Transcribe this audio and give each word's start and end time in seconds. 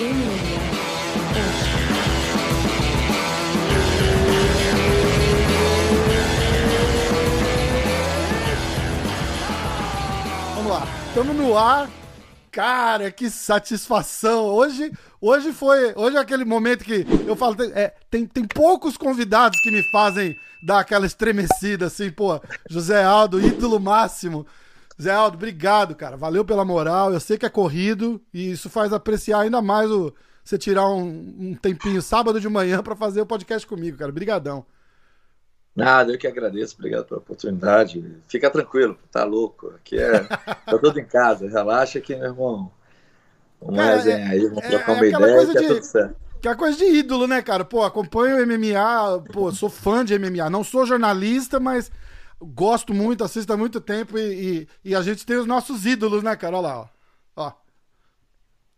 Vamos 0.00 0.16
lá, 10.72 10.88
estamos 11.06 11.36
no 11.36 11.58
ar. 11.58 11.90
Cara, 12.50 13.10
que 13.10 13.28
satisfação! 13.28 14.46
Hoje, 14.46 14.90
hoje 15.20 15.52
foi, 15.52 15.92
hoje 15.94 16.16
é 16.16 16.20
aquele 16.20 16.46
momento 16.46 16.82
que 16.82 17.04
eu 17.26 17.36
falo, 17.36 17.56
é, 17.74 17.92
tem, 18.10 18.24
tem 18.24 18.46
poucos 18.46 18.96
convidados 18.96 19.60
que 19.60 19.70
me 19.70 19.82
fazem 19.92 20.34
dar 20.62 20.80
aquela 20.80 21.04
estremecida 21.04 21.84
assim, 21.86 22.10
pô, 22.10 22.40
José 22.70 23.04
Aldo, 23.04 23.38
ídolo 23.38 23.78
máximo. 23.78 24.46
Zé 25.00 25.12
Aldo, 25.12 25.36
obrigado, 25.36 25.94
cara. 25.94 26.16
Valeu 26.16 26.44
pela 26.44 26.64
moral. 26.64 27.12
Eu 27.12 27.20
sei 27.20 27.38
que 27.38 27.46
é 27.46 27.50
corrido 27.50 28.20
e 28.32 28.50
isso 28.50 28.68
faz 28.68 28.92
apreciar 28.92 29.40
ainda 29.40 29.62
mais 29.62 29.90
o 29.90 30.12
você 30.44 30.58
tirar 30.58 30.88
um, 30.88 31.06
um 31.38 31.54
tempinho 31.54 32.02
sábado 32.02 32.40
de 32.40 32.48
manhã 32.48 32.82
para 32.82 32.96
fazer 32.96 33.20
o 33.20 33.26
podcast 33.26 33.66
comigo, 33.66 33.96
cara. 33.96 34.10
Obrigadão. 34.10 34.64
Nada, 35.74 36.12
eu 36.12 36.18
que 36.18 36.26
agradeço, 36.26 36.74
obrigado 36.76 37.06
pela 37.06 37.20
oportunidade. 37.20 38.04
Fica 38.26 38.50
tranquilo, 38.50 38.98
tá 39.10 39.24
louco. 39.24 39.68
Aqui 39.68 39.98
é. 39.98 40.20
tá 40.24 40.78
tudo 40.78 40.98
em 40.98 41.04
casa, 41.04 41.48
relaxa 41.48 41.98
aqui, 41.98 42.14
meu 42.16 42.26
irmão. 42.26 42.70
Vamos 43.60 43.76
cara, 43.76 43.96
resenhar 43.96 44.20
é, 44.20 44.32
aí, 44.32 44.46
vamos 44.48 44.64
é, 44.64 44.68
trocar 44.68 44.92
uma 44.92 45.04
é 45.04 45.08
ideia 45.08 45.46
que 45.46 45.58
é 45.58 45.68
tudo 45.68 45.82
certo. 45.84 46.16
Que 46.40 46.48
é 46.48 46.54
coisa 46.54 46.78
de 46.78 46.84
ídolo, 46.84 47.26
né, 47.26 47.42
cara? 47.42 47.64
Pô, 47.64 47.84
acompanho 47.84 48.38
o 48.38 48.46
MMA, 48.46 49.24
pô, 49.30 49.52
sou 49.52 49.68
fã 49.68 50.04
de 50.04 50.18
MMA. 50.18 50.48
Não 50.48 50.64
sou 50.64 50.86
jornalista, 50.86 51.60
mas 51.60 51.92
gosto 52.40 52.94
muito, 52.94 53.22
assisto 53.22 53.52
há 53.52 53.56
muito 53.56 53.80
tempo 53.80 54.18
e, 54.18 54.68
e, 54.84 54.90
e, 54.90 54.94
a 54.94 55.02
gente 55.02 55.26
tem 55.26 55.36
os 55.36 55.46
nossos 55.46 55.84
ídolos, 55.86 56.22
né, 56.22 56.34
cara? 56.36 56.56
Olha 56.56 56.68
lá, 56.68 56.80
ó. 56.80 56.86
ó. 57.36 57.52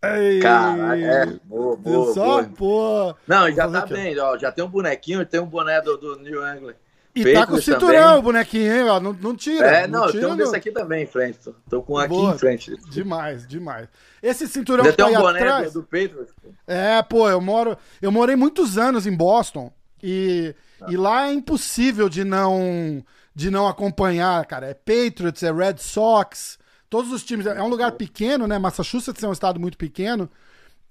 Ei, 0.05 0.41
Caralho, 0.41 1.05
é. 1.05 1.27
Boa, 1.45 1.77
boa, 1.77 2.13
só, 2.13 2.43
boa. 2.43 2.55
pô. 2.57 3.17
Não, 3.27 3.51
já 3.53 3.69
tá 3.69 3.79
aqui, 3.81 3.95
bem, 3.95 4.19
ó. 4.19 4.37
Já 4.37 4.51
tem 4.51 4.65
um 4.65 4.69
bonequinho, 4.69 5.25
tem 5.25 5.41
um 5.41 5.47
boné 5.47 5.81
do, 5.81 5.97
do 5.97 6.19
New 6.19 6.47
England. 6.47 6.75
E 7.15 7.31
tá 7.31 7.47
com 7.47 7.55
o 7.55 7.63
cinturão 7.63 8.19
o 8.19 8.23
bonequinho, 8.23 8.73
hein? 8.73 8.85
Ó, 8.85 8.99
não, 8.99 9.13
não 9.13 9.37
tira. 9.37 9.67
É, 9.67 9.87
não, 9.87 10.01
não 10.01 10.07
tira, 10.11 10.25
tem 10.25 10.33
um 10.33 10.37
desse 10.37 10.57
aqui 10.57 10.71
também 10.71 11.05
em 11.05 11.07
frente. 11.07 11.39
Tô, 11.39 11.55
tô 11.69 11.83
com 11.83 11.95
um 11.95 11.99
aqui 11.99 12.09
Boa, 12.09 12.35
em 12.35 12.39
frente. 12.39 12.75
Demais, 12.91 13.47
demais. 13.47 13.87
Esse 14.23 14.49
cinturão 14.49 14.85
Já 14.85 14.93
que 14.93 14.97
tá 14.97 15.05
tem 15.05 15.17
um 15.17 15.21
boné 15.21 15.41
atrás, 15.41 15.73
do, 15.75 15.83
do 15.83 15.87
Pedro. 15.87 16.27
É, 16.67 17.03
pô, 17.03 17.29
eu 17.29 17.41
moro. 17.41 17.77
Eu 18.01 18.11
morei 18.11 18.35
muitos 18.35 18.79
anos 18.79 19.07
em 19.07 19.15
Boston. 19.15 19.71
E, 20.03 20.55
ah. 20.81 20.87
e 20.89 20.97
lá 20.97 21.29
é 21.29 21.33
impossível 21.33 22.09
de 22.09 22.25
não 22.25 23.05
de 23.35 23.51
não 23.51 23.67
acompanhar, 23.67 24.45
cara. 24.47 24.67
É 24.67 24.75
Patriots, 24.75 25.43
é 25.43 25.53
Red 25.53 25.79
Sox, 25.79 26.59
todos 26.89 27.13
os 27.13 27.23
times. 27.25 27.47
É 27.47 27.63
um 27.63 27.69
lugar 27.69 27.93
pequeno, 27.93 28.47
né? 28.47 28.59
Massachusetts 28.59 29.23
é 29.23 29.29
um 29.29 29.33
estado 29.33 29.59
muito 29.59 29.79
pequeno. 29.79 30.31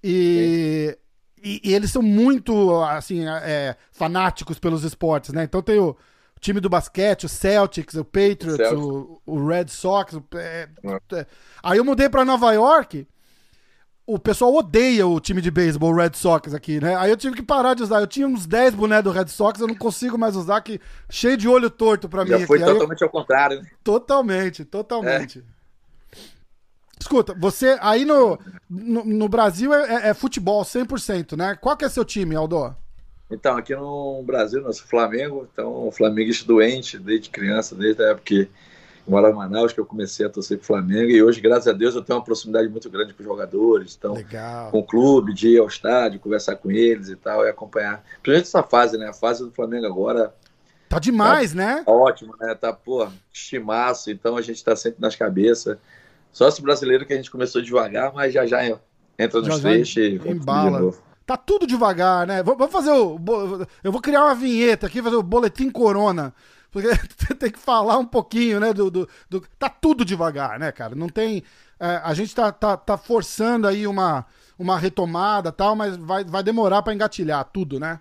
E, 0.04 0.98
e, 1.44 1.62
e 1.64 1.74
eles 1.74 1.92
são 1.92 2.02
muito, 2.02 2.84
assim, 2.84 3.26
é, 3.28 3.76
fanáticos 3.92 4.60
pelos 4.60 4.84
esportes, 4.84 5.32
né? 5.32 5.44
Então 5.44 5.62
tem 5.62 5.80
o 5.80 5.96
time 6.40 6.60
do 6.60 6.70
basquete, 6.70 7.26
o 7.26 7.30
Celtics, 7.30 7.94
o 7.94 8.04
Patriots, 8.04 8.72
o, 8.72 9.22
o, 9.26 9.36
o 9.36 9.48
Red 9.48 9.68
Sox. 9.68 10.16
É, 10.36 10.68
é. 11.14 11.26
Aí 11.62 11.78
eu 11.78 11.86
mudei 11.86 12.10
para 12.10 12.26
Nova 12.26 12.52
York 12.52 13.08
o 14.06 14.20
pessoal 14.20 14.54
odeia 14.54 15.06
o 15.08 15.20
time 15.20 15.42
de 15.42 15.52
beisebol, 15.52 15.92
o 15.92 15.96
Red 15.96 16.12
Sox 16.16 16.54
aqui, 16.54 16.82
né? 16.82 16.96
Aí 16.96 17.10
eu 17.12 17.18
tive 17.18 17.36
que 17.36 17.44
parar 17.44 17.74
de 17.74 17.84
usar. 17.84 18.02
Eu 18.02 18.08
tinha 18.08 18.28
uns 18.28 18.46
10 18.46 18.76
bonés 18.76 19.04
do 19.04 19.12
Red 19.12 19.28
Sox, 19.28 19.60
eu 19.60 19.68
não 19.68 19.76
consigo 19.76 20.18
mais 20.18 20.36
usar, 20.36 20.62
que 20.62 20.82
cheio 21.10 21.38
de 21.38 21.48
olho 21.48 21.70
torto 21.70 22.10
pra 22.10 22.26
Já 22.26 22.36
mim. 22.36 22.42
Já 22.42 22.48
foi 22.48 22.62
aqui. 22.62 22.72
totalmente 22.72 23.02
eu... 23.02 23.08
ao 23.08 23.12
contrário, 23.12 23.62
né? 23.62 23.70
Totalmente, 23.84 24.66
totalmente. 24.66 25.40
É. 25.40 25.62
Escuta, 27.00 27.34
você 27.34 27.78
aí 27.82 28.06
no, 28.06 28.38
no, 28.70 29.04
no 29.04 29.28
Brasil 29.28 29.74
é, 29.74 30.08
é, 30.08 30.10
é, 30.10 30.14
futebol 30.14 30.62
100%, 30.64 31.36
né? 31.36 31.56
Qual 31.56 31.76
que 31.76 31.84
é 31.84 31.90
seu 31.90 32.06
time, 32.06 32.36
Aldo? 32.36 32.76
Então, 33.32 33.58
aqui 33.58 33.74
no 33.76 34.22
Brasil, 34.24 34.62
nosso 34.62 34.86
Flamengo, 34.86 35.48
então, 35.52 35.88
o 35.88 35.92
Flamengo 35.92 36.32
doente 36.46 37.00
desde 37.00 37.30
criança, 37.30 37.74
desde 37.76 38.04
a 38.04 38.10
época 38.10 38.26
que 38.26 38.50
moro 39.08 39.28
em 39.28 39.34
Manaus, 39.34 39.74
que 39.74 39.80
eu 39.80 39.86
comecei 39.86 40.26
a 40.26 40.30
torcer 40.30 40.58
pro 40.58 40.68
Flamengo, 40.68 41.10
e 41.10 41.22
hoje, 41.22 41.42
graças 41.42 41.68
a 41.68 41.74
Deus, 41.74 41.96
eu 41.96 42.02
tenho 42.02 42.20
uma 42.20 42.26
proximidade 42.26 42.68
muito 42.70 42.90
grande 42.90 43.14
com 43.14 43.22
os 43.22 43.28
jogadores, 43.28 43.96
então, 43.98 44.14
Legal. 44.14 44.72
com 44.72 44.80
o 44.80 44.84
clube, 44.84 45.34
de 45.34 45.50
ir 45.50 45.60
ao 45.60 45.68
estádio, 45.68 46.20
conversar 46.20 46.56
com 46.56 46.72
eles 46.72 47.10
e 47.10 47.16
tal, 47.16 47.46
e 47.46 47.50
acompanhar. 47.50 48.04
Principalmente 48.22 48.48
essa 48.48 48.64
fase, 48.64 48.98
né? 48.98 49.10
A 49.10 49.14
fase 49.14 49.44
do 49.44 49.52
Flamengo 49.52 49.86
agora. 49.86 50.34
Tá 50.88 51.00
demais, 51.00 51.52
tá, 51.52 51.58
né? 51.58 51.84
Ótimo, 51.86 52.36
né? 52.40 52.54
Tá, 52.56 52.74
pô, 52.74 53.08
estimaço, 53.34 54.12
então 54.12 54.38
a 54.38 54.42
gente 54.42 54.64
tá 54.64 54.76
sempre 54.76 55.02
nas 55.02 55.16
cabeças. 55.16 55.78
Só 56.32 56.48
esse 56.48 56.62
brasileiro 56.62 57.06
que 57.06 57.14
a 57.14 57.16
gente 57.18 57.32
começou 57.32 57.62
devagar, 57.62 58.14
mas 58.14 58.34
já 58.34 58.46
já 58.46 58.66
entra 59.18 59.42
nos 59.42 59.60
trechos 59.60 59.98
e 59.98 60.22
embala. 60.26 60.94
Tá 61.26 61.38
tudo 61.38 61.68
devagar, 61.68 62.28
né? 62.28 62.44
Vamos 62.44 62.72
fazer 62.72 62.92
o. 62.92 63.18
Eu 63.84 63.92
vou 63.92 64.02
criar 64.02 64.26
uma 64.26 64.36
vinheta 64.36 64.88
aqui, 64.88 65.02
fazer 65.02 65.16
o 65.16 65.24
boletim 65.24 65.70
Corona. 65.70 66.34
Porque 66.72 66.88
tem 67.38 67.52
que 67.52 67.60
falar 67.60 67.98
um 67.98 68.06
pouquinho, 68.06 68.60
né? 68.60 68.74
Do, 68.74 68.90
do, 68.90 69.10
do, 69.30 69.42
Tá 69.60 69.70
tudo 69.70 70.06
devagar, 70.06 70.58
né, 70.58 70.72
cara? 70.72 70.96
Não 70.96 71.10
tem. 71.10 71.44
É, 71.80 72.00
a 72.04 72.14
gente 72.14 72.34
tá, 72.34 72.52
tá, 72.52 72.78
tá 72.78 72.98
forçando 72.98 73.68
aí 73.68 73.86
uma, 73.86 74.26
uma 74.58 74.80
retomada 74.80 75.52
tal, 75.52 75.76
mas 75.76 75.98
vai, 75.98 76.24
vai 76.24 76.42
demorar 76.42 76.82
para 76.82 76.94
engatilhar 76.94 77.44
tudo, 77.52 77.80
né? 77.80 78.00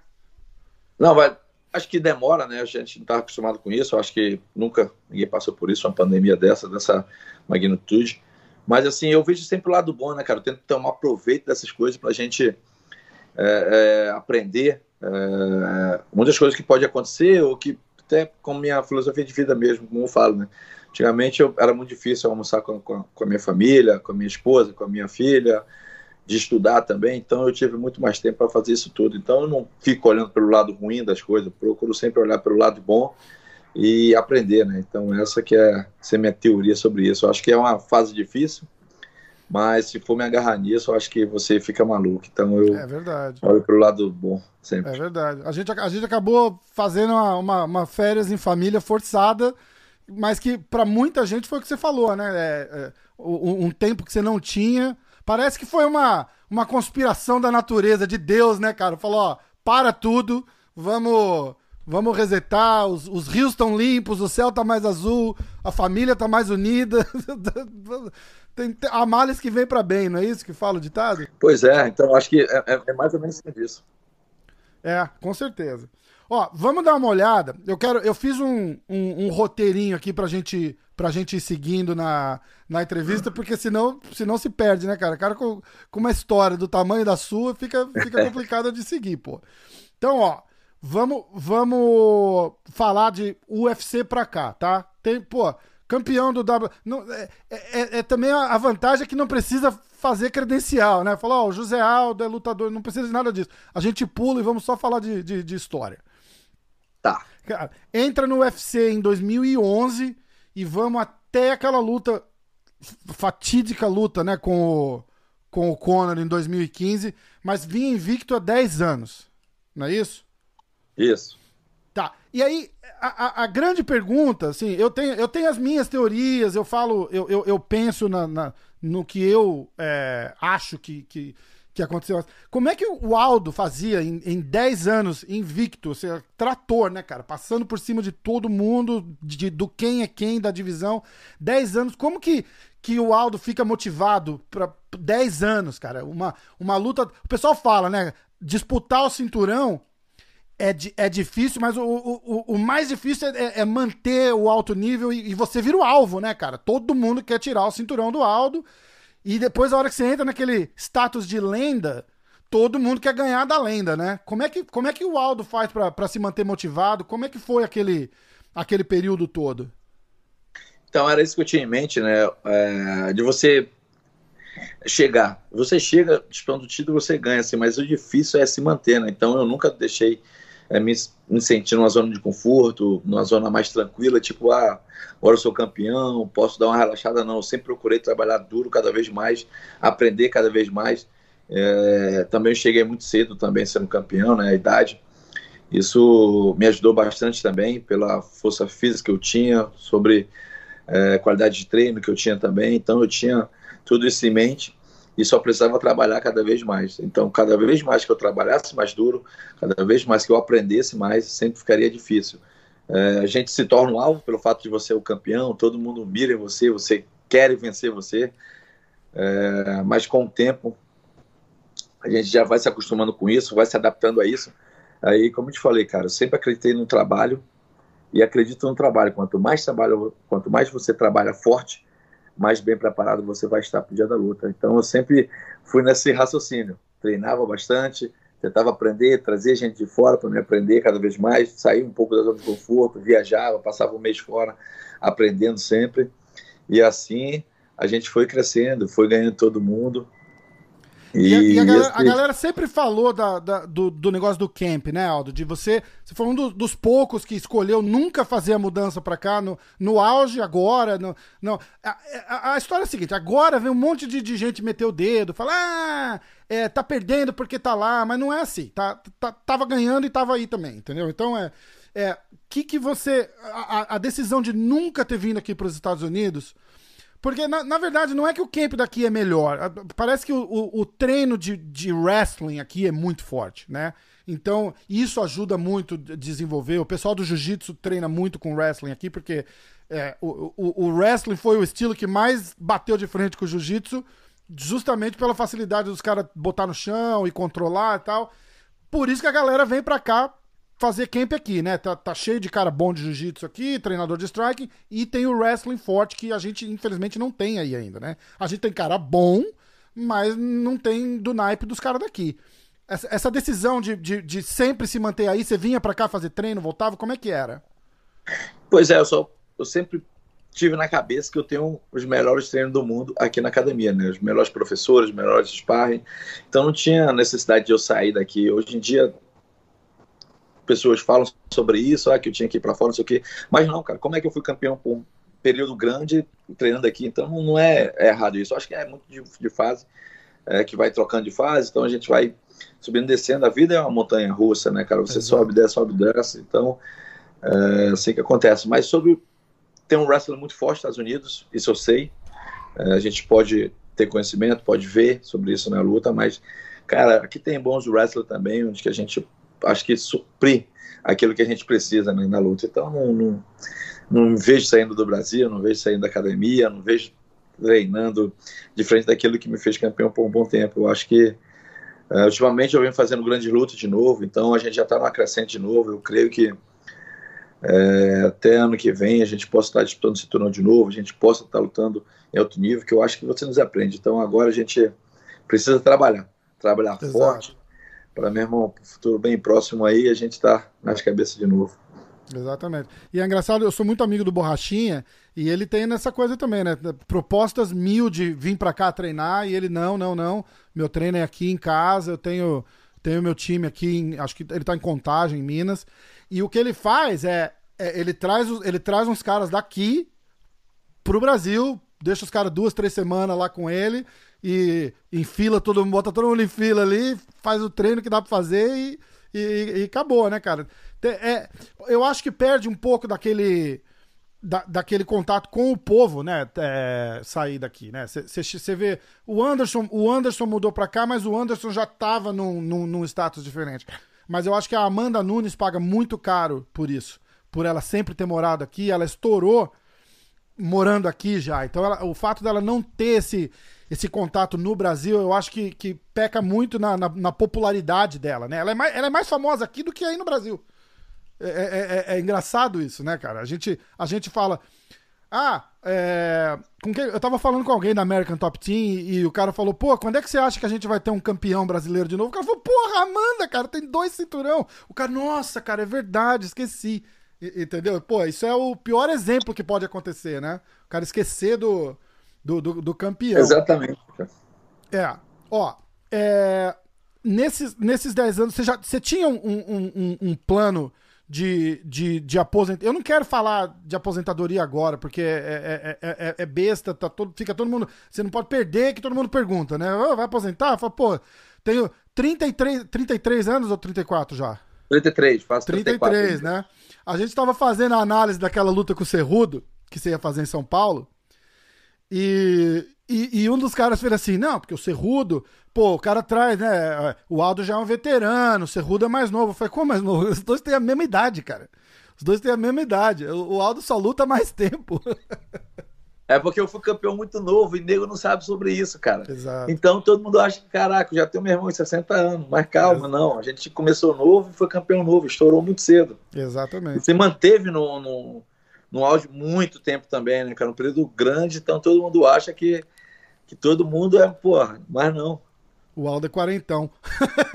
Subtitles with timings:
[0.99, 1.37] Não, vai.
[1.73, 2.61] Acho que demora, né?
[2.61, 3.97] A gente não tá acostumado com isso.
[3.97, 7.05] Acho que nunca ninguém passou por isso, uma pandemia dessa, dessa
[7.49, 8.23] magnitude.
[8.67, 10.39] Mas assim, eu vejo sempre o lado bom, né, cara?
[10.39, 12.57] Eu tento tomar proveito dessas coisas pra gente
[13.37, 17.79] é, é, aprender é, muitas coisas que pode acontecer ou que
[18.11, 20.49] até com minha filosofia de vida mesmo, como eu falo, né?
[20.89, 24.27] Antigamente eu, era muito difícil almoçar com, com, com, a minha família, com a minha
[24.27, 25.63] esposa, com a minha filha,
[26.27, 29.17] de estudar também, então eu tive muito mais tempo para fazer isso tudo.
[29.17, 32.81] Então eu não fico olhando pelo lado ruim das coisas, procuro sempre olhar pelo lado
[32.81, 33.15] bom
[33.75, 34.85] e aprender, né?
[34.87, 37.27] Então essa que é, essa é minha teoria sobre isso.
[37.27, 38.67] Eu acho que é uma fase difícil,
[39.51, 42.25] mas se for me agarrar nisso, eu acho que você fica maluco.
[42.33, 43.41] Então eu é verdade.
[43.43, 44.93] olho pro lado bom sempre.
[44.93, 45.43] É verdade.
[45.45, 49.53] A gente, a gente acabou fazendo uma, uma, uma férias em família forçada,
[50.09, 52.31] mas que para muita gente foi o que você falou, né?
[52.33, 54.97] É, é, um, um tempo que você não tinha.
[55.27, 58.97] Parece que foi uma, uma conspiração da natureza, de Deus, né, cara?
[58.97, 60.47] Falou, ó, para tudo,
[60.77, 66.15] vamos vamos resetar, os, os rios estão limpos, o céu tá mais azul, a família
[66.15, 67.07] tá mais unida.
[68.55, 71.27] tem, tem, há males que vem para bem, não é isso que fala o ditado?
[71.39, 73.85] Pois é, então acho que é, é, é mais ou menos isso.
[74.83, 75.89] É, com certeza.
[76.29, 77.57] Ó, vamos dar uma olhada.
[77.67, 81.93] Eu quero, eu fiz um, um, um roteirinho aqui pra gente, pra gente ir seguindo
[81.93, 85.17] na, na entrevista, porque senão, senão se perde, né, cara?
[85.17, 89.43] Cara com, com uma história do tamanho da sua fica, fica complicado de seguir, pô.
[89.99, 90.41] Então, ó,
[90.81, 94.85] vamos, vamos falar de UFC pra cá, tá?
[95.03, 95.55] Tem, pô,
[95.87, 96.71] campeão do W.
[96.85, 101.17] Não, é, é, é, é, também a vantagem é que não precisa fazer credencial, né?
[101.17, 103.51] Falar, ó, o José Aldo é lutador, não precisa de nada disso.
[103.75, 105.99] A gente pula e vamos só falar de, de, de história.
[107.03, 107.25] Tá.
[107.47, 110.17] Cara, entra no UFC em 2011
[110.55, 112.23] e vamos até aquela luta,
[113.13, 115.05] fatídica luta, né, com o,
[115.51, 119.27] com o Conor em 2015, mas vinha invicto há 10 anos,
[119.75, 120.25] não é isso?
[121.01, 121.39] Isso.
[121.95, 122.13] Tá.
[122.33, 122.71] E aí,
[123.01, 127.09] a, a, a, grande pergunta, assim, eu tenho, eu tenho as minhas teorias, eu falo,
[127.11, 131.35] eu, eu, eu penso na, na, no que eu é, acho que, que,
[131.75, 132.25] que aconteceu.
[132.49, 137.03] Como é que o Aldo fazia em, em 10 anos invicto, você seja, trator, né,
[137.03, 137.25] cara?
[137.25, 141.03] Passando por cima de todo mundo, de, do quem é quem da divisão.
[141.41, 142.45] 10 anos, como que,
[142.81, 146.05] que o Aldo fica motivado para 10 anos, cara?
[146.05, 147.03] Uma, uma luta.
[147.25, 148.13] O pessoal fala, né?
[148.41, 149.81] Disputar o cinturão
[150.61, 155.11] é, é difícil, mas o, o, o mais difícil é, é, manter o alto nível
[155.11, 156.59] e, e, você vira o alvo, né, cara?
[156.59, 158.65] Todo mundo quer tirar o cinturão do Aldo.
[159.25, 162.07] E depois, a hora que você entra naquele status de lenda,
[162.51, 164.21] todo mundo quer ganhar da lenda, né?
[164.25, 167.05] Como é que, como é que o Aldo faz para se manter motivado?
[167.05, 168.11] Como é que foi aquele,
[168.55, 169.71] aquele período todo?
[170.89, 172.29] Então, era isso que eu tinha em mente, né?
[172.45, 173.69] É, de você
[174.87, 175.47] chegar.
[175.51, 179.09] Você chega disputando o título, você ganha, assim, mas o difícil é se manter, né?
[179.09, 180.21] Então, eu nunca deixei
[180.71, 180.93] é, me,
[181.29, 184.81] me sentir numa zona de conforto, numa zona mais tranquila, tipo, ah,
[185.21, 187.37] agora eu sou campeão, posso dar uma relaxada, não.
[187.37, 189.47] Eu sempre procurei trabalhar duro cada vez mais,
[189.83, 191.09] aprender cada vez mais.
[191.51, 195.01] É, também cheguei muito cedo também sendo campeão, né, a idade.
[195.73, 200.29] Isso me ajudou bastante também pela força física que eu tinha, sobre
[200.87, 202.77] é, qualidade de treino que eu tinha também.
[202.77, 203.49] Então eu tinha
[203.85, 204.77] tudo isso em mente
[205.21, 206.99] e só precisava trabalhar cada vez mais.
[206.99, 209.25] Então, cada vez mais que eu trabalhasse mais duro,
[209.61, 212.39] cada vez mais que eu aprendesse mais, sempre ficaria difícil.
[212.89, 215.79] É, a gente se torna um alvo pelo fato de você ser o campeão, todo
[215.79, 218.33] mundo mira em você, você quer vencer você,
[219.15, 220.77] é, mas com o tempo
[222.03, 224.51] a gente já vai se acostumando com isso, vai se adaptando a isso.
[225.03, 227.43] Aí, como eu te falei, cara, eu sempre acreditei no trabalho
[228.13, 229.13] e acredito no trabalho.
[229.13, 231.85] Quanto mais trabalho, quanto mais você trabalha forte,
[232.41, 234.49] mais bem preparado você vai estar para o dia da luta.
[234.49, 235.29] Então eu sempre
[235.63, 238.11] fui nesse raciocínio, treinava bastante,
[238.41, 242.17] tentava aprender, trazer gente de fora para me aprender cada vez mais, sair um pouco
[242.17, 244.57] da zona de conforto, viajava, passava um mês fora
[244.99, 246.11] aprendendo sempre.
[246.67, 247.45] E assim
[247.77, 250.09] a gente foi crescendo, foi ganhando todo mundo.
[251.15, 254.49] E, e, a, a, galera, a, galera, sempre falou da, da, do, do, negócio do
[254.49, 255.33] camp, né, Aldo?
[255.33, 255.83] De você.
[256.05, 259.59] Você foi um do, dos poucos que escolheu nunca fazer a mudança para cá, no,
[259.79, 260.99] no auge, agora.
[260.99, 264.63] No, no, a, a, história é a seguinte: agora vem um monte de, de gente
[264.63, 268.69] meter o dedo, falar, ah, é, tá perdendo porque tá lá, mas não é assim.
[268.69, 271.09] Tá, tá, tava ganhando e tava aí também, entendeu?
[271.09, 271.51] Então é.
[271.93, 272.17] É,
[272.49, 273.29] que que você.
[273.53, 276.55] A, a decisão de nunca ter vindo aqui para os Estados Unidos
[277.23, 279.73] porque, na, na, verdade, não é que o camp daqui é melhor.
[279.95, 283.93] Parece que o, o, o, treino de, de wrestling aqui é muito forte, né?
[284.27, 286.79] Então, isso ajuda muito a desenvolver.
[286.79, 289.45] O pessoal do jiu-jitsu treina muito com wrestling aqui, porque
[289.91, 293.49] é, o, o, o, wrestling foi o estilo que mais bateu de frente com o
[293.49, 294.03] jiu-jitsu,
[294.57, 298.33] justamente pela facilidade dos caras botar no chão e controlar e tal.
[298.91, 300.33] Por isso que a galera vem pra cá
[300.81, 301.77] fazer camp aqui, né?
[301.77, 305.37] Tá, tá cheio de cara bom de jiu-jitsu aqui, treinador de striking, e tem o
[305.37, 308.17] wrestling forte que a gente infelizmente não tem aí ainda, né?
[308.39, 309.45] A gente tem cara bom,
[309.95, 312.39] mas não tem do naipe dos caras daqui.
[312.89, 316.31] Essa, essa decisão de, de, de, sempre se manter aí, você vinha para cá fazer
[316.31, 317.63] treino, voltava, como é que era?
[318.71, 320.03] Pois é, eu, só, eu sempre
[320.51, 324.09] tive na cabeça que eu tenho os melhores treinos do mundo aqui na academia, né?
[324.09, 326.03] Os melhores professores, os melhores sparring.
[326.49, 328.51] Então não tinha necessidade de eu sair daqui.
[328.51, 329.15] Hoje em dia
[330.71, 333.07] pessoas falam sobre isso, ah, que eu tinha que ir para fora, não sei o
[333.07, 333.23] quê.
[333.51, 335.05] Mas não, cara, como é que eu fui campeão por um
[335.43, 336.25] período grande
[336.57, 337.05] treinando aqui?
[337.05, 338.53] Então não é, é errado isso.
[338.53, 339.85] Eu acho que é muito de, de fase,
[340.47, 342.33] é, que vai trocando de fase, então a gente vai
[342.81, 343.45] subindo descendo.
[343.45, 345.01] A vida é uma montanha russa, né, cara?
[345.01, 346.39] Você sobe, desce, sobe, desce.
[346.39, 346.79] Então,
[347.43, 348.69] é assim que acontece.
[348.69, 349.21] Mas sobre
[349.89, 352.13] ter um wrestling muito forte nos Estados Unidos, isso eu sei.
[352.79, 356.41] É, a gente pode ter conhecimento, pode ver sobre isso na luta, mas,
[356.87, 359.27] cara, aqui tem bons wrestlers também, onde que a gente
[359.65, 360.67] acho que suprir
[361.03, 362.67] aquilo que a gente precisa né, na luta.
[362.67, 363.45] Então, não, não,
[364.11, 367.13] não vejo saindo do Brasil, não vejo saindo da academia, não vejo
[367.61, 368.33] treinando
[368.75, 370.81] diferente daquilo que me fez campeão por um bom tempo.
[370.81, 371.35] Eu acho que
[372.11, 375.11] uh, ultimamente eu venho fazendo grande luta de novo, então a gente já está numa
[375.11, 375.93] crescente de novo.
[375.93, 376.55] Eu creio que
[377.63, 380.93] é, até ano que vem a gente possa estar disputando esse turno de novo, a
[380.93, 383.99] gente possa estar lutando em alto nível, que eu acho que você nos aprende.
[383.99, 384.91] Então agora a gente
[385.47, 387.13] precisa trabalhar, trabalhar Exato.
[387.13, 387.59] forte,
[388.15, 391.77] para mesmo futuro bem próximo aí a gente está nas cabeças de novo.
[392.35, 392.89] Exatamente.
[393.13, 395.05] E é engraçado, eu sou muito amigo do Borrachinha
[395.37, 396.77] e ele tem nessa coisa também, né?
[397.09, 400.45] Propostas mil de vir para cá treinar e ele não, não, não.
[400.75, 402.65] Meu treino é aqui em casa, eu tenho
[403.03, 405.87] tenho meu time aqui, em, acho que ele tá em Contagem, em Minas.
[406.31, 410.09] E o que ele faz é, é ele traz ele traz uns caras daqui
[411.03, 414.07] pro Brasil, deixa os caras duas, três semanas lá com ele
[414.43, 418.11] e em fila, todo mundo, bota todo mundo em fila ali, faz o treino que
[418.11, 418.99] dá pra fazer e,
[419.35, 420.67] e, e acabou, né, cara?
[421.03, 421.49] É,
[421.89, 423.83] eu acho que perde um pouco daquele.
[424.43, 426.49] da, daquele contato com o povo, né?
[426.57, 428.07] É, sair daqui, né?
[428.07, 432.61] Você vê o Anderson, o Anderson mudou para cá, mas o Anderson já tava num,
[432.61, 433.87] num, num, status diferente.
[434.29, 437.21] Mas eu acho que a Amanda Nunes paga muito caro por isso,
[437.51, 439.73] por ela sempre ter morado aqui, ela estourou
[440.57, 441.65] morando aqui já.
[441.65, 443.51] Então ela, o fato dela não ter esse,
[443.91, 448.47] esse contato no Brasil, eu acho que, que peca muito na, na, na popularidade dela,
[448.47, 448.59] né?
[448.59, 450.65] Ela é, mais, ela é mais famosa aqui do que aí no Brasil.
[451.41, 451.79] É, é,
[452.13, 453.41] é, é, engraçado isso, né, cara?
[453.41, 454.61] A gente, a gente fala.
[455.33, 459.27] Ah, é, com quem, eu tava falando com alguém da American Top Team e, e,
[459.27, 461.21] o cara falou, pô, quando é que você acha que a gente vai ter um
[461.21, 462.31] campeão brasileiro de novo?
[462.31, 464.67] O cara falou, porra, Amanda, cara, tem dois cinturão.
[464.89, 467.05] O cara, nossa, cara, é verdade, esqueci.
[467.41, 468.01] E, entendeu?
[468.01, 470.61] Pô, isso é o pior exemplo que pode acontecer, né?
[470.85, 471.97] O cara esquecer do,
[472.45, 473.41] do, do, do campeão.
[473.41, 473.99] Exatamente.
[474.93, 475.17] É,
[475.51, 475.75] ó,
[476.11, 476.75] é,
[477.23, 480.93] nesses, nesses 10 anos, você já você tinha um, um, um, um plano
[481.31, 482.89] de, de, de aposentadoria.
[482.89, 487.33] Eu não quero falar de aposentadoria agora, porque é, é, é, é, besta, tá todo,
[487.37, 487.89] fica todo mundo.
[488.11, 489.95] Você não pode perder que todo mundo pergunta, né?
[489.95, 490.77] Oh, vai aposentar?
[490.77, 491.21] Fala, pô,
[491.63, 494.59] tenho 33, 33 anos ou 34 já?
[494.89, 496.65] 33, faço 33, 34, né?
[497.07, 500.43] A gente estava fazendo a análise daquela luta com o Cerrudo, que você ia fazer
[500.43, 501.07] em São Paulo.
[502.11, 506.23] E, e, e, um dos caras fez assim, não, porque o Cerrudo, pô, o cara
[506.23, 507.15] traz, né?
[507.29, 509.51] O Aldo já é um veterano, o Cerrudo é mais novo.
[509.51, 510.27] Eu falei, como mais novo?
[510.31, 511.69] Os dois têm a mesma idade, cara.
[512.17, 513.27] Os dois têm a mesma idade.
[513.27, 515.01] O, Aldo só luta mais tempo.
[516.29, 519.25] É porque eu fui campeão muito novo e nego não sabe sobre isso, cara.
[519.29, 519.69] Exato.
[519.69, 522.47] Então todo mundo acha que, caraca, já tenho meu irmão de 60 anos.
[522.49, 523.11] Mas calma, é.
[523.11, 523.39] não.
[523.39, 526.17] A gente começou novo e foi campeão novo, estourou muito cedo.
[526.33, 526.99] Exatamente.
[526.99, 528.43] E se manteve no, no,
[528.91, 530.71] no auge muito tempo também, né, cara?
[530.71, 532.85] Um período grande, então todo mundo acha que
[533.47, 535.41] que todo mundo é, porra, mas não.
[535.97, 536.89] O Aldo é quarentão.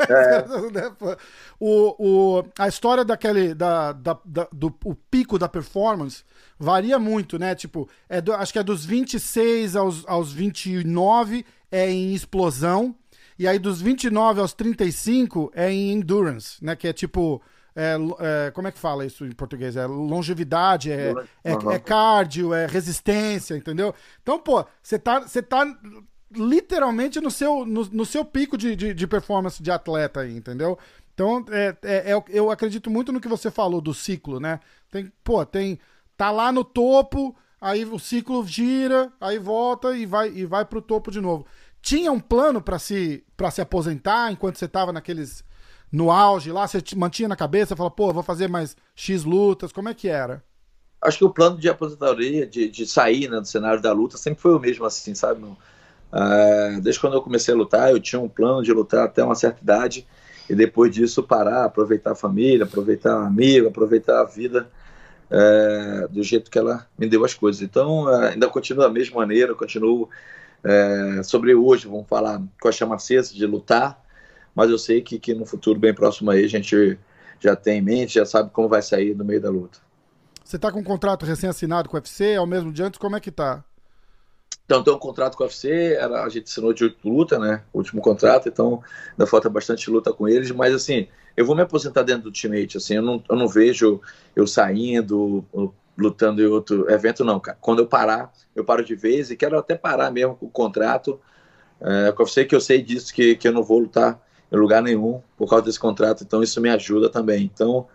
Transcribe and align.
É. 0.09 0.45
o, 1.57 1.95
o, 1.97 2.43
a 2.59 2.67
história 2.67 3.05
daquele, 3.05 3.53
da, 3.53 3.93
da, 3.93 4.19
da, 4.25 4.47
do 4.51 4.75
o 4.83 4.93
pico 4.93 5.39
da 5.39 5.47
performance 5.47 6.23
varia 6.59 6.99
muito, 6.99 7.39
né? 7.39 7.55
Tipo, 7.55 7.89
é 8.09 8.19
do, 8.19 8.33
acho 8.33 8.51
que 8.51 8.59
é 8.59 8.63
dos 8.63 8.85
26 8.85 9.77
aos, 9.77 10.05
aos 10.05 10.33
29 10.33 11.45
é 11.71 11.89
em 11.89 12.13
explosão, 12.13 12.93
e 13.39 13.47
aí 13.47 13.57
dos 13.57 13.81
29 13.81 14.41
aos 14.41 14.53
35 14.53 15.51
é 15.55 15.71
em 15.71 15.93
endurance, 15.93 16.63
né? 16.63 16.75
Que 16.75 16.89
é 16.89 16.93
tipo 16.93 17.41
é, 17.75 17.97
é, 18.19 18.51
como 18.51 18.69
é 18.69 18.71
que 18.71 18.79
fala 18.79 19.05
isso 19.05 19.25
em 19.25 19.31
português? 19.33 19.75
É 19.75 19.85
longevidade, 19.85 20.89
é, 20.91 21.13
é, 21.43 21.51
é, 21.51 21.79
cardio, 21.79 22.53
é 22.53 22.65
resistência, 22.65 23.55
entendeu? 23.55 23.93
Então, 24.23 24.39
pô, 24.39 24.65
você 24.81 24.97
tá, 24.97 25.19
você 25.19 25.41
tá 25.41 25.65
literalmente 26.31 27.19
no 27.19 27.29
seu, 27.29 27.65
no, 27.65 27.85
no 27.85 28.05
seu 28.05 28.23
pico 28.23 28.57
de, 28.57 28.75
de, 28.77 28.93
de, 28.93 29.07
performance 29.07 29.61
de 29.61 29.69
atleta 29.71 30.21
aí, 30.21 30.35
entendeu? 30.35 30.79
Então, 31.13 31.45
é, 31.49 31.75
é, 31.83 32.11
é, 32.11 32.23
eu 32.29 32.49
acredito 32.49 32.89
muito 32.89 33.11
no 33.11 33.19
que 33.19 33.27
você 33.27 33.51
falou 33.51 33.81
do 33.81 33.93
ciclo, 33.93 34.39
né? 34.39 34.59
Tem, 34.89 35.11
pô, 35.23 35.45
tem. 35.45 35.77
Tá 36.15 36.31
lá 36.31 36.51
no 36.53 36.63
topo, 36.63 37.35
aí 37.59 37.83
o 37.83 37.99
ciclo 37.99 38.45
gira, 38.47 39.11
aí 39.19 39.37
volta 39.37 39.97
e 39.97 40.05
vai, 40.05 40.29
e 40.29 40.45
vai 40.45 40.63
pro 40.63 40.81
topo 40.81 41.11
de 41.11 41.19
novo. 41.19 41.45
Tinha 41.81 42.09
um 42.09 42.21
plano 42.21 42.61
para 42.61 42.79
se, 42.79 43.23
pra 43.35 43.51
se 43.51 43.59
aposentar 43.59 44.31
enquanto 44.31 44.57
você 44.57 44.67
tava 44.67 44.93
naqueles 44.93 45.43
no 45.91 46.11
auge 46.11 46.51
lá? 46.51 46.67
Você 46.67 46.81
mantinha 46.95 47.29
na 47.29 47.35
cabeça, 47.35 47.75
fala, 47.75 47.91
pô, 47.91 48.11
vou 48.11 48.23
fazer 48.23 48.47
mais 48.47 48.75
X 48.95 49.23
lutas, 49.23 49.71
como 49.71 49.89
é 49.89 49.93
que 49.93 50.07
era? 50.07 50.43
Acho 51.01 51.19
que 51.19 51.25
o 51.25 51.29
plano 51.29 51.57
de 51.57 51.69
aposentadoria, 51.69 52.47
de, 52.47 52.69
de 52.69 52.87
sair 52.87 53.29
né, 53.29 53.39
do 53.39 53.45
cenário 53.45 53.81
da 53.81 53.91
luta, 53.91 54.17
sempre 54.17 54.41
foi 54.41 54.55
o 54.55 54.59
mesmo 54.59 54.85
assim, 54.85 55.13
sabe? 55.13 55.43
Uh, 55.43 56.81
desde 56.81 56.99
quando 56.99 57.13
eu 57.13 57.21
comecei 57.21 57.53
a 57.53 57.57
lutar, 57.57 57.91
eu 57.91 57.99
tinha 57.99 58.19
um 58.19 58.29
plano 58.29 58.63
de 58.63 58.71
lutar 58.71 59.05
até 59.05 59.23
uma 59.23 59.35
certa 59.35 59.61
idade 59.61 60.07
e 60.49 60.55
depois 60.55 60.93
disso 60.93 61.21
parar, 61.21 61.65
aproveitar 61.65 62.13
a 62.13 62.15
família, 62.15 62.65
aproveitar 62.65 63.21
o 63.21 63.25
amigo, 63.25 63.67
aproveitar 63.67 64.21
a 64.21 64.23
vida 64.23 64.69
uh, 65.29 66.07
do 66.07 66.23
jeito 66.23 66.49
que 66.49 66.57
ela 66.57 66.87
me 66.97 67.07
deu 67.07 67.23
as 67.25 67.33
coisas. 67.33 67.61
Então, 67.61 68.05
uh, 68.05 68.27
ainda 68.31 68.47
continuo 68.47 68.83
da 68.83 68.89
mesma 68.89 69.17
maneira, 69.17 69.53
continuo 69.53 70.09
sobre 71.23 71.53
hoje, 71.53 71.87
vamos 71.87 72.07
falar 72.07 72.41
com 72.59 72.67
a 72.67 72.71
chama 72.71 72.95
acesa 72.95 73.31
de 73.35 73.45
lutar, 73.45 74.03
mas 74.55 74.71
eu 74.71 74.79
sei 74.79 75.01
que, 75.01 75.19
que 75.19 75.33
no 75.33 75.45
futuro 75.45 75.77
bem 75.77 75.93
próximo 75.93 76.31
aí 76.31 76.43
a 76.43 76.49
gente 76.49 76.97
já 77.39 77.55
tem 77.55 77.79
em 77.79 77.81
mente, 77.81 78.15
já 78.15 78.25
sabe 78.25 78.49
como 78.51 78.69
vai 78.69 78.81
sair 78.81 79.13
no 79.13 79.25
meio 79.25 79.41
da 79.41 79.49
luta. 79.49 79.79
Você 80.43 80.55
está 80.55 80.71
com 80.71 80.79
um 80.79 80.83
contrato 80.83 81.25
recém-assinado 81.25 81.89
com 81.89 81.97
o 81.97 81.99
UFC, 81.99 82.35
ao 82.35 82.45
mesmo 82.45 82.71
de 82.71 82.81
antes, 82.81 82.97
como 82.99 83.15
é 83.15 83.19
que 83.19 83.31
tá? 83.31 83.63
Então, 84.65 84.83
tem 84.83 84.93
um 84.93 84.97
contrato 84.97 85.35
com 85.37 85.43
o 85.43 85.47
UFC, 85.47 85.93
era, 85.93 86.23
a 86.23 86.29
gente 86.29 86.45
assinou 86.45 86.73
de 86.73 86.95
luta, 87.03 87.37
né? 87.37 87.61
O 87.73 87.79
último 87.79 88.01
contrato, 88.01 88.47
então 88.47 88.81
ainda 89.11 89.27
falta 89.27 89.49
bastante 89.49 89.89
luta 89.91 90.11
com 90.13 90.27
eles, 90.27 90.49
mas 90.51 90.73
assim, 90.73 91.07
eu 91.35 91.45
vou 91.45 91.55
me 91.55 91.61
aposentar 91.61 92.03
dentro 92.03 92.23
do 92.23 92.27
Ultimate, 92.27 92.77
assim, 92.77 92.95
eu 92.95 93.01
não, 93.01 93.23
eu 93.29 93.35
não 93.35 93.47
vejo 93.47 94.01
eu 94.35 94.47
saindo, 94.47 95.45
lutando 95.97 96.41
em 96.41 96.45
outro 96.45 96.89
evento, 96.89 97.23
não, 97.23 97.39
cara. 97.39 97.57
Quando 97.61 97.79
eu 97.79 97.87
parar, 97.87 98.31
eu 98.55 98.65
paro 98.65 98.83
de 98.83 98.95
vez 98.95 99.29
e 99.29 99.37
quero 99.37 99.57
até 99.57 99.75
parar 99.75 100.09
mesmo 100.11 100.35
com 100.35 100.47
o 100.47 100.49
contrato, 100.49 101.19
é, 101.79 102.11
com 102.11 102.23
o 102.23 102.25
UFC, 102.25 102.45
que 102.45 102.55
eu 102.55 102.61
sei 102.61 102.81
disso, 102.81 103.13
que, 103.13 103.35
que 103.35 103.47
eu 103.47 103.51
não 103.51 103.63
vou 103.63 103.79
lutar 103.79 104.19
em 104.55 104.61
lugar 104.61 104.81
nenhum 104.81 105.21
por 105.37 105.49
causa 105.49 105.65
desse 105.65 105.79
contrato, 105.79 106.23
então 106.23 106.41
isso 106.41 106.59
me 106.61 106.69
ajuda 106.69 107.09
também. 107.09 107.43
Então, 107.53 107.87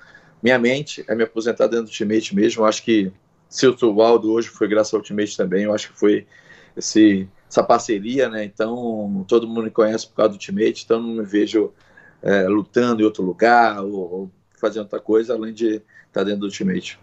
minha 0.43 0.59
mente 0.59 1.05
é 1.09 1.14
me 1.14 1.25
aposentar 1.25 1.67
dentro 1.67 1.85
do 1.85 1.88
Ultimate 1.88 2.35
mesmo. 2.35 2.62
Eu 2.62 2.67
acho 2.67 2.83
que 2.83 3.12
se 3.49 3.67
o 3.67 4.02
Aldo 4.02 4.33
hoje 4.33 4.49
foi 4.49 4.69
graças 4.69 4.95
ao 4.95 5.00
Ultimate 5.00 5.37
também, 5.37 5.64
eu 5.64 5.75
acho 5.75 5.93
que 5.93 5.99
foi 5.99 6.26
esse, 6.76 7.29
essa 7.49 7.62
parceria, 7.62 8.29
né? 8.29 8.45
Então, 8.45 9.25
todo 9.26 9.47
mundo 9.47 9.64
me 9.64 9.71
conhece 9.71 10.07
por 10.07 10.17
causa 10.17 10.31
do 10.31 10.35
Ultimate, 10.35 10.85
então 10.85 11.02
não 11.02 11.14
me 11.14 11.25
vejo 11.25 11.73
é, 12.23 12.47
lutando 12.47 13.02
em 13.02 13.05
outro 13.05 13.25
lugar 13.25 13.83
ou, 13.83 13.93
ou, 13.93 14.31
fazendo 14.59 14.83
outra 14.83 15.00
coisa 15.00 15.35
além 15.35 15.52
de 15.52 15.83
estar 16.07 16.23
dentro 16.23 16.40
do 16.40 16.47
Ultimate. 16.47 16.99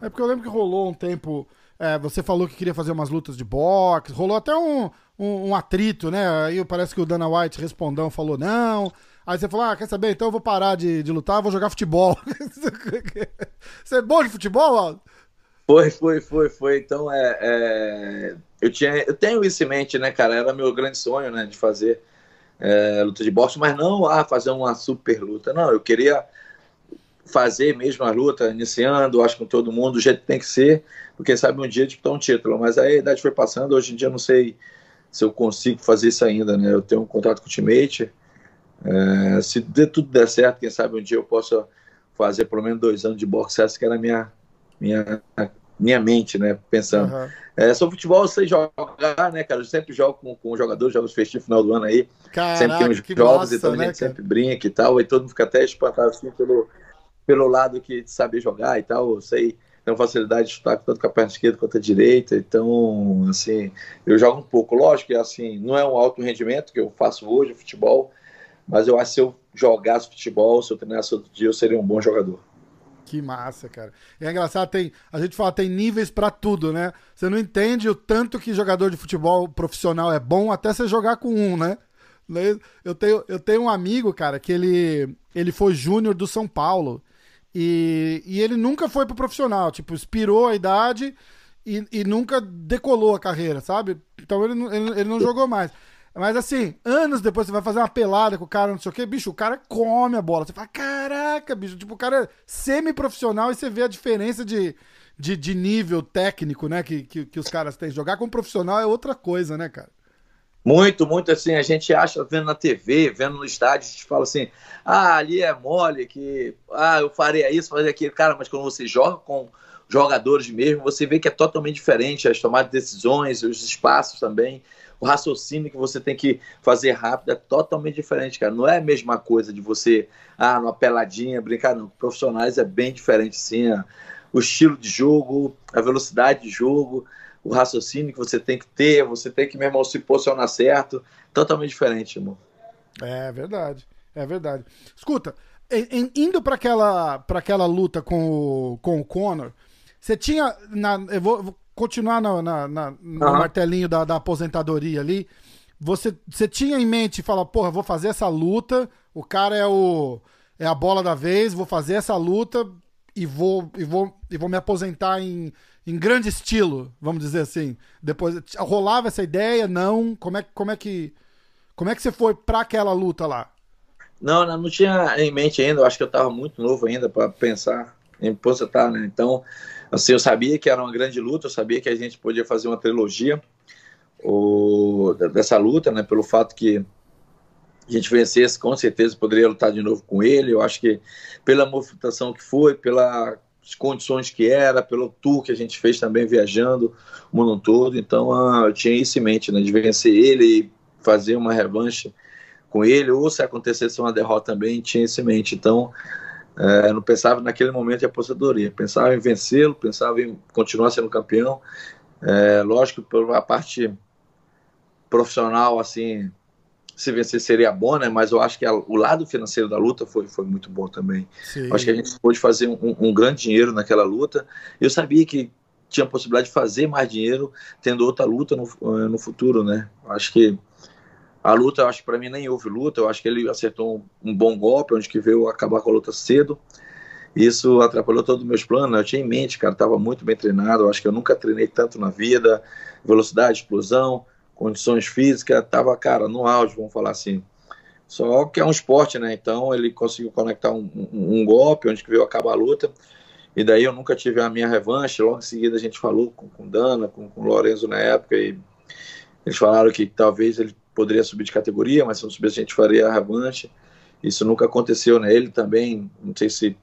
É 0.00 0.08
porque 0.08 0.22
eu 0.22 0.26
lembro 0.26 0.44
que 0.44 0.48
rolou 0.48 0.88
um 0.88 0.94
tempo. 0.94 1.46
É, 1.78 1.98
você 1.98 2.22
falou 2.22 2.46
que 2.46 2.54
queria 2.54 2.74
fazer 2.74 2.92
umas 2.92 3.08
lutas 3.08 3.36
de 3.36 3.44
boxe, 3.44 4.12
rolou 4.12 4.36
até 4.36 4.54
um, 4.54 4.90
um, 5.20 5.50
um, 5.50 5.54
atrito, 5.54 6.10
né? 6.10 6.26
Aí 6.46 6.64
parece 6.64 6.94
que 6.94 7.00
o 7.00 7.06
Dana 7.06 7.28
White 7.28 7.60
respondeu, 7.60 8.08
falou 8.08 8.38
não. 8.38 8.90
Aí 9.26 9.38
você 9.38 9.48
falou, 9.48 9.66
ah, 9.66 9.76
quer 9.76 9.86
saber? 9.86 10.12
Então 10.12 10.28
eu 10.28 10.32
vou 10.32 10.40
parar 10.40 10.76
de, 10.76 11.02
de 11.02 11.12
lutar, 11.12 11.42
vou 11.42 11.52
jogar 11.52 11.68
futebol. 11.68 12.18
você 13.84 13.96
é 13.96 14.02
bom 14.02 14.22
de 14.24 14.30
futebol, 14.30 14.78
Aldo? 14.78 15.00
Foi, 15.66 15.90
foi, 15.90 16.20
foi, 16.20 16.48
foi. 16.48 16.78
Então, 16.78 17.12
é, 17.12 17.38
é, 17.40 18.36
eu, 18.60 18.72
tinha, 18.72 19.04
eu 19.06 19.14
tenho 19.14 19.44
isso 19.44 19.62
em 19.62 19.66
mente, 19.66 19.98
né, 19.98 20.10
cara? 20.10 20.34
Era 20.34 20.54
meu 20.54 20.72
grande 20.74 20.96
sonho, 20.96 21.30
né, 21.30 21.44
de 21.44 21.56
fazer 21.56 22.00
é, 22.58 23.02
luta 23.04 23.22
de 23.22 23.30
boxe, 23.30 23.58
mas 23.58 23.76
não 23.76 24.06
ah, 24.06 24.24
fazer 24.24 24.50
uma 24.50 24.74
super 24.74 25.20
luta. 25.20 25.52
Não, 25.52 25.70
eu 25.70 25.78
queria 25.78 26.24
fazer 27.26 27.76
mesmo 27.76 28.04
a 28.04 28.10
luta, 28.10 28.48
iniciando, 28.48 29.22
acho 29.22 29.36
que 29.36 29.44
com 29.44 29.48
todo 29.48 29.70
mundo, 29.70 29.92
do 29.92 30.00
jeito 30.00 30.22
que 30.22 30.26
tem 30.26 30.38
que 30.38 30.46
ser, 30.46 30.82
porque 31.16 31.36
sabe 31.36 31.60
um 31.60 31.68
dia 31.68 31.86
disputar 31.86 32.12
um 32.12 32.18
título. 32.18 32.58
Mas 32.58 32.78
aí 32.78 32.94
a 32.94 32.98
idade 32.98 33.22
foi 33.22 33.30
passando, 33.30 33.76
hoje 33.76 33.92
em 33.92 33.96
dia 33.96 34.08
eu 34.08 34.12
não 34.12 34.18
sei 34.18 34.56
se 35.10 35.24
eu 35.24 35.32
consigo 35.32 35.82
fazer 35.82 36.08
isso 36.08 36.24
ainda, 36.24 36.56
né? 36.56 36.72
Eu 36.72 36.80
tenho 36.80 37.02
um 37.02 37.06
contrato 37.06 37.40
com 37.40 37.46
o 37.46 37.48
Ultimate. 37.48 38.10
É, 38.84 39.42
se 39.42 39.60
de, 39.60 39.86
tudo 39.86 40.08
der 40.08 40.28
certo, 40.28 40.60
quem 40.60 40.70
sabe 40.70 40.98
um 40.98 41.02
dia 41.02 41.16
eu 41.16 41.24
possa 41.24 41.66
fazer 42.14 42.44
pelo 42.46 42.62
menos 42.62 42.80
dois 42.80 43.04
anos 43.04 43.18
de 43.18 43.26
boxe, 43.26 43.62
essa 43.62 43.78
que 43.78 43.84
era 43.84 43.96
a 43.96 43.98
minha, 43.98 44.32
minha, 44.80 45.22
minha 45.78 46.00
mente, 46.00 46.38
né? 46.38 46.58
Pensando. 46.70 47.14
Uhum. 47.14 47.28
É, 47.56 47.74
sobre 47.74 47.96
futebol, 47.96 48.22
eu 48.22 48.28
sei 48.28 48.46
jogar, 48.46 49.32
né, 49.32 49.42
cara? 49.42 49.60
Eu 49.60 49.64
sempre 49.64 49.92
jogo 49.92 50.14
com, 50.14 50.34
com 50.34 50.56
jogadores, 50.56 50.94
jogos 50.94 51.12
festivos 51.12 51.44
final 51.44 51.62
do 51.62 51.74
ano 51.74 51.86
aí. 51.86 52.08
Caraca, 52.32 52.56
sempre 52.56 52.78
tem 52.78 52.88
uns 52.88 53.02
jogos, 53.18 53.52
então 53.52 53.76
né, 53.76 53.84
a 53.84 53.86
gente 53.88 53.98
cara? 53.98 54.10
sempre 54.10 54.22
brinca 54.22 54.66
e 54.66 54.70
tal. 54.70 54.96
Aí 54.96 55.04
todo 55.04 55.22
mundo 55.22 55.30
fica 55.30 55.44
até 55.44 55.64
espantado 55.64 56.10
assim 56.10 56.30
pelo, 56.30 56.68
pelo 57.26 57.48
lado 57.48 57.80
que 57.80 58.02
sabe 58.06 58.40
jogar 58.40 58.78
e 58.78 58.82
tal. 58.82 59.14
Eu 59.14 59.20
sei 59.20 59.58
tenho 59.90 59.96
facilidade 59.96 60.48
de 60.48 60.54
chutar 60.54 60.76
tanto 60.78 61.00
com 61.00 61.06
a 61.06 61.10
perna 61.10 61.30
esquerda 61.30 61.58
quanto 61.58 61.76
a 61.76 61.80
direita, 61.80 62.36
então, 62.36 63.26
assim, 63.28 63.72
eu 64.06 64.18
jogo 64.18 64.40
um 64.40 64.42
pouco. 64.42 64.74
Lógico 64.74 65.08
que, 65.08 65.14
assim, 65.14 65.58
não 65.58 65.76
é 65.76 65.84
um 65.84 65.96
alto 65.96 66.22
rendimento 66.22 66.72
que 66.72 66.80
eu 66.80 66.92
faço 66.96 67.28
hoje, 67.28 67.54
futebol, 67.54 68.10
mas 68.66 68.86
eu 68.86 68.98
acho 68.98 69.10
que 69.10 69.14
se 69.14 69.20
eu 69.20 69.34
jogasse 69.54 70.08
futebol, 70.08 70.62
se 70.62 70.72
eu 70.72 70.76
treinasse 70.76 71.14
outro 71.14 71.30
dia, 71.32 71.48
eu 71.48 71.52
seria 71.52 71.78
um 71.78 71.86
bom 71.86 72.00
jogador. 72.00 72.38
Que 73.04 73.20
massa, 73.20 73.68
cara. 73.68 73.92
E 74.20 74.24
é 74.24 74.30
engraçado, 74.30 74.68
tem, 74.68 74.92
a 75.12 75.20
gente 75.20 75.34
fala, 75.34 75.50
tem 75.50 75.68
níveis 75.68 76.10
para 76.10 76.30
tudo, 76.30 76.72
né? 76.72 76.92
Você 77.12 77.28
não 77.28 77.38
entende 77.38 77.88
o 77.88 77.94
tanto 77.94 78.38
que 78.38 78.54
jogador 78.54 78.90
de 78.90 78.96
futebol 78.96 79.48
profissional 79.48 80.12
é 80.12 80.20
bom 80.20 80.52
até 80.52 80.72
você 80.72 80.86
jogar 80.86 81.16
com 81.16 81.34
um, 81.34 81.56
né? 81.56 81.76
Eu 82.84 82.94
tenho, 82.94 83.24
eu 83.26 83.40
tenho 83.40 83.62
um 83.62 83.68
amigo, 83.68 84.14
cara, 84.14 84.38
que 84.38 84.52
ele, 84.52 85.16
ele 85.34 85.50
foi 85.50 85.74
júnior 85.74 86.14
do 86.14 86.28
São 86.28 86.46
Paulo. 86.46 87.02
E, 87.54 88.22
e 88.24 88.40
ele 88.40 88.56
nunca 88.56 88.88
foi 88.88 89.06
pro 89.06 89.14
profissional, 89.14 89.70
tipo, 89.70 89.94
expirou 89.94 90.46
a 90.46 90.54
idade 90.54 91.14
e, 91.66 91.84
e 91.90 92.04
nunca 92.04 92.40
decolou 92.40 93.14
a 93.14 93.20
carreira, 93.20 93.60
sabe? 93.60 94.00
Então 94.20 94.44
ele, 94.44 94.62
ele, 94.74 95.00
ele 95.00 95.08
não 95.08 95.20
jogou 95.20 95.46
mais. 95.48 95.70
Mas 96.14 96.36
assim, 96.36 96.74
anos 96.84 97.20
depois 97.20 97.46
você 97.46 97.52
vai 97.52 97.62
fazer 97.62 97.78
uma 97.78 97.88
pelada 97.88 98.36
com 98.36 98.44
o 98.44 98.48
cara, 98.48 98.72
não 98.72 98.78
sei 98.78 98.90
o 98.90 98.92
que, 98.92 99.06
bicho, 99.06 99.30
o 99.30 99.34
cara 99.34 99.60
come 99.68 100.16
a 100.16 100.22
bola. 100.22 100.44
Você 100.44 100.52
fala, 100.52 100.66
caraca, 100.66 101.54
bicho, 101.54 101.76
tipo, 101.76 101.94
o 101.94 101.96
cara 101.96 102.24
é 102.24 102.28
semi-profissional 102.46 103.50
e 103.50 103.54
você 103.54 103.70
vê 103.70 103.82
a 103.82 103.88
diferença 103.88 104.44
de, 104.44 104.74
de, 105.18 105.36
de 105.36 105.54
nível 105.54 106.02
técnico, 106.02 106.68
né, 106.68 106.82
que, 106.82 107.02
que, 107.04 107.26
que, 107.26 107.38
os 107.38 107.48
caras 107.48 107.76
têm. 107.76 107.90
Jogar 107.90 108.16
como 108.16 108.30
profissional 108.30 108.80
é 108.80 108.86
outra 108.86 109.14
coisa, 109.14 109.56
né, 109.56 109.68
cara? 109.68 109.90
Muito, 110.64 111.06
muito 111.06 111.32
assim, 111.32 111.54
a 111.54 111.62
gente 111.62 111.92
acha, 111.94 112.22
vendo 112.24 112.44
na 112.44 112.54
TV, 112.54 113.10
vendo 113.10 113.38
no 113.38 113.44
estádio, 113.44 113.88
a 113.88 113.92
gente 113.92 114.04
fala 114.04 114.24
assim, 114.24 114.48
ah, 114.84 115.16
ali 115.16 115.42
é 115.42 115.54
mole, 115.54 116.06
que, 116.06 116.54
ah, 116.72 117.00
eu 117.00 117.10
faria 117.10 117.50
isso, 117.50 117.70
faria 117.70 117.90
aquilo. 117.90 118.12
Cara, 118.12 118.36
mas 118.38 118.48
quando 118.48 118.64
você 118.64 118.86
joga 118.86 119.16
com 119.16 119.48
jogadores 119.88 120.50
mesmo, 120.50 120.82
você 120.82 121.06
vê 121.06 121.18
que 121.18 121.28
é 121.28 121.30
totalmente 121.30 121.76
diferente, 121.76 122.28
as 122.28 122.38
tomadas 122.38 122.70
de 122.70 122.78
decisões, 122.78 123.42
os 123.42 123.64
espaços 123.64 124.20
também 124.20 124.62
o 125.00 125.06
raciocínio 125.06 125.70
que 125.70 125.76
você 125.76 125.98
tem 125.98 126.14
que 126.14 126.38
fazer 126.60 126.92
rápido 126.92 127.32
é 127.32 127.34
totalmente 127.34 127.94
diferente, 127.96 128.38
cara. 128.38 128.52
Não 128.52 128.68
é 128.68 128.76
a 128.76 128.82
mesma 128.82 129.18
coisa 129.18 129.52
de 129.52 129.60
você, 129.60 130.08
ah, 130.36 130.60
numa 130.60 130.74
peladinha, 130.74 131.40
brincar, 131.40 131.74
não. 131.74 131.88
Profissionais 131.88 132.58
é 132.58 132.64
bem 132.64 132.92
diferente, 132.92 133.36
sim. 133.36 133.72
O 134.30 134.38
estilo 134.38 134.76
de 134.76 134.88
jogo, 134.88 135.56
a 135.72 135.80
velocidade 135.80 136.42
de 136.42 136.50
jogo, 136.50 137.06
o 137.42 137.52
raciocínio 137.52 138.12
que 138.12 138.18
você 138.18 138.38
tem 138.38 138.58
que 138.58 138.66
ter, 138.66 139.04
você 139.04 139.30
tem 139.30 139.48
que, 139.48 139.56
meu 139.56 139.68
irmão, 139.68 139.82
se 139.84 139.98
posicionar 139.98 140.48
certo. 140.48 141.02
Totalmente 141.32 141.70
diferente, 141.70 142.18
irmão. 142.18 142.36
É 143.00 143.32
verdade, 143.32 143.86
é 144.14 144.26
verdade. 144.26 144.64
Escuta, 144.96 145.34
indo 146.14 146.42
para 146.42 146.56
aquela, 146.56 147.24
aquela 147.28 147.66
luta 147.66 148.02
com 148.02 148.72
o, 148.72 148.78
com 148.78 149.00
o 149.00 149.04
Conor, 149.04 149.52
você 150.00 150.16
tinha. 150.16 150.54
Na, 150.70 150.98
eu 151.10 151.20
vou, 151.20 151.56
continuar 151.80 152.20
na, 152.20 152.42
na, 152.42 152.68
na 152.68 152.90
no 153.00 153.26
uhum. 153.26 153.32
martelinho 153.38 153.88
da, 153.88 154.04
da, 154.04 154.16
aposentadoria 154.16 155.00
ali, 155.00 155.26
você, 155.80 156.14
você 156.28 156.46
tinha 156.46 156.78
em 156.78 156.84
mente 156.84 157.22
falar, 157.22 157.46
porra, 157.46 157.70
vou 157.70 157.82
fazer 157.82 158.08
essa 158.08 158.28
luta, 158.28 158.86
o 159.14 159.24
cara 159.24 159.56
é 159.56 159.66
o 159.66 160.20
é 160.58 160.66
a 160.66 160.74
bola 160.74 161.02
da 161.02 161.14
vez, 161.14 161.54
vou 161.54 161.64
fazer 161.64 161.94
essa 161.94 162.14
luta 162.16 162.68
e 163.16 163.24
vou 163.24 163.70
e 163.78 163.84
vou 163.84 164.14
e 164.30 164.36
vou 164.36 164.48
me 164.48 164.58
aposentar 164.58 165.20
em, 165.20 165.50
em 165.86 165.98
grande 165.98 166.28
estilo, 166.28 166.92
vamos 167.00 167.22
dizer 167.22 167.40
assim. 167.40 167.76
Depois 168.02 168.36
rolava 168.58 169.08
essa 169.08 169.22
ideia, 169.22 169.66
não? 169.66 170.14
Como 170.14 170.38
é 170.38 170.44
como 170.54 170.70
é 170.70 170.76
que 170.76 171.14
como 171.74 171.90
é 171.90 171.94
que 171.94 172.02
você 172.02 172.12
foi 172.12 172.34
para 172.34 172.60
aquela 172.60 172.92
luta 172.92 173.26
lá? 173.26 173.50
Não, 174.20 174.46
não, 174.46 174.68
tinha 174.68 175.16
em 175.18 175.32
mente 175.32 175.62
ainda, 175.62 175.80
eu 175.80 175.86
acho 175.86 175.96
que 175.96 176.02
eu 176.02 176.06
estava 176.06 176.28
muito 176.28 176.60
novo 176.60 176.86
ainda 176.86 177.08
para 177.08 177.30
pensar 177.30 177.96
em 178.20 178.28
aposentar, 178.28 178.90
né? 178.90 179.06
Então, 179.06 179.42
Assim, 179.90 180.12
eu 180.12 180.18
sabia 180.20 180.58
que 180.58 180.70
era 180.70 180.80
uma 180.80 180.92
grande 180.92 181.20
luta, 181.20 181.46
eu 181.46 181.50
sabia 181.50 181.80
que 181.80 181.88
a 181.88 181.96
gente 181.96 182.16
podia 182.16 182.44
fazer 182.44 182.68
uma 182.68 182.76
trilogia 182.76 183.42
o, 184.22 185.14
dessa 185.32 185.58
luta, 185.58 185.90
né? 185.90 186.02
Pelo 186.02 186.22
fato 186.22 186.54
que 186.54 186.78
a 187.88 187.92
gente 187.92 188.08
vencesse, 188.08 188.58
com 188.58 188.76
certeza 188.76 189.16
poderia 189.16 189.48
lutar 189.48 189.72
de 189.72 189.82
novo 189.82 190.02
com 190.06 190.22
ele. 190.22 190.52
Eu 190.52 190.62
acho 190.62 190.80
que 190.80 191.00
pela 191.44 191.66
movimentação 191.66 192.32
que 192.32 192.42
foi, 192.42 192.74
pelas 192.74 193.36
condições 193.78 194.30
que 194.30 194.48
era, 194.50 194.82
pelo 194.82 195.14
tour 195.20 195.42
que 195.42 195.52
a 195.52 195.56
gente 195.56 195.78
fez 195.78 195.98
também 195.98 196.26
viajando 196.26 196.94
o 197.32 197.36
mundo 197.36 197.58
todo. 197.58 197.98
Então 197.98 198.28
uh, 198.28 198.66
eu 198.66 198.72
tinha 198.72 198.94
isso 198.94 199.18
em 199.18 199.22
mente, 199.22 199.52
né? 199.52 199.60
De 199.60 199.72
vencer 199.72 200.12
ele 200.12 200.44
e 200.44 200.70
fazer 201.00 201.36
uma 201.36 201.52
revanche 201.52 202.14
com 202.68 202.84
ele, 202.84 203.10
ou 203.10 203.28
se 203.28 203.42
acontecesse 203.42 204.00
uma 204.00 204.12
derrota 204.12 204.52
também, 204.52 204.80
tinha 204.80 205.04
isso 205.04 205.20
em 205.20 205.24
mente. 205.24 205.54
Então 205.54 205.92
é, 206.56 206.92
não 206.92 207.02
pensava 207.02 207.40
naquele 207.40 207.70
momento 207.70 208.02
em 208.02 208.06
aposentadoria, 208.06 208.70
pensava 208.70 209.14
em 209.14 209.18
vencê-lo, 209.18 209.74
pensava 209.74 210.20
em 210.20 210.38
continuar 210.52 210.90
sendo 210.90 211.08
campeão. 211.08 211.60
É, 212.22 212.62
lógico, 212.62 213.02
pela 213.02 213.40
parte 213.40 213.92
profissional, 215.08 215.80
assim, 215.80 216.30
se 217.00 217.10
vencer 217.12 217.40
seria 217.40 217.72
bom, 217.72 217.96
né? 217.98 218.10
Mas 218.10 218.30
eu 218.30 218.42
acho 218.42 218.58
que 218.58 218.66
a, 218.66 218.74
o 218.74 218.94
lado 218.94 219.26
financeiro 219.26 219.68
da 219.68 219.78
luta 219.78 220.04
foi, 220.04 220.28
foi 220.28 220.44
muito 220.44 220.68
bom 220.68 220.86
também. 220.86 221.26
Sim. 221.42 221.72
Acho 221.72 221.86
que 221.86 221.90
a 221.90 221.94
gente 221.94 222.20
pôde 222.20 222.38
fazer 222.38 222.68
um, 222.68 222.96
um, 223.00 223.14
grande 223.14 223.42
dinheiro 223.42 223.72
naquela 223.72 224.04
luta. 224.04 224.46
Eu 224.78 224.90
sabia 224.90 225.24
que 225.24 225.50
tinha 225.88 226.04
a 226.04 226.08
possibilidade 226.08 226.48
de 226.48 226.52
fazer 226.52 226.86
mais 226.86 227.08
dinheiro 227.08 227.52
tendo 227.80 228.04
outra 228.04 228.26
luta 228.26 228.54
no, 228.54 229.08
no 229.08 229.18
futuro, 229.18 229.64
né? 229.64 229.88
Acho 230.08 230.30
que 230.30 230.58
a 231.42 231.54
luta, 231.54 231.86
acho 231.86 232.00
que 232.00 232.04
para 232.04 232.18
mim 232.18 232.28
nem 232.28 232.50
houve 232.50 232.68
luta, 232.68 233.00
eu 233.00 233.08
acho 233.08 233.22
que 233.22 233.28
ele 233.28 233.48
acertou 233.48 233.96
um, 233.96 234.30
um, 234.30 234.36
bom 234.36 234.58
golpe, 234.58 234.94
onde 234.94 235.08
que 235.08 235.18
veio 235.18 235.48
acabar 235.48 235.80
com 235.80 235.88
a 235.88 235.94
luta 235.94 236.12
cedo. 236.12 236.58
Isso 237.34 237.80
atrapalhou 237.80 238.22
todos 238.22 238.42
os 238.42 238.48
meus 238.48 238.62
planos, 238.62 238.98
eu 238.98 239.04
tinha 239.04 239.22
em 239.22 239.26
mente, 239.26 239.58
cara, 239.58 239.72
estava 239.72 239.98
muito 239.98 240.22
bem 240.22 240.36
treinado, 240.36 240.82
eu 240.82 240.90
acho 240.90 241.00
que 241.00 241.08
eu 241.08 241.12
nunca 241.12 241.34
treinei 241.34 241.66
tanto 241.66 241.98
na 241.98 242.10
vida, 242.10 242.62
velocidade, 243.02 243.60
explosão, 243.60 244.26
condições 244.60 245.06
físicas, 245.06 245.64
tava, 245.70 245.96
cara, 245.96 246.28
no 246.28 246.46
auge, 246.46 246.76
vamos 246.76 246.92
falar 246.92 247.12
assim. 247.12 247.42
Só 248.06 248.44
que 248.44 248.60
é 248.60 248.64
um 248.64 248.70
esporte, 248.70 249.18
né? 249.18 249.32
Então 249.32 249.74
ele 249.74 249.90
conseguiu 249.90 250.30
conectar 250.30 250.70
um, 250.70 250.86
um, 250.94 251.40
um 251.40 251.44
golpe, 251.46 251.88
onde 251.88 252.04
que 252.04 252.10
veio 252.10 252.22
acabar 252.22 252.52
a 252.52 252.56
luta. 252.56 252.92
E 253.56 253.64
daí 253.64 253.84
eu 253.84 253.92
nunca 253.92 254.14
tive 254.14 254.38
a 254.38 254.50
minha 254.50 254.68
revanche. 254.68 255.22
Logo 255.22 255.38
em 255.38 255.42
seguida 255.42 255.76
a 255.76 255.80
gente 255.80 255.98
falou 255.98 256.30
com, 256.36 256.46
com 256.46 256.68
Dana, 256.68 257.08
com, 257.08 257.30
com 257.30 257.42
Lorenzo 257.42 257.88
na 257.88 257.98
época, 257.98 258.36
e 258.36 258.58
eles 259.46 259.56
falaram 259.56 259.90
que 259.90 260.04
talvez 260.04 260.58
ele 260.58 260.76
poderia 260.94 261.24
subir 261.24 261.44
de 261.44 261.52
categoria, 261.52 262.04
mas 262.04 262.18
se 262.18 262.24
não 262.24 262.30
subisse 262.30 262.60
a 262.60 262.62
gente 262.62 262.74
faria 262.74 263.08
a 263.08 263.12
revanche. 263.14 263.70
Isso 264.22 264.44
nunca 264.44 264.66
aconteceu, 264.66 265.18
né? 265.18 265.32
Ele 265.32 265.48
também, 265.48 266.10
não 266.22 266.36
sei 266.36 266.50
se 266.50 266.76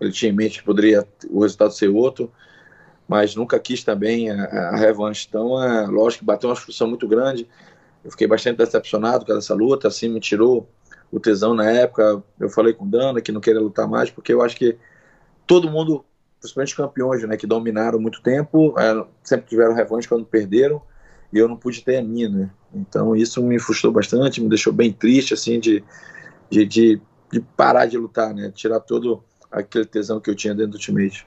ele 0.00 0.12
tinha 0.12 0.32
em 0.32 0.34
mente 0.34 0.60
que 0.60 0.64
poderia 0.64 1.06
o 1.28 1.42
resultado 1.42 1.74
ser 1.74 1.88
outro, 1.88 2.32
mas 3.08 3.34
nunca 3.34 3.58
quis 3.58 3.82
também 3.82 4.30
a, 4.30 4.44
a 4.44 4.76
revanche. 4.76 5.26
Então, 5.28 5.60
é, 5.62 5.86
lógico 5.86 6.20
que 6.20 6.26
bateu 6.26 6.50
uma 6.50 6.54
frustração 6.54 6.86
muito 6.86 7.08
grande. 7.08 7.48
Eu 8.04 8.10
fiquei 8.10 8.26
bastante 8.26 8.58
decepcionado 8.58 9.24
com 9.24 9.32
essa 9.32 9.54
luta, 9.54 9.88
assim, 9.88 10.08
me 10.08 10.20
tirou 10.20 10.68
o 11.10 11.18
tesão 11.18 11.54
na 11.54 11.70
época. 11.70 12.22
Eu 12.38 12.50
falei 12.50 12.74
com 12.74 12.84
o 12.84 12.88
Dana 12.88 13.22
que 13.22 13.32
não 13.32 13.40
queria 13.40 13.60
lutar 13.60 13.88
mais, 13.88 14.10
porque 14.10 14.32
eu 14.32 14.42
acho 14.42 14.54
que 14.54 14.76
todo 15.46 15.70
mundo, 15.70 16.04
principalmente 16.38 16.76
campeões, 16.76 17.26
né, 17.26 17.36
que 17.38 17.46
dominaram 17.46 17.98
muito 17.98 18.22
tempo, 18.22 18.78
é, 18.78 19.04
sempre 19.24 19.48
tiveram 19.48 19.74
revanche 19.74 20.06
quando 20.06 20.26
perderam 20.26 20.82
e 21.32 21.38
eu 21.38 21.48
não 21.48 21.56
pude 21.56 21.82
ter 21.82 21.96
a 21.96 22.02
minha, 22.02 22.28
né? 22.28 22.50
Então 22.74 23.16
isso 23.16 23.42
me 23.42 23.58
frustrou 23.58 23.92
bastante, 23.92 24.40
me 24.40 24.48
deixou 24.48 24.72
bem 24.72 24.92
triste, 24.92 25.32
assim, 25.32 25.58
de, 25.58 25.82
de, 26.50 26.66
de, 26.66 27.00
de 27.32 27.40
parar 27.56 27.86
de 27.86 27.96
lutar, 27.96 28.34
né? 28.34 28.50
Tirar 28.54 28.80
todo 28.80 29.22
aquele 29.50 29.86
tesão 29.86 30.20
que 30.20 30.28
eu 30.28 30.34
tinha 30.34 30.54
dentro 30.54 30.72
do 30.72 30.74
Ultimate. 30.74 31.26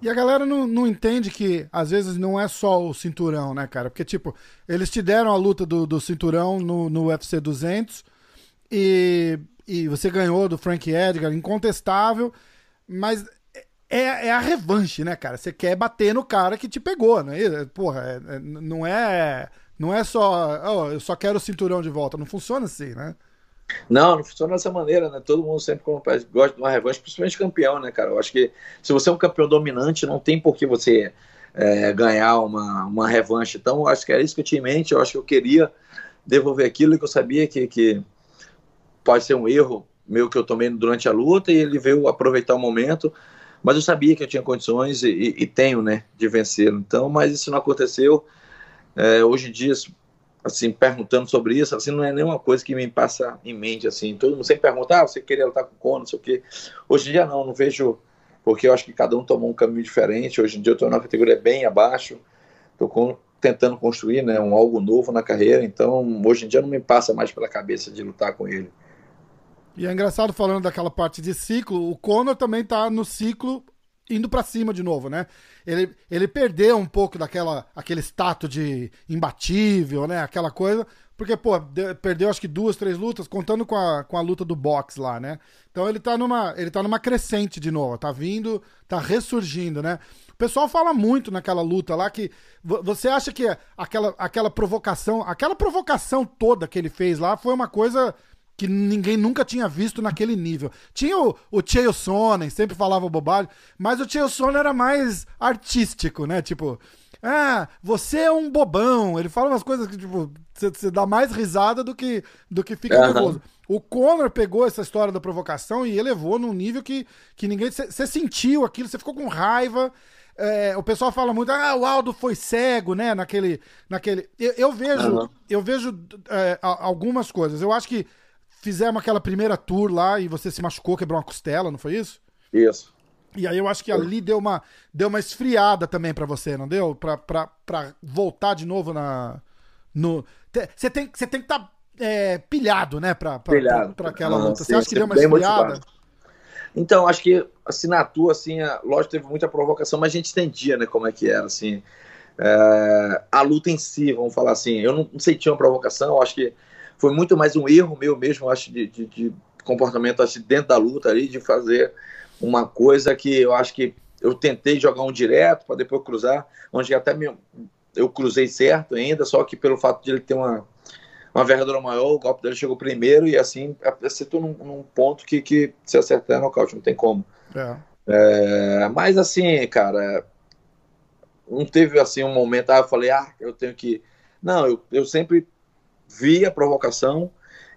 E 0.00 0.08
a 0.08 0.14
galera 0.14 0.46
não, 0.46 0.66
não 0.66 0.86
entende 0.86 1.30
que 1.30 1.66
às 1.72 1.90
vezes 1.90 2.16
não 2.16 2.38
é 2.38 2.46
só 2.46 2.86
o 2.86 2.94
cinturão, 2.94 3.52
né, 3.52 3.66
cara? 3.66 3.90
Porque, 3.90 4.04
tipo, 4.04 4.34
eles 4.68 4.90
te 4.90 5.02
deram 5.02 5.32
a 5.32 5.36
luta 5.36 5.66
do, 5.66 5.86
do 5.86 6.00
cinturão 6.00 6.60
no, 6.60 6.88
no 6.88 7.06
UFC 7.06 7.40
200 7.40 8.04
e, 8.70 9.38
e 9.66 9.88
você 9.88 10.08
ganhou 10.08 10.48
do 10.48 10.56
Frank 10.56 10.88
Edgar, 10.88 11.32
incontestável, 11.32 12.32
mas 12.86 13.24
é, 13.90 14.28
é 14.28 14.32
a 14.32 14.38
revanche, 14.38 15.02
né, 15.02 15.16
cara? 15.16 15.36
Você 15.36 15.52
quer 15.52 15.74
bater 15.74 16.14
no 16.14 16.24
cara 16.24 16.56
que 16.56 16.68
te 16.68 16.78
pegou, 16.78 17.22
né? 17.24 17.36
Porra, 17.74 18.02
é, 18.02 18.36
é, 18.36 18.38
não 18.38 18.86
é 18.86 19.48
não 19.78 19.94
é 19.94 20.02
só, 20.04 20.60
oh, 20.64 20.90
eu 20.90 21.00
só 21.00 21.14
quero 21.14 21.36
o 21.38 21.40
cinturão 21.40 21.80
de 21.80 21.88
volta. 21.88 22.16
Não 22.16 22.26
funciona 22.26 22.66
assim, 22.66 22.94
né? 22.94 23.14
Não, 23.88 24.16
não 24.16 24.24
funciona 24.24 24.54
dessa 24.54 24.70
maneira, 24.70 25.10
né? 25.10 25.20
Todo 25.24 25.42
mundo 25.42 25.60
sempre 25.60 25.84
gosta 26.32 26.54
de 26.54 26.60
uma 26.60 26.70
revanche, 26.70 27.00
principalmente 27.00 27.38
campeão, 27.38 27.78
né, 27.80 27.90
cara? 27.90 28.10
Eu 28.10 28.18
acho 28.18 28.32
que 28.32 28.50
se 28.82 28.92
você 28.92 29.10
é 29.10 29.12
um 29.12 29.18
campeão 29.18 29.48
dominante, 29.48 30.06
não 30.06 30.18
tem 30.18 30.40
por 30.40 30.56
que 30.56 30.66
você 30.66 31.12
é, 31.54 31.92
ganhar 31.92 32.38
uma, 32.40 32.86
uma 32.86 33.08
revanche. 33.08 33.58
Então, 33.58 33.86
acho 33.86 34.06
que 34.06 34.12
era 34.12 34.22
isso 34.22 34.34
que 34.34 34.40
eu 34.40 34.44
tinha 34.44 34.60
em 34.60 34.64
mente. 34.64 34.92
Eu 34.92 35.00
acho 35.00 35.12
que 35.12 35.18
eu 35.18 35.22
queria 35.22 35.72
devolver 36.26 36.66
aquilo 36.66 36.98
que 36.98 37.04
eu 37.04 37.08
sabia 37.08 37.46
que, 37.46 37.66
que 37.66 38.02
pode 39.04 39.24
ser 39.24 39.34
um 39.34 39.48
erro 39.48 39.86
meu 40.06 40.28
que 40.28 40.38
eu 40.38 40.44
tomei 40.44 40.70
durante 40.70 41.08
a 41.08 41.12
luta 41.12 41.52
e 41.52 41.56
ele 41.56 41.78
veio 41.78 42.08
aproveitar 42.08 42.54
o 42.54 42.58
momento 42.58 43.12
mas 43.62 43.76
eu 43.76 43.82
sabia 43.82 44.14
que 44.14 44.22
eu 44.22 44.26
tinha 44.26 44.42
condições 44.42 45.02
e, 45.02 45.10
e, 45.10 45.42
e 45.42 45.46
tenho, 45.46 45.82
né, 45.82 46.04
de 46.16 46.28
vencê-lo. 46.28 46.78
Então, 46.78 47.08
mas 47.08 47.32
isso 47.32 47.50
não 47.50 47.58
aconteceu. 47.58 48.24
É, 48.94 49.24
hoje 49.24 49.48
em 49.48 49.52
dia, 49.52 49.72
assim, 50.42 50.72
perguntando 50.72 51.28
sobre 51.28 51.58
isso, 51.58 51.74
assim, 51.74 51.90
não 51.90 52.04
é 52.04 52.12
nenhuma 52.12 52.38
coisa 52.38 52.64
que 52.64 52.74
me 52.74 52.88
passa 52.88 53.38
em 53.44 53.54
mente, 53.54 53.86
assim. 53.86 54.16
Todo 54.16 54.32
mundo 54.32 54.44
sempre 54.44 54.62
pergunta, 54.62 55.00
ah, 55.00 55.06
você 55.06 55.20
queria 55.20 55.46
lutar 55.46 55.64
com 55.64 55.74
o 55.74 55.78
Conor, 55.78 55.98
não 56.00 56.06
sei 56.06 56.18
o 56.18 56.22
quê. 56.22 56.42
Hoje 56.88 57.08
em 57.08 57.12
dia 57.12 57.26
não, 57.26 57.44
não 57.44 57.54
vejo 57.54 57.98
porque 58.44 58.66
eu 58.66 58.72
acho 58.72 58.84
que 58.84 58.94
cada 58.94 59.14
um 59.16 59.22
tomou 59.22 59.50
um 59.50 59.52
caminho 59.52 59.82
diferente. 59.82 60.40
Hoje 60.40 60.58
em 60.58 60.62
dia 60.62 60.70
eu 60.70 60.74
estou 60.74 60.88
na 60.88 60.98
categoria 60.98 61.38
bem 61.38 61.66
abaixo, 61.66 62.18
estou 62.72 63.18
tentando 63.40 63.76
construir 63.76 64.22
né, 64.22 64.40
um 64.40 64.54
algo 64.54 64.80
novo 64.80 65.12
na 65.12 65.22
carreira, 65.22 65.62
então 65.64 66.22
hoje 66.24 66.46
em 66.46 66.48
dia 66.48 66.62
não 66.62 66.68
me 66.68 66.80
passa 66.80 67.12
mais 67.12 67.30
pela 67.30 67.48
cabeça 67.48 67.90
de 67.90 68.02
lutar 68.02 68.34
com 68.34 68.48
ele. 68.48 68.70
E 69.76 69.86
é 69.86 69.92
engraçado 69.92 70.32
falando 70.32 70.62
daquela 70.62 70.90
parte 70.90 71.20
de 71.20 71.34
ciclo, 71.34 71.90
o 71.90 71.96
Conor 71.96 72.34
também 72.34 72.64
tá 72.64 72.90
no 72.90 73.04
ciclo 73.04 73.62
indo 74.10 74.28
para 74.28 74.42
cima 74.42 74.72
de 74.72 74.82
novo, 74.82 75.08
né? 75.08 75.26
Ele, 75.66 75.94
ele 76.10 76.26
perdeu 76.26 76.76
um 76.76 76.86
pouco 76.86 77.18
daquela 77.18 77.66
aquele 77.74 78.00
status 78.00 78.48
de 78.48 78.90
imbatível, 79.08 80.06
né? 80.06 80.22
Aquela 80.22 80.50
coisa, 80.50 80.86
porque, 81.18 81.36
pô, 81.36 81.60
perdeu 82.00 82.30
acho 82.30 82.40
que 82.40 82.46
duas, 82.46 82.76
três 82.76 82.96
lutas, 82.96 83.26
contando 83.26 83.66
com 83.66 83.74
a, 83.74 84.04
com 84.04 84.16
a 84.16 84.20
luta 84.20 84.44
do 84.44 84.54
box 84.54 84.96
lá, 84.96 85.18
né? 85.18 85.40
Então 85.70 85.88
ele 85.88 85.98
tá 85.98 86.16
numa 86.16 86.54
ele 86.56 86.70
tá 86.70 86.80
numa 86.80 87.00
crescente 87.00 87.58
de 87.58 87.70
novo, 87.70 87.98
tá 87.98 88.12
vindo, 88.12 88.62
tá 88.86 89.00
ressurgindo, 89.00 89.82
né? 89.82 89.98
O 90.30 90.36
pessoal 90.36 90.68
fala 90.68 90.94
muito 90.94 91.32
naquela 91.32 91.60
luta 91.60 91.96
lá 91.96 92.08
que 92.08 92.30
você 92.62 93.08
acha 93.08 93.32
que 93.32 93.44
aquela, 93.76 94.14
aquela 94.16 94.48
provocação, 94.48 95.22
aquela 95.22 95.56
provocação 95.56 96.24
toda 96.24 96.68
que 96.68 96.78
ele 96.78 96.88
fez 96.88 97.18
lá 97.18 97.36
foi 97.36 97.52
uma 97.52 97.66
coisa 97.66 98.14
que 98.58 98.66
ninguém 98.66 99.16
nunca 99.16 99.44
tinha 99.44 99.68
visto 99.68 100.02
naquele 100.02 100.34
nível. 100.34 100.68
Tinha 100.92 101.16
o, 101.16 101.36
o 101.48 101.62
Chael 101.64 101.92
Sonnen, 101.92 102.50
sempre 102.50 102.76
falava 102.76 103.08
bobagem, 103.08 103.48
mas 103.78 104.00
o 104.00 104.10
Chael 104.10 104.28
Sonnen 104.28 104.58
era 104.58 104.74
mais 104.74 105.28
artístico, 105.38 106.26
né? 106.26 106.42
Tipo, 106.42 106.76
ah, 107.22 107.68
você 107.80 108.18
é 108.18 108.32
um 108.32 108.50
bobão. 108.50 109.16
Ele 109.16 109.28
fala 109.28 109.50
umas 109.50 109.62
coisas 109.62 109.86
que, 109.86 109.96
tipo, 109.96 110.32
você 110.52 110.90
dá 110.90 111.06
mais 111.06 111.30
risada 111.30 111.84
do 111.84 111.94
que, 111.94 112.24
do 112.50 112.64
que 112.64 112.74
fica 112.74 112.98
uhum. 112.98 113.14
nervoso. 113.14 113.42
O 113.68 113.80
Conor 113.80 114.28
pegou 114.28 114.66
essa 114.66 114.82
história 114.82 115.12
da 115.12 115.20
provocação 115.20 115.86
e 115.86 115.96
elevou 115.96 116.36
num 116.36 116.52
nível 116.52 116.82
que, 116.82 117.06
que 117.36 117.46
ninguém. 117.46 117.70
Você 117.70 118.08
sentiu 118.08 118.64
aquilo, 118.64 118.88
você 118.88 118.98
ficou 118.98 119.14
com 119.14 119.28
raiva. 119.28 119.92
É, 120.36 120.76
o 120.76 120.82
pessoal 120.82 121.12
fala 121.12 121.32
muito, 121.32 121.52
ah, 121.52 121.76
o 121.76 121.86
Aldo 121.86 122.12
foi 122.12 122.34
cego, 122.34 122.94
né? 122.94 123.14
Naquele. 123.14 123.60
naquele... 123.88 124.28
Eu, 124.36 124.52
eu 124.56 124.72
vejo, 124.72 125.08
uhum. 125.08 125.28
eu 125.48 125.62
vejo 125.62 125.96
é, 126.28 126.58
algumas 126.60 127.30
coisas. 127.30 127.62
Eu 127.62 127.70
acho 127.70 127.86
que 127.86 128.04
fizemos 128.60 129.00
aquela 129.00 129.20
primeira 129.20 129.56
tour 129.56 129.92
lá 129.92 130.20
e 130.20 130.28
você 130.28 130.50
se 130.50 130.62
machucou, 130.62 130.96
quebrou 130.96 131.18
uma 131.18 131.24
costela, 131.24 131.70
não 131.70 131.78
foi 131.78 131.96
isso? 131.96 132.20
Isso. 132.52 132.94
E 133.36 133.46
aí 133.46 133.58
eu 133.58 133.68
acho 133.68 133.84
que 133.84 133.92
ali 133.92 134.20
deu 134.20 134.38
uma, 134.38 134.62
deu 134.92 135.08
uma 135.08 135.18
esfriada 135.18 135.86
também 135.86 136.14
para 136.14 136.26
você, 136.26 136.56
não 136.56 136.66
deu? 136.66 136.94
Pra, 136.94 137.16
pra, 137.16 137.48
pra 137.64 137.94
voltar 138.02 138.54
de 138.54 138.66
novo 138.66 138.92
na. 138.92 139.40
No, 139.94 140.24
você 140.74 140.90
tem, 140.90 141.06
tem 141.06 141.28
que 141.28 141.36
estar 141.36 141.58
tá, 141.58 141.70
é, 141.98 142.38
pilhado, 142.38 143.00
né, 143.00 143.14
pra, 143.14 143.38
pra, 143.38 143.54
pilhado. 143.54 143.94
pra, 143.94 144.04
pra 144.04 144.10
aquela 144.10 144.36
luta. 144.36 144.64
Você 144.64 144.74
acha 144.74 144.88
que 144.88 144.94
deu 144.94 145.04
uma 145.04 145.14
esfriada? 145.14 145.64
Motivado. 145.64 145.98
Então, 146.74 147.08
acho 147.08 147.22
que 147.22 147.46
assim, 147.64 147.88
na 147.88 148.04
tua, 148.04 148.32
assim, 148.32 148.60
a, 148.60 148.80
lógico, 148.84 149.12
teve 149.12 149.26
muita 149.26 149.48
provocação, 149.48 149.98
mas 149.98 150.12
a 150.12 150.16
gente 150.16 150.30
entendia, 150.30 150.76
né, 150.76 150.86
como 150.86 151.06
é 151.06 151.12
que 151.12 151.28
era, 151.28 151.46
assim. 151.46 151.82
É, 152.38 153.22
a 153.32 153.42
luta 153.42 153.70
em 153.70 153.78
si, 153.78 154.12
vamos 154.12 154.32
falar 154.32 154.52
assim. 154.52 154.78
Eu 154.78 154.92
não, 154.92 155.08
não 155.12 155.20
senti 155.20 155.48
uma 155.50 155.56
provocação, 155.56 156.22
acho 156.22 156.34
que 156.34 156.52
foi 156.98 157.14
muito 157.14 157.36
mais 157.36 157.56
um 157.56 157.68
erro 157.68 157.96
meu 157.98 158.16
mesmo, 158.16 158.50
acho, 158.50 158.72
de, 158.72 158.86
de, 158.86 159.06
de 159.06 159.32
comportamento 159.64 160.22
acho, 160.22 160.42
dentro 160.42 160.68
da 160.68 160.76
luta 160.76 161.08
ali, 161.08 161.28
de 161.28 161.40
fazer 161.40 161.92
uma 162.40 162.66
coisa 162.66 163.14
que 163.14 163.40
eu 163.40 163.54
acho 163.54 163.72
que 163.72 163.94
eu 164.20 164.34
tentei 164.34 164.78
jogar 164.78 165.02
um 165.02 165.12
direto 165.12 165.64
para 165.64 165.76
depois 165.76 166.02
cruzar, 166.02 166.46
onde 166.72 166.92
até 166.92 167.14
me, 167.14 167.30
eu 167.94 168.08
cruzei 168.08 168.48
certo 168.48 168.94
ainda, 168.94 169.24
só 169.24 169.44
que 169.44 169.56
pelo 169.56 169.76
fato 169.76 170.04
de 170.04 170.10
ele 170.10 170.20
ter 170.20 170.34
uma, 170.34 170.66
uma 171.34 171.44
vergadura 171.44 171.80
maior, 171.80 172.12
o 172.12 172.18
golpe 172.18 172.42
dele 172.42 172.56
chegou 172.56 172.76
primeiro 172.76 173.26
e 173.26 173.36
assim 173.36 173.76
acertou 174.02 174.40
num, 174.40 174.52
num 174.52 174.82
ponto 174.82 175.24
que, 175.24 175.40
que 175.40 175.72
se 175.84 175.96
acertar 175.96 176.38
é 176.38 176.40
nocaute, 176.40 176.74
não 176.74 176.82
tem 176.82 176.94
como. 176.94 177.24
É. 177.54 177.76
É, 178.10 178.88
mas 178.88 179.18
assim, 179.18 179.66
cara, 179.66 180.24
não 181.48 181.64
teve 181.64 182.00
assim 182.00 182.24
um 182.24 182.32
momento, 182.32 182.70
ah, 182.70 182.78
eu 182.78 182.88
falei, 182.88 183.10
ah, 183.10 183.32
eu 183.38 183.52
tenho 183.52 183.74
que. 183.74 184.02
Não, 184.42 184.66
eu, 184.66 184.82
eu 184.90 185.04
sempre 185.04 185.46
via 186.08 186.48
a 186.48 186.50
provocação 186.50 187.30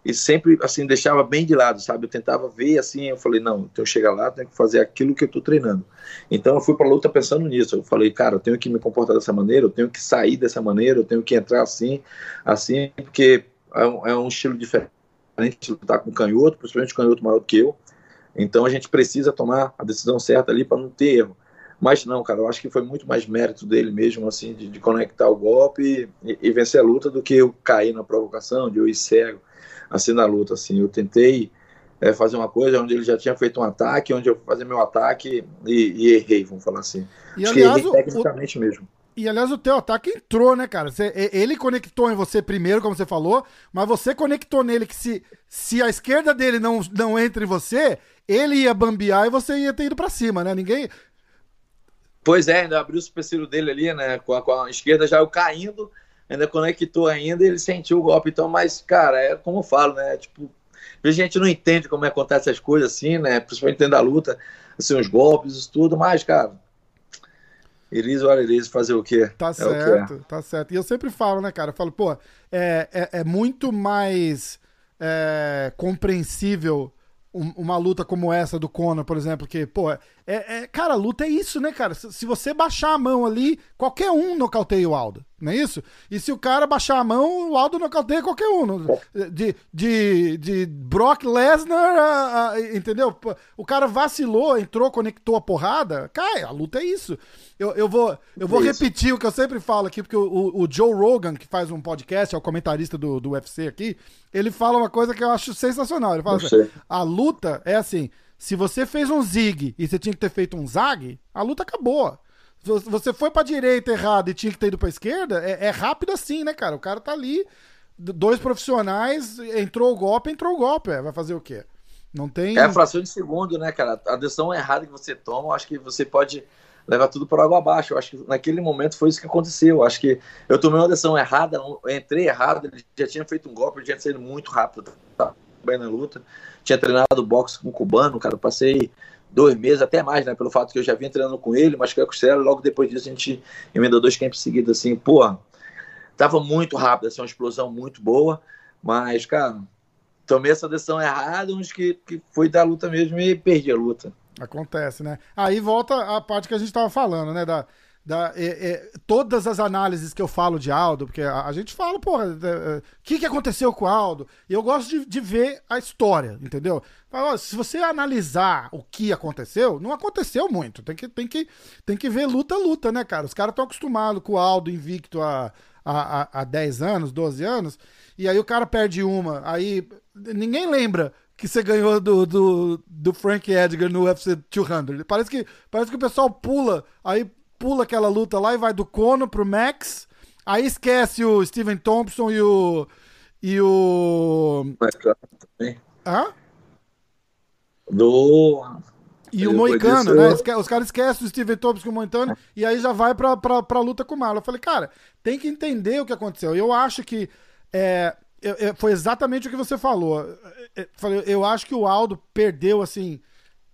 e 0.04 0.13
sempre 0.13 0.58
assim 0.62 0.86
deixava 0.86 1.24
bem 1.24 1.46
de 1.46 1.54
lado, 1.56 1.80
sabe? 1.80 2.06
Eu 2.06 2.10
tentava 2.10 2.50
ver 2.50 2.80
assim, 2.80 3.10
eu 3.10 3.17
falei, 3.17 3.39
não, 3.39 3.70
então 3.72 3.86
chegar 3.86 4.12
lá, 4.12 4.32
tenho 4.32 4.48
que 4.48 4.56
fazer 4.56 4.80
aquilo 4.80 5.13
que 5.13 5.24
eu 5.24 5.28
tô 5.28 5.39
treinando. 5.39 5.86
Então 6.30 6.56
eu 6.56 6.62
fui 6.62 6.76
para 6.76 6.88
luta 6.88 7.08
pensando 7.08 7.48
nisso. 7.48 7.76
Eu 7.76 7.84
falei, 7.84 8.12
cara, 8.12 8.36
eu 8.36 8.39
tenho 8.39 8.58
que 8.58 8.70
me 8.70 8.80
comportar 8.80 9.15
dessa 9.15 9.32
maneira, 9.32 9.65
eu 9.65 9.70
tenho 9.70 9.89
que 9.89 10.02
sair 10.02 10.38
dessa 10.38 10.62
maneira, 10.62 11.00
eu 11.00 11.04
tenho 11.04 11.22
que 11.22 11.36
entrar 11.36 11.62
assim, 11.62 12.02
assim, 12.44 12.91
porque 12.96 13.46
é 13.76 13.86
um, 13.86 14.08
é 14.08 14.17
um 14.17 14.28
estilo 14.28 14.58
diferente 14.58 14.89
de 15.60 15.72
lutar 15.72 16.00
com 16.00 16.12
canhoto, 16.12 16.58
principalmente 16.58 16.96
canhoto 16.96 17.24
maior 17.24 17.39
do 17.39 17.46
que 17.46 17.60
eu. 17.60 17.76
Então 18.36 18.65
a 18.65 18.70
gente 18.70 18.89
precisa 18.89 19.32
tomar 19.32 19.74
a 19.78 19.84
decisão 19.84 20.20
certa 20.20 20.52
ali 20.52 20.63
para 20.63 20.78
não 20.78 20.89
ter 20.89 21.17
erro. 21.17 21.38
Mas 21.82 22.06
não, 22.06 22.22
cara, 22.22 22.39
eu 22.39 22.48
acho 22.48 22.62
que 22.62 22.70
foi 22.70 22.84
muito 22.84 23.08
mais 23.08 23.26
mérito 23.26 23.65
dele 23.65 23.91
mesmo, 23.91 24.28
assim, 24.28 24.54
de, 24.54 24.67
de 24.67 24.80
conectar 24.80 25.28
o 25.28 25.36
golpe 25.36 26.08
e, 26.24 26.38
e, 26.39 26.52
vencer 26.52 26.80
a 26.80 26.84
luta 26.84 27.10
do 27.10 27.24
que 27.24 27.34
eu 27.34 27.56
cair 27.63 27.91
na 27.91 28.04
provocação, 28.04 28.70
de 28.70 28.78
eu 28.78 28.88
ir 28.88 28.94
cego, 28.94 29.41
assim, 29.89 30.13
na 30.13 30.24
luta, 30.26 30.54
assim. 30.54 30.80
Eu 30.80 30.88
tentei 30.88 31.52
é, 32.00 32.13
fazer 32.13 32.38
uma 32.38 32.48
coisa 32.48 32.80
onde 32.80 32.94
ele 32.94 33.04
já 33.04 33.17
tinha 33.17 33.36
feito 33.36 33.60
um 33.60 33.63
ataque, 33.63 34.13
onde 34.13 34.30
eu 34.30 34.39
fazer 34.46 34.63
meu 34.63 34.80
ataque 34.80 35.44
e, 35.65 35.74
e 35.96 36.13
errei, 36.13 36.44
vamos 36.44 36.63
falar 36.63 36.82
assim. 36.82 37.08
E, 37.36 37.44
acho 37.44 37.54
aliás, 37.54 37.82
que 37.82 37.88
errei 37.88 38.04
tecnicamente 38.04 38.58
o... 38.60 38.62
mesmo. 38.62 38.88
E 39.17 39.28
aliás, 39.28 39.52
o 39.52 39.58
teu 39.58 39.76
ataque 39.76 40.12
entrou, 40.12 40.56
né, 40.56 40.67
cara? 40.67 40.89
Você, 40.89 41.12
ele 41.34 41.58
conectou 41.58 42.10
em 42.12 42.15
você 42.15 42.41
primeiro, 42.41 42.82
como 42.82 42.96
você 42.96 43.06
falou, 43.06 43.44
mas 43.74 43.88
você 43.88 44.15
conectou 44.15 44.63
nele 44.63 44.86
que 44.86 44.96
se, 44.96 45.24
se 45.50 45.82
a 45.82 45.89
esquerda 45.89 46.34
dele 46.34 46.60
não, 46.60 46.80
não 46.96 47.20
entra 47.20 47.44
em 47.44 47.48
você, 47.48 47.98
ele 48.28 48.56
ia 48.56 48.74
bambear 48.74 49.28
e 49.28 49.30
você 49.30 49.58
ia 49.58 49.74
ter 49.74 49.86
ido 49.86 49.96
para 49.96 50.10
cima, 50.10 50.44
né? 50.44 50.56
Ninguém. 50.56 50.88
Pois 52.24 52.48
é, 52.48 52.62
ainda 52.62 52.80
abriu 52.80 53.00
o 53.00 53.02
supercílio 53.02 53.48
dele 53.48 53.72
ali, 53.72 53.94
né? 53.94 54.20
Com 54.20 54.34
a, 54.34 54.42
com 54.42 54.52
a 54.52 54.70
esquerda 54.70 55.08
já 55.08 55.18
eu 55.18 55.28
caindo, 55.28 55.92
ainda 56.30 56.48
conectou 56.48 57.08
ainda, 57.08 57.44
ele 57.44 57.58
sentiu 57.58 58.00
o 58.00 58.04
golpe. 58.04 58.30
Então, 58.30 58.48
mas, 58.48 58.84
cara, 58.86 59.20
é 59.20 59.36
como 59.36 59.60
eu 59.60 59.64
falo, 59.64 59.96
né? 59.96 60.18
Tipo, 60.18 60.50
a 61.04 61.12
gente 61.12 61.40
não 61.40 61.48
entende 61.48 61.90
como 61.90 62.06
é 62.06 62.10
que 62.10 62.14
acontece 62.14 62.50
essas 62.50 62.60
coisas 62.60 62.94
assim, 62.94 63.18
né? 63.18 63.40
Principalmente 63.40 63.80
dentro 63.80 63.92
da 63.92 64.02
luta, 64.02 64.38
assim, 64.78 65.00
os 65.00 65.08
golpes, 65.08 65.56
isso 65.56 65.72
tudo, 65.72 65.98
mas, 65.98 66.24
cara. 66.24 66.52
Elis 67.92 68.22
ou 68.22 68.32
Elis 68.32 68.68
fazer 68.68 68.94
o 68.94 69.04
quê? 69.04 69.30
Tá 69.38 69.50
é 69.50 69.54
certo, 69.54 70.14
é. 70.14 70.18
tá 70.28 70.42
certo. 70.42 70.72
E 70.72 70.76
eu 70.76 70.84
sempre 70.84 71.10
falo, 71.10 71.42
né, 71.42 71.52
cara? 71.52 71.72
Eu 71.72 71.76
falo, 71.76 71.92
pô, 71.92 72.14
é, 72.52 72.88
é, 72.94 73.10
é 73.20 73.24
muito 73.24 73.72
mais 73.72 74.60
é, 75.00 75.74
compreensível 75.76 76.94
uma 77.34 77.78
luta 77.78 78.04
como 78.04 78.32
essa 78.32 78.60
do 78.60 78.67
Conor, 78.67 79.06
por 79.06 79.15
exemplo, 79.15 79.48
que, 79.48 79.65
pô, 79.65 79.91
é, 79.91 80.00
é, 80.28 80.67
cara, 80.67 80.96
luta 80.96 81.26
é 81.26 81.30
isso, 81.30 81.62
né, 81.62 81.72
cara? 81.72 81.94
Se, 81.94 82.12
se, 82.12 82.26
você 82.26 82.54
baixar 82.54 82.94
a 82.94 82.98
mão 82.98 83.26
ali, 83.26 83.58
qualquer 83.78 84.12
um 84.12 84.38
nocauteia 84.38 84.88
o 84.88 84.96
Aldo, 84.96 85.26
não 85.42 85.52
é 85.52 85.56
isso? 85.56 85.84
E 86.10 86.20
se 86.20 86.32
o 86.32 86.38
cara 86.38 86.68
baixar 86.68 87.00
a 87.00 87.04
mão, 87.04 87.52
o 87.52 87.58
Aldo 87.58 87.80
nocauteia 87.80 88.22
qualquer 88.22 88.48
um. 88.48 88.86
De, 89.32 89.56
de, 89.74 90.38
de 90.38 90.66
Brock 90.66 91.24
Lesnar, 91.24 92.60
entendeu? 92.74 93.16
O 93.58 93.66
cara 93.66 93.88
vacilou, 93.88 94.58
entrou, 94.58 94.92
conectou 94.92 95.36
a 95.36 95.42
porrada, 95.42 96.10
cai, 96.14 96.44
a 96.44 96.52
luta 96.52 96.80
é 96.80 96.86
isso. 96.86 97.18
Eu, 97.58 97.72
eu 97.72 97.88
vou, 97.88 98.18
eu 98.38 98.48
vou 98.48 98.60
repetir 98.60 99.14
o 99.14 99.20
que 99.20 99.26
eu 99.26 99.32
sempre 99.32 99.60
falo 99.60 99.88
aqui, 99.88 100.02
porque 100.02 100.16
o, 100.16 100.52
o, 100.54 100.68
Joe 100.70 100.94
Rogan, 100.94 101.36
que 101.36 101.46
faz 101.46 101.70
um 101.70 101.80
podcast, 101.80 102.34
é 102.34 102.38
o 102.38 102.42
comentarista 102.42 102.98
do, 102.98 103.20
do 103.20 103.32
UFC 103.32 103.68
aqui, 103.68 103.96
ele 104.34 104.50
fala 104.50 104.78
uma 104.78 104.90
coisa 104.90 105.14
que 105.14 105.24
eu 105.24 105.30
acho 105.30 105.54
sensacional. 105.54 106.14
Ele 106.14 106.24
fala 106.24 106.38
assim, 106.38 106.70
a 106.90 107.04
luta 107.04 107.62
é 107.64 107.76
assim, 107.76 108.10
se 108.38 108.56
você 108.56 108.88
fez 108.88 109.12
um 109.12 109.22
zig 109.22 109.76
e 109.78 109.88
você 109.88 110.00
tinha 110.00 110.14
que 110.14 110.20
ter 110.20 110.32
feito 110.32 110.58
um 110.58 110.66
zag, 110.66 111.20
a 111.32 111.44
luta 111.44 111.62
acabou. 111.62 112.18
Você 112.63 113.12
foi 113.12 113.32
pra 113.32 113.43
direita 113.43 113.91
errado 113.91 114.30
e 114.30 114.34
tinha 114.34 114.52
que 114.52 114.58
ter 114.58 114.67
ido 114.67 114.78
pra 114.78 114.89
esquerda, 114.89 115.43
é, 115.43 115.65
é 115.65 115.69
rápido 115.69 116.12
assim, 116.12 116.43
né, 116.43 116.54
cara? 116.54 116.76
O 116.76 116.80
cara 116.80 117.00
tá 117.00 117.12
ali, 117.12 117.45
dois 117.97 118.39
profissionais, 118.39 119.39
entrou 119.39 119.91
o 119.91 119.95
golpe, 119.95 120.30
entrou 120.30 120.54
o 120.56 120.58
golpe, 120.58 120.91
é, 120.91 121.02
vai 121.02 121.12
fazer 121.12 121.34
o 121.34 121.41
quê? 121.41 121.65
Não 122.13 122.30
tem. 122.30 122.58
É 122.58 122.71
fração 122.71 123.02
de 123.02 123.10
segundo, 123.10 123.58
né, 123.58 123.71
cara? 123.71 124.00
A 124.06 124.15
decisão 124.15 124.54
errada 124.54 124.86
que 124.86 124.91
você 124.91 125.15
toma, 125.15 125.47
eu 125.47 125.54
acho 125.54 125.67
que 125.67 125.78
você 125.78 126.06
pode 126.06 126.43
leva 126.88 127.08
tudo 127.08 127.26
por 127.26 127.39
água 127.39 127.58
abaixo. 127.58 127.93
Eu 127.93 127.97
acho 127.97 128.12
que 128.12 128.28
naquele 128.28 128.62
momento 128.62 128.97
foi 128.97 129.10
isso 129.10 129.19
que 129.19 129.28
aconteceu. 129.28 129.78
Eu 129.78 129.84
acho 129.84 130.00
que 130.00 130.19
eu 130.50 130.60
tomei 130.60 130.80
uma 130.80 130.89
decisão 130.89 131.17
errada, 131.17 131.60
entrei 131.89 132.28
errado, 132.28 132.67
ele 132.67 132.84
já 132.97 133.08
tinha 133.08 133.26
feito 133.26 133.50
um 133.50 133.54
golpe, 133.54 133.80
ele 133.80 133.86
tinha 133.86 134.00
saído 134.00 134.19
muito 134.19 134.52
rápido 134.52 134.91
tá, 135.17 135.34
bem 135.63 135.78
na 135.78 135.88
luta. 135.88 136.21
Tinha 136.63 136.78
treinado 136.78 137.26
boxe 137.26 137.60
com 137.60 137.69
o 137.69 137.71
cubano, 137.71 138.19
cara, 138.19 138.38
passei 138.38 138.91
dois 139.32 139.56
meses, 139.56 139.82
até 139.82 140.04
mais, 140.04 140.26
né, 140.26 140.36
pelo 140.36 140.52
fato 140.52 140.72
que 140.72 140.80
eu 140.80 140.84
já 140.84 140.94
vinha 140.94 141.10
treinando 141.10 141.38
com 141.38 141.56
ele, 141.56 141.78
mas 141.78 141.94
que 141.94 142.02
a 142.02 142.06
costela, 142.06 142.41
logo 142.41 142.62
depois 142.62 142.89
disso 142.89 143.08
a 143.08 143.12
gente 143.12 143.41
emendou 143.74 144.02
dois 144.02 144.17
camps 144.17 144.39
seguidos, 144.39 144.78
assim, 144.78 144.96
pô, 144.96 145.36
tava 146.17 146.39
muito 146.39 146.76
rápido, 146.76 147.08
assim, 147.08 147.22
uma 147.22 147.28
explosão 147.28 147.72
muito 147.72 148.02
boa, 148.02 148.41
mas, 148.84 149.26
cara, 149.26 149.60
tomei 150.26 150.52
essa 150.52 150.67
decisão 150.67 151.02
errada, 151.02 151.54
uns 151.54 151.72
que, 151.72 151.94
que 152.06 152.22
foi 152.32 152.50
da 152.50 152.63
luta 152.63 152.89
mesmo 152.89 153.20
e 153.20 153.36
perdi 153.36 153.72
a 153.72 153.76
luta. 153.76 154.13
Acontece, 154.39 155.04
né? 155.04 155.20
Aí 155.36 155.60
volta 155.60 156.17
a 156.17 156.22
parte 156.22 156.48
que 156.48 156.54
a 156.54 156.58
gente 156.58 156.67
estava 156.67 156.89
falando, 156.89 157.34
né? 157.34 157.46
Da, 157.46 157.65
Da, 158.04 158.34
é, 158.36 158.72
é, 158.72 158.92
todas 159.06 159.46
as 159.46 159.60
análises 159.60 160.12
que 160.12 160.22
eu 160.22 160.28
falo 160.28 160.58
de 160.58 160.72
Aldo, 160.72 161.06
porque 161.06 161.22
a, 161.22 161.46
a 161.46 161.52
gente 161.52 161.72
fala, 161.74 162.00
porra, 162.00 162.26
o 162.26 162.46
é, 162.46 162.82
que, 163.04 163.20
que 163.20 163.26
aconteceu 163.26 163.72
com 163.72 163.86
o 163.86 163.88
Aldo? 163.88 164.28
E 164.50 164.54
eu 164.54 164.64
gosto 164.64 164.90
de, 164.90 165.06
de 165.06 165.20
ver 165.20 165.62
a 165.70 165.78
história, 165.78 166.40
entendeu? 166.42 166.82
Ó, 167.12 167.38
se 167.38 167.56
você 167.56 167.78
analisar 167.78 168.70
o 168.72 168.84
que 168.84 169.14
aconteceu, 169.14 169.80
não 169.80 169.94
aconteceu 169.94 170.50
muito. 170.50 170.82
Tem 170.82 170.96
que, 170.96 171.08
tem 171.08 171.28
que, 171.28 171.48
tem 171.86 171.96
que 171.96 172.10
ver 172.10 172.26
luta 172.26 172.58
luta, 172.58 172.92
né, 172.92 173.04
cara? 173.04 173.26
Os 173.26 173.36
caras 173.36 173.52
estão 173.52 173.66
acostumados 173.66 174.24
com 174.24 174.34
o 174.34 174.38
Aldo 174.38 174.72
invicto 174.72 175.22
há, 175.22 175.54
há, 175.86 176.42
há 176.42 176.44
10 176.44 176.82
anos, 176.82 177.12
12 177.12 177.44
anos, 177.44 177.78
e 178.18 178.28
aí 178.28 178.40
o 178.40 178.44
cara 178.46 178.66
perde 178.66 179.04
uma, 179.04 179.42
aí 179.46 179.88
ninguém 180.16 180.70
lembra 180.70 181.14
que 181.42 181.48
você 181.48 181.64
ganhou 181.64 182.00
do, 182.00 182.26
do, 182.26 182.84
do 182.86 183.14
Frank 183.14 183.52
Edgar 183.52 183.90
no 183.90 184.04
UFC 184.04 184.36
200. 184.36 185.04
Parece 185.08 185.30
que, 185.30 185.46
parece 185.72 185.90
que 185.90 185.98
o 185.98 186.00
pessoal 186.00 186.30
pula, 186.30 186.84
aí 187.04 187.30
pula 187.62 187.84
aquela 187.84 188.10
luta 188.10 188.39
lá 188.39 188.56
e 188.56 188.58
vai 188.58 188.74
do 188.74 188.84
Cono 188.84 189.28
pro 189.28 189.45
Max. 189.45 190.08
Aí 190.43 190.65
esquece 190.65 191.24
o 191.24 191.45
Steven 191.45 191.78
Thompson 191.78 192.32
e 192.32 192.41
o. 192.41 192.88
E 193.41 193.62
o. 193.62 194.65
Hã? 196.06 196.34
Do. 197.89 198.65
E 199.32 199.47
o 199.47 199.54
Moicano, 199.54 200.13
né? 200.13 200.30
Os 200.58 200.67
caras 200.67 200.88
esquecem 200.88 201.26
o 201.26 201.30
Steven 201.30 201.56
Thompson 201.56 201.88
e 201.88 201.89
o 201.89 201.93
Moicano 201.93 202.36
e 202.54 202.65
aí 202.65 202.80
já 202.80 202.91
vai 202.91 203.15
pra, 203.15 203.38
pra, 203.38 203.63
pra 203.63 203.80
luta 203.80 204.04
com 204.04 204.15
o 204.15 204.17
Marlon. 204.17 204.39
Eu 204.39 204.43
falei, 204.43 204.60
cara, 204.60 204.89
tem 205.24 205.39
que 205.39 205.47
entender 205.47 206.02
o 206.02 206.06
que 206.06 206.12
aconteceu. 206.12 206.56
Eu 206.56 206.74
acho 206.74 207.04
que. 207.04 207.30
É, 207.71 208.17
foi 208.76 208.91
exatamente 208.91 209.47
o 209.47 209.52
que 209.52 209.56
você 209.56 209.78
falou. 209.78 210.26
Eu 211.26 211.45
acho 211.45 211.65
que 211.65 211.76
o 211.76 211.88
Aldo 211.88 212.19
perdeu, 212.34 212.82
assim 212.82 213.21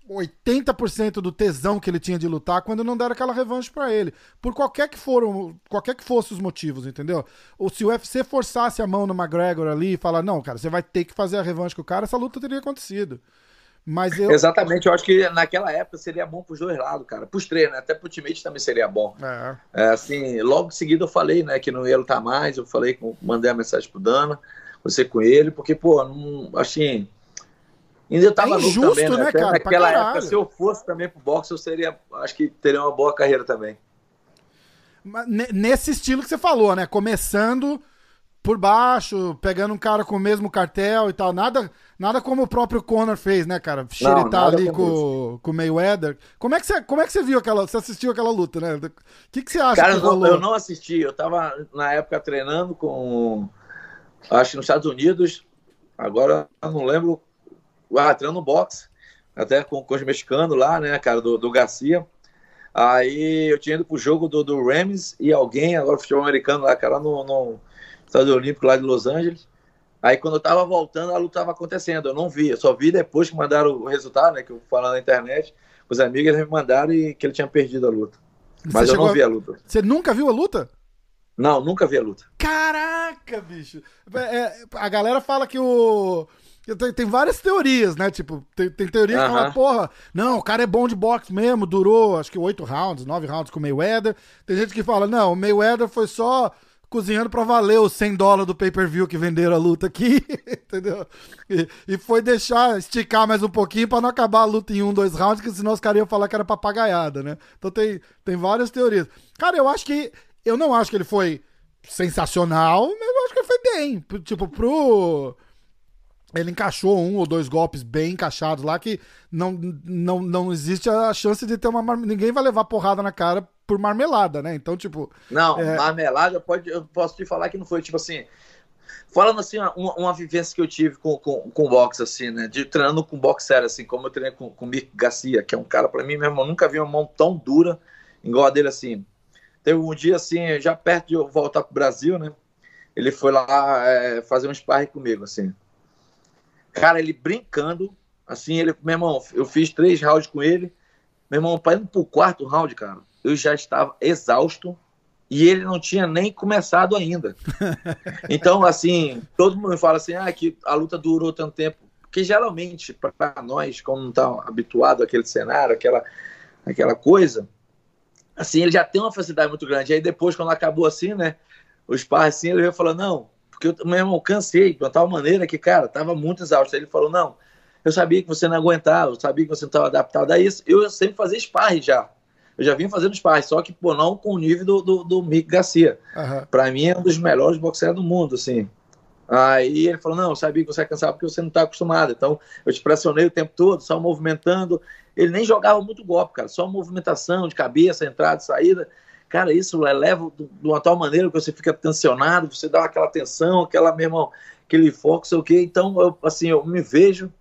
80% 0.10 1.14
do 1.14 1.32
tesão 1.32 1.80
que 1.80 1.90
ele 1.90 2.00
tinha 2.00 2.18
de 2.18 2.28
lutar 2.28 2.62
quando 2.62 2.84
não 2.84 2.98
deram 2.98 3.14
aquela 3.14 3.34
revanche 3.34 3.70
para 3.70 3.94
ele. 3.94 4.14
Por 4.42 4.54
qualquer 4.54 4.88
que 4.88 4.98
foram, 4.98 5.60
qualquer 5.70 5.96
que 5.96 6.04
fosse 6.04 6.34
os 6.34 6.40
motivos, 6.40 6.86
entendeu? 6.88 7.26
Ou 7.58 7.70
se 7.70 7.84
o 7.84 7.90
UFC 7.90 8.24
forçasse 8.24 8.82
a 8.82 8.88
mão 8.88 9.06
no 9.06 9.14
McGregor 9.14 9.68
ali 9.68 9.94
e 9.94 9.98
falar, 9.98 10.22
não, 10.22 10.42
cara, 10.42 10.58
você 10.58 10.70
vai 10.70 10.82
ter 10.82 11.06
que 11.06 11.14
fazer 11.14 11.38
a 11.38 11.42
revanche 11.42 11.76
com 11.76 11.82
o 11.82 11.86
cara, 11.86 12.06
essa 12.06 12.18
luta 12.18 12.40
teria 12.40 12.60
acontecido. 12.60 13.20
Mas 13.90 14.20
eu... 14.20 14.30
Exatamente, 14.30 14.86
eu 14.86 14.94
acho 14.94 15.06
que 15.06 15.30
naquela 15.30 15.72
época 15.72 15.98
seria 15.98 16.26
bom 16.26 16.44
pros 16.44 16.60
dois 16.60 16.78
lados, 16.78 17.08
cara. 17.08 17.26
Pros 17.26 17.46
três, 17.46 17.72
né? 17.72 17.78
Até 17.78 17.94
pro 17.94 18.08
Ultimate 18.08 18.44
também 18.44 18.60
seria 18.60 18.86
bom. 18.86 19.16
É. 19.22 19.56
É, 19.74 19.88
assim, 19.90 20.42
logo 20.42 20.68
em 20.68 20.72
seguida 20.72 21.06
eu 21.06 21.08
falei, 21.08 21.42
né, 21.42 21.58
que 21.58 21.72
não 21.72 21.88
ia 21.88 21.98
lutar 21.98 22.22
mais, 22.22 22.58
eu 22.58 22.66
falei, 22.66 23.00
mandei 23.22 23.50
a 23.50 23.54
mensagem 23.54 23.90
pro 23.90 23.98
Dana, 23.98 24.38
você 24.84 25.06
com 25.06 25.22
ele, 25.22 25.52
porque, 25.52 25.74
pô, 25.74 26.04
não, 26.04 26.52
assim, 26.60 27.08
Ainda 28.10 28.26
eu 28.26 28.34
tava 28.34 28.56
é 28.56 28.60
injusto, 28.60 29.06
também, 29.06 29.10
né, 29.10 29.26
né 29.26 29.32
cara? 29.32 29.52
Naquela 29.52 29.92
época, 29.92 30.22
se 30.22 30.34
eu 30.34 30.46
fosse 30.46 30.86
também 30.86 31.10
pro 31.10 31.20
boxe, 31.20 31.52
eu 31.52 31.58
seria. 31.58 31.98
Acho 32.14 32.36
que 32.36 32.48
teria 32.48 32.82
uma 32.82 32.96
boa 32.96 33.14
carreira 33.14 33.44
também. 33.44 33.78
Nesse 35.54 35.92
estilo 35.92 36.22
que 36.22 36.30
você 36.30 36.38
falou, 36.38 36.76
né? 36.76 36.86
Começando 36.86 37.82
por 38.48 38.58
baixo, 38.58 39.38
pegando 39.42 39.74
um 39.74 39.78
cara 39.78 40.06
com 40.06 40.16
o 40.16 40.20
mesmo 40.20 40.50
cartel 40.50 41.10
e 41.10 41.14
tal. 41.14 41.34
Nada, 41.34 41.70
nada 42.00 42.22
como 42.22 42.44
o 42.44 42.48
próprio 42.48 42.82
Conor 42.82 43.18
fez, 43.18 43.46
né, 43.46 43.60
cara? 43.60 43.86
Xeretar 43.92 44.46
ali 44.46 44.72
com, 44.72 45.38
com 45.42 45.52
o 45.52 45.54
Mayweather. 45.54 46.18
Como 46.40 46.56
é, 46.56 46.60
que 46.62 46.66
você, 46.66 46.82
como 46.82 47.02
é 47.02 47.06
que 47.06 47.12
você 47.12 47.22
viu 47.22 47.40
aquela. 47.40 47.68
Você 47.68 47.76
assistiu 47.76 48.12
aquela 48.12 48.32
luta, 48.32 48.62
né? 48.62 48.76
O 48.76 48.92
que, 49.32 49.42
que 49.42 49.52
você 49.52 49.60
acha 49.60 49.82
cara? 49.82 49.98
Não, 49.98 50.26
eu 50.26 50.40
não 50.40 50.54
assisti. 50.54 51.02
Eu 51.02 51.12
tava, 51.12 51.54
na 51.74 51.92
época, 51.92 52.22
treinando 52.22 52.74
com. 52.74 53.50
Acho 54.32 54.52
que 54.52 54.58
nos 54.58 54.64
Estados 54.64 54.86
Unidos. 54.90 55.46
Agora 55.98 56.48
eu 56.62 56.72
não 56.72 56.86
lembro 56.86 57.22
ah, 57.96 58.14
treinando 58.14 58.40
no 58.40 58.46
boxe, 58.46 58.88
até 59.36 59.64
com 59.64 59.78
o 59.78 59.84
coach 59.84 60.04
mexicano 60.04 60.56
lá, 60.56 60.80
né, 60.80 60.98
cara, 61.00 61.22
do, 61.22 61.38
do 61.38 61.52
Garcia. 61.52 62.06
Aí 62.74 63.52
eu 63.52 63.58
tinha 63.58 63.76
ido 63.76 63.86
pro 63.86 63.98
jogo 63.98 64.28
do, 64.28 64.44
do 64.44 64.64
Rams 64.66 65.16
e 65.20 65.34
alguém, 65.34 65.76
agora 65.76 65.98
futebol 65.98 66.24
americano 66.24 66.64
lá, 66.64 66.76
cara, 66.76 67.00
no, 67.00 67.24
no 67.24 67.60
Estádio 68.06 68.36
Olímpico 68.36 68.66
lá 68.66 68.78
de 68.78 68.84
Los 68.84 69.08
Angeles. 69.08 69.48
Aí 70.02 70.16
quando 70.18 70.36
eu 70.36 70.40
tava 70.40 70.64
voltando, 70.64 71.14
a 71.14 71.18
luta 71.18 71.40
tava 71.40 71.52
acontecendo. 71.52 72.10
Eu 72.10 72.14
não 72.14 72.30
vi, 72.30 72.50
eu 72.50 72.58
só 72.58 72.74
vi 72.74 72.92
depois 72.92 73.30
que 73.30 73.36
mandaram 73.36 73.72
o 73.72 73.88
resultado, 73.88 74.36
né? 74.36 74.44
Que 74.44 74.52
eu 74.52 74.62
falando 74.70 74.94
na 74.94 75.00
internet. 75.00 75.54
Os 75.90 76.00
amigos 76.00 76.36
me 76.36 76.46
mandaram 76.46 76.94
e 76.94 77.16
que 77.16 77.26
ele 77.26 77.34
tinha 77.34 77.48
perdido 77.48 77.88
a 77.88 77.90
luta. 77.90 78.18
Mas 78.72 78.90
Você 78.90 78.96
eu 78.96 79.00
não 79.00 79.14
vi 79.14 79.22
a 79.22 79.28
luta. 79.28 79.60
Você 79.66 79.82
nunca 79.82 80.14
viu 80.14 80.30
a 80.30 80.32
luta? 80.32 80.70
Não, 81.36 81.62
nunca 81.62 81.88
vi 81.88 81.98
a 81.98 82.02
luta. 82.02 82.26
Caraca, 82.38 83.42
bicho! 83.42 83.82
É, 84.14 84.66
a 84.74 84.90
galera 84.90 85.22
fala 85.22 85.48
que 85.48 85.60
o 85.60 86.28
tem, 86.76 86.92
tem, 86.92 87.06
várias 87.06 87.40
teorias, 87.40 87.96
né? 87.96 88.12
Tipo, 88.12 88.46
tem, 88.56 88.70
tem 88.70 88.88
teoria 88.88 89.18
que 89.18 89.28
fala, 89.28 89.52
porra, 89.52 89.90
não, 90.14 90.38
o 90.38 90.44
cara 90.44 90.64
é 90.64 90.68
bom 90.68 90.88
de 90.88 90.96
boxe 90.96 91.32
mesmo, 91.34 91.66
durou 91.66 92.18
acho 92.18 92.32
que 92.32 92.38
oito 92.38 92.64
rounds, 92.64 93.06
nove 93.06 93.26
rounds 93.26 93.50
com 93.50 93.60
o 93.60 93.62
Mayweather. 93.62 94.16
Tem 94.46 94.58
gente 94.58 94.74
que 94.74 94.84
fala, 94.84 95.08
não, 95.08 95.34
o 95.34 95.36
Mayweather 95.36 95.88
foi 95.88 96.08
só 96.08 96.52
cozinhando 96.90 97.30
pra 97.30 97.44
valer 97.44 97.80
os 97.80 97.94
100 97.94 98.16
dólares 98.16 98.48
do 98.48 98.56
pay-per-view 98.56 99.08
que 99.08 99.18
venderam 99.18 99.56
a 99.56 99.60
luta 99.60 99.88
aqui, 99.88 100.24
entendeu? 100.48 101.06
E, 101.50 101.68
e, 101.88 101.98
foi 101.98 102.22
deixar 102.22 102.78
esticar 102.78 103.28
mais 103.28 103.44
um 103.44 103.50
pouquinho 103.50 103.88
pra 103.88 104.02
não 104.02 104.10
acabar 104.10 104.42
a 104.42 104.46
luta 104.46 104.74
em 104.74 104.82
um, 104.82 104.94
dois 104.94 105.14
rounds, 105.14 105.42
que 105.42 105.52
senão 105.52 105.74
os 105.74 105.80
caras 105.80 106.00
iam 106.00 106.08
falar 106.08 106.28
que 106.28 106.36
era 106.36 106.46
papagaiada, 106.46 107.22
né? 107.22 107.38
Então 107.58 107.70
tem, 107.70 108.00
tem 108.24 108.36
várias 108.36 108.72
teorias. 108.72 109.08
Cara, 109.38 109.58
eu 109.58 109.68
acho 109.68 109.86
que. 109.86 110.12
Eu 110.46 110.56
não 110.56 110.74
acho 110.74 110.90
que 110.90 110.96
ele 110.96 111.04
foi 111.04 111.42
sensacional, 111.84 112.88
mas 112.88 113.10
eu 113.10 113.26
acho 113.26 113.34
que 113.34 113.40
ele 113.40 113.48
foi 113.48 113.60
bem. 113.64 114.22
Tipo, 114.22 114.48
pro 114.48 115.36
ele 116.36 116.52
encaixou 116.52 116.98
um 117.00 117.16
ou 117.16 117.26
dois 117.26 117.48
golpes 117.48 117.84
bem 117.84 118.12
encaixados 118.12 118.64
lá 118.64 118.78
que 118.78 119.00
não, 119.32 119.52
não, 119.52 120.22
não 120.22 120.52
existe 120.52 120.90
a 120.90 121.14
chance 121.14 121.46
de 121.46 121.58
ter 121.58 121.68
uma 121.68 121.82
mar... 121.82 121.98
ninguém 121.98 122.32
vai 122.32 122.44
levar 122.44 122.66
porrada 122.66 123.02
na 123.02 123.12
cara 123.12 123.48
por 123.66 123.78
marmelada, 123.78 124.42
né? 124.42 124.56
Então, 124.56 124.78
tipo, 124.78 125.12
não, 125.30 125.60
é... 125.60 125.76
marmelada 125.76 126.40
pode 126.40 126.70
eu 126.70 126.86
posso 126.86 127.16
te 127.16 127.26
falar 127.26 127.50
que 127.50 127.58
não 127.58 127.66
foi 127.66 127.82
tipo 127.82 127.98
assim, 127.98 128.26
falando 129.14 129.40
assim, 129.40 129.58
uma, 129.58 129.96
uma 129.96 130.14
vivência 130.14 130.54
que 130.56 130.62
eu 130.62 130.68
tive 130.68 130.96
com, 130.98 131.18
com, 131.18 131.50
com 131.52 131.70
boxe, 131.70 132.04
assim, 132.04 132.32
né? 132.32 132.48
De 132.48 132.66
treinando 132.66 133.04
com 133.04 133.18
boxe 133.18 133.48
sério, 133.48 133.66
assim, 133.66 133.86
como 133.86 134.08
eu 134.08 134.12
treinei 134.12 134.32
com, 134.32 134.50
com 134.50 134.66
o 134.66 134.68
Mick 134.68 134.90
Garcia, 134.94 135.44
que 135.44 135.56
é 135.56 135.58
um 135.58 135.64
cara, 135.64 135.90
para 135.90 136.04
mim, 136.04 136.18
meu 136.18 136.30
irmão, 136.30 136.46
nunca 136.46 136.68
vi 136.68 136.80
uma 136.80 136.90
mão 136.90 137.10
tão 137.18 137.36
dura 137.36 137.80
igual 138.24 138.46
a 138.46 138.50
dele, 138.50 138.68
assim. 138.68 139.06
Teve 139.64 139.80
um 139.80 139.94
dia, 139.94 140.16
assim, 140.16 140.60
já 140.62 140.76
perto 140.76 141.08
de 141.08 141.14
eu 141.16 141.28
voltar 141.28 141.64
pro 141.64 141.74
Brasil, 141.74 142.18
né? 142.18 142.32
Ele 142.96 143.12
foi 143.12 143.32
lá 143.32 143.86
é, 143.86 144.22
fazer 144.22 144.48
um 144.48 144.54
sparring 144.54 144.88
comigo, 144.88 145.24
assim. 145.24 145.54
Cara, 146.80 147.00
ele 147.00 147.14
brincando, 147.14 147.96
assim, 148.26 148.60
ele, 148.60 148.76
meu 148.84 148.94
irmão, 148.94 149.24
eu 149.34 149.46
fiz 149.46 149.70
três 149.70 150.02
rounds 150.02 150.28
com 150.28 150.42
ele. 150.42 150.74
Meu 151.30 151.40
irmão, 151.40 151.58
para 151.58 151.78
ir 151.78 151.86
pro 151.86 152.06
quarto 152.06 152.46
round, 152.46 152.74
cara, 152.76 153.00
eu 153.24 153.36
já 153.36 153.54
estava 153.54 153.96
exausto 154.00 154.78
e 155.30 155.48
ele 155.48 155.66
não 155.66 155.80
tinha 155.80 156.08
nem 156.08 156.32
começado 156.32 156.96
ainda. 156.96 157.36
Então, 158.30 158.64
assim, 158.64 159.22
todo 159.36 159.58
mundo 159.58 159.78
fala 159.78 159.98
assim, 159.98 160.14
ah, 160.14 160.32
que 160.32 160.58
a 160.66 160.74
luta 160.74 160.98
durou 160.98 161.32
tanto 161.34 161.54
tempo. 161.54 161.78
Porque 162.02 162.24
geralmente, 162.24 162.94
para 162.94 163.42
nós, 163.42 163.82
como 163.82 164.02
não 164.02 164.12
tá 164.12 164.26
habituado 164.46 165.04
àquele 165.04 165.26
cenário, 165.26 165.74
aquela, 165.74 166.04
aquela 166.66 166.96
coisa, 166.96 167.48
assim, 168.36 168.62
ele 168.62 168.72
já 168.72 168.84
tem 168.84 169.02
uma 169.02 169.12
facilidade 169.12 169.50
muito 169.50 169.66
grande. 169.66 169.94
Aí 169.94 170.02
depois, 170.02 170.36
quando 170.36 170.50
acabou 170.50 170.86
assim, 170.86 171.14
né, 171.14 171.36
o 171.88 171.98
sparring 171.98 172.28
assim, 172.28 172.50
ele 172.50 172.62
veio 172.62 172.74
falando, 172.74 173.00
não, 173.00 173.30
porque 173.60 173.70
eu, 173.70 173.86
meu 173.86 173.98
irmão, 173.98 174.20
cansei 174.20 174.76
de 174.76 174.84
uma 174.84 174.90
tal 174.90 175.08
maneira 175.10 175.48
que, 175.48 175.58
cara, 175.58 175.88
tava 175.88 176.14
muito 176.14 176.44
exausto. 176.44 176.76
Aí 176.76 176.82
ele 176.82 176.90
falou: 176.90 177.10
não, 177.10 177.36
eu 177.84 177.92
sabia 177.92 178.22
que 178.22 178.28
você 178.28 178.48
não 178.48 178.56
aguentava, 178.56 179.12
eu 179.12 179.20
sabia 179.20 179.46
que 179.46 179.50
você 179.50 179.66
não 179.66 179.70
estava 179.70 179.88
adaptado 179.88 180.32
a 180.32 180.38
isso. 180.38 180.62
Eu 180.66 180.88
sempre 180.90 181.16
fazia 181.16 181.40
sparring 181.40 181.82
já. 181.82 182.08
Eu 182.56 182.64
já 182.64 182.76
vinha 182.76 182.90
fazendo 182.90 183.16
sparring, 183.16 183.42
só 183.42 183.62
que, 183.62 183.74
pô, 183.74 183.96
não 183.96 184.16
com 184.16 184.34
o 184.34 184.38
nível 184.38 184.64
do, 184.64 184.82
do, 184.82 185.04
do 185.04 185.24
Mick 185.24 185.48
Garcia. 185.50 186.00
Uhum. 186.16 186.46
Para 186.50 186.72
mim, 186.72 186.86
é 186.86 186.98
um 186.98 187.02
dos 187.02 187.18
melhores 187.18 187.58
boxeiros 187.58 187.96
do 187.96 188.04
mundo, 188.04 188.36
assim. 188.36 188.70
Aí 189.28 189.88
ele 189.88 189.98
falou: 189.98 190.18
Não, 190.18 190.30
eu 190.30 190.36
sabia 190.36 190.64
que 190.64 190.72
você 190.72 190.82
ia 190.82 190.88
cansar 190.88 191.12
porque 191.12 191.28
você 191.28 191.42
não 191.42 191.48
está 191.48 191.64
acostumado. 191.64 192.12
Então 192.12 192.40
eu 192.64 192.72
te 192.72 192.82
pressionei 192.82 193.26
o 193.26 193.32
tempo 193.32 193.52
todo, 193.56 193.82
só 193.82 194.00
movimentando. 194.00 194.80
Ele 195.16 195.32
nem 195.32 195.44
jogava 195.44 195.82
muito 195.82 196.06
golpe, 196.06 196.36
cara, 196.36 196.48
só 196.48 196.68
movimentação 196.68 197.48
de 197.48 197.56
cabeça, 197.56 198.06
entrada 198.06 198.40
e 198.40 198.46
saída. 198.46 198.88
Cara, 199.30 199.52
isso 199.52 199.86
eleva 199.86 200.32
de 200.38 200.68
uma 200.68 200.80
tal 200.80 200.96
maneira 200.96 201.28
que 201.28 201.34
você 201.34 201.52
fica 201.52 201.74
tensionado, 201.74 202.54
você 202.54 202.70
dá 202.70 202.86
aquela 202.86 203.08
tensão, 203.08 203.62
aquela 203.62 203.94
mesmo, 203.94 204.32
aquele 204.66 204.90
foco, 204.92 205.28
sei 205.28 205.38
o 205.38 205.44
quê. 205.44 205.62
Então, 205.62 206.00
eu, 206.00 206.18
assim, 206.24 206.50
eu 206.50 206.66
me 206.66 206.82
vejo 206.82 207.32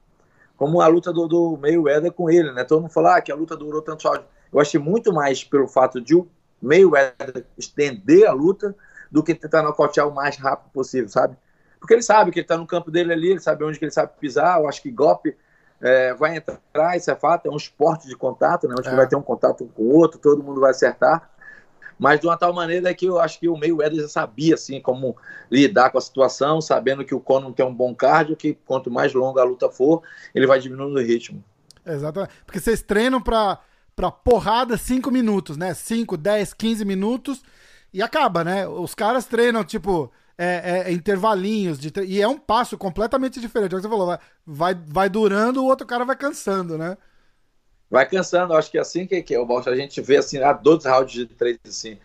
como 0.56 0.80
a 0.80 0.86
luta 0.88 1.12
do, 1.12 1.28
do 1.28 1.56
Mayweather 1.60 2.10
com 2.10 2.28
ele, 2.28 2.50
né? 2.50 2.64
Todo 2.64 2.82
mundo 2.82 2.90
fala 2.90 3.16
ah, 3.16 3.20
que 3.20 3.30
a 3.30 3.36
luta 3.36 3.56
durou 3.56 3.82
tanto 3.82 4.08
áudio. 4.08 4.26
Eu 4.52 4.58
achei 4.58 4.80
muito 4.80 5.12
mais 5.12 5.44
pelo 5.44 5.68
fato 5.68 6.00
de 6.00 6.14
o 6.14 6.28
Mayweather 6.60 7.44
estender 7.56 8.26
a 8.26 8.32
luta 8.32 8.74
do 9.10 9.22
que 9.22 9.34
tentar 9.34 9.62
nocautear 9.62 10.08
o 10.08 10.14
mais 10.14 10.36
rápido 10.36 10.70
possível, 10.72 11.08
sabe? 11.08 11.36
Porque 11.78 11.94
ele 11.94 12.02
sabe 12.02 12.32
que 12.32 12.40
ele 12.40 12.46
tá 12.46 12.56
no 12.56 12.66
campo 12.66 12.90
dele 12.90 13.12
ali, 13.12 13.30
ele 13.30 13.40
sabe 13.40 13.62
onde 13.62 13.78
que 13.78 13.84
ele 13.84 13.92
sabe 13.92 14.12
pisar. 14.18 14.58
Eu 14.58 14.68
acho 14.68 14.82
que 14.82 14.90
golpe 14.90 15.36
é, 15.80 16.14
vai 16.14 16.36
entrar, 16.36 16.96
isso 16.96 17.10
é 17.10 17.14
fato, 17.14 17.46
é 17.46 17.50
um 17.50 17.56
esporte 17.56 18.08
de 18.08 18.16
contato, 18.16 18.66
né? 18.66 18.74
Onde 18.76 18.88
é. 18.88 18.96
vai 18.96 19.06
ter 19.06 19.14
um 19.14 19.22
contato 19.22 19.70
com 19.74 19.82
o 19.82 19.94
outro, 19.94 20.18
todo 20.18 20.42
mundo 20.42 20.60
vai 20.60 20.70
acertar 20.70 21.30
mas 21.98 22.20
de 22.20 22.26
uma 22.26 22.36
tal 22.36 22.52
maneira 22.52 22.92
que 22.94 23.06
eu 23.06 23.18
acho 23.18 23.38
que 23.38 23.48
o 23.48 23.56
meio 23.56 23.82
Eder 23.82 24.00
já 24.00 24.08
sabia 24.08 24.54
assim 24.54 24.80
como 24.80 25.16
lidar 25.50 25.90
com 25.90 25.98
a 25.98 26.00
situação, 26.00 26.60
sabendo 26.60 27.04
que 27.04 27.14
o 27.14 27.20
Conor 27.20 27.52
tem 27.52 27.64
um 27.64 27.74
bom 27.74 27.94
cardio, 27.94 28.36
que 28.36 28.54
quanto 28.66 28.90
mais 28.90 29.12
longa 29.14 29.40
a 29.40 29.44
luta 29.44 29.70
for, 29.70 30.02
ele 30.34 30.46
vai 30.46 30.58
diminuindo 30.58 30.98
o 30.98 31.02
ritmo. 31.02 31.42
Exatamente. 31.84 32.32
Porque 32.44 32.60
vocês 32.60 32.82
treinam 32.82 33.20
para 33.20 33.58
pra 33.94 34.10
porrada 34.10 34.76
5 34.76 35.10
minutos, 35.10 35.56
né? 35.56 35.72
5, 35.72 36.18
10, 36.18 36.52
15 36.52 36.84
minutos 36.84 37.42
e 37.94 38.02
acaba, 38.02 38.44
né? 38.44 38.68
Os 38.68 38.94
caras 38.94 39.24
treinam, 39.24 39.64
tipo, 39.64 40.12
é, 40.36 40.82
é, 40.86 40.90
é 40.90 40.92
intervalinhos 40.92 41.78
de 41.78 41.90
tre... 41.90 42.04
e 42.04 42.20
é 42.20 42.28
um 42.28 42.38
passo 42.38 42.76
completamente 42.76 43.40
diferente. 43.40 43.74
É 43.74 43.78
o 43.78 43.80
que 43.80 43.88
você 43.88 43.88
falou, 43.88 44.18
vai, 44.46 44.74
vai 44.74 45.08
durando, 45.08 45.62
o 45.62 45.66
outro 45.66 45.86
cara 45.86 46.04
vai 46.04 46.14
cansando, 46.14 46.76
né? 46.76 46.98
Vai 47.90 48.08
cansando, 48.08 48.54
acho 48.54 48.70
que 48.70 48.78
é 48.78 48.80
assim 48.80 49.06
que, 49.06 49.22
que 49.22 49.34
é 49.34 49.40
o. 49.40 49.58
A 49.58 49.76
gente 49.76 50.00
vê 50.00 50.16
assim, 50.16 50.42
há 50.42 50.52
12 50.52 50.88
rounds 50.88 51.12
de 51.12 51.26
três 51.26 51.58
assim. 51.66 51.98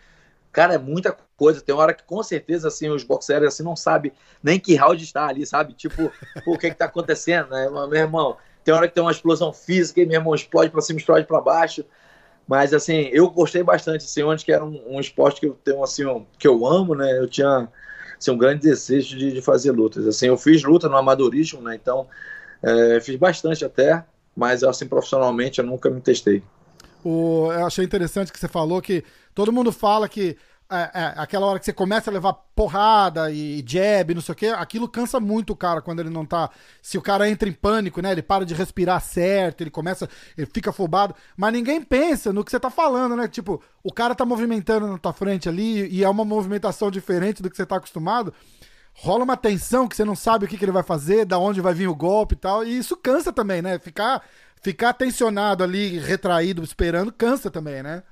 Cara, 0.52 0.74
é 0.74 0.78
muita 0.78 1.16
coisa. 1.36 1.60
Tem 1.60 1.74
uma 1.74 1.82
hora 1.82 1.94
que 1.94 2.04
com 2.04 2.22
certeza 2.22 2.68
assim 2.68 2.88
os 2.88 3.02
boxeiros 3.02 3.48
assim 3.48 3.62
não 3.62 3.74
sabe 3.74 4.12
nem 4.42 4.60
que 4.60 4.74
round 4.74 5.02
está 5.02 5.26
ali, 5.26 5.44
sabe? 5.44 5.72
Tipo, 5.72 6.12
o 6.46 6.56
que 6.56 6.70
que 6.70 6.76
tá 6.76 6.84
acontecendo, 6.84 7.50
né? 7.50 7.68
Meu 7.70 7.94
irmão, 7.94 8.36
tem 8.62 8.72
hora 8.72 8.86
que 8.86 8.94
tem 8.94 9.02
uma 9.02 9.10
explosão 9.10 9.52
física 9.52 10.00
e 10.00 10.06
meu 10.06 10.20
irmão 10.20 10.34
explode 10.34 10.70
para 10.70 10.80
cima, 10.80 10.98
explode 10.98 11.26
para 11.26 11.40
baixo. 11.40 11.84
Mas 12.46 12.74
assim, 12.74 13.08
eu 13.12 13.30
gostei 13.30 13.62
bastante, 13.62 14.04
assim, 14.04 14.22
onde 14.22 14.44
que 14.44 14.52
era 14.52 14.64
um, 14.64 14.96
um 14.96 15.00
esporte 15.00 15.40
que 15.40 15.46
eu 15.46 15.54
tenho 15.64 15.82
assim, 15.82 16.04
um, 16.04 16.26
que 16.38 16.46
eu 16.46 16.66
amo, 16.66 16.94
né? 16.94 17.18
Eu 17.18 17.28
tinha 17.28 17.68
assim, 18.18 18.30
um 18.30 18.38
grande 18.38 18.62
desejo 18.62 19.16
de, 19.16 19.32
de, 19.32 19.42
fazer 19.42 19.72
lutas. 19.72 20.06
Assim, 20.06 20.26
eu 20.26 20.36
fiz 20.36 20.62
luta 20.62 20.88
no 20.88 20.96
amadorismo, 20.96 21.60
né? 21.60 21.74
Então, 21.74 22.06
é, 22.62 23.00
fiz 23.00 23.16
bastante 23.16 23.64
até, 23.64 24.04
mas 24.36 24.62
assim, 24.62 24.86
profissionalmente 24.86 25.60
eu 25.60 25.66
nunca 25.66 25.90
me 25.90 26.00
testei. 26.00 26.42
O, 27.04 27.50
eu 27.52 27.66
achei 27.66 27.84
interessante 27.84 28.32
que 28.32 28.38
você 28.38 28.48
falou 28.48 28.80
que 28.80 29.04
todo 29.34 29.52
mundo 29.52 29.72
fala 29.72 30.08
que 30.08 30.36
é, 30.74 30.90
é, 30.94 31.14
aquela 31.16 31.44
hora 31.44 31.58
que 31.58 31.66
você 31.66 31.72
começa 31.72 32.10
a 32.10 32.14
levar 32.14 32.32
porrada 32.32 33.30
e 33.30 33.62
jab, 33.66 34.14
não 34.14 34.22
sei 34.22 34.32
o 34.32 34.36
que, 34.36 34.46
aquilo 34.46 34.88
cansa 34.88 35.20
muito 35.20 35.52
o 35.52 35.56
cara 35.56 35.82
quando 35.82 36.00
ele 36.00 36.08
não 36.08 36.24
tá. 36.24 36.48
Se 36.80 36.96
o 36.96 37.02
cara 37.02 37.28
entra 37.28 37.46
em 37.46 37.52
pânico, 37.52 38.00
né? 38.00 38.10
Ele 38.10 38.22
para 38.22 38.46
de 38.46 38.54
respirar 38.54 38.98
certo, 39.02 39.60
ele 39.60 39.70
começa, 39.70 40.08
ele 40.36 40.48
fica 40.50 40.70
afobado. 40.70 41.14
Mas 41.36 41.52
ninguém 41.52 41.82
pensa 41.82 42.32
no 42.32 42.42
que 42.42 42.50
você 42.50 42.58
tá 42.58 42.70
falando, 42.70 43.14
né? 43.14 43.28
Tipo, 43.28 43.62
o 43.82 43.92
cara 43.92 44.14
tá 44.14 44.24
movimentando 44.24 44.86
na 44.86 44.96
tua 44.96 45.12
frente 45.12 45.46
ali 45.46 45.88
e 45.88 46.02
é 46.02 46.08
uma 46.08 46.24
movimentação 46.24 46.90
diferente 46.90 47.42
do 47.42 47.50
que 47.50 47.56
você 47.56 47.66
tá 47.66 47.76
acostumado. 47.76 48.32
Rola 48.94 49.24
uma 49.24 49.36
tensão 49.36 49.88
que 49.88 49.96
você 49.96 50.04
não 50.04 50.14
sabe 50.14 50.44
o 50.44 50.48
que, 50.48 50.56
que 50.56 50.64
ele 50.64 50.72
vai 50.72 50.82
fazer, 50.82 51.24
da 51.24 51.38
onde 51.38 51.60
vai 51.60 51.74
vir 51.74 51.88
o 51.88 51.94
golpe 51.94 52.34
e 52.34 52.38
tal. 52.38 52.64
E 52.64 52.76
isso 52.76 52.96
cansa 52.96 53.32
também, 53.32 53.62
né? 53.62 53.78
Ficar, 53.78 54.22
ficar 54.62 54.92
tensionado 54.92 55.64
ali, 55.64 55.98
retraído, 55.98 56.62
esperando, 56.62 57.12
cansa 57.12 57.50
também, 57.50 57.82
né? 57.82 58.02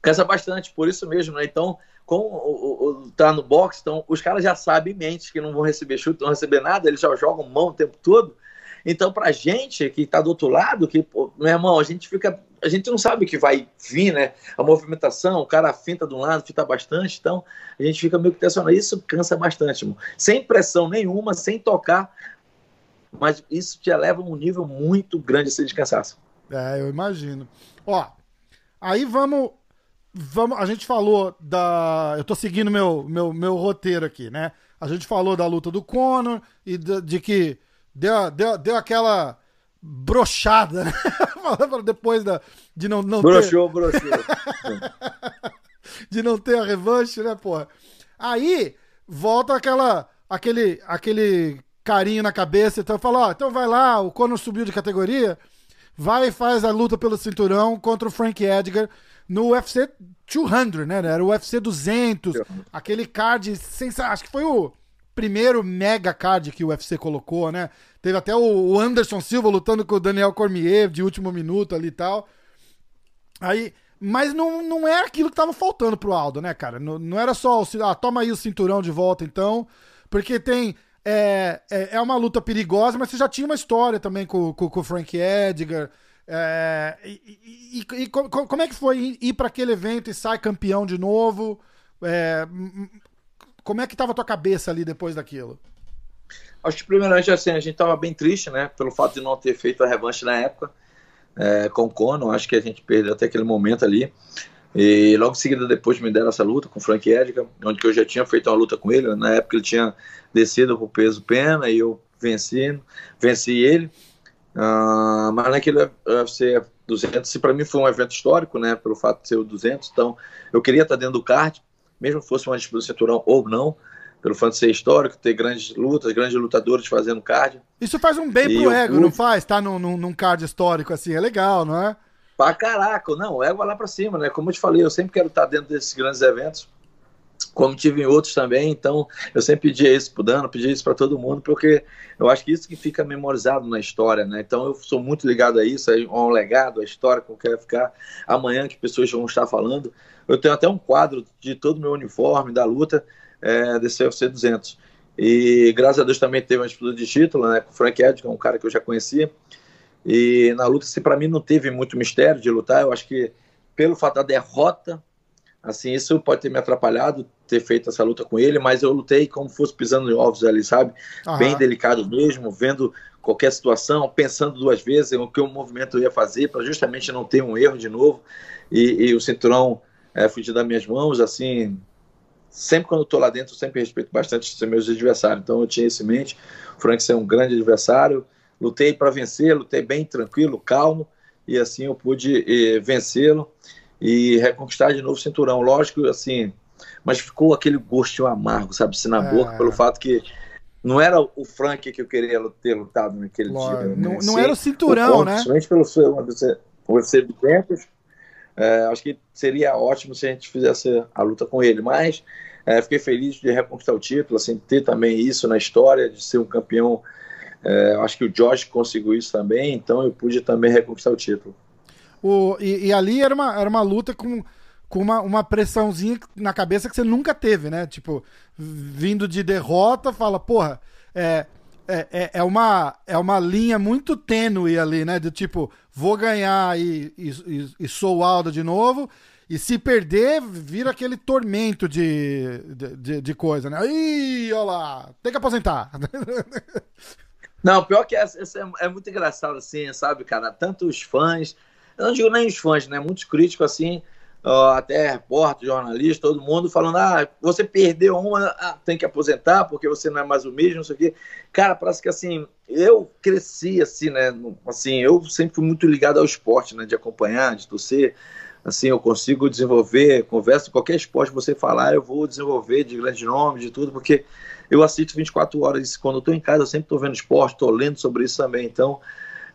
Cansa 0.00 0.24
bastante, 0.24 0.72
por 0.72 0.88
isso 0.88 1.08
mesmo, 1.08 1.34
né? 1.36 1.44
Então, 1.44 1.78
com 2.06 2.16
o, 2.16 3.04
o, 3.06 3.10
tá 3.10 3.32
no 3.32 3.42
box, 3.42 3.80
então 3.82 4.04
os 4.08 4.20
caras 4.20 4.42
já 4.42 4.54
sabem 4.54 4.94
em 4.94 4.96
mente 4.96 5.32
que 5.32 5.40
não 5.40 5.52
vão 5.52 5.62
receber 5.62 5.98
chute, 5.98 6.20
não 6.20 6.26
vão 6.26 6.34
receber 6.34 6.60
nada, 6.60 6.88
eles 6.88 7.00
já 7.00 7.14
jogam 7.16 7.48
mão 7.48 7.68
o 7.68 7.74
tempo 7.74 7.96
todo. 8.02 8.36
Então, 8.84 9.12
pra 9.12 9.32
gente 9.32 9.88
que 9.90 10.06
tá 10.06 10.20
do 10.20 10.30
outro 10.30 10.48
lado, 10.48 10.88
que, 10.88 11.02
pô, 11.02 11.32
meu 11.36 11.48
irmão, 11.48 11.78
a 11.78 11.84
gente 11.84 12.08
fica. 12.08 12.40
A 12.62 12.68
gente 12.68 12.90
não 12.90 12.98
sabe 12.98 13.24
o 13.24 13.28
que 13.28 13.38
vai 13.38 13.68
vir, 13.90 14.12
né? 14.12 14.32
A 14.56 14.62
movimentação, 14.62 15.40
o 15.40 15.46
cara 15.46 15.72
finta 15.72 16.06
de 16.06 16.14
um 16.14 16.18
lado, 16.18 16.44
finta 16.44 16.64
bastante, 16.64 17.18
então 17.20 17.44
a 17.78 17.82
gente 17.82 18.00
fica 18.00 18.18
meio 18.18 18.34
que 18.34 18.40
tensionado. 18.40 18.74
Isso 18.74 19.00
cansa 19.06 19.36
bastante, 19.36 19.82
irmão. 19.82 19.96
Sem 20.16 20.42
pressão 20.42 20.88
nenhuma, 20.88 21.34
sem 21.34 21.58
tocar, 21.58 22.12
mas 23.12 23.44
isso 23.50 23.78
te 23.80 23.90
eleva 23.90 24.20
a 24.20 24.24
um 24.24 24.34
nível 24.34 24.66
muito 24.66 25.18
grande 25.18 25.48
assim, 25.48 25.64
de 25.64 25.74
cansaço. 25.74 26.18
É, 26.50 26.80
eu 26.80 26.88
imagino. 26.88 27.46
Ó, 27.86 28.06
aí 28.80 29.04
vamos 29.04 29.50
vamos, 30.18 30.58
a 30.58 30.66
gente 30.66 30.84
falou 30.84 31.36
da. 31.40 32.14
Eu 32.18 32.24
tô 32.24 32.34
seguindo 32.34 32.70
meu, 32.70 33.04
meu, 33.04 33.32
meu 33.32 33.54
roteiro 33.54 34.04
aqui, 34.04 34.30
né? 34.30 34.52
A 34.80 34.88
gente 34.88 35.06
falou 35.06 35.36
da 35.36 35.46
luta 35.46 35.70
do 35.70 35.82
Conor 35.82 36.40
e 36.64 36.76
de, 36.76 37.00
de 37.00 37.20
que 37.20 37.58
deu, 37.98 38.30
deu, 38.30 38.58
deu 38.58 38.76
aquela 38.76 39.36
brochada, 39.82 40.84
né? 40.84 40.92
Depois 41.84 42.22
da, 42.22 42.40
de 42.76 42.88
não, 42.88 43.02
não 43.02 43.20
broxou, 43.20 43.68
ter. 43.68 43.72
Broxou, 43.72 44.10
de 46.08 46.22
não 46.22 46.38
ter 46.38 46.58
a 46.58 46.64
revanche, 46.64 47.22
né, 47.22 47.34
porra? 47.34 47.68
Aí 48.18 48.76
volta 49.06 49.54
aquela, 49.54 50.08
aquele, 50.28 50.80
aquele 50.86 51.60
carinho 51.82 52.22
na 52.22 52.32
cabeça. 52.32 52.80
Então 52.80 52.98
fala, 52.98 53.28
ó, 53.28 53.30
então 53.32 53.50
vai 53.50 53.66
lá, 53.66 54.00
o 54.00 54.12
Conor 54.12 54.38
subiu 54.38 54.64
de 54.64 54.72
categoria, 54.72 55.38
vai 55.96 56.28
e 56.28 56.32
faz 56.32 56.64
a 56.64 56.70
luta 56.70 56.96
pelo 56.96 57.16
cinturão 57.16 57.78
contra 57.78 58.08
o 58.08 58.12
Frank 58.12 58.44
Edgar 58.44 58.88
no 59.28 59.50
UFC 59.50 59.88
200, 60.32 60.86
né? 60.86 60.98
Era 60.98 61.24
o 61.24 61.28
UFC 61.28 61.58
200, 61.58 62.34
aquele 62.72 63.06
card 63.06 63.56
sensacional. 63.56 64.12
Acho 64.12 64.24
que 64.24 64.30
foi 64.30 64.44
o 64.44 64.72
primeiro 65.18 65.64
mega 65.64 66.14
card 66.14 66.52
que 66.52 66.62
o 66.62 66.68
UFC 66.68 66.96
colocou, 66.96 67.50
né? 67.50 67.70
Teve 68.00 68.16
até 68.16 68.36
o 68.36 68.78
Anderson 68.78 69.20
Silva 69.20 69.48
lutando 69.48 69.84
com 69.84 69.96
o 69.96 70.00
Daniel 70.00 70.32
Cormier 70.32 70.88
de 70.88 71.02
último 71.02 71.32
minuto 71.32 71.74
ali 71.74 71.88
e 71.88 71.90
tal. 71.90 72.28
Aí, 73.40 73.74
mas 73.98 74.32
não, 74.32 74.62
não 74.62 74.86
é 74.86 75.04
aquilo 75.04 75.28
que 75.28 75.34
tava 75.34 75.52
faltando 75.52 75.96
pro 75.96 76.12
Aldo, 76.12 76.40
né, 76.40 76.54
cara? 76.54 76.78
Não, 76.78 77.00
não 77.00 77.18
era 77.18 77.34
só, 77.34 77.64
ah, 77.82 77.96
toma 77.96 78.20
aí 78.20 78.30
o 78.30 78.36
cinturão 78.36 78.80
de 78.80 78.92
volta 78.92 79.24
então, 79.24 79.66
porque 80.08 80.38
tem 80.38 80.76
é, 81.04 81.62
é, 81.68 81.96
é, 81.96 82.00
uma 82.00 82.16
luta 82.16 82.40
perigosa, 82.40 82.96
mas 82.96 83.10
você 83.10 83.16
já 83.16 83.28
tinha 83.28 83.44
uma 83.44 83.56
história 83.56 83.98
também 83.98 84.24
com, 84.24 84.54
com, 84.54 84.70
com 84.70 84.80
o 84.80 84.84
Frank 84.84 85.16
Edgar. 85.16 85.90
É, 86.28 86.96
e, 87.04 87.80
e, 87.92 88.02
e, 88.02 88.06
como 88.06 88.62
é 88.62 88.68
que 88.68 88.74
foi 88.74 89.18
ir 89.20 89.32
para 89.32 89.48
aquele 89.48 89.72
evento 89.72 90.10
e 90.10 90.14
sai 90.14 90.38
campeão 90.38 90.86
de 90.86 90.96
novo? 90.96 91.58
É, 92.02 92.46
como 93.68 93.82
é 93.82 93.86
que 93.86 93.92
estava 93.92 94.12
a 94.12 94.14
tua 94.14 94.24
cabeça 94.24 94.70
ali 94.70 94.82
depois 94.82 95.14
daquilo? 95.14 95.58
Acho 96.64 96.78
que 96.78 96.84
primeiramente 96.84 97.30
assim, 97.30 97.50
a 97.50 97.60
gente 97.60 97.72
estava 97.72 97.94
bem 97.98 98.14
triste, 98.14 98.48
né? 98.48 98.70
Pelo 98.74 98.90
fato 98.90 99.12
de 99.12 99.20
não 99.20 99.36
ter 99.36 99.52
feito 99.52 99.84
a 99.84 99.86
revanche 99.86 100.24
na 100.24 100.38
época 100.38 100.70
é, 101.36 101.68
com 101.68 101.82
o 101.82 101.90
Conor. 101.90 102.34
Acho 102.34 102.48
que 102.48 102.56
a 102.56 102.62
gente 102.62 102.80
perdeu 102.80 103.12
até 103.12 103.26
aquele 103.26 103.44
momento 103.44 103.84
ali. 103.84 104.10
E 104.74 105.14
logo 105.18 105.32
em 105.32 105.34
seguida 105.34 105.68
depois 105.68 106.00
me 106.00 106.10
deram 106.10 106.30
essa 106.30 106.42
luta 106.42 106.66
com 106.66 106.78
o 106.78 106.82
Frank 106.82 107.10
Edgar, 107.10 107.44
onde 107.62 107.86
eu 107.86 107.92
já 107.92 108.06
tinha 108.06 108.24
feito 108.24 108.48
uma 108.48 108.56
luta 108.56 108.74
com 108.78 108.90
ele. 108.90 109.14
Na 109.14 109.34
época 109.34 109.56
ele 109.56 109.62
tinha 109.62 109.94
descido 110.32 110.78
pro 110.78 110.88
peso 110.88 111.20
pena 111.20 111.68
e 111.68 111.78
eu 111.78 112.00
venci, 112.18 112.80
venci 113.20 113.52
ele. 113.52 113.90
Uh, 114.56 115.30
mas 115.34 115.50
naquele 115.50 115.90
UFC 116.06 116.64
200, 116.86 117.36
para 117.36 117.52
mim 117.52 117.66
foi 117.66 117.82
um 117.82 117.86
evento 117.86 118.12
histórico, 118.12 118.58
né, 118.58 118.74
pelo 118.74 118.96
fato 118.96 119.20
de 119.20 119.28
ser 119.28 119.36
o 119.36 119.44
200, 119.44 119.90
então 119.92 120.16
eu 120.52 120.62
queria 120.62 120.82
estar 120.82 120.96
dentro 120.96 121.12
do 121.12 121.22
card, 121.22 121.62
mesmo 122.00 122.20
que 122.20 122.28
fosse 122.28 122.46
uma 122.46 122.56
disputa 122.56 122.84
cinturão 122.84 123.22
ou 123.26 123.48
não, 123.48 123.76
pelo 124.20 124.34
fato 124.34 124.52
de 124.52 124.58
ser 124.58 124.70
histórico, 124.70 125.16
ter 125.16 125.32
grandes 125.32 125.74
lutas, 125.76 126.12
grandes 126.12 126.34
lutadores 126.34 126.86
fazendo 126.86 127.22
card. 127.22 127.60
Isso 127.80 127.98
faz 127.98 128.18
um 128.18 128.30
bem 128.30 128.50
e 128.50 128.62
pro 128.62 128.72
ego, 128.72 129.00
não 129.00 129.12
faz? 129.12 129.44
Tá 129.44 129.60
num, 129.60 129.78
num, 129.78 129.96
num 129.96 130.12
card 130.12 130.44
histórico 130.44 130.92
assim, 130.92 131.14
é 131.14 131.20
legal, 131.20 131.64
não 131.64 131.80
é? 131.80 131.96
Pra 132.36 132.54
caraca, 132.54 133.14
não, 133.16 133.36
o 133.36 133.44
ego 133.44 133.62
é 133.62 133.66
lá 133.66 133.76
pra 133.76 133.86
cima, 133.86 134.18
né? 134.18 134.30
Como 134.30 134.50
eu 134.50 134.54
te 134.54 134.60
falei, 134.60 134.82
eu 134.82 134.90
sempre 134.90 135.12
quero 135.12 135.28
estar 135.28 135.46
dentro 135.46 135.68
desses 135.68 135.92
grandes 135.94 136.20
eventos 136.22 136.68
como 137.54 137.74
tive 137.74 138.02
em 138.02 138.06
outros 138.06 138.34
também. 138.34 138.70
Então, 138.70 139.06
eu 139.34 139.42
sempre 139.42 139.70
pedia 139.70 139.92
isso 139.92 140.12
pro 140.12 140.22
Dano, 140.22 140.48
pedia 140.48 140.70
isso 140.70 140.84
para 140.84 140.94
todo 140.94 141.18
mundo, 141.18 141.40
porque 141.42 141.84
eu 142.18 142.28
acho 142.28 142.44
que 142.44 142.52
isso 142.52 142.68
que 142.68 142.76
fica 142.76 143.04
memorizado 143.04 143.66
na 143.68 143.80
história, 143.80 144.24
né? 144.24 144.40
Então, 144.40 144.66
eu 144.66 144.74
sou 144.74 145.02
muito 145.02 145.26
ligado 145.26 145.58
a 145.58 145.64
isso, 145.64 145.90
a 145.90 145.94
um 145.94 146.30
legado, 146.30 146.80
a 146.80 146.84
história 146.84 147.22
que 147.22 147.30
eu 147.30 147.36
quero 147.36 147.58
ficar 147.58 147.92
amanhã, 148.26 148.68
que 148.68 148.76
pessoas 148.76 149.10
vão 149.10 149.24
estar 149.26 149.46
falando. 149.46 149.92
Eu 150.28 150.38
tenho 150.38 150.54
até 150.54 150.68
um 150.68 150.78
quadro 150.78 151.24
de 151.40 151.54
todo 151.54 151.78
o 151.78 151.80
meu 151.80 151.92
uniforme 151.92 152.52
da 152.52 152.64
luta 152.64 153.04
é, 153.40 153.78
desse 153.78 154.04
UFC 154.04 154.28
200. 154.28 154.78
E 155.16 155.72
graças 155.74 156.00
a 156.00 156.04
Deus 156.04 156.18
também 156.18 156.42
teve 156.42 156.60
uma 156.60 156.68
disputa 156.68 156.94
de 156.94 157.06
título, 157.06 157.48
né? 157.48 157.60
Com 157.60 157.70
o 157.70 157.74
Frank 157.74 158.02
é 158.02 158.14
um 158.24 158.36
cara 158.36 158.58
que 158.58 158.66
eu 158.66 158.70
já 158.70 158.78
conhecia. 158.78 159.30
E 160.06 160.54
na 160.56 160.66
luta, 160.66 160.86
se 160.86 161.00
para 161.00 161.16
mim 161.16 161.26
não 161.26 161.40
teve 161.40 161.70
muito 161.70 161.96
mistério 161.96 162.40
de 162.40 162.50
lutar, 162.50 162.82
eu 162.82 162.92
acho 162.92 163.08
que 163.08 163.32
pelo 163.74 163.96
fato 163.96 164.16
da 164.16 164.22
derrota 164.22 165.02
Assim, 165.62 165.92
isso 165.92 166.20
pode 166.20 166.40
ter 166.40 166.48
me 166.48 166.58
atrapalhado 166.58 167.26
ter 167.46 167.60
feito 167.60 167.90
essa 167.90 168.04
luta 168.04 168.24
com 168.24 168.38
ele, 168.38 168.58
mas 168.58 168.82
eu 168.82 168.92
lutei 168.92 169.26
como 169.26 169.48
fosse 169.48 169.74
pisando 169.74 170.10
em 170.10 170.14
ovos 170.14 170.44
ali, 170.44 170.62
sabe? 170.62 170.94
Uhum. 171.26 171.38
Bem 171.38 171.56
delicado 171.56 172.08
mesmo, 172.08 172.50
vendo 172.50 172.92
qualquer 173.20 173.52
situação, 173.52 174.08
pensando 174.08 174.58
duas 174.58 174.80
vezes 174.80 175.12
o 175.12 175.26
que 175.26 175.40
o 175.40 175.48
movimento 175.48 175.98
ia 175.98 176.10
fazer 176.10 176.48
para 176.48 176.64
justamente 176.64 177.10
não 177.10 177.24
ter 177.24 177.42
um 177.42 177.58
erro 177.58 177.76
de 177.76 177.88
novo 177.88 178.22
e, 178.70 179.08
e 179.08 179.14
o 179.14 179.20
cinturão 179.20 179.82
é, 180.14 180.28
fugir 180.28 180.52
das 180.52 180.66
minhas 180.66 180.86
mãos, 180.86 181.20
assim. 181.20 181.78
Sempre 182.50 182.88
quando 182.88 183.04
tô 183.04 183.18
lá 183.18 183.30
dentro, 183.30 183.54
sempre 183.54 183.80
respeito 183.80 184.08
bastante 184.10 184.54
os 184.54 184.68
meus 184.68 184.88
adversários. 184.88 185.42
Então 185.42 185.60
eu 185.60 185.66
tinha 185.66 185.86
isso 185.86 186.02
em 186.02 186.06
mente. 186.06 186.36
O 186.76 186.80
Frank 186.80 187.04
é 187.10 187.14
um 187.14 187.26
grande 187.26 187.54
adversário. 187.54 188.26
Lutei 188.60 188.92
para 188.92 189.10
vencer, 189.10 189.56
lutei 189.56 189.82
bem 189.82 190.04
tranquilo, 190.04 190.58
calmo, 190.58 191.06
e 191.46 191.56
assim 191.56 191.84
eu 191.84 191.94
pude 191.94 192.44
eh, 192.48 192.80
vencê-lo 192.80 193.48
e 194.00 194.36
reconquistar 194.38 194.92
de 194.92 195.00
novo 195.00 195.14
o 195.14 195.20
cinturão. 195.20 195.60
Lógico, 195.60 196.06
assim, 196.06 196.52
mas 197.04 197.20
ficou 197.20 197.54
aquele 197.54 197.76
gostinho 197.76 198.26
amargo, 198.26 198.72
sabe, 198.72 198.96
assim, 198.96 199.08
na 199.08 199.24
é. 199.24 199.30
boca, 199.30 199.56
pelo 199.56 199.70
fato 199.70 200.00
que 200.00 200.22
não 200.82 201.00
era 201.00 201.20
o 201.20 201.44
Frank 201.44 201.90
que 201.90 202.00
eu 202.00 202.06
queria 202.06 202.40
ter 202.62 202.74
lutado 202.74 203.18
naquele 203.18 203.50
dia. 203.50 203.74
Né? 203.84 203.94
Não, 203.96 204.18
não 204.18 204.38
era 204.38 204.52
o 204.52 204.56
cinturão, 204.56 205.18
o 205.18 205.24
né? 205.24 205.32
Principalmente 205.32 205.68
pelo 205.68 205.84
seu 205.84 206.16
UFC 206.88 207.22
200. 207.22 207.86
É, 208.58 208.86
acho 208.86 209.04
que 209.04 209.16
seria 209.32 209.76
ótimo 209.76 210.16
se 210.16 210.26
a 210.26 210.30
gente 210.30 210.48
fizesse 210.48 211.04
a 211.14 211.22
luta 211.22 211.46
com 211.46 211.62
ele, 211.62 211.80
mas 211.80 212.24
é, 212.66 212.82
fiquei 212.82 212.98
feliz 212.98 213.36
de 213.36 213.52
reconquistar 213.52 213.92
o 213.92 214.00
título, 214.00 214.36
assim, 214.36 214.58
ter 214.58 214.80
também 214.80 215.16
isso 215.16 215.46
na 215.46 215.56
história, 215.56 216.10
de 216.10 216.22
ser 216.22 216.38
um 216.38 216.44
campeão. 216.44 217.00
É, 217.64 217.94
acho 218.00 218.18
que 218.18 218.24
o 218.24 218.32
Jorge 218.34 218.66
conseguiu 218.66 219.14
isso 219.14 219.30
também, 219.30 219.74
então 219.74 220.02
eu 220.02 220.10
pude 220.10 220.40
também 220.40 220.72
reconquistar 220.72 221.12
o 221.12 221.16
título. 221.16 221.54
O, 222.20 222.56
e, 222.58 222.86
e, 222.86 222.92
ali 222.92 223.22
era 223.22 223.32
uma, 223.32 223.60
era 223.60 223.70
uma 223.70 223.80
luta 223.80 224.12
com, 224.12 224.42
com 224.88 224.98
uma, 224.98 225.20
uma 225.20 225.44
pressãozinha 225.44 226.18
na 226.34 226.52
cabeça 226.52 226.88
que 226.88 226.96
você 226.96 227.04
nunca 227.04 227.32
teve, 227.32 227.70
né? 227.70 227.86
Tipo, 227.86 228.24
vindo 228.56 229.28
de 229.28 229.44
derrota, 229.44 230.12
fala, 230.12 230.40
porra, 230.40 230.80
é, 231.14 231.46
é, 231.88 232.06
é, 232.12 232.30
é, 232.34 232.42
uma, 232.42 232.94
é 233.06 233.16
uma 233.16 233.40
linha 233.40 233.78
muito 233.78 234.14
tênue 234.14 234.78
ali, 234.78 235.06
né? 235.06 235.18
Do 235.18 235.30
tipo, 235.30 235.72
vou 235.90 236.16
ganhar 236.18 236.78
e, 236.78 237.12
e, 237.16 237.74
e 237.80 237.88
sou 237.88 238.18
o 238.18 238.24
Aldo 238.24 238.52
de 238.52 238.62
novo. 238.62 239.08
E 239.48 239.58
se 239.58 239.78
perder, 239.78 240.42
vira 240.42 240.90
aquele 240.90 241.16
tormento 241.16 241.88
de, 241.88 242.58
de, 242.98 243.22
de 243.22 243.34
coisa, 243.34 243.70
né? 243.70 243.80
Ih, 243.86 244.52
olha 244.52 244.62
lá, 244.62 245.10
tem 245.22 245.32
que 245.32 245.38
aposentar. 245.38 245.90
Não, 247.64 247.82
pior 247.82 248.04
que 248.04 248.14
essa, 248.14 248.40
essa 248.40 248.60
é, 248.60 248.84
é, 248.84 248.88
muito 248.88 249.08
engraçado, 249.08 249.56
assim, 249.56 249.90
sabe, 249.94 250.22
cara? 250.24 250.52
Tanto 250.52 250.86
os 250.86 251.00
fãs, 251.00 251.56
eu 251.96 252.06
não 252.06 252.12
digo 252.12 252.30
nem 252.30 252.46
os 252.46 252.56
fãs, 252.56 252.86
né? 252.86 253.00
Muitos 253.00 253.24
críticos, 253.24 253.72
assim, 253.72 254.00
até 254.42 255.10
repórter, 255.10 255.66
jornalista, 255.68 256.28
todo 256.28 256.40
mundo 256.40 256.70
falando: 256.70 256.96
ah, 256.96 257.28
você 257.40 257.64
perdeu 257.64 258.16
uma, 258.16 258.46
ah, 258.46 258.78
tem 258.84 258.96
que 258.96 259.04
aposentar 259.04 259.64
porque 259.64 259.88
você 259.88 260.08
não 260.08 260.20
é 260.20 260.24
mais 260.24 260.44
o 260.44 260.52
mesmo, 260.52 260.76
não 260.76 260.84
sei 260.84 260.94
o 260.94 260.98
quê. 260.98 261.14
Cara, 261.52 261.74
parece 261.74 262.00
que 262.00 262.08
assim, 262.08 262.46
eu 262.68 263.10
cresci 263.20 263.82
assim, 263.82 264.10
né? 264.10 264.32
Assim, 264.66 265.00
eu 265.02 265.22
sempre 265.24 265.56
fui 265.56 265.64
muito 265.64 265.86
ligado 265.86 266.18
ao 266.18 266.24
esporte, 266.24 266.76
né? 266.76 266.86
De 266.86 266.94
acompanhar, 266.94 267.56
de 267.56 267.66
torcer. 267.66 268.14
Assim, 268.64 268.88
eu 268.88 268.98
consigo 268.98 269.48
desenvolver, 269.48 270.24
conversa, 270.24 270.70
qualquer 270.70 270.96
esporte 270.96 271.30
que 271.30 271.34
você 271.34 271.54
falar, 271.54 271.94
eu 271.94 272.02
vou 272.02 272.26
desenvolver 272.26 272.84
de 272.84 272.96
grande 272.96 273.24
nome, 273.24 273.60
de 273.60 273.70
tudo, 273.70 273.92
porque 273.92 274.24
eu 274.70 274.82
assisto 274.82 275.16
24 275.16 275.60
horas. 275.62 275.96
Quando 275.96 276.16
eu 276.16 276.22
tô 276.22 276.32
em 276.32 276.40
casa, 276.40 276.62
eu 276.62 276.66
sempre 276.66 276.88
tô 276.88 276.98
vendo 276.98 277.14
esporte, 277.14 277.56
tô 277.56 277.70
lendo 277.70 277.98
sobre 277.98 278.24
isso 278.24 278.36
também. 278.36 278.66
Então, 278.66 279.00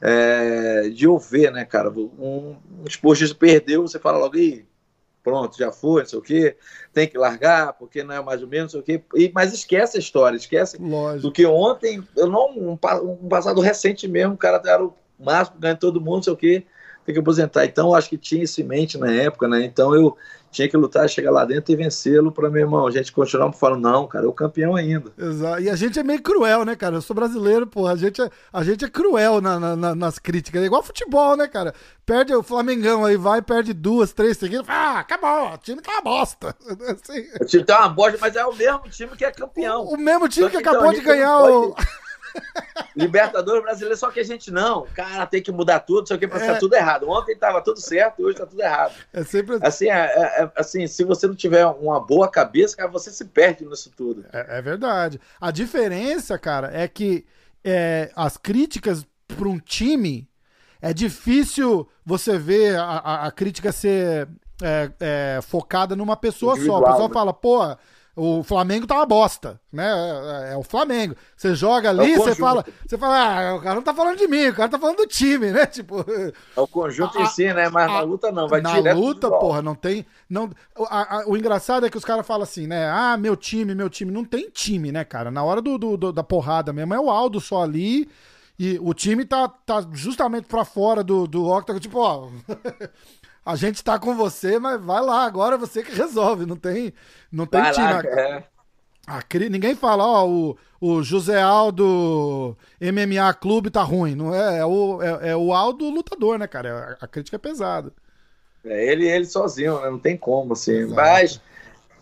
é, 0.02 0.90
de 0.90 1.06
eu 1.06 1.18
ver, 1.18 1.52
né, 1.52 1.64
cara, 1.64 1.90
um, 1.92 2.56
um 2.82 2.86
esportista 2.88 3.36
perdeu, 3.36 3.84
você 3.84 4.00
fala 4.00 4.18
logo, 4.18 4.36
pronto, 5.24 5.58
já 5.58 5.72
foi, 5.72 6.02
não 6.02 6.10
sei 6.10 6.20
o 6.20 6.22
quê, 6.22 6.58
tem 6.92 7.08
que 7.08 7.18
largar, 7.18 7.74
porque 7.74 8.04
não 8.04 8.14
é 8.14 8.22
mais 8.22 8.42
ou 8.42 8.48
menos, 8.48 8.74
não 8.74 8.84
sei 8.84 8.98
o 8.98 9.00
quê. 9.00 9.06
E, 9.16 9.32
mas 9.34 9.54
esquece 9.54 9.98
a 9.98 10.00
história, 10.00 10.36
esquece 10.36 10.78
Lógico. 10.80 11.22
do 11.22 11.32
que 11.32 11.46
ontem, 11.46 12.04
eu 12.16 12.28
não, 12.28 12.52
um, 12.52 12.72
um 12.74 13.30
passado 13.30 13.62
recente 13.62 14.08
mesmo, 14.08 14.34
o 14.34 14.38
cara 14.38 14.62
era 14.66 14.84
o 14.84 14.94
máximo, 15.18 15.60
ganha 15.60 15.76
todo 15.76 16.02
mundo, 16.02 16.16
não 16.18 16.24
sei 16.24 16.34
o 16.34 16.38
quê 16.38 16.66
tem 17.06 17.14
que 17.14 17.20
aposentar. 17.20 17.66
Então, 17.66 17.90
eu 17.90 17.96
acho 17.96 18.10
que 18.10 18.18
tinha 18.18 18.44
isso 18.44 18.62
em 18.62 18.64
mente 18.64 18.98
na 18.98 19.12
época, 19.12 19.48
né? 19.48 19.64
Então, 19.64 19.94
eu 19.94 20.16
tinha 20.54 20.70
que 20.70 20.78
lutar, 20.78 21.10
chegar 21.10 21.32
lá 21.32 21.44
dentro 21.44 21.74
e 21.74 21.76
vencê-lo 21.76 22.32
para 22.32 22.50
meu 22.50 22.62
irmão. 22.62 22.86
A 22.86 22.92
gente 22.92 23.12
continuar 23.12 23.52
falando, 23.54 23.82
não, 23.82 24.08
cara, 24.08 24.26
é 24.26 24.28
o 24.28 24.34
campeão 24.34 24.76
ainda. 24.76 25.12
Exato. 25.18 25.62
E 25.62 25.70
a 25.70 25.76
gente 25.76 26.00
é 26.00 26.04
meio 26.04 26.22
cruel, 26.22 26.64
né, 26.64 26.76
cara? 26.76 26.96
Eu 26.96 27.02
sou 27.02 27.16
brasileiro, 27.16 27.66
pô, 27.66 27.88
a 27.88 27.96
gente 27.96 28.22
é, 28.22 28.30
a 28.54 28.64
gente 28.64 28.86
é 28.86 28.90
cruel 28.90 29.42
na, 29.42 29.76
na, 29.76 29.96
nas 29.96 30.20
críticas. 30.20 30.62
É 30.62 30.66
igual 30.66 30.84
futebol, 30.84 31.36
né, 31.36 31.48
cara? 31.48 31.74
Perde 32.06 32.34
o 32.36 32.44
Flamengão 32.44 33.04
aí, 33.04 33.18
vai, 33.18 33.42
perde 33.42 33.74
duas, 33.74 34.14
três 34.14 34.38
seguidas. 34.38 34.66
Ah, 34.70 35.00
acabou, 35.00 35.54
o 35.54 35.58
time 35.58 35.82
tá 35.82 35.92
uma 35.94 36.02
bosta. 36.02 36.56
Assim. 36.70 37.28
O 37.42 37.46
time 37.46 37.64
tá 37.64 37.80
uma 37.80 37.90
bosta, 37.90 38.20
mas 38.22 38.36
é 38.36 38.46
o 38.46 38.54
mesmo 38.54 38.82
time 38.90 39.12
que 39.18 39.26
é 39.26 39.32
campeão. 39.32 39.82
O, 39.82 39.96
o 39.96 39.98
mesmo 39.98 40.30
time 40.30 40.50
que, 40.50 40.58
que 40.58 40.62
então, 40.62 40.74
acabou 40.74 40.94
de 40.94 41.02
ganhar 41.02 41.40
o. 41.40 41.76
Libertadores 42.96 43.64
brasileiro, 43.64 43.98
só 43.98 44.12
que 44.12 44.20
a 44.20 44.24
gente 44.24 44.52
não. 44.52 44.86
Cara, 44.94 45.26
tem 45.26 45.42
que 45.42 45.52
mudar 45.52 45.80
tudo, 45.80 46.08
só 46.08 46.18
que 46.18 46.28
pra 46.28 46.40
ficar 46.40 46.54
é. 46.54 46.60
tudo 46.60 46.76
errado. 46.76 47.10
Ontem 47.10 47.36
tava 47.36 47.62
tudo 47.62 47.80
certo, 47.80 48.24
hoje 48.24 48.38
tá 48.38 48.46
tudo 48.46 48.62
errado. 48.62 48.94
É 49.12 49.24
sempre 49.24 49.58
assim. 49.62 49.90
É, 49.90 50.06
é, 50.06 50.44
é, 50.44 50.52
assim, 50.56 50.86
se 50.88 51.04
você 51.04 51.28
não 51.28 51.36
tiver 51.36 51.66
uma 51.66 52.00
boa 52.00 52.30
cabeça, 52.30 52.78
cara, 52.78 52.90
você 52.90 53.12
se 53.12 53.26
perde 53.26 53.66
nisso 53.66 53.92
tudo. 53.96 54.26
É, 54.32 54.60
é 54.60 54.62
verdade. 54.62 55.20
A 55.42 55.52
diferença, 55.52 56.38
cara, 56.38 56.70
é 56.74 56.88
que 56.88 57.26
as 58.16 58.38
críticas 58.38 59.06
para 59.28 59.48
um 59.48 59.58
time 59.58 60.30
é 60.82 60.94
difícil 60.94 61.88
você 62.06 62.38
ver 62.38 62.76
a, 62.76 62.84
a, 62.84 63.28
a 63.28 63.32
crítica 63.32 63.72
ser 63.72 64.28
focada 65.44 65.96
numa 65.96 66.16
pessoa 66.16 66.54
Individual, 66.54 66.80
só. 66.80 66.86
O 66.86 66.92
pessoal 66.92 67.08
né? 67.08 67.14
fala, 67.14 67.34
pô 67.34 67.76
o 68.16 68.44
Flamengo 68.44 68.86
tá 68.86 68.96
uma 68.96 69.06
bosta, 69.08 69.60
né? 69.72 69.90
É, 69.90 70.54
é, 70.54 70.58
o 70.58 70.62
Flamengo. 70.62 71.16
Você 71.36 71.56
joga 71.56 71.90
ali, 71.90 72.14
é 72.14 72.18
você 72.18 72.36
fala, 72.36 72.64
você 72.86 72.96
fala, 72.96 73.50
ah, 73.50 73.56
o 73.56 73.62
cara 73.62 73.76
não 73.76 73.82
tá 73.82 73.94
falando 73.94 74.18
de 74.18 74.28
mim, 74.28 74.50
o 74.50 74.54
cara 74.54 74.70
tá 74.70 74.78
falando 74.78 74.98
do 74.98 75.08
time, 75.08 75.52
né? 75.52 75.66
Tipo, 75.74 76.06
é 76.56 76.60
o 76.60 76.68
conjunto 76.68 77.18
a, 77.18 77.24
em 77.24 77.26
si, 77.26 77.52
né? 77.52 77.70
Mas 77.70 77.90
a, 77.90 77.94
na 77.94 78.02
luta 78.02 78.32
não, 78.32 78.48
vai 78.48 78.62
na 78.62 78.76
direto. 78.76 78.94
Na 78.96 79.02
luta, 79.02 79.32
porra, 79.32 79.64
não 79.64 79.74
tem, 79.74 80.06
não. 80.30 80.52
A, 80.78 81.24
o 81.26 81.36
engraçado 81.36 81.88
é 81.88 81.90
que 81.90 81.98
os 81.98 82.06
caras 82.06 82.26
falam 82.26 82.44
assim, 82.44 82.68
né? 82.68 82.88
Ah, 82.88 83.18
meu 83.18 83.36
time, 83.36 83.74
meu 83.74 83.90
time, 83.90 84.12
não 84.12 84.24
tem 84.24 84.48
time, 84.50 84.92
né, 84.92 85.04
cara? 85.04 85.32
Na 85.32 85.44
hora 85.44 85.62
do, 85.62 85.80
do, 85.80 85.98
do 85.98 86.14
da 86.14 86.24
porrada 86.24 86.72
mesmo 86.72 86.94
é 86.94 87.00
o 87.00 87.10
Aldo 87.10 87.42
só 87.42 87.64
ali. 87.64 88.08
E 88.60 88.78
o 88.80 88.94
time 88.94 89.26
tá, 89.26 89.48
tá 89.48 89.84
justamente 89.92 90.48
pra 90.48 90.64
fora 90.64 91.04
do, 91.04 91.26
do 91.26 91.50
octagon, 91.50 91.80
tipo, 91.80 92.00
ó. 92.00 92.30
a 93.46 93.56
gente 93.56 93.84
tá 93.84 94.00
com 94.00 94.16
você, 94.16 94.58
mas 94.58 94.82
vai 94.82 95.02
lá, 95.02 95.26
agora 95.26 95.56
é 95.56 95.58
você 95.58 95.84
que 95.84 95.94
resolve, 95.94 96.46
não 96.46 96.56
tem, 96.56 96.94
não 97.32 97.46
tem 97.46 97.62
time. 97.72 97.86
Lá, 97.86 98.02
é. 98.06 98.44
a, 99.06 99.22
ninguém 99.50 99.76
fala, 99.76 100.06
ó, 100.06 100.28
o, 100.28 100.58
o 100.80 101.04
José 101.04 101.42
Aldo 101.42 102.58
MMA 102.80 103.34
Clube 103.34 103.70
tá 103.70 103.84
ruim, 103.84 104.16
não 104.16 104.34
é, 104.34 104.60
é 104.60 104.66
o, 104.66 105.02
é, 105.02 105.30
é, 105.30 105.36
o 105.36 105.54
Aldo 105.54 105.90
lutador, 105.90 106.40
né, 106.40 106.48
cara? 106.48 106.98
A, 107.02 107.06
a 107.06 107.08
crítica 107.08 107.36
é 107.36 107.40
pesada. 107.40 107.92
É 108.64 108.92
ele 108.92 109.06
ele 109.06 109.26
sozinho, 109.26 109.82
né? 109.82 109.90
Não 109.90 110.00
tem 110.00 110.16
como, 110.16 110.54
assim, 110.54 110.78
Exato. 110.78 110.96
mas 110.96 111.42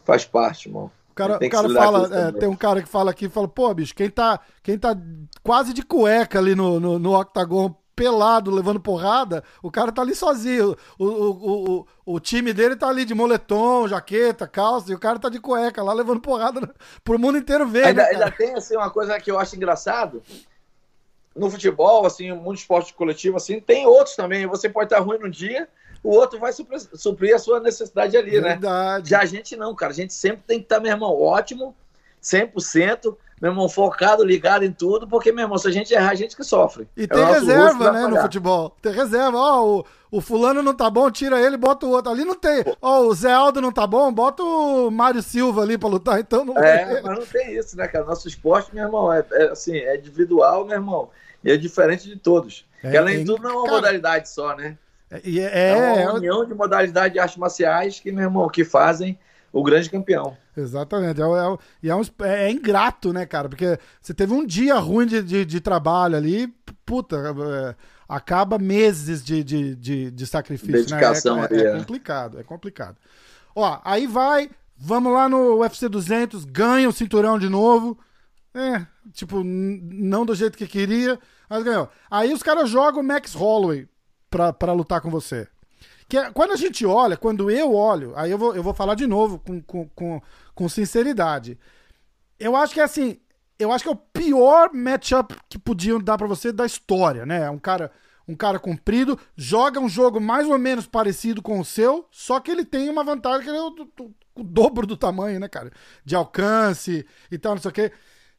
faz 0.06 0.26
parte, 0.26 0.70
irmão. 0.70 0.92
O 1.10 1.14
cara, 1.16 1.38
o 1.38 1.50
cara 1.50 1.70
fala, 1.70 2.28
é, 2.28 2.32
tem 2.32 2.48
um 2.48 2.56
cara 2.56 2.82
que 2.82 2.88
fala 2.88 3.12
aqui, 3.12 3.28
fala, 3.28 3.48
pô, 3.48 3.74
bicho, 3.74 3.94
quem 3.94 4.10
tá, 4.10 4.40
quem 4.64 4.78
tá 4.78 4.96
quase 5.44 5.74
de 5.74 5.84
cueca 5.84 6.40
ali 6.40 6.56
no, 6.56 6.80
no, 6.80 6.98
no 7.00 7.20
octagon 7.20 7.76
pelado, 8.02 8.50
levando 8.50 8.80
porrada, 8.80 9.44
o 9.62 9.70
cara 9.70 9.92
tá 9.92 10.02
ali 10.02 10.16
sozinho. 10.16 10.76
O, 10.98 11.06
o, 11.06 11.78
o, 11.78 11.88
o, 12.16 12.20
time 12.20 12.52
dele 12.52 12.76
tá 12.76 12.88
ali 12.88 13.06
de 13.06 13.14
moletom, 13.14 13.88
jaqueta, 13.88 14.48
calça, 14.48 14.92
e 14.92 14.96
o 14.96 15.00
cara 15.00 15.20
tá 15.20 15.30
de 15.30 15.40
cueca 15.40 15.84
lá 15.84 15.94
levando 15.94 16.20
porrada 16.20 16.74
pro 17.04 17.20
mundo 17.20 17.38
inteiro 17.38 17.68
ver. 17.68 17.86
Ainda, 17.86 18.02
né, 18.02 18.10
ainda 18.10 18.32
tem 18.32 18.56
assim, 18.56 18.76
uma 18.76 18.90
coisa 18.90 19.20
que 19.20 19.30
eu 19.30 19.38
acho 19.38 19.56
engraçado. 19.56 20.24
No 21.36 21.48
futebol, 21.52 22.04
assim, 22.08 22.32
muito 22.32 22.58
esporte 22.58 22.92
coletivo, 22.92 23.38
assim, 23.38 23.60
tem 23.60 23.86
outros 23.86 24.16
também. 24.16 24.48
Você 24.48 24.68
pode 24.68 24.92
estar 24.92 25.00
ruim 25.00 25.20
num 25.20 25.30
dia, 25.30 25.70
o 26.04 26.10
outro 26.10 26.40
vai 26.40 26.52
suprir, 26.52 26.82
suprir 26.96 27.36
a 27.36 27.40
sua 27.40 27.60
necessidade 27.60 28.18
ali, 28.18 28.32
Verdade. 28.32 28.50
né? 28.50 28.60
Verdade. 28.62 29.10
Já 29.12 29.20
a 29.22 29.26
gente 29.26 29.56
não, 29.56 29.76
cara. 29.76 29.92
A 29.92 29.96
gente 29.96 30.14
sempre 30.16 30.42
tem 30.48 30.58
que 30.58 30.66
estar, 30.66 30.80
meu 30.80 30.92
irmão, 30.92 31.22
ótimo, 31.22 31.76
100% 32.20 33.16
meu 33.42 33.52
irmão, 33.52 33.68
focado, 33.68 34.24
ligado 34.24 34.64
em 34.64 34.72
tudo, 34.72 35.08
porque, 35.08 35.32
meu 35.32 35.46
irmão, 35.46 35.58
se 35.58 35.68
a 35.68 35.72
gente 35.72 35.92
errar, 35.92 36.12
a 36.12 36.16
gente 36.16 36.36
que 36.36 36.44
sofre. 36.44 36.88
E 36.96 37.06
é 37.06 37.08
tem 37.08 37.26
reserva, 37.26 37.92
né, 37.92 38.06
no 38.06 38.18
futebol. 38.18 38.78
Tem 38.80 38.94
reserva. 38.94 39.36
Ó, 39.36 39.80
o, 39.80 39.86
o 40.12 40.22
fulano 40.22 40.62
não 40.62 40.76
tá 40.76 40.92
bom, 40.92 41.10
tira 41.10 41.42
ele, 41.42 41.58
bota 41.58 41.88
o 41.88 41.90
outro. 41.90 42.12
Ali 42.12 42.24
não 42.24 42.36
tem. 42.36 42.64
Ó, 42.80 43.02
o 43.02 43.14
Zé 43.16 43.34
Aldo 43.34 43.60
não 43.60 43.72
tá 43.72 43.88
bom, 43.88 44.14
bota 44.14 44.44
o 44.44 44.92
Mário 44.92 45.24
Silva 45.24 45.64
ali 45.64 45.76
pra 45.76 45.90
lutar, 45.90 46.20
então 46.20 46.46
não 46.46 46.56
É, 46.56 47.02
mas 47.02 47.18
não 47.18 47.26
tem 47.26 47.58
isso, 47.58 47.76
né, 47.76 47.88
cara? 47.88 48.06
Nosso 48.06 48.28
esporte, 48.28 48.76
meu 48.76 48.84
irmão, 48.84 49.12
é, 49.12 49.26
é 49.32 49.46
assim, 49.46 49.76
é 49.76 49.98
individual, 49.98 50.64
meu 50.64 50.76
irmão. 50.76 51.10
E 51.44 51.52
é 51.52 51.58
diferente 51.58 52.08
de 52.08 52.18
todos. 52.18 52.64
É, 52.84 52.96
além 52.96 53.20
de 53.20 53.26
tudo, 53.26 53.42
não 53.42 53.50
é 53.50 53.54
uma 53.54 53.64
cara, 53.64 53.76
modalidade 53.78 54.30
só, 54.30 54.56
né? 54.56 54.78
É, 55.10 55.20
é, 55.26 55.70
é 55.72 56.08
uma 56.08 56.14
união 56.14 56.46
de 56.46 56.54
modalidades 56.54 57.12
de 57.12 57.18
artes 57.18 57.38
marciais 57.38 58.00
que, 58.00 58.12
meu 58.12 58.26
irmão, 58.26 58.48
que 58.48 58.64
fazem 58.64 59.18
o 59.52 59.64
grande 59.64 59.90
campeão. 59.90 60.38
Exatamente. 60.56 61.22
É, 61.22 61.24
é, 61.24 61.58
e 61.84 61.90
é, 61.90 61.96
um, 61.96 62.02
é, 62.22 62.48
é, 62.48 62.52
ingrato, 62.52 63.12
né, 63.12 63.26
cara? 63.26 63.50
Porque 63.50 63.78
você 64.02 64.14
teve 64.14 64.34
um 64.34 64.46
dia 64.46 64.76
ruim 64.76 65.06
de, 65.06 65.22
de, 65.22 65.46
de 65.46 65.60
trabalho 65.60 66.16
ali, 66.16 66.48
puta, 66.86 67.18
é, 67.18 67.76
acaba 68.08 68.58
meses 68.58 69.24
de, 69.24 69.44
de, 69.44 69.76
de, 69.76 70.12
de 70.12 70.28
sacrifício. 70.28 70.74
Né? 70.74 70.80
Dedicação 70.80 71.42
né? 71.42 71.48
é, 71.52 71.62
é, 71.62 71.78
complicado, 71.80 72.40
é 72.40 72.44
complicado. 72.44 72.98
Ó, 73.56 73.80
aí 73.84 74.08
vai, 74.08 74.50
vamos 74.78 75.12
lá 75.12 75.28
no 75.28 75.60
UFC 75.60 75.90
200, 75.90 76.46
ganha 76.46 76.88
o 76.88 76.94
cinturão 76.94 77.38
de 77.38 77.50
novo. 77.50 77.98
É, 78.54 78.86
tipo, 79.14 79.44
não 79.44 80.26
do 80.26 80.36
jeito 80.36 80.58
que 80.58 80.68
queria, 80.68 81.18
mas 81.50 81.64
ganhou. 81.64 81.90
Aí 82.10 82.34
os 82.34 82.44
caras 82.44 82.70
jogam 82.70 83.02
o 83.02 83.04
Max 83.04 83.34
Holloway 83.34 83.88
pra, 84.30 84.52
pra 84.52 84.74
lutar 84.74 85.00
com 85.00 85.10
você. 85.10 85.48
Que 86.12 86.18
é, 86.18 86.30
quando 86.30 86.52
a 86.52 86.58
gente 86.58 86.86
olha, 86.86 87.16
quando 87.16 87.50
eu 87.50 87.74
olho, 87.74 88.12
aí 88.18 88.30
eu 88.30 88.38
vou, 88.38 88.54
eu 88.54 88.62
vou 88.62 88.74
falar 88.74 88.96
de 88.96 89.08
novo 89.08 89.40
com, 89.40 89.62
com, 89.62 89.88
com, 89.96 90.22
com 90.54 90.68
sinceridade. 90.68 91.58
Eu 92.38 92.54
acho 92.54 92.74
que 92.74 92.82
é 92.82 92.84
assim, 92.84 93.18
eu 93.58 93.72
acho 93.72 93.86
que 93.86 93.90
é 93.90 93.94
o 93.94 93.96
pior 93.96 94.74
matchup 94.74 95.34
que 95.48 95.58
podiam 95.58 96.02
dar 96.02 96.18
para 96.18 96.28
você 96.28 96.52
da 96.52 96.66
história, 96.66 97.26
né? 97.26 97.50
Um 97.50 97.58
cara, 97.58 97.94
um 98.28 98.36
cara 98.36 98.60
comprido, 98.60 99.18
joga 99.38 99.80
um 99.80 99.88
jogo 99.88 100.20
mais 100.20 100.46
ou 100.50 100.58
menos 100.58 100.86
parecido 100.86 101.42
com 101.42 101.62
o 101.62 101.64
seu, 101.64 102.06
só 102.12 102.42
que 102.42 102.52
ele 102.52 102.66
tem 102.66 102.90
uma 102.90 103.06
vantagem 103.06 103.44
que 103.44 103.50
ele 103.50 103.60
é 103.60 103.62
o, 103.62 103.70
o, 104.02 104.14
o 104.36 104.44
dobro 104.44 104.86
do 104.86 104.98
tamanho, 104.98 105.40
né, 105.40 105.48
cara? 105.48 105.72
De 106.04 106.14
alcance 106.14 107.06
e 107.32 107.38
tal, 107.38 107.56
não 107.56 107.62
sei 107.62 107.72
o 107.72 107.74
quê. 107.74 107.92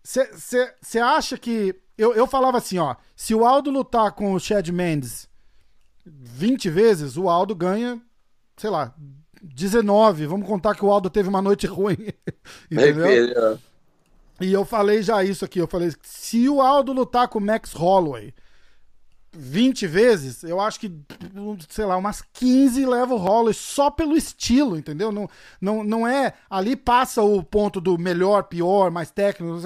Você 0.03 0.99
acha 0.99 1.39
que. 1.39 1.75
Eu, 1.97 2.13
eu 2.13 2.27
falava 2.27 2.59
assim, 2.59 2.77
ó. 2.77 2.97
Se 3.17 3.35
o 3.35 3.47
Aldo 3.47 3.71
lutar 3.71 4.13
com 4.13 4.35
o 4.35 4.39
Chad 4.39 4.69
Mendes 4.69 5.32
20 6.05 6.71
vezes, 6.71 7.17
o 7.17 7.29
Aldo 7.29 7.55
ganha, 7.55 8.01
sei 8.57 8.71
lá, 8.71 8.95
19. 9.43 10.27
Vamos 10.27 10.47
contar 10.47 10.75
que 10.75 10.85
o 10.85 10.91
Aldo 10.91 11.11
teve 11.11 11.29
uma 11.29 11.43
noite 11.43 11.67
ruim. 11.69 12.09
Entendeu? 12.71 13.59
E 14.41 14.53
eu 14.53 14.65
falei 14.65 15.03
já 15.03 15.23
isso 15.23 15.45
aqui. 15.45 15.59
Eu 15.59 15.69
falei: 15.69 15.93
se 16.03 16.49
o 16.49 16.61
Aldo 16.61 16.93
lutar 16.93 17.29
com 17.29 17.39
o 17.39 17.43
Max 17.43 17.73
Holloway, 17.73 18.35
20 19.35 19.87
vezes, 19.87 20.43
eu 20.45 20.61
acho 20.61 20.79
que, 20.79 20.93
sei 21.69 21.85
lá, 21.85 21.97
umas 21.97 22.23
15 22.35 22.85
leva 22.85 23.15
o 23.15 23.19
Holloway 23.19 23.55
só 23.55 23.91
pelo 23.91 24.17
estilo, 24.17 24.77
entendeu? 24.77 25.11
Não, 25.11 25.29
não, 25.61 25.83
não 25.83 26.07
é. 26.07 26.35
Ali 26.51 26.77
passa 26.77 27.23
o 27.23 27.43
ponto 27.43 27.81
do 27.81 27.97
melhor, 27.97 28.45
pior, 28.45 28.91
mais 28.91 29.11
técnico. 29.11 29.59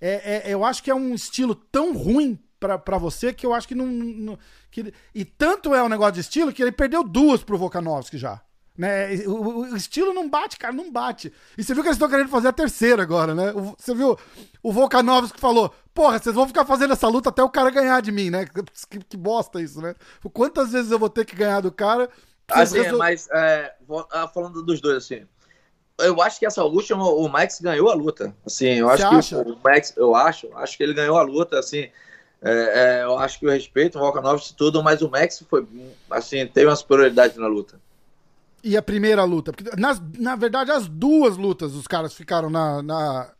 É, 0.00 0.42
é, 0.50 0.52
eu 0.52 0.64
acho 0.64 0.82
que 0.82 0.90
é 0.90 0.94
um 0.94 1.14
estilo 1.14 1.54
tão 1.54 1.96
ruim 1.96 2.38
para 2.58 2.98
você 2.98 3.32
que 3.32 3.44
eu 3.44 3.52
acho 3.52 3.68
que 3.68 3.74
não. 3.74 3.86
não 3.86 4.38
que, 4.70 4.92
e 5.14 5.24
tanto 5.24 5.74
é 5.74 5.82
um 5.82 5.88
negócio 5.88 6.14
de 6.14 6.20
estilo 6.20 6.52
que 6.52 6.62
ele 6.62 6.72
perdeu 6.72 7.02
duas 7.04 7.42
pro 7.42 7.58
Volkanovski 7.58 8.18
já. 8.18 8.40
Né? 8.76 9.14
O, 9.26 9.60
o, 9.60 9.76
estilo 9.76 10.12
não 10.12 10.28
bate, 10.28 10.58
cara, 10.58 10.72
não 10.72 10.90
bate. 10.90 11.32
E 11.56 11.62
você 11.62 11.72
viu 11.74 11.82
que 11.82 11.88
eles 11.88 11.96
estão 11.96 12.08
querendo 12.08 12.28
fazer 12.28 12.48
a 12.48 12.52
terceira 12.52 13.02
agora, 13.02 13.32
né? 13.32 13.52
O, 13.52 13.76
você 13.78 13.94
viu 13.94 14.18
o 14.62 14.72
Volkanovski 14.72 15.34
que 15.34 15.40
falou: 15.40 15.72
Porra, 15.92 16.18
vocês 16.18 16.34
vão 16.34 16.48
ficar 16.48 16.64
fazendo 16.64 16.92
essa 16.92 17.06
luta 17.06 17.28
até 17.28 17.42
o 17.42 17.48
cara 17.48 17.70
ganhar 17.70 18.02
de 18.02 18.10
mim, 18.10 18.30
né? 18.30 18.46
Que, 18.90 18.98
que 18.98 19.16
bosta 19.16 19.62
isso, 19.62 19.80
né? 19.80 19.94
Quantas 20.32 20.72
vezes 20.72 20.90
eu 20.90 20.98
vou 20.98 21.08
ter 21.08 21.24
que 21.24 21.36
ganhar 21.36 21.60
do 21.60 21.70
cara? 21.70 22.10
Assim, 22.50 22.82
resol... 22.82 22.98
mas 22.98 23.28
é, 23.30 23.74
ah, 24.10 24.28
falando 24.28 24.62
dos 24.62 24.80
dois, 24.80 24.98
assim, 24.98 25.24
eu 25.98 26.20
acho 26.20 26.38
que 26.38 26.46
essa 26.46 26.64
última, 26.64 27.04
o 27.04 27.28
Max 27.28 27.60
ganhou 27.60 27.90
a 27.90 27.94
luta. 27.94 28.34
Assim, 28.44 28.66
eu 28.66 28.90
acho 28.90 29.08
que 29.08 29.14
acha? 29.14 29.38
o 29.38 29.58
Max, 29.62 29.94
eu 29.96 30.14
acho, 30.14 30.50
acho 30.56 30.76
que 30.76 30.82
ele 30.82 30.94
ganhou 30.94 31.16
a 31.16 31.22
luta, 31.22 31.58
assim. 31.58 31.88
É, 32.44 33.00
é, 33.00 33.04
eu 33.04 33.18
acho 33.18 33.38
que 33.38 33.46
eu 33.46 33.50
respeito 33.50 33.96
o 33.96 34.00
Volkanovski 34.00 34.54
tudo, 34.54 34.82
mas 34.82 35.00
o 35.00 35.10
Max 35.10 35.42
foi, 35.48 35.66
assim, 36.10 36.46
teve 36.46 36.66
uma 36.66 36.76
superioridade 36.76 37.38
na 37.38 37.46
luta 37.46 37.78
e 38.64 38.78
a 38.78 38.82
primeira 38.82 39.22
luta? 39.24 39.52
Porque, 39.52 39.78
nas, 39.78 40.00
na 40.18 40.34
verdade, 40.34 40.70
as 40.70 40.88
duas 40.88 41.36
lutas 41.36 41.74
os 41.74 41.86
caras 41.86 42.14
ficaram 42.14 42.48
na, 42.48 42.82
na, 42.82 43.30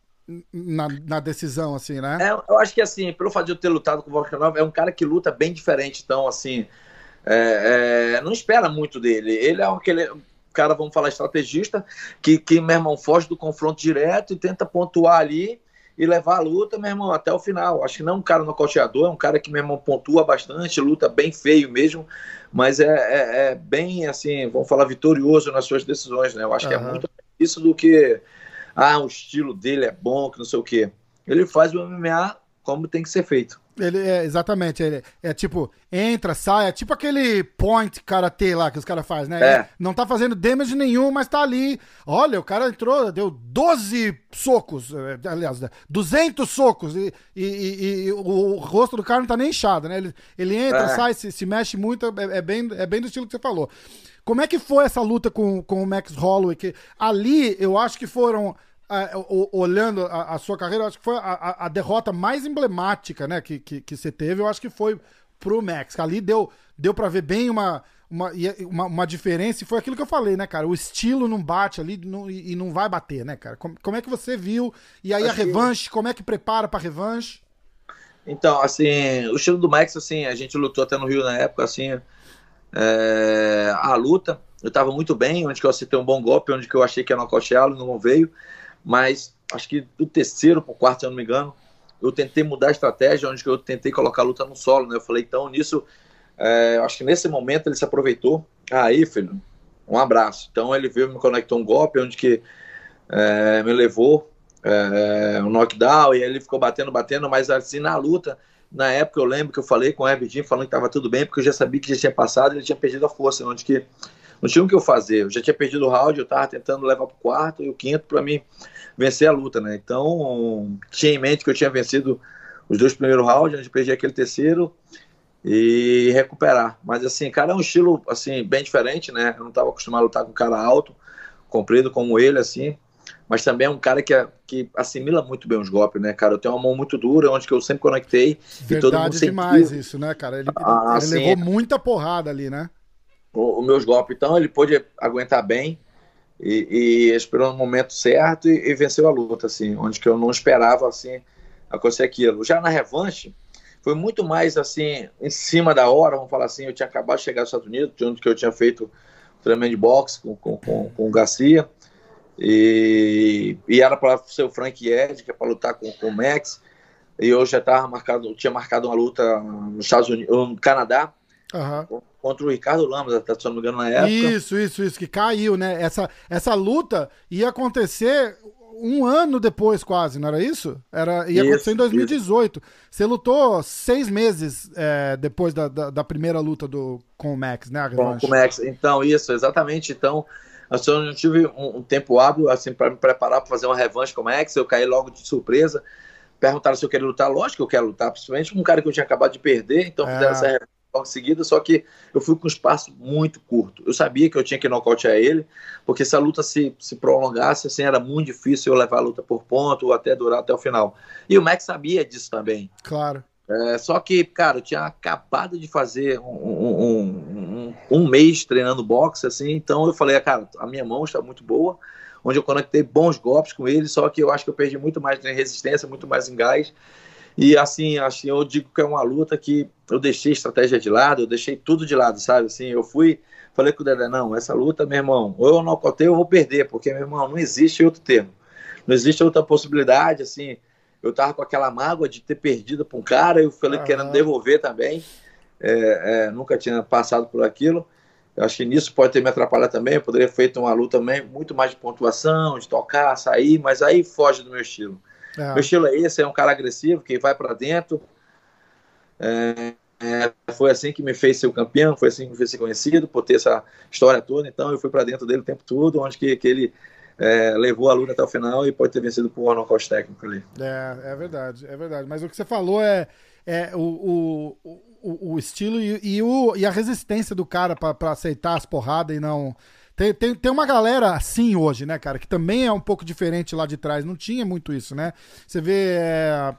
na, 0.53 0.87
na 1.03 1.19
decisão, 1.19 1.73
assim, 1.73 1.99
né? 1.99 2.19
É, 2.21 2.31
eu 2.31 2.59
acho 2.59 2.75
que, 2.75 2.81
assim, 2.81 3.11
pelo 3.11 3.31
fato 3.31 3.47
de 3.47 3.51
eu 3.53 3.55
ter 3.55 3.69
lutado 3.69 4.03
com 4.03 4.11
o 4.11 4.13
Volkanov, 4.13 4.55
é 4.55 4.63
um 4.63 4.69
cara 4.69 4.91
que 4.91 5.03
luta 5.03 5.31
bem 5.31 5.51
diferente, 5.51 6.03
então, 6.05 6.27
assim, 6.27 6.67
é, 7.25 8.17
é, 8.17 8.21
não 8.21 8.31
espera 8.31 8.69
muito 8.69 8.99
dele. 8.99 9.31
Ele 9.31 9.63
é 9.63 9.65
aquele 9.65 10.07
cara, 10.53 10.75
vamos 10.75 10.93
falar, 10.93 11.09
estrategista, 11.09 11.83
que, 12.21 12.37
que, 12.37 12.61
meu 12.61 12.75
irmão, 12.75 12.95
foge 12.95 13.27
do 13.27 13.35
confronto 13.35 13.81
direto 13.81 14.31
e 14.31 14.37
tenta 14.37 14.63
pontuar 14.63 15.19
ali 15.19 15.59
e 15.97 16.05
levar 16.05 16.37
a 16.37 16.41
luta, 16.41 16.77
meu 16.77 16.89
irmão, 16.89 17.11
até 17.11 17.31
o 17.31 17.39
final. 17.39 17.83
Acho 17.83 17.97
que 17.97 18.03
não 18.03 18.13
é 18.13 18.17
um 18.17 18.21
cara 18.21 18.43
nocauteador, 18.43 19.07
é 19.07 19.09
um 19.09 19.15
cara 19.15 19.39
que, 19.39 19.51
meu 19.51 19.61
irmão, 19.61 19.77
pontua 19.77 20.23
bastante, 20.23 20.81
luta 20.81 21.07
bem 21.07 21.31
feio 21.31 21.71
mesmo, 21.71 22.05
mas 22.51 22.79
é, 22.79 22.85
é, 22.85 23.51
é 23.51 23.55
bem, 23.55 24.05
assim, 24.07 24.49
vamos 24.49 24.67
falar, 24.67 24.85
vitorioso 24.85 25.51
nas 25.51 25.65
suas 25.65 25.83
decisões, 25.83 26.33
né? 26.33 26.43
Eu 26.43 26.53
acho 26.53 26.65
uhum. 26.65 26.69
que 26.69 26.77
é 26.77 26.91
muito 26.91 27.09
isso 27.39 27.59
do 27.59 27.73
que, 27.73 28.21
ah, 28.75 28.99
o 28.99 29.07
estilo 29.07 29.53
dele 29.53 29.85
é 29.85 29.91
bom, 29.91 30.29
que 30.29 30.37
não 30.37 30.45
sei 30.45 30.59
o 30.59 30.63
quê. 30.63 30.91
Ele 31.25 31.45
faz 31.45 31.73
o 31.73 31.85
MMA 31.85 32.37
como 32.61 32.87
tem 32.87 33.03
que 33.03 33.09
ser 33.09 33.23
feito. 33.23 33.61
Ele 33.77 33.99
é, 33.99 34.23
exatamente, 34.23 34.81
ele 34.81 35.03
é 35.21 35.33
tipo, 35.33 35.69
entra, 35.91 36.33
sai, 36.33 36.67
é 36.67 36.71
tipo 36.71 36.93
aquele 36.93 37.43
point 37.43 38.01
karatê 38.03 38.55
lá 38.55 38.71
que 38.71 38.79
os 38.79 38.85
caras 38.85 39.05
fazem, 39.05 39.29
né? 39.29 39.45
É. 39.45 39.69
Não 39.77 39.93
tá 39.93 40.07
fazendo 40.07 40.33
damage 40.33 40.75
nenhum, 40.75 41.11
mas 41.11 41.27
tá 41.27 41.41
ali. 41.41 41.79
Olha, 42.05 42.39
o 42.39 42.43
cara 42.43 42.69
entrou, 42.69 43.11
deu 43.11 43.29
12 43.29 44.17
socos, 44.31 44.93
é, 44.93 45.27
aliás, 45.27 45.59
200 45.89 46.49
socos, 46.49 46.95
e, 46.95 47.13
e, 47.35 47.43
e, 47.43 48.05
e 48.05 48.11
o 48.13 48.55
rosto 48.55 48.95
do 48.95 49.03
cara 49.03 49.19
não 49.19 49.27
tá 49.27 49.35
nem 49.35 49.49
inchado, 49.49 49.89
né? 49.89 49.97
Ele, 49.97 50.13
ele 50.37 50.55
entra, 50.55 50.83
é. 50.83 50.95
sai, 50.95 51.13
se, 51.13 51.31
se, 51.31 51.45
mexe 51.45 51.75
muito, 51.75 52.05
é, 52.05 52.37
é, 52.37 52.41
bem, 52.41 52.69
é 52.77 52.85
bem 52.85 53.01
do 53.01 53.07
estilo 53.07 53.25
que 53.25 53.31
você 53.31 53.39
falou. 53.39 53.69
Como 54.23 54.41
é 54.41 54.47
que 54.47 54.57
foi 54.57 54.85
essa 54.85 55.01
luta 55.01 55.29
com, 55.29 55.61
com 55.61 55.83
o 55.83 55.87
Max 55.87 56.15
Holloway? 56.15 56.55
Que 56.55 56.73
ali 56.97 57.55
eu 57.59 57.77
acho 57.77 57.99
que 57.99 58.07
foram 58.07 58.55
olhando 59.51 60.05
a, 60.05 60.37
sua 60.37 60.57
carreira, 60.57 60.85
acho 60.85 60.99
que 60.99 61.03
foi 61.03 61.17
a, 61.17 61.65
a, 61.65 61.67
derrota 61.67 62.13
mais 62.13 62.45
emblemática, 62.45 63.27
né, 63.27 63.41
que, 63.41 63.59
que, 63.59 63.81
que, 63.81 63.97
você 63.97 64.11
teve, 64.11 64.41
eu 64.41 64.47
acho 64.47 64.61
que 64.61 64.69
foi 64.69 64.99
pro 65.39 65.61
Max. 65.61 65.99
Ali 65.99 66.21
deu, 66.21 66.51
deu 66.77 66.93
para 66.93 67.09
ver 67.09 67.23
bem 67.23 67.49
uma, 67.49 67.83
uma, 68.09 68.31
uma, 68.59 68.85
uma, 68.85 69.07
diferença, 69.07 69.63
e 69.63 69.67
foi 69.67 69.79
aquilo 69.79 69.95
que 69.95 70.01
eu 70.01 70.07
falei, 70.07 70.37
né, 70.37 70.45
cara? 70.45 70.67
O 70.67 70.73
estilo 70.73 71.27
não 71.27 71.41
bate 71.41 71.81
ali 71.81 71.97
não, 71.97 72.29
e 72.29 72.55
não 72.55 72.71
vai 72.71 72.87
bater, 72.87 73.25
né, 73.25 73.35
cara? 73.35 73.55
Como, 73.55 73.75
como 73.81 73.97
é 73.97 74.01
que 74.01 74.09
você 74.09 74.37
viu? 74.37 74.73
E 75.03 75.13
aí 75.13 75.27
a 75.27 75.33
revanche, 75.33 75.89
como 75.89 76.07
é 76.07 76.13
que 76.13 76.21
prepara 76.21 76.67
pra 76.67 76.79
revanche? 76.79 77.41
Então, 78.27 78.61
assim, 78.61 79.27
o 79.27 79.35
estilo 79.35 79.57
do 79.57 79.69
Max, 79.69 79.95
assim, 79.97 80.25
a 80.25 80.35
gente 80.35 80.57
lutou 80.57 80.83
até 80.83 80.97
no 80.97 81.07
Rio 81.07 81.23
na 81.23 81.37
época, 81.37 81.63
assim, 81.63 81.99
é, 82.73 83.73
a 83.77 83.95
luta, 83.95 84.39
eu 84.63 84.71
tava 84.71 84.91
muito 84.91 85.15
bem, 85.15 85.47
onde 85.47 85.59
que 85.59 85.65
eu 85.65 85.69
acertei 85.69 85.97
um 85.97 86.05
bom 86.05 86.21
golpe, 86.21 86.51
onde 86.51 86.67
que 86.67 86.75
eu 86.75 86.83
achei 86.83 87.03
que 87.03 87.13
ia 87.13 87.17
nocauteá-lo, 87.17 87.75
não 87.75 87.99
veio 87.99 88.31
mas 88.85 89.35
acho 89.51 89.67
que 89.67 89.87
do 89.97 90.05
terceiro 90.05 90.61
para 90.61 90.71
o 90.71 90.75
quarto, 90.75 90.99
se 90.99 91.05
eu 91.07 91.09
não 91.09 91.17
me 91.17 91.23
engano, 91.23 91.53
eu 92.01 92.11
tentei 92.11 92.43
mudar 92.43 92.67
a 92.67 92.71
estratégia, 92.71 93.27
onde 93.27 93.45
eu 93.45 93.57
tentei 93.57 93.91
colocar 93.91 94.21
a 94.21 94.25
luta 94.25 94.45
no 94.45 94.55
solo, 94.55 94.87
né? 94.87 94.95
Eu 94.95 95.01
falei, 95.01 95.23
então, 95.23 95.49
nisso, 95.49 95.83
é, 96.37 96.77
acho 96.83 96.99
que 96.99 97.03
nesse 97.03 97.27
momento 97.27 97.67
ele 97.67 97.75
se 97.75 97.83
aproveitou. 97.83 98.45
Aí, 98.71 99.05
filho, 99.05 99.41
um 99.87 99.97
abraço. 99.97 100.49
Então 100.51 100.75
ele 100.75 100.87
veio, 100.87 101.11
me 101.11 101.19
conectou 101.19 101.57
um 101.57 101.65
golpe, 101.65 101.99
onde 101.99 102.15
que 102.15 102.41
é, 103.09 103.63
me 103.63 103.73
levou 103.73 104.29
é, 104.63 105.41
um 105.41 105.49
knockdown, 105.49 106.13
e 106.13 106.21
ele 106.21 106.39
ficou 106.39 106.59
batendo, 106.59 106.91
batendo, 106.91 107.29
mas 107.29 107.49
assim, 107.49 107.79
na 107.79 107.95
luta, 107.97 108.37
na 108.71 108.91
época 108.91 109.19
eu 109.19 109.25
lembro 109.25 109.53
que 109.53 109.59
eu 109.59 109.63
falei 109.63 109.93
com 109.93 110.03
o 110.03 110.07
Herbert 110.07 110.43
falando 110.43 110.65
que 110.65 110.75
estava 110.75 110.89
tudo 110.89 111.09
bem, 111.09 111.25
porque 111.25 111.39
eu 111.39 111.45
já 111.45 111.53
sabia 111.53 111.79
que 111.79 111.93
já 111.93 111.99
tinha 111.99 112.11
passado, 112.11 112.53
ele 112.53 112.63
tinha 112.63 112.75
perdido 112.75 113.05
a 113.05 113.09
força, 113.09 113.45
onde 113.45 113.63
que 113.63 113.83
não 114.41 114.49
tinha 114.49 114.63
o 114.63 114.67
que 114.67 114.75
eu 114.75 114.81
fazer. 114.81 115.23
Eu 115.23 115.29
já 115.29 115.41
tinha 115.41 115.53
perdido 115.53 115.85
o 115.85 115.89
round, 115.89 116.19
eu 116.19 116.23
estava 116.23 116.47
tentando 116.47 116.85
levar 116.85 117.07
para 117.07 117.15
o 117.15 117.19
quarto 117.19 117.63
e 117.63 117.69
o 117.69 117.73
quinto 117.73 118.05
para 118.05 118.21
mim 118.21 118.41
vencer 118.97 119.27
a 119.27 119.31
luta, 119.31 119.59
né? 119.59 119.75
Então, 119.75 120.77
tinha 120.89 121.13
em 121.13 121.19
mente 121.19 121.43
que 121.43 121.49
eu 121.49 121.53
tinha 121.53 121.69
vencido 121.69 122.19
os 122.67 122.77
dois 122.77 122.93
primeiros 122.93 123.25
rounds, 123.25 123.59
onde 123.59 123.69
perdi 123.69 123.91
aquele 123.91 124.13
terceiro 124.13 124.73
e 125.43 126.09
recuperar. 126.13 126.79
Mas 126.83 127.05
assim, 127.05 127.29
cara, 127.29 127.51
é 127.51 127.55
um 127.55 127.59
estilo 127.59 128.01
assim 128.09 128.43
bem 128.43 128.63
diferente, 128.63 129.11
né? 129.11 129.35
Eu 129.37 129.43
não 129.43 129.49
estava 129.49 129.69
acostumado 129.69 130.01
a 130.01 130.03
lutar 130.03 130.23
com 130.23 130.31
um 130.31 130.33
cara 130.33 130.59
alto, 130.59 130.95
comprido 131.49 131.91
como 131.91 132.19
ele, 132.19 132.39
assim. 132.39 132.77
Mas 133.27 133.43
também 133.43 133.67
é 133.67 133.69
um 133.69 133.77
cara 133.77 134.01
que, 134.01 134.13
que 134.45 134.69
assimila 134.75 135.21
muito 135.21 135.47
bem 135.47 135.59
os 135.59 135.69
golpes, 135.69 136.01
né, 136.01 136.13
cara? 136.13 136.33
Eu 136.33 136.37
tenho 136.37 136.53
uma 136.53 136.63
mão 136.63 136.75
muito 136.75 136.97
dura, 136.97 137.31
onde 137.31 137.47
que 137.47 137.53
eu 137.53 137.61
sempre 137.61 137.81
conectei. 137.81 138.39
Verdade 138.61 138.75
e 138.75 138.79
todo 138.79 138.99
mundo 138.99 139.13
sentiu. 139.13 139.29
demais 139.29 139.71
isso, 139.71 139.97
né, 139.97 140.13
cara? 140.13 140.39
Ele, 140.39 140.49
ah, 140.55 140.83
ele 140.87 140.97
assim, 140.97 141.15
levou 141.15 141.37
muita 141.37 141.77
porrada 141.77 142.29
ali, 142.29 142.49
né? 142.49 142.69
Os 143.33 143.65
meus 143.65 143.83
golpes, 143.83 144.15
então 144.15 144.37
ele 144.37 144.47
pôde 144.47 144.83
aguentar 144.97 145.45
bem 145.45 145.77
e, 146.39 146.67
e 146.69 147.15
esperou 147.15 147.51
no 147.51 147.57
momento 147.57 147.93
certo 147.93 148.49
e, 148.49 148.69
e, 148.69 148.75
venceu 148.75 149.07
a 149.07 149.11
luta, 149.11 149.47
assim, 149.47 149.75
onde 149.75 149.99
que 149.99 150.07
eu 150.07 150.17
não 150.17 150.29
esperava, 150.29 150.87
assim, 150.87 151.21
acontecer 151.69 152.03
aquilo. 152.03 152.43
Já 152.43 152.59
na 152.59 152.69
revanche, 152.69 153.33
foi 153.81 153.95
muito 153.95 154.23
mais, 154.23 154.57
assim, 154.57 155.07
em 155.21 155.29
cima 155.29 155.73
da 155.73 155.89
hora, 155.89 156.15
vamos 156.15 156.29
falar 156.29 156.45
assim, 156.45 156.65
eu 156.65 156.73
tinha 156.73 156.87
acabado 156.87 157.17
de 157.17 157.23
chegar 157.23 157.41
nos 157.41 157.49
Estados 157.49 157.67
Unidos, 157.67 157.93
onde 158.01 158.21
que 158.21 158.27
eu 158.27 158.35
tinha 158.35 158.51
feito 158.51 158.89
treinamento 159.43 159.71
de 159.71 159.77
boxe 159.77 160.19
com, 160.21 160.35
com, 160.35 160.57
com, 160.57 160.89
com 160.89 161.07
o 161.07 161.11
Garcia, 161.11 161.69
e, 162.37 163.57
e 163.67 163.81
era 163.81 163.95
para 163.95 164.17
ser 164.17 164.43
o 164.43 164.49
Frank 164.49 164.85
Ed, 164.87 165.23
que 165.23 165.31
é 165.31 165.33
para 165.33 165.47
lutar 165.47 165.75
com, 165.75 165.91
com 165.91 166.07
o 166.07 166.11
Max, 166.11 166.61
e 167.19 167.29
eu 167.29 167.45
já 167.45 167.61
tava 167.61 167.87
marcado, 167.87 168.33
tinha 168.35 168.51
marcado 168.51 168.87
uma 168.87 168.95
luta 168.95 169.39
nos 169.39 169.85
Estados 169.85 170.09
Unidos, 170.09 170.35
no 170.35 170.59
Canadá, 170.59 171.13
Uhum. 171.53 172.01
Contra 172.21 172.45
o 172.45 172.49
Ricardo 172.49 172.85
Lamas, 172.85 173.13
se 173.13 173.45
não 173.45 173.53
me 173.53 173.59
engano, 173.59 173.77
na 173.77 173.89
época. 173.89 174.09
Isso, 174.09 174.57
isso, 174.57 174.83
isso, 174.83 174.99
que 174.99 175.07
caiu, 175.07 175.55
né? 175.55 175.81
Essa, 175.81 176.09
essa 176.29 176.53
luta 176.55 177.09
ia 177.29 177.49
acontecer 177.49 178.37
um 178.77 179.05
ano 179.05 179.39
depois, 179.39 179.83
quase, 179.83 180.19
não 180.19 180.27
era 180.27 180.41
isso? 180.41 180.81
Era, 180.91 181.29
ia 181.29 181.41
isso, 181.41 181.49
acontecer 181.49 181.71
em 181.71 181.75
2018. 181.75 182.59
Isso. 182.59 182.71
Você 182.91 183.05
lutou 183.05 183.63
seis 183.63 184.09
meses 184.09 184.69
é, 184.75 185.15
depois 185.17 185.53
da, 185.53 185.67
da, 185.67 185.89
da, 185.89 186.03
primeira 186.03 186.39
luta 186.39 186.67
do, 186.67 186.99
com 187.17 187.33
o 187.33 187.37
Max, 187.37 187.69
né? 187.69 187.89
Com, 187.89 188.17
com, 188.17 188.27
o 188.27 188.29
Max, 188.29 188.59
então, 188.59 189.03
isso, 189.03 189.31
exatamente. 189.31 189.91
Então, 189.91 190.25
assim, 190.69 190.91
eu 190.91 191.03
não 191.03 191.13
tive 191.13 191.45
um, 191.47 191.77
um 191.77 191.83
tempo 191.83 192.19
hábil 192.19 192.49
assim, 192.49 192.73
para 192.73 192.89
me 192.89 192.97
preparar 192.97 193.41
para 193.41 193.49
fazer 193.49 193.65
uma 193.65 193.77
revanche 193.77 194.13
com 194.13 194.21
o 194.21 194.25
Max. 194.25 194.55
Eu 194.55 194.65
caí 194.65 194.85
logo 194.85 195.09
de 195.09 195.25
surpresa. 195.25 195.81
Perguntaram 196.39 196.75
se 196.75 196.83
eu 196.83 196.89
queria 196.89 197.07
lutar. 197.07 197.31
Lógico 197.31 197.57
que 197.57 197.63
eu 197.63 197.67
quero 197.67 197.87
lutar, 197.87 198.11
principalmente 198.11 198.53
com 198.53 198.59
um 198.59 198.63
cara 198.63 198.81
que 198.81 198.87
eu 198.87 198.91
tinha 198.91 199.05
acabado 199.05 199.31
de 199.31 199.39
perder. 199.39 199.87
Então, 199.87 200.07
é. 200.07 200.13
fizeram 200.13 200.31
essa 200.31 200.47
revanche 200.47 200.59
logo 200.59 200.74
seguida, 201.03 201.43
só 201.43 201.59
que 201.59 201.83
eu 202.13 202.21
fui 202.21 202.35
com 202.35 202.45
um 202.45 202.47
espaço 202.47 202.93
muito 202.97 203.39
curto. 203.41 203.83
Eu 203.85 203.93
sabia 203.93 204.29
que 204.29 204.37
eu 204.37 204.43
tinha 204.43 204.59
que 204.59 204.69
nocautear 204.69 205.15
ele, 205.15 205.45
porque 205.85 206.05
se 206.05 206.15
a 206.15 206.19
luta 206.19 206.41
se, 206.41 206.73
se 206.79 206.95
prolongasse, 206.95 207.67
assim, 207.67 207.83
era 207.83 207.99
muito 207.99 208.27
difícil 208.27 208.73
eu 208.73 208.79
levar 208.79 208.99
a 208.99 209.01
luta 209.01 209.21
por 209.21 209.43
ponto 209.43 209.87
ou 209.87 209.93
até 209.93 210.15
durar 210.15 210.39
até 210.39 210.53
o 210.53 210.57
final. 210.57 210.95
E 211.27 211.37
o 211.37 211.41
Max 211.41 211.63
sabia 211.65 212.05
disso 212.05 212.31
também. 212.31 212.69
Claro. 212.83 213.23
É, 213.47 213.77
só 213.77 213.99
que, 213.99 214.23
cara, 214.23 214.57
eu 214.57 214.61
tinha 214.61 214.81
acabado 214.81 215.59
de 215.59 215.67
fazer 215.67 216.19
um, 216.19 216.23
um, 216.23 217.67
um, 217.69 217.73
um, 217.91 218.07
mês 218.07 218.43
treinando 218.43 218.83
boxe, 218.83 219.27
assim, 219.27 219.51
então 219.51 219.85
eu 219.85 219.93
falei, 219.93 220.19
cara, 220.19 220.49
a 220.57 220.65
minha 220.65 220.83
mão 220.83 221.03
está 221.03 221.21
muito 221.21 221.43
boa, 221.43 221.77
onde 222.23 222.39
eu 222.39 222.43
conectei 222.43 222.81
bons 222.81 223.19
golpes 223.19 223.53
com 223.53 223.67
ele, 223.67 223.87
só 223.87 224.09
que 224.09 224.23
eu 224.23 224.31
acho 224.31 224.43
que 224.43 224.49
eu 224.49 224.53
perdi 224.55 224.79
muito 224.79 224.99
mais 224.99 225.23
em 225.23 225.33
resistência, 225.33 225.87
muito 225.87 226.07
mais 226.07 226.27
em 226.27 226.35
gás, 226.35 226.73
e 227.37 227.57
assim, 227.57 227.97
assim, 227.97 228.29
eu 228.29 228.43
digo 228.43 228.69
que 228.73 228.81
é 228.81 228.85
uma 228.85 229.01
luta 229.01 229.37
que 229.37 229.69
eu 229.89 229.99
deixei 229.99 230.31
estratégia 230.31 230.79
de 230.79 230.89
lado, 230.89 231.23
eu 231.23 231.27
deixei 231.27 231.55
tudo 231.55 231.85
de 231.85 231.95
lado, 231.95 232.19
sabe? 232.19 232.47
Assim, 232.47 232.67
eu 232.67 232.83
fui, 232.83 233.19
falei 233.53 233.73
com 233.73 233.83
o 233.83 233.85
Dedé, 233.85 234.07
não, 234.07 234.35
essa 234.35 234.53
luta, 234.53 234.85
meu 234.85 234.97
irmão, 234.97 235.35
ou 235.37 235.47
eu 235.47 235.53
não 235.55 235.63
nocotei 235.63 236.07
ou 236.07 236.13
eu 236.13 236.17
vou 236.17 236.25
perder, 236.25 236.67
porque, 236.67 236.91
meu 236.93 237.01
irmão, 237.01 237.27
não 237.27 237.37
existe 237.37 237.83
outro 237.83 238.01
termo. 238.01 238.33
Não 238.87 238.95
existe 238.95 239.23
outra 239.23 239.43
possibilidade, 239.43 240.23
assim. 240.23 240.57
Eu 241.03 241.13
tava 241.13 241.33
com 241.33 241.41
aquela 241.41 241.69
mágoa 241.69 242.07
de 242.07 242.21
ter 242.21 242.35
perdido 242.35 242.85
para 242.85 242.97
um 242.97 243.01
cara, 243.01 243.41
eu 243.41 243.51
falei 243.51 243.79
uhum. 243.79 243.85
querendo 243.85 244.11
devolver 244.11 244.61
também. 244.61 245.03
é, 245.59 246.25
é, 246.27 246.31
nunca 246.31 246.57
tinha 246.57 246.81
passado 246.83 247.27
por 247.27 247.43
aquilo. 247.43 247.87
Eu 248.35 248.43
acho 248.43 248.57
que 248.57 248.65
nisso 248.65 248.93
pode 248.93 249.13
ter 249.13 249.21
me 249.21 249.29
atrapalhado 249.29 249.71
também. 249.71 249.95
Eu 249.95 250.01
poderia 250.01 250.27
ter 250.27 250.33
feito 250.33 250.59
uma 250.59 250.73
luta 250.73 250.97
também 250.99 251.23
muito 251.25 251.55
mais 251.55 251.71
de 251.71 251.77
pontuação, 251.77 252.59
de 252.59 252.67
tocar, 252.67 253.15
sair, 253.15 253.59
mas 253.59 253.81
aí 253.81 254.03
foge 254.03 254.43
do 254.43 254.51
meu 254.51 254.61
estilo. 254.61 255.01
É. 255.37 255.53
Meu 255.53 255.59
estilo 255.59 255.87
é 255.87 255.95
esse, 255.95 256.21
é 256.21 256.27
um 256.27 256.33
cara 256.33 256.51
agressivo 256.51 257.01
que 257.01 257.17
vai 257.19 257.35
para 257.35 257.53
dentro. 257.53 258.01
É, 259.19 259.73
é, 259.99 260.53
foi 260.53 260.71
assim 260.71 260.91
que 260.91 261.01
me 261.01 261.13
fez 261.13 261.37
ser 261.37 261.47
o 261.47 261.53
campeão, 261.53 261.95
foi 261.95 262.09
assim 262.09 262.25
que 262.25 262.31
me 262.31 262.37
fez 262.37 262.51
ser 262.51 262.57
conhecido, 262.57 263.07
por 263.07 263.23
ter 263.23 263.35
essa 263.35 263.63
história 263.89 264.21
toda. 264.21 264.47
Então 264.47 264.71
eu 264.71 264.77
fui 264.77 264.89
para 264.89 265.03
dentro 265.03 265.25
dele 265.25 265.39
o 265.39 265.45
tempo 265.45 265.63
todo, 265.65 266.01
onde 266.01 266.17
que, 266.17 266.35
que 266.35 266.47
ele 266.47 266.73
é, 267.17 267.55
levou 267.57 267.89
a 267.89 267.93
luta 267.93 268.11
até 268.11 268.23
o 268.23 268.27
final 268.27 268.67
e 268.67 268.71
pode 268.71 268.91
ter 268.91 269.01
vencido 269.01 269.29
por 269.29 269.51
um 269.51 269.55
nocaute 269.55 269.87
técnico 269.89 270.25
ali. 270.25 270.43
É, 270.59 271.11
é 271.11 271.15
verdade, 271.15 271.65
é 271.65 271.75
verdade. 271.77 272.07
Mas 272.07 272.23
o 272.23 272.29
que 272.29 272.35
você 272.35 272.45
falou 272.45 272.81
é, 272.81 273.07
é 273.45 273.71
o, 273.73 273.79
o, 273.79 274.79
o, 275.01 275.33
o 275.33 275.39
estilo 275.39 275.79
e, 275.79 275.99
e, 276.03 276.21
o, 276.21 276.55
e 276.55 276.65
a 276.65 276.71
resistência 276.71 277.35
do 277.35 277.45
cara 277.45 277.75
para 277.75 278.11
aceitar 278.11 278.55
as 278.55 278.65
porradas 278.65 279.15
e 279.15 279.19
não. 279.19 279.55
Tem, 279.95 280.13
tem, 280.13 280.35
tem 280.35 280.51
uma 280.51 280.65
galera 280.65 281.15
assim 281.15 281.55
hoje, 281.55 281.85
né, 281.85 281.97
cara, 281.97 282.19
que 282.19 282.27
também 282.27 282.65
é 282.65 282.71
um 282.71 282.79
pouco 282.79 283.05
diferente 283.05 283.55
lá 283.55 283.65
de 283.65 283.77
trás. 283.77 284.03
Não 284.03 284.15
tinha 284.15 284.45
muito 284.45 284.73
isso, 284.73 284.93
né? 284.93 285.13
Você 285.47 285.61
vê. 285.61 285.95
É 285.97 286.55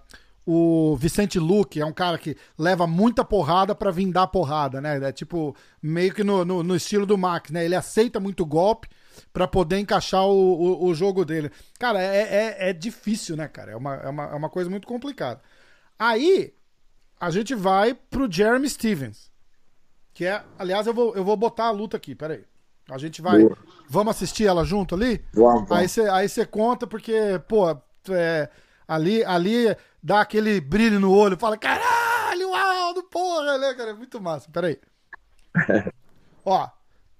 o 0.46 0.96
Vicente 0.96 1.40
Luque 1.40 1.80
é 1.80 1.84
um 1.84 1.92
cara 1.92 2.16
que 2.16 2.36
leva 2.56 2.86
muita 2.86 3.24
porrada 3.24 3.74
para 3.74 3.90
vir 3.90 4.12
dar 4.12 4.28
porrada, 4.28 4.80
né? 4.80 4.96
É 5.08 5.10
tipo, 5.10 5.56
meio 5.82 6.14
que 6.14 6.22
no, 6.22 6.44
no, 6.44 6.62
no, 6.62 6.76
estilo 6.76 7.04
do 7.04 7.18
Max, 7.18 7.50
né? 7.50 7.64
Ele 7.64 7.74
aceita 7.74 8.20
muito 8.20 8.46
golpe 8.46 8.88
para 9.32 9.48
poder 9.48 9.78
encaixar 9.80 10.24
o, 10.24 10.30
o, 10.30 10.84
o, 10.86 10.94
jogo 10.94 11.24
dele. 11.24 11.50
Cara, 11.80 12.00
é, 12.00 12.20
é, 12.20 12.68
é, 12.68 12.72
difícil, 12.72 13.36
né, 13.36 13.48
cara? 13.48 13.72
É 13.72 13.76
uma, 13.76 13.94
é, 13.96 14.08
uma, 14.08 14.24
é 14.24 14.34
uma 14.36 14.48
coisa 14.48 14.70
muito 14.70 14.86
complicada. 14.86 15.42
Aí, 15.98 16.54
a 17.18 17.28
gente 17.30 17.52
vai 17.52 17.92
pro 17.92 18.30
Jeremy 18.30 18.68
Stevens. 18.68 19.32
Que 20.14 20.26
é, 20.26 20.44
aliás, 20.56 20.86
eu 20.86 20.94
vou, 20.94 21.16
eu 21.16 21.24
vou 21.24 21.36
botar 21.36 21.64
a 21.64 21.70
luta 21.72 21.96
aqui, 21.96 22.14
peraí. 22.14 22.44
A 22.90 22.98
gente 22.98 23.20
vai. 23.20 23.40
Boa. 23.40 23.58
Vamos 23.88 24.16
assistir 24.16 24.46
ela 24.46 24.64
junto 24.64 24.94
ali? 24.94 25.24
Vamos. 25.32 25.70
Aí 25.70 25.88
você 25.88 26.02
aí 26.02 26.46
conta, 26.46 26.86
porque, 26.86 27.40
pô, 27.48 27.70
é, 28.10 28.48
ali, 28.86 29.24
ali 29.24 29.76
dá 30.02 30.20
aquele 30.20 30.60
brilho 30.60 31.00
no 31.00 31.12
olho, 31.12 31.36
fala, 31.36 31.56
caralho, 31.56 32.54
Aldo, 32.54 33.02
porra, 33.04 33.58
né, 33.58 33.74
cara? 33.74 33.90
É 33.90 33.94
muito 33.94 34.20
massa. 34.20 34.48
Peraí. 34.52 34.78
Ó, 36.44 36.68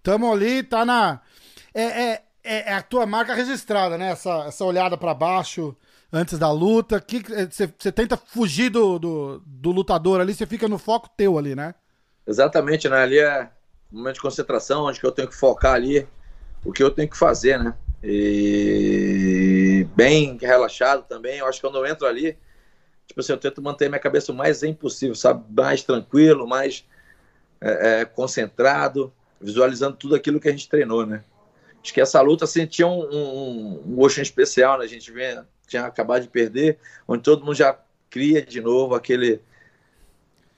tamo 0.03 0.33
ali, 0.33 0.63
tá 0.63 0.85
na. 0.85 1.21
É, 1.75 1.83
é, 1.83 2.23
é, 2.45 2.71
é 2.71 2.75
a 2.75 2.83
tua 2.83 3.05
marca 3.05 3.35
registrada, 3.35 3.99
né? 3.99 4.13
Essa, 4.13 4.45
essa 4.47 4.65
olhada 4.65 4.97
para 4.97 5.13
baixo 5.13 5.77
antes 6.13 6.39
da 6.39 6.51
luta. 6.51 7.01
que 7.01 7.23
Você 7.51 7.91
tenta 7.91 8.17
fugir 8.17 8.71
do, 8.71 8.99
do, 8.99 9.43
do, 9.45 9.73
lutador 9.73 10.21
ali, 10.21 10.33
você 10.33 10.47
fica 10.47 10.69
no 10.69 10.79
foco 10.79 11.11
teu 11.17 11.37
ali, 11.37 11.57
né? 11.57 11.75
Exatamente, 12.27 12.89
né? 12.89 13.03
Ali 13.03 13.19
é 13.19 13.51
momento 13.91 14.17
de 14.17 14.21
concentração, 14.21 14.85
onde 14.85 15.01
que 15.01 15.07
eu 15.07 15.13
tenho 15.13 15.29
que 15.29 15.37
focar 15.37 15.75
ali 15.75 16.07
o 16.65 16.73
que 16.73 16.83
eu 16.83 16.91
tenho 16.91 17.09
que 17.09 17.17
fazer, 17.17 17.59
né? 17.59 17.75
E 18.03 19.87
bem 19.95 20.37
relaxado 20.41 21.05
também. 21.09 21.39
Eu 21.39 21.47
acho 21.47 21.61
que 21.61 21.67
quando 21.67 21.79
eu 21.79 21.87
entro 21.87 22.07
ali, 22.07 22.37
tipo 23.07 23.21
assim, 23.21 23.33
eu 23.33 23.39
tento 23.39 23.63
manter 23.63 23.89
minha 23.89 24.01
cabeça 24.01 24.33
o 24.33 24.35
mais 24.35 24.59
zen 24.59 24.75
possível, 24.75 25.15
sabe? 25.15 25.45
Mais 25.51 25.83
tranquilo, 25.83 26.47
mais 26.47 26.85
é, 27.61 28.01
é, 28.01 28.05
concentrado, 28.05 29.13
visualizando 29.41 29.97
tudo 29.97 30.15
aquilo 30.15 30.41
que 30.41 30.49
a 30.49 30.53
gente 30.53 30.69
treinou, 30.69 31.07
né? 31.07 31.25
Acho 31.83 31.95
que 31.95 32.01
essa 32.01 32.21
luta 32.21 32.45
assim, 32.45 32.69
um, 32.83 32.87
um, 32.87 33.83
um 33.87 33.95
gostinho 33.95 34.23
especial, 34.23 34.79
né? 34.79 34.85
A 34.85 34.89
gente 34.89 35.11
vinha, 35.13 35.47
tinha 35.67 35.87
acabado 35.87 36.23
de 36.23 36.29
perder, 36.29 36.79
onde 37.07 37.23
todo 37.23 37.45
mundo 37.45 37.55
já 37.55 37.79
cria 38.11 38.43
de 38.43 38.61
novo 38.61 38.95
aquele 38.95 39.41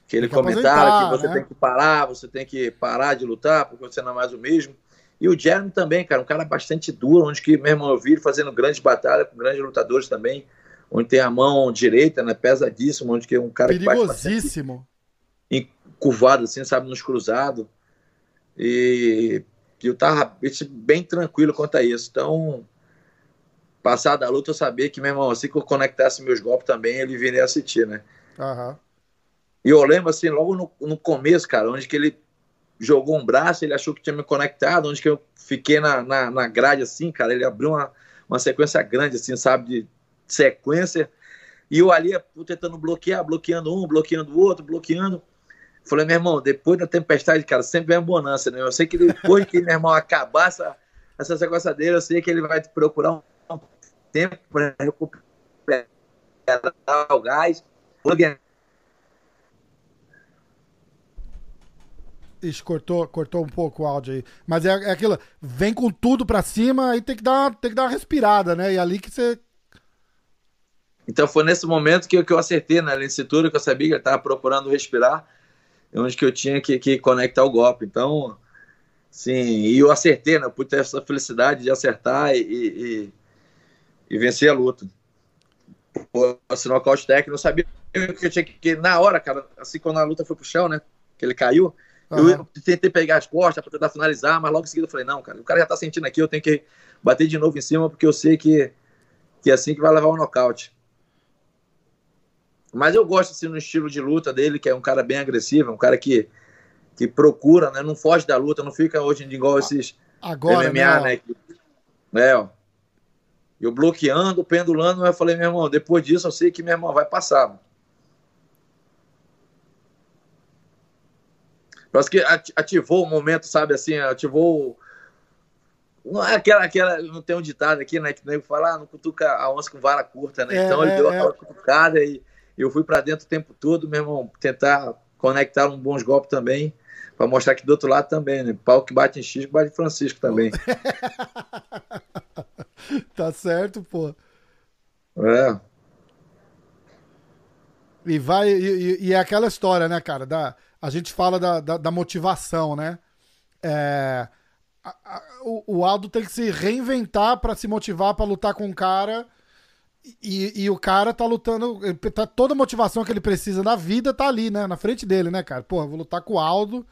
aquele 0.09 0.28
comentário 0.28 1.04
que 1.04 1.16
você 1.18 1.28
né? 1.28 1.34
tem 1.34 1.44
que 1.44 1.54
parar, 1.54 2.06
você 2.06 2.26
tem 2.26 2.46
que 2.46 2.70
parar 2.70 3.14
de 3.14 3.26
lutar 3.26 3.66
porque 3.66 3.84
você 3.84 4.00
não 4.00 4.12
é 4.12 4.14
mais 4.14 4.32
o 4.32 4.38
mesmo. 4.38 4.74
E 5.20 5.28
o 5.28 5.38
Jeremy 5.38 5.70
também, 5.70 6.04
cara, 6.04 6.22
um 6.22 6.24
cara 6.24 6.44
bastante 6.44 6.90
duro, 6.90 7.26
onde 7.26 7.42
que, 7.42 7.56
meu 7.59 7.72
irmão, 7.72 7.90
eu 7.90 7.98
vi 7.98 8.12
ele 8.12 8.20
fazendo 8.20 8.50
grandes 8.50 8.80
batalhas 8.80 9.28
com 9.28 9.36
grandes 9.36 9.61
lutadores 9.61 10.09
também, 10.09 10.46
onde 10.90 11.09
tem 11.09 11.20
a 11.20 11.30
mão 11.30 11.70
direita, 11.70 12.22
né, 12.22 12.34
pesadíssimo, 12.34 13.12
onde 13.12 13.26
que 13.26 13.34
é 13.34 13.40
um 13.40 13.50
cara 13.50 13.68
Perigosíssimo. 13.68 14.86
que 15.50 15.61
bate 15.61 15.78
curvado, 15.98 16.44
assim, 16.44 16.64
sabe, 16.64 16.88
nos 16.88 17.02
cruzados. 17.02 17.66
E 18.56 19.42
eu 19.82 19.94
tava 19.94 20.36
bem 20.70 21.02
tranquilo 21.02 21.52
quanto 21.52 21.76
a 21.76 21.82
isso. 21.82 22.09
Então, 22.11 22.64
passada 23.82 24.26
a 24.26 24.30
luta, 24.30 24.50
eu 24.50 24.54
sabia 24.54 24.88
que, 24.88 25.00
meu 25.00 25.11
irmão, 25.11 25.30
assim 25.30 25.48
que 25.48 25.56
eu 25.56 25.62
conectasse 25.62 26.22
meus 26.22 26.40
golpes 26.40 26.66
também, 26.66 26.96
ele 26.96 27.16
viria 27.16 27.44
assistir, 27.44 27.86
né? 27.86 28.02
Uhum. 28.38 28.76
E 29.64 29.70
eu 29.70 29.82
lembro, 29.84 30.11
assim, 30.11 30.28
logo 30.28 30.54
no, 30.54 30.70
no 30.80 30.96
começo, 30.96 31.48
cara, 31.48 31.70
onde 31.70 31.86
que 31.86 31.96
ele 31.96 32.18
jogou 32.78 33.18
um 33.18 33.24
braço, 33.24 33.64
ele 33.64 33.74
achou 33.74 33.92
que 33.92 34.02
tinha 34.02 34.14
me 34.14 34.22
conectado, 34.22 34.88
onde 34.88 35.02
que 35.02 35.09
eu 35.09 35.20
fiquei 35.34 35.80
na, 35.80 36.02
na, 36.02 36.30
na 36.30 36.46
grade, 36.46 36.82
assim, 36.82 37.11
cara, 37.11 37.34
ele 37.34 37.44
abriu 37.44 37.70
uma, 37.70 37.90
uma 38.28 38.38
sequência 38.38 38.80
grande, 38.82 39.16
assim, 39.16 39.36
sabe, 39.36 39.68
de 39.68 39.88
sequência, 40.26 41.11
e 41.70 41.80
eu 41.80 41.92
ali 41.92 42.12
tentando 42.46 42.78
bloquear, 42.78 43.24
bloqueando 43.24 43.74
um, 43.74 43.86
bloqueando 43.86 44.32
o 44.32 44.40
outro, 44.40 44.64
bloqueando. 44.64 45.20
Falei, 45.84 46.06
meu 46.06 46.16
irmão, 46.16 46.40
depois 46.40 46.78
da 46.78 46.86
tempestade, 46.86 47.44
cara, 47.44 47.62
sempre 47.62 47.88
vem 47.88 47.96
a 47.96 48.00
bonança, 48.00 48.50
né? 48.50 48.61
Eu 48.61 48.72
sei 48.72 48.86
que 48.86 48.96
depois 48.96 49.44
que 49.44 49.61
meu 49.61 49.74
irmão 49.74 49.92
acabar 49.92 50.48
essa, 50.48 50.76
essa 51.18 51.74
dele, 51.74 51.96
eu 51.96 52.00
sei 52.00 52.22
que 52.22 52.30
ele 52.30 52.40
vai 52.40 52.62
procurar 52.62 53.12
um 53.12 53.22
tempo 54.12 54.38
para 54.50 54.74
recuperar 54.80 55.86
o 57.11 57.20
gás. 57.20 57.64
Ixi, 62.43 62.62
cortou, 62.62 63.07
cortou 63.09 63.45
um 63.45 63.49
pouco 63.49 63.82
o 63.82 63.86
áudio 63.86 64.14
aí. 64.14 64.24
Mas 64.47 64.64
é, 64.64 64.70
é 64.70 64.91
aquilo, 64.91 65.18
vem 65.41 65.74
com 65.74 65.91
tudo 65.91 66.24
pra 66.24 66.43
cima 66.43 66.97
e 66.97 67.01
tem 67.01 67.16
que 67.16 67.22
dar, 67.22 67.55
tem 67.55 67.70
que 67.70 67.74
dar 67.74 67.84
uma 67.84 67.91
respirada, 67.91 68.55
né? 68.55 68.72
E 68.72 68.76
é 68.76 68.78
ali 68.78 68.99
que 68.99 69.11
você. 69.11 69.39
Então 71.07 71.26
foi 71.26 71.43
nesse 71.43 71.66
momento 71.66 72.07
que, 72.07 72.22
que 72.22 72.32
eu 72.32 72.39
acertei 72.39 72.80
na 72.82 72.97
né? 72.97 73.09
cintura, 73.09 73.51
que 73.51 73.57
eu 73.57 73.61
sabia 73.61 73.89
que 73.89 73.95
ele 73.95 74.01
estava 74.01 74.18
procurando 74.18 74.70
respirar, 74.70 75.26
onde 75.95 76.16
que 76.16 76.24
eu 76.24 76.32
tinha 76.32 76.61
que, 76.61 76.78
que 76.78 76.99
conectar 76.99 77.45
o 77.45 77.51
golpe. 77.51 77.84
Então, 77.84 78.36
sim, 79.11 79.32
e 79.32 79.78
eu 79.78 79.91
acertei, 79.91 80.39
né? 80.39 80.47
Eu 80.47 80.51
pude 80.51 80.70
ter 80.70 80.80
essa 80.80 81.01
felicidade 81.03 81.62
de 81.62 81.70
acertar 81.70 82.34
e, 82.34 82.41
e, 82.41 83.12
e 84.11 84.18
vencer 84.18 84.51
a 84.51 84.55
luta. 84.55 84.86
Assim, 86.49 86.68
nocaute 86.68 87.07
técnico, 87.07 87.32
eu 87.32 87.39
sabia 87.39 87.64
que 87.93 88.26
eu 88.26 88.30
tinha 88.30 88.45
que, 88.45 88.76
na 88.76 89.01
hora, 89.01 89.18
cara, 89.18 89.47
assim, 89.57 89.78
quando 89.78 89.99
a 89.99 90.05
luta 90.05 90.24
foi 90.24 90.36
pro 90.36 90.45
chão, 90.45 90.68
né? 90.68 90.80
Que 91.16 91.24
ele 91.24 91.34
caiu, 91.34 91.74
Uhum. 92.11 92.30
Eu 92.30 92.48
tentei 92.64 92.90
pegar 92.90 93.18
as 93.18 93.26
costas 93.26 93.62
para 93.62 93.70
tentar 93.70 93.90
finalizar, 93.90 94.40
mas 94.40 94.50
logo 94.50 94.64
em 94.64 94.68
seguida 94.68 94.86
eu 94.86 94.90
falei, 94.90 95.04
não, 95.04 95.20
cara, 95.20 95.40
o 95.40 95.44
cara 95.44 95.61
já 95.61 95.66
tá 95.66 95.76
sentindo 95.76 96.06
aqui, 96.06 96.22
eu 96.22 96.28
tenho 96.28 96.42
que 96.42 96.64
bater 97.02 97.26
de 97.26 97.38
novo 97.38 97.56
em 97.59 97.61
cima, 97.61 97.88
porque 97.88 98.06
eu 98.06 98.12
sei 98.12 98.36
que, 98.36 98.72
que 99.42 99.50
é 99.50 99.54
assim 99.54 99.74
que 99.74 99.80
vai 99.80 99.92
levar 99.92 100.09
o 100.09 100.16
nocaute. 100.16 100.74
Mas 102.72 102.94
eu 102.94 103.04
gosto 103.04 103.32
assim 103.32 103.48
no 103.48 103.56
estilo 103.56 103.88
de 103.90 104.00
luta 104.00 104.32
dele, 104.32 104.59
que 104.59 104.68
é 104.68 104.74
um 104.74 104.80
cara 104.80 105.02
bem 105.02 105.18
agressivo, 105.18 105.72
um 105.72 105.76
cara 105.76 105.96
que, 105.96 106.28
que 106.96 107.06
procura, 107.06 107.70
né? 107.70 107.82
Não 107.82 107.94
foge 107.94 108.26
da 108.26 108.36
luta, 108.36 108.62
não 108.62 108.72
fica 108.72 109.02
hoje 109.02 109.24
em 109.24 109.28
dia 109.28 109.36
igual 109.36 109.59
esses 109.59 109.96
Agora, 110.20 110.68
MMA, 110.70 111.00
né? 111.00 111.20
né? 112.12 112.34
ó. 112.36 112.48
Eu 113.61 113.72
bloqueando, 113.72 114.44
pendulando, 114.44 115.04
eu 115.04 115.12
falei, 115.12 115.36
meu 115.36 115.48
irmão, 115.48 115.68
depois 115.68 116.04
disso 116.04 116.26
eu 116.26 116.32
sei 116.32 116.50
que 116.50 116.62
meu 116.62 116.72
irmão 116.72 116.92
vai 116.92 117.04
passar. 117.04 117.59
Parece 121.99 122.11
que 122.11 122.22
ativou 122.55 123.03
o 123.03 123.07
momento, 123.11 123.46
sabe 123.46 123.74
assim, 123.74 123.99
ativou. 123.99 124.78
Não 126.05 126.24
é 126.24 126.36
aquela, 126.36 126.62
aquela. 126.62 127.03
Não 127.03 127.20
tem 127.20 127.34
um 127.34 127.42
ditado 127.42 127.80
aqui, 127.80 127.99
né? 127.99 128.12
Que 128.12 128.24
nem 128.24 128.40
fala, 128.40 128.74
ah, 128.74 128.78
não 128.78 128.86
cutuca 128.86 129.28
a 129.32 129.53
onça 129.53 129.68
com 129.68 129.80
vara 129.80 130.05
curta, 130.05 130.46
né? 130.46 130.57
É, 130.57 130.66
então 130.66 130.82
ele 130.82 130.92
é, 130.92 130.96
deu 130.96 131.09
aquela 131.09 131.30
é. 131.30 131.32
cutucada 131.32 132.05
e 132.05 132.22
eu 132.57 132.70
fui 132.70 132.84
para 132.84 133.01
dentro 133.01 133.26
o 133.26 133.28
tempo 133.28 133.53
todo, 133.53 133.88
meu 133.88 134.03
irmão, 134.03 134.30
tentar 134.38 134.94
conectar 135.16 135.66
um 135.66 135.76
bons 135.76 136.05
golpes 136.05 136.30
também, 136.30 136.72
para 137.16 137.26
mostrar 137.26 137.57
que 137.57 137.66
do 137.66 137.70
outro 137.70 137.88
lado 137.88 138.09
também, 138.09 138.44
né? 138.44 138.57
Pau 138.64 138.84
que 138.84 138.94
bate 138.94 139.18
em 139.18 139.22
X, 139.22 139.46
bate 139.46 139.72
em 139.72 139.74
Francisco 139.74 140.20
também. 140.20 140.53
tá 143.16 143.32
certo, 143.32 143.82
pô. 143.82 144.14
É. 145.16 145.61
E 148.07 148.18
vai, 148.20 148.51
e, 148.51 149.07
e, 149.07 149.12
é 149.12 149.18
aquela 149.18 149.49
história, 149.49 149.88
né, 149.88 150.01
cara? 150.01 150.24
Da, 150.24 150.55
a 150.81 150.91
gente 150.91 151.12
fala 151.12 151.39
da, 151.39 151.61
da, 151.61 151.76
da 151.76 151.91
motivação, 151.91 152.76
né? 152.76 152.99
É, 153.62 154.29
a, 154.85 154.91
a, 155.05 155.22
o, 155.43 155.79
o, 155.79 155.85
Aldo 155.85 156.09
tem 156.09 156.24
que 156.24 156.33
se 156.33 156.51
reinventar 156.51 157.39
para 157.39 157.55
se 157.55 157.66
motivar 157.66 158.14
para 158.14 158.24
lutar 158.24 158.55
com 158.55 158.68
o 158.70 158.74
cara. 158.74 159.26
E, 160.22 160.64
e, 160.64 160.70
o 160.70 160.79
cara 160.79 161.12
tá 161.12 161.26
lutando. 161.26 161.81
Tá, 162.12 162.26
toda 162.26 162.55
a 162.55 162.57
motivação 162.57 163.05
que 163.05 163.12
ele 163.12 163.20
precisa 163.20 163.62
na 163.62 163.74
vida 163.74 164.14
tá 164.14 164.29
ali, 164.29 164.51
né? 164.51 164.66
Na 164.66 164.76
frente 164.76 165.05
dele, 165.05 165.31
né, 165.31 165.43
cara? 165.43 165.62
Porra, 165.62 165.87
vou 165.87 165.99
lutar 165.99 166.22
com 166.22 166.35
o 166.35 166.39
Aldo. 166.39 166.87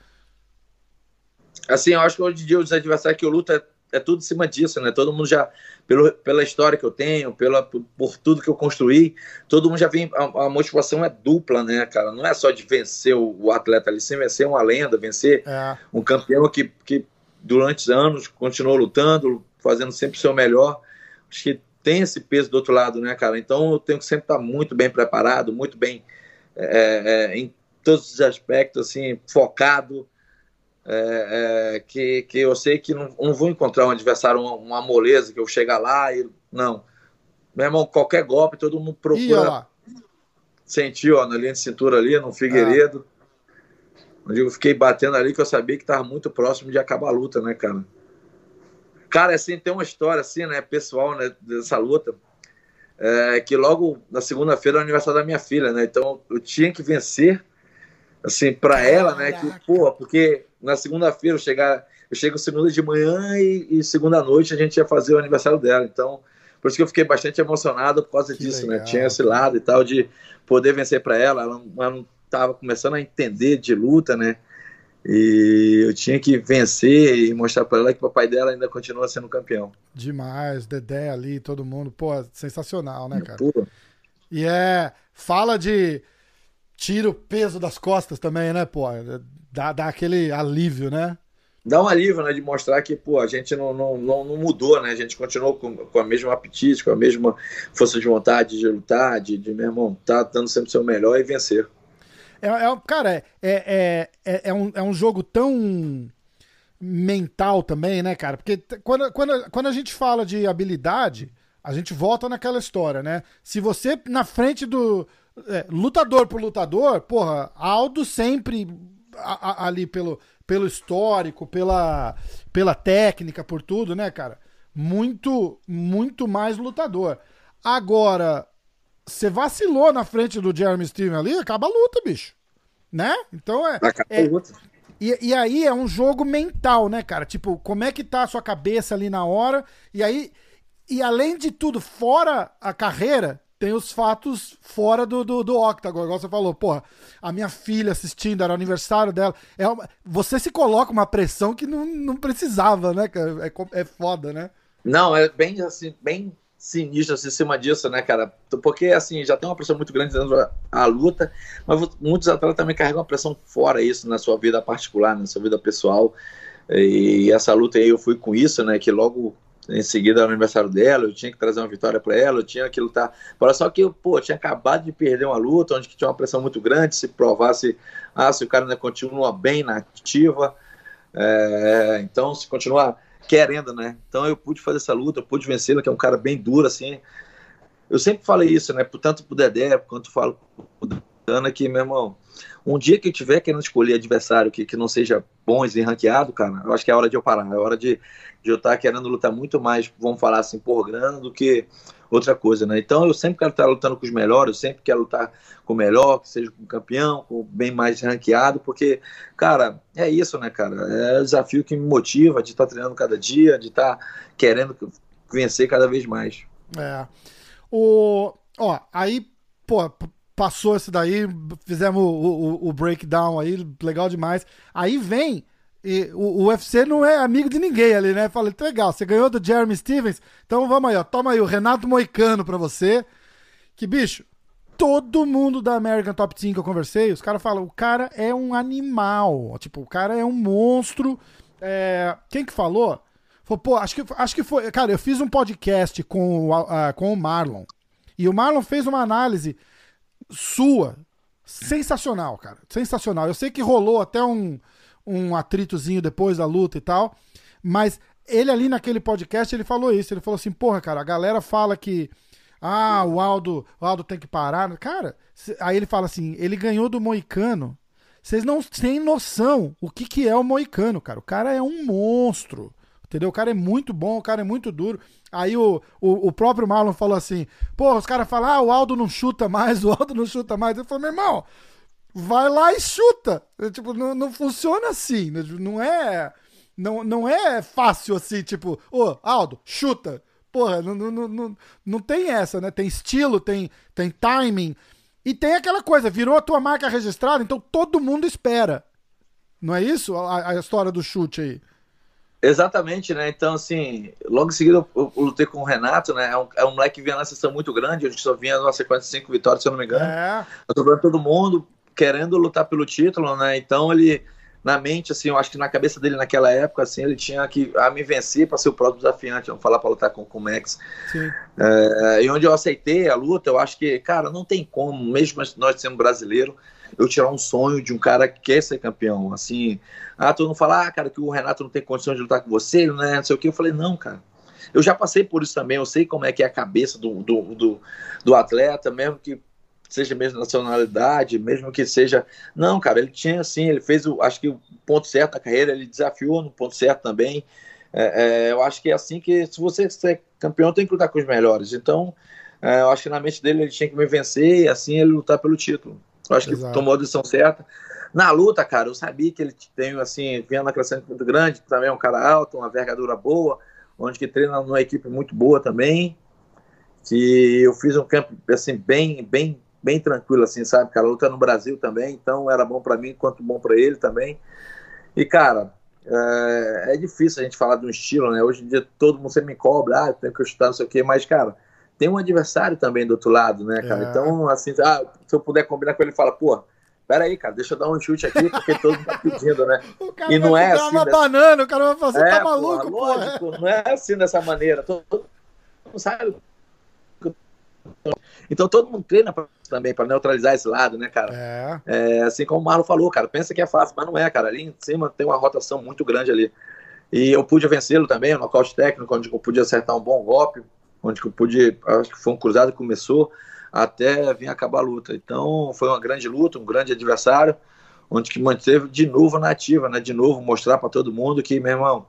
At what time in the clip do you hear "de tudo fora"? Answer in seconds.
141.36-142.50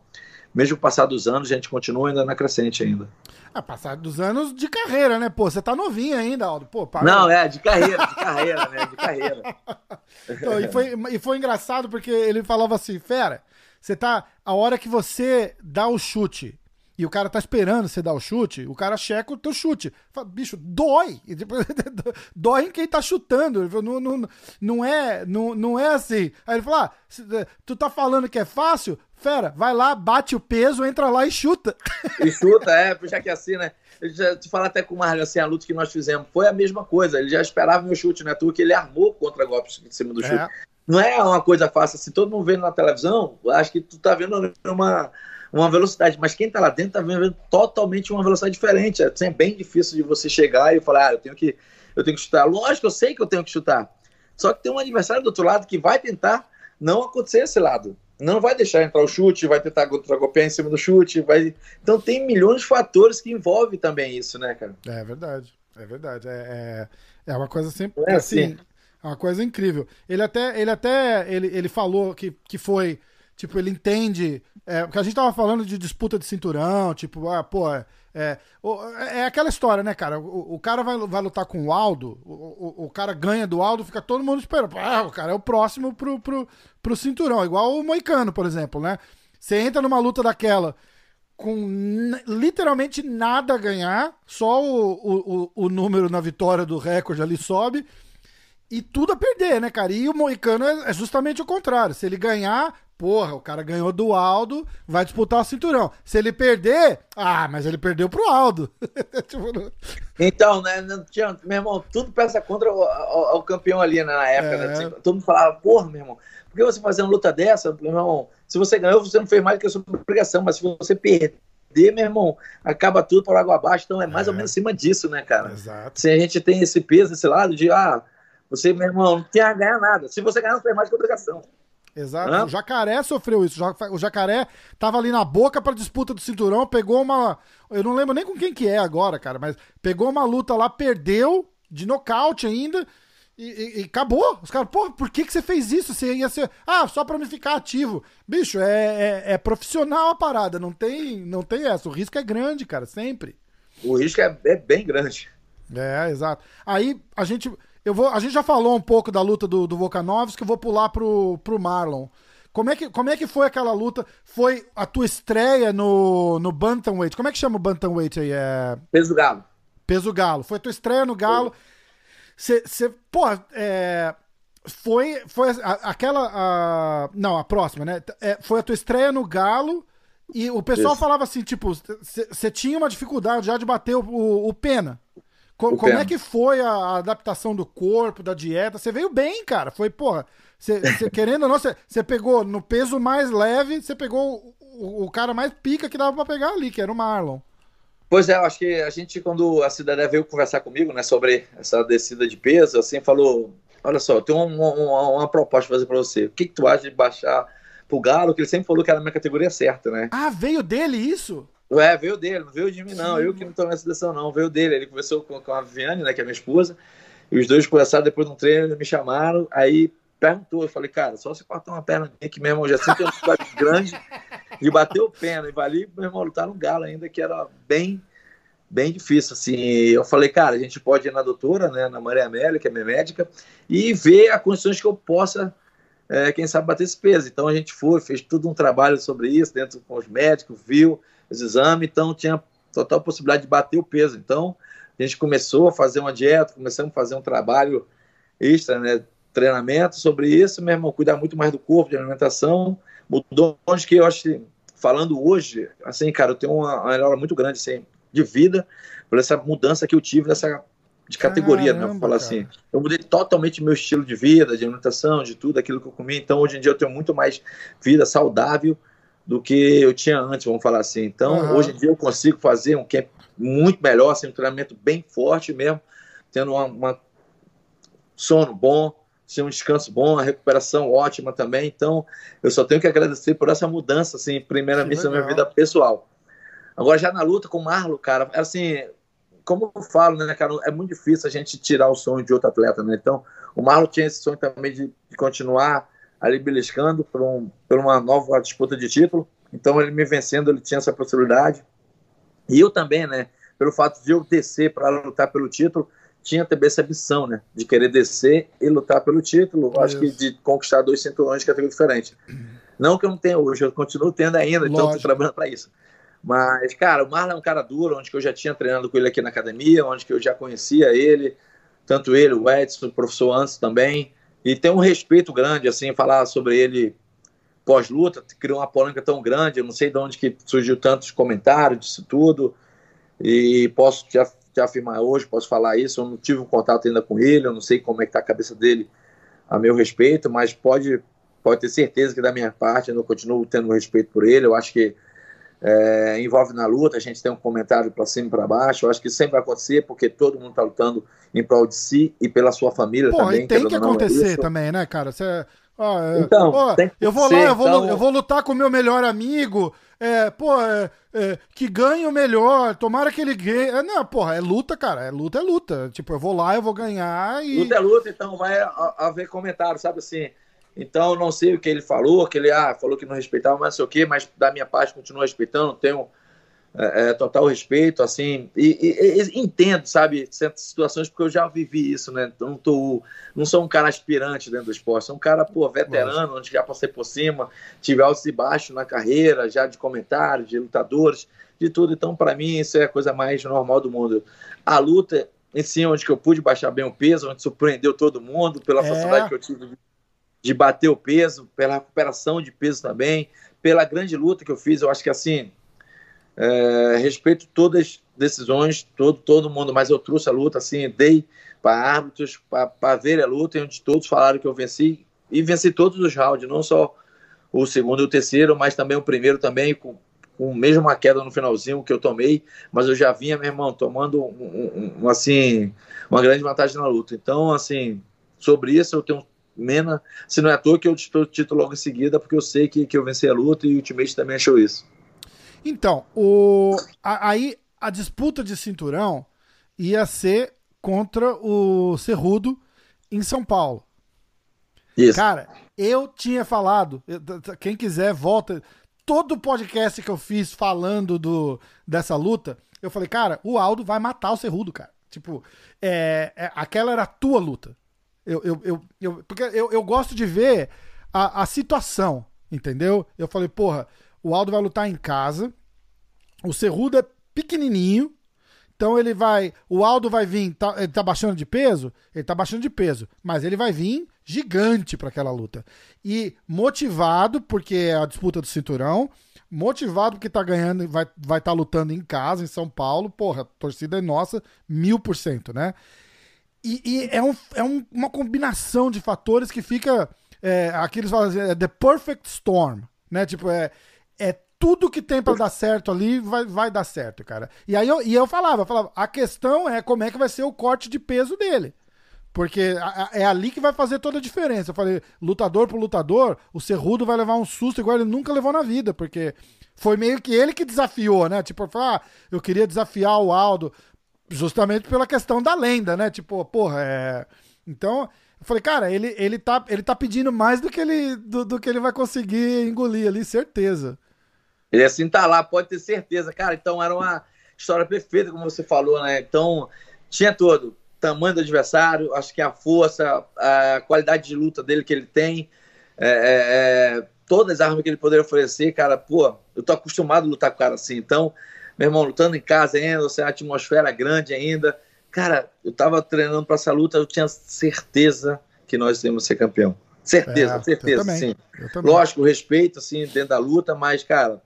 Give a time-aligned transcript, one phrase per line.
[0.53, 3.07] mesmo passar dos anos, a gente continua ainda na crescente ainda.
[3.53, 5.29] Ah, passar dos anos de carreira, né?
[5.29, 6.65] Pô, você tá novinho ainda, Aldo.
[6.65, 7.03] Pô, para...
[7.03, 8.85] Não, é, de carreira, de carreira, né?
[8.85, 9.41] De carreira.
[10.29, 13.41] então, e, foi, e foi engraçado porque ele falava assim, fera,
[13.81, 14.25] você tá.
[14.45, 16.57] A hora que você dá o chute
[16.97, 19.93] e o cara tá esperando você dar o chute, o cara checa o teu chute.
[20.11, 21.21] Fala, bicho, dói.
[22.35, 23.69] dói em quem tá chutando.
[23.83, 24.29] Não, não,
[24.59, 26.31] não, é, não, não é assim.
[26.45, 28.97] Aí ele fala: ah, tu tá falando que é fácil?
[29.15, 31.75] Fera, vai lá, bate o peso, entra lá e chuta.
[32.19, 33.71] E chuta, é, já que é assim, né?
[34.01, 36.47] Eu já te falar até com o Marlon, assim, a luta que nós fizemos foi
[36.47, 37.19] a mesma coisa.
[37.19, 38.33] Ele já esperava meu chute, né?
[38.33, 40.35] Tu que ele armou contra golpes em cima do chute.
[40.35, 40.47] É.
[40.87, 44.15] Não é uma coisa fácil assim, todo mundo vendo na televisão, acho que tu tá
[44.15, 45.11] vendo uma
[45.51, 49.03] uma velocidade, mas quem está lá dentro está vendo totalmente uma velocidade diferente.
[49.03, 51.55] É, é bem difícil de você chegar e falar, ah, eu tenho que
[51.95, 52.45] eu tenho que chutar.
[52.45, 53.91] Lógico, eu sei que eu tenho que chutar.
[54.35, 56.47] Só que tem um adversário do outro lado que vai tentar
[56.79, 57.97] não acontecer esse lado.
[58.19, 61.55] Não vai deixar entrar o chute, vai tentar golpear em cima do chute, vai.
[61.81, 64.75] Então tem milhões de fatores que envolvem também isso, né, cara?
[64.87, 66.27] É verdade, é verdade.
[66.27, 66.87] É,
[67.27, 68.57] é, é uma coisa sempre é assim, assim.
[69.03, 69.87] É uma coisa incrível.
[70.07, 72.99] Ele até, ele até, ele, ele falou que, que foi
[73.37, 74.41] Tipo, ele entende.
[74.65, 78.39] É, porque a gente tava falando de disputa de cinturão, tipo, ah, pô, é, é,
[79.19, 80.19] é aquela história, né, cara?
[80.19, 82.33] O, o cara vai, vai lutar com o Aldo, o,
[82.83, 84.77] o, o, cara ganha do Aldo, fica todo mundo esperando.
[84.77, 86.47] Ah, o cara é o próximo pro, pro,
[86.81, 88.97] pro cinturão, igual o Moicano, por exemplo, né?
[89.39, 90.75] Você entra numa luta daquela
[91.37, 91.69] com
[92.25, 97.85] literalmente nada a ganhar, só o, o, o número na vitória do recorde ali sobe
[98.69, 99.93] e tudo a perder, né, cara?
[99.93, 101.93] E o Moicano é, é justamente o contrário.
[101.93, 105.91] Se ele ganhar, Porra, o cara ganhou do Aldo, vai disputar o cinturão.
[106.03, 108.71] Se ele perder, ah, mas ele perdeu pro Aldo.
[109.27, 109.71] tipo,
[110.19, 114.57] então, né, não tinha, meu irmão, tudo peça contra o, campeão ali né, na época.
[114.57, 114.79] Né, é.
[114.85, 114.89] Né?
[115.03, 116.17] Todo mundo falava, porra, meu irmão,
[116.49, 117.71] por que você fazer uma luta dessa?
[117.79, 120.55] Meu irmão, se você ganhou, você não fez mais do que a sua obrigação, mas
[120.55, 123.85] se você perder, meu irmão, acaba tudo por água abaixo.
[123.85, 124.31] Então é mais é.
[124.31, 125.51] ou menos em cima disso, né, cara?
[125.51, 126.01] Exato.
[126.01, 128.01] Se a gente tem esse peso, esse lado de, ah,
[128.49, 130.07] você, meu irmão, não tem a ganhar nada.
[130.07, 131.43] Se você ganhar, não fez mais do que obrigação.
[131.97, 132.31] Exato.
[132.31, 132.45] Hã?
[132.45, 133.59] O Jacaré sofreu isso.
[133.91, 137.39] O Jacaré tava ali na boca pra disputa do cinturão, pegou uma.
[137.71, 140.69] Eu não lembro nem com quem que é agora, cara, mas pegou uma luta lá,
[140.69, 142.85] perdeu, de nocaute ainda.
[143.35, 144.39] E, e, e, acabou.
[144.41, 145.93] Os caras, pô, por que, que você fez isso?
[145.93, 146.49] Você ia ser.
[146.65, 148.03] Ah, só pra me ficar ativo.
[148.27, 150.59] Bicho, é, é, é, profissional a parada.
[150.59, 151.89] Não tem, não tem essa.
[151.89, 153.35] O risco é grande, cara, sempre.
[153.83, 155.29] O risco é, é bem grande.
[155.75, 156.43] É, exato.
[156.65, 157.51] Aí a gente.
[157.87, 160.57] Eu vou, a gente já falou um pouco da luta do, do Volkanovski, eu vou
[160.57, 162.09] pular pro, pro Marlon.
[162.51, 164.05] Como é, que, como é que foi aquela luta?
[164.25, 167.15] Foi a tua estreia no, no Bantamweight?
[167.15, 168.31] Como é que chama o Bantamweight aí?
[168.33, 168.77] É...
[168.91, 169.41] Peso Galo.
[169.85, 170.43] Peso Galo.
[170.43, 171.53] Foi a tua estreia no Galo.
[172.35, 173.23] Você, pô,
[173.53, 174.13] é,
[174.65, 178.03] foi, foi a, aquela, a, não, a próxima, né?
[178.19, 179.85] É, foi a tua estreia no Galo
[180.33, 180.99] E o pessoal Isso.
[180.99, 184.99] falava assim, tipo, você tinha uma dificuldade já de bater o, o, o pena.
[185.57, 186.01] Co como pena.
[186.01, 188.77] é que foi a adaptação do corpo, da dieta?
[188.77, 189.71] Você veio bem, cara.
[189.71, 190.25] Foi, porra,
[190.59, 195.11] cê, cê, querendo ou não, você pegou no peso mais leve, você pegou o, o,
[195.11, 197.39] cara mais pica que dava pra pegar ali, que era o Marlon.
[198.07, 201.45] Pois é, eu acho que a gente, quando a cidadã veio conversar comigo, né, sobre
[201.57, 203.53] essa descida de peso, assim, falou,
[203.83, 206.25] olha só, tem uma, uma, uma proposta pra fazer pra você.
[206.25, 207.47] O que, que tu acha de baixar
[207.87, 210.09] pro Galo, que ele sempre falou que era a minha categoria certa, né?
[210.11, 211.47] Ah, veio dele isso?
[211.71, 213.19] É, veio dele, não veio de mim, não.
[213.19, 214.31] Eu que não tomei essa decisão, não.
[214.31, 214.75] Veio dele.
[214.75, 216.77] Ele conversou com, a Viviane, né, que é minha esposa,
[217.31, 221.15] e os dois conversaram depois de um treino, me chamaram, aí perguntou, eu falei, cara,
[221.17, 223.99] só se cortar uma perna aqui, meu irmão, já sempre cidade grande,
[224.61, 228.01] e bateu o pena, e vali, meu irmão, lutar no Galo ainda, que era bem,
[228.67, 232.25] bem difícil, assim, eu falei, cara, a gente pode ir na doutora, né, na Maria
[232.25, 233.29] Amélia, que é minha médica,
[233.69, 235.53] e ver as condições que eu possa
[236.09, 237.27] é, quem sabe bater esse peso.
[237.27, 241.01] Então a gente foi, fez todo um trabalho sobre isso, dentro com os médicos, viu
[241.29, 242.41] os exames, então tinha
[242.73, 244.17] total possibilidade de bater o peso.
[244.17, 244.55] Então
[244.97, 247.87] a gente começou a fazer uma dieta, começamos a fazer um trabalho
[248.39, 249.03] extra, né?
[249.33, 252.77] Treinamento sobre isso, meu irmão, cuidar muito mais do corpo, de alimentação.
[253.07, 254.41] Mudou onde que eu acho,
[254.75, 258.67] falando hoje, assim, cara, eu tenho uma, uma melhora muito grande assim, de vida
[259.09, 260.63] por essa mudança que eu tive nessa
[261.09, 261.91] de categoria, Caramba, né?
[261.93, 262.45] Vou falar assim.
[262.71, 266.17] Eu mudei totalmente meu estilo de vida, de alimentação, de tudo aquilo que eu comi.
[266.17, 267.41] Então, hoje em dia, eu tenho muito mais
[267.81, 268.77] vida saudável
[269.27, 271.03] do que eu tinha antes, vamos falar assim.
[271.03, 271.57] Então, uhum.
[271.57, 273.07] hoje em dia, eu consigo fazer um camp
[273.37, 275.81] muito melhor, assim, um treinamento bem forte mesmo,
[276.31, 277.01] tendo uma, uma
[278.15, 278.93] sono bom,
[279.27, 281.67] assim, um descanso bom, uma recuperação ótima também.
[281.67, 282.05] Então,
[282.41, 286.07] eu só tenho que agradecer por essa mudança, assim, primeiramente na minha vida pessoal.
[286.75, 288.81] Agora, já na luta com o Marlo, cara, assim,
[289.43, 292.47] como eu falo, né, cara, é muito difícil a gente tirar o sonho de outro
[292.47, 292.95] atleta, né?
[292.95, 295.89] Então, o Marlon tinha esse sonho também de, de continuar
[296.19, 299.27] ali beliscando por, um, por uma nova disputa de título.
[299.53, 301.63] Então, ele me vencendo, ele tinha essa possibilidade.
[302.49, 303.27] E eu também, né?
[303.57, 305.89] Pelo fato de eu descer para lutar pelo título,
[306.21, 307.41] tinha também essa ambição, né?
[307.55, 309.69] De querer descer e lutar pelo título.
[309.69, 309.79] Isso.
[309.79, 312.17] Acho que de conquistar dois cinturões de categoria diferente.
[312.77, 314.75] Não que eu não tenha hoje, eu continuo tendo ainda, Lógico.
[314.75, 315.71] então estou trabalhando para isso.
[316.23, 318.97] Mas, cara, o Marlon é um cara duro, onde que eu já tinha treinado com
[318.97, 321.35] ele aqui na academia, onde que eu já conhecia ele,
[321.85, 324.13] tanto ele, o Edson, o professor Anso também.
[324.43, 326.95] E tem um respeito grande, assim, falar sobre ele
[327.65, 331.81] pós-luta, criou uma polêmica tão grande, eu não sei de onde que surgiu tantos comentários
[331.81, 332.55] disso tudo.
[333.19, 334.17] E posso te,
[334.53, 337.53] te afirmar hoje, posso falar isso, eu não tive um contato ainda com ele, eu
[337.53, 338.89] não sei como é que tá a cabeça dele
[339.49, 341.01] a meu respeito, mas pode,
[341.43, 344.71] pode ter certeza que da minha parte eu continuo tendo respeito por ele, eu acho
[344.71, 344.95] que
[345.61, 348.85] é, envolve na luta, a gente tem um comentário para cima e para baixo.
[348.85, 351.03] Eu acho que sempre vai acontecer, porque todo mundo está lutando
[351.33, 353.43] em prol de si e pela sua família Pô, também.
[353.43, 355.11] E tem que é acontecer é também, né, cara?
[355.11, 355.45] Você.
[356.23, 357.89] então, eu vou lá, eu vou, então...
[357.89, 359.73] eu vou lutar com o meu melhor amigo.
[359.99, 363.69] É, pô, é, é, que ganhe o melhor, tomara que ele ganhe.
[363.69, 365.05] É, não, porra, é luta, cara.
[365.05, 365.89] É luta, é luta.
[365.91, 367.57] Tipo, eu vou lá, eu vou ganhar e.
[367.57, 368.59] Luta é luta, então vai
[368.97, 370.29] haver comentário, sabe assim?
[370.77, 373.73] Então, não sei o que ele falou, que ele ah, falou que não respeitava, mas
[373.73, 376.07] não sei o quê, mas da minha parte continuo respeitando, tenho
[376.77, 381.47] é, é, total respeito, assim, e, e, e, entendo, sabe, certas situações, porque eu já
[381.47, 382.31] vivi isso, né?
[382.39, 383.01] Não, tô,
[383.35, 386.61] não sou um cara aspirante dentro do esporte, sou um cara, pô, veterano, onde já
[386.61, 387.49] passei por cima,
[387.81, 391.27] tive altos e baixos na carreira, já de comentários, de lutadores,
[391.59, 391.93] de tudo.
[391.93, 394.23] Então, para mim, isso é a coisa mais normal do mundo.
[394.63, 398.21] A luta em si, onde que eu pude baixar bem o peso, onde surpreendeu todo
[398.21, 398.87] mundo, pela é.
[398.87, 399.77] facilidade que eu tive
[400.41, 403.29] de bater o peso, pela recuperação de peso também,
[403.61, 404.81] pela grande luta que eu fiz.
[404.81, 405.51] Eu acho que assim,
[406.35, 411.25] é, respeito todas as decisões, todo, todo mundo, mas eu trouxe a luta, assim, dei
[411.61, 412.39] para árbitros,
[412.79, 416.47] para ver a luta, onde todos falaram que eu venci, e venci todos os rounds,
[416.47, 416.95] não só
[417.51, 419.97] o segundo e o terceiro, mas também o primeiro também, com,
[420.37, 423.73] com mesmo uma queda no finalzinho que eu tomei, mas eu já vinha, meu irmão,
[423.73, 425.73] tomando um, um, assim,
[426.09, 427.15] uma grande vantagem na luta.
[427.15, 428.01] Então, assim,
[428.39, 429.25] sobre isso eu tenho
[429.57, 432.41] Mena, se não é à toa que eu o título logo em seguida, porque eu
[432.41, 434.85] sei que, que eu venci a luta e o Ultimate também achou isso.
[435.63, 439.25] Então, o, a, aí a disputa de cinturão
[439.77, 442.59] ia ser contra o Cerrudo
[443.11, 443.83] em São Paulo.
[444.95, 445.15] Isso.
[445.15, 445.47] Cara,
[445.77, 447.03] eu tinha falado,
[447.59, 448.63] quem quiser volta,
[449.05, 453.99] todo podcast que eu fiz falando do, dessa luta, eu falei, cara, o Aldo vai
[453.99, 454.91] matar o Cerrudo, cara.
[455.09, 455.43] Tipo,
[455.81, 457.75] é, é, aquela era a tua luta.
[458.27, 460.69] Eu, eu, eu, eu, porque eu, eu gosto de ver
[461.13, 463.07] a, a situação, entendeu?
[463.17, 463.87] Eu falei, porra,
[464.21, 465.53] o Aldo vai lutar em casa,
[466.43, 468.13] o Cerrudo é pequenininho,
[468.77, 469.51] Então ele vai.
[469.67, 470.53] O Aldo vai vir.
[470.53, 471.91] Tá, ele tá baixando de peso?
[472.13, 473.07] Ele tá baixando de peso.
[473.23, 475.65] Mas ele vai vir gigante para aquela luta.
[476.05, 479.09] E motivado, porque é a disputa do cinturão.
[479.49, 483.09] Motivado porque tá ganhando vai estar vai tá lutando em casa, em São Paulo.
[483.09, 485.73] Porra, a torcida é nossa, mil por cento, né?
[486.63, 490.09] E, e, é, um, é um, uma combinação de fatores que fica.
[490.41, 493.25] É, aqui eles falam assim, é the perfect storm, né?
[493.25, 493.71] Tipo, é,
[494.19, 497.49] é tudo que tem para dar certo ali vai, vai dar certo, cara.
[497.67, 500.43] E aí eu, e eu falava, falava, a questão é como é que vai ser
[500.43, 501.73] o corte de peso dele.
[502.33, 502.75] Porque
[503.13, 504.69] é ali que vai fazer toda a diferença.
[504.69, 508.53] Eu falei, lutador por lutador, o Cerrudo vai levar um susto igual ele nunca levou
[508.53, 509.33] na vida, porque
[509.75, 511.41] foi meio que ele que desafiou, né?
[511.41, 511.99] Tipo, ah,
[512.31, 513.73] eu queria desafiar o Aldo,
[514.29, 516.09] justamente pela questão da lenda, né?
[516.09, 517.25] Tipo, porra, é.
[517.65, 518.09] Então,
[518.39, 521.59] eu falei, cara, ele, ele, tá, ele tá pedindo mais do que ele, do, do
[521.59, 523.97] que ele vai conseguir engolir ali, certeza.
[524.71, 526.53] Ele assim tá lá, pode ter certeza, cara.
[526.53, 527.23] Então era uma
[527.57, 529.19] história perfeita, como você falou, né?
[529.19, 529.69] Então
[530.09, 534.93] tinha todo tamanho do adversário, acho que a força, a qualidade de luta dele que
[534.93, 535.49] ele tem,
[535.97, 540.25] é, é, é, todas as armas que ele poderia oferecer, cara, pô, eu tô acostumado
[540.25, 540.97] a lutar com o cara assim.
[540.97, 541.33] Então,
[541.77, 544.77] meu irmão, lutando em casa ainda, você a atmosfera grande ainda.
[545.11, 549.77] Cara, eu tava treinando para essa luta, eu tinha certeza que nós íamos ser campeão.
[550.03, 551.35] Certeza, é, certeza, sim.
[551.75, 554.41] Lógico, respeito, assim, dentro da luta, mas, cara,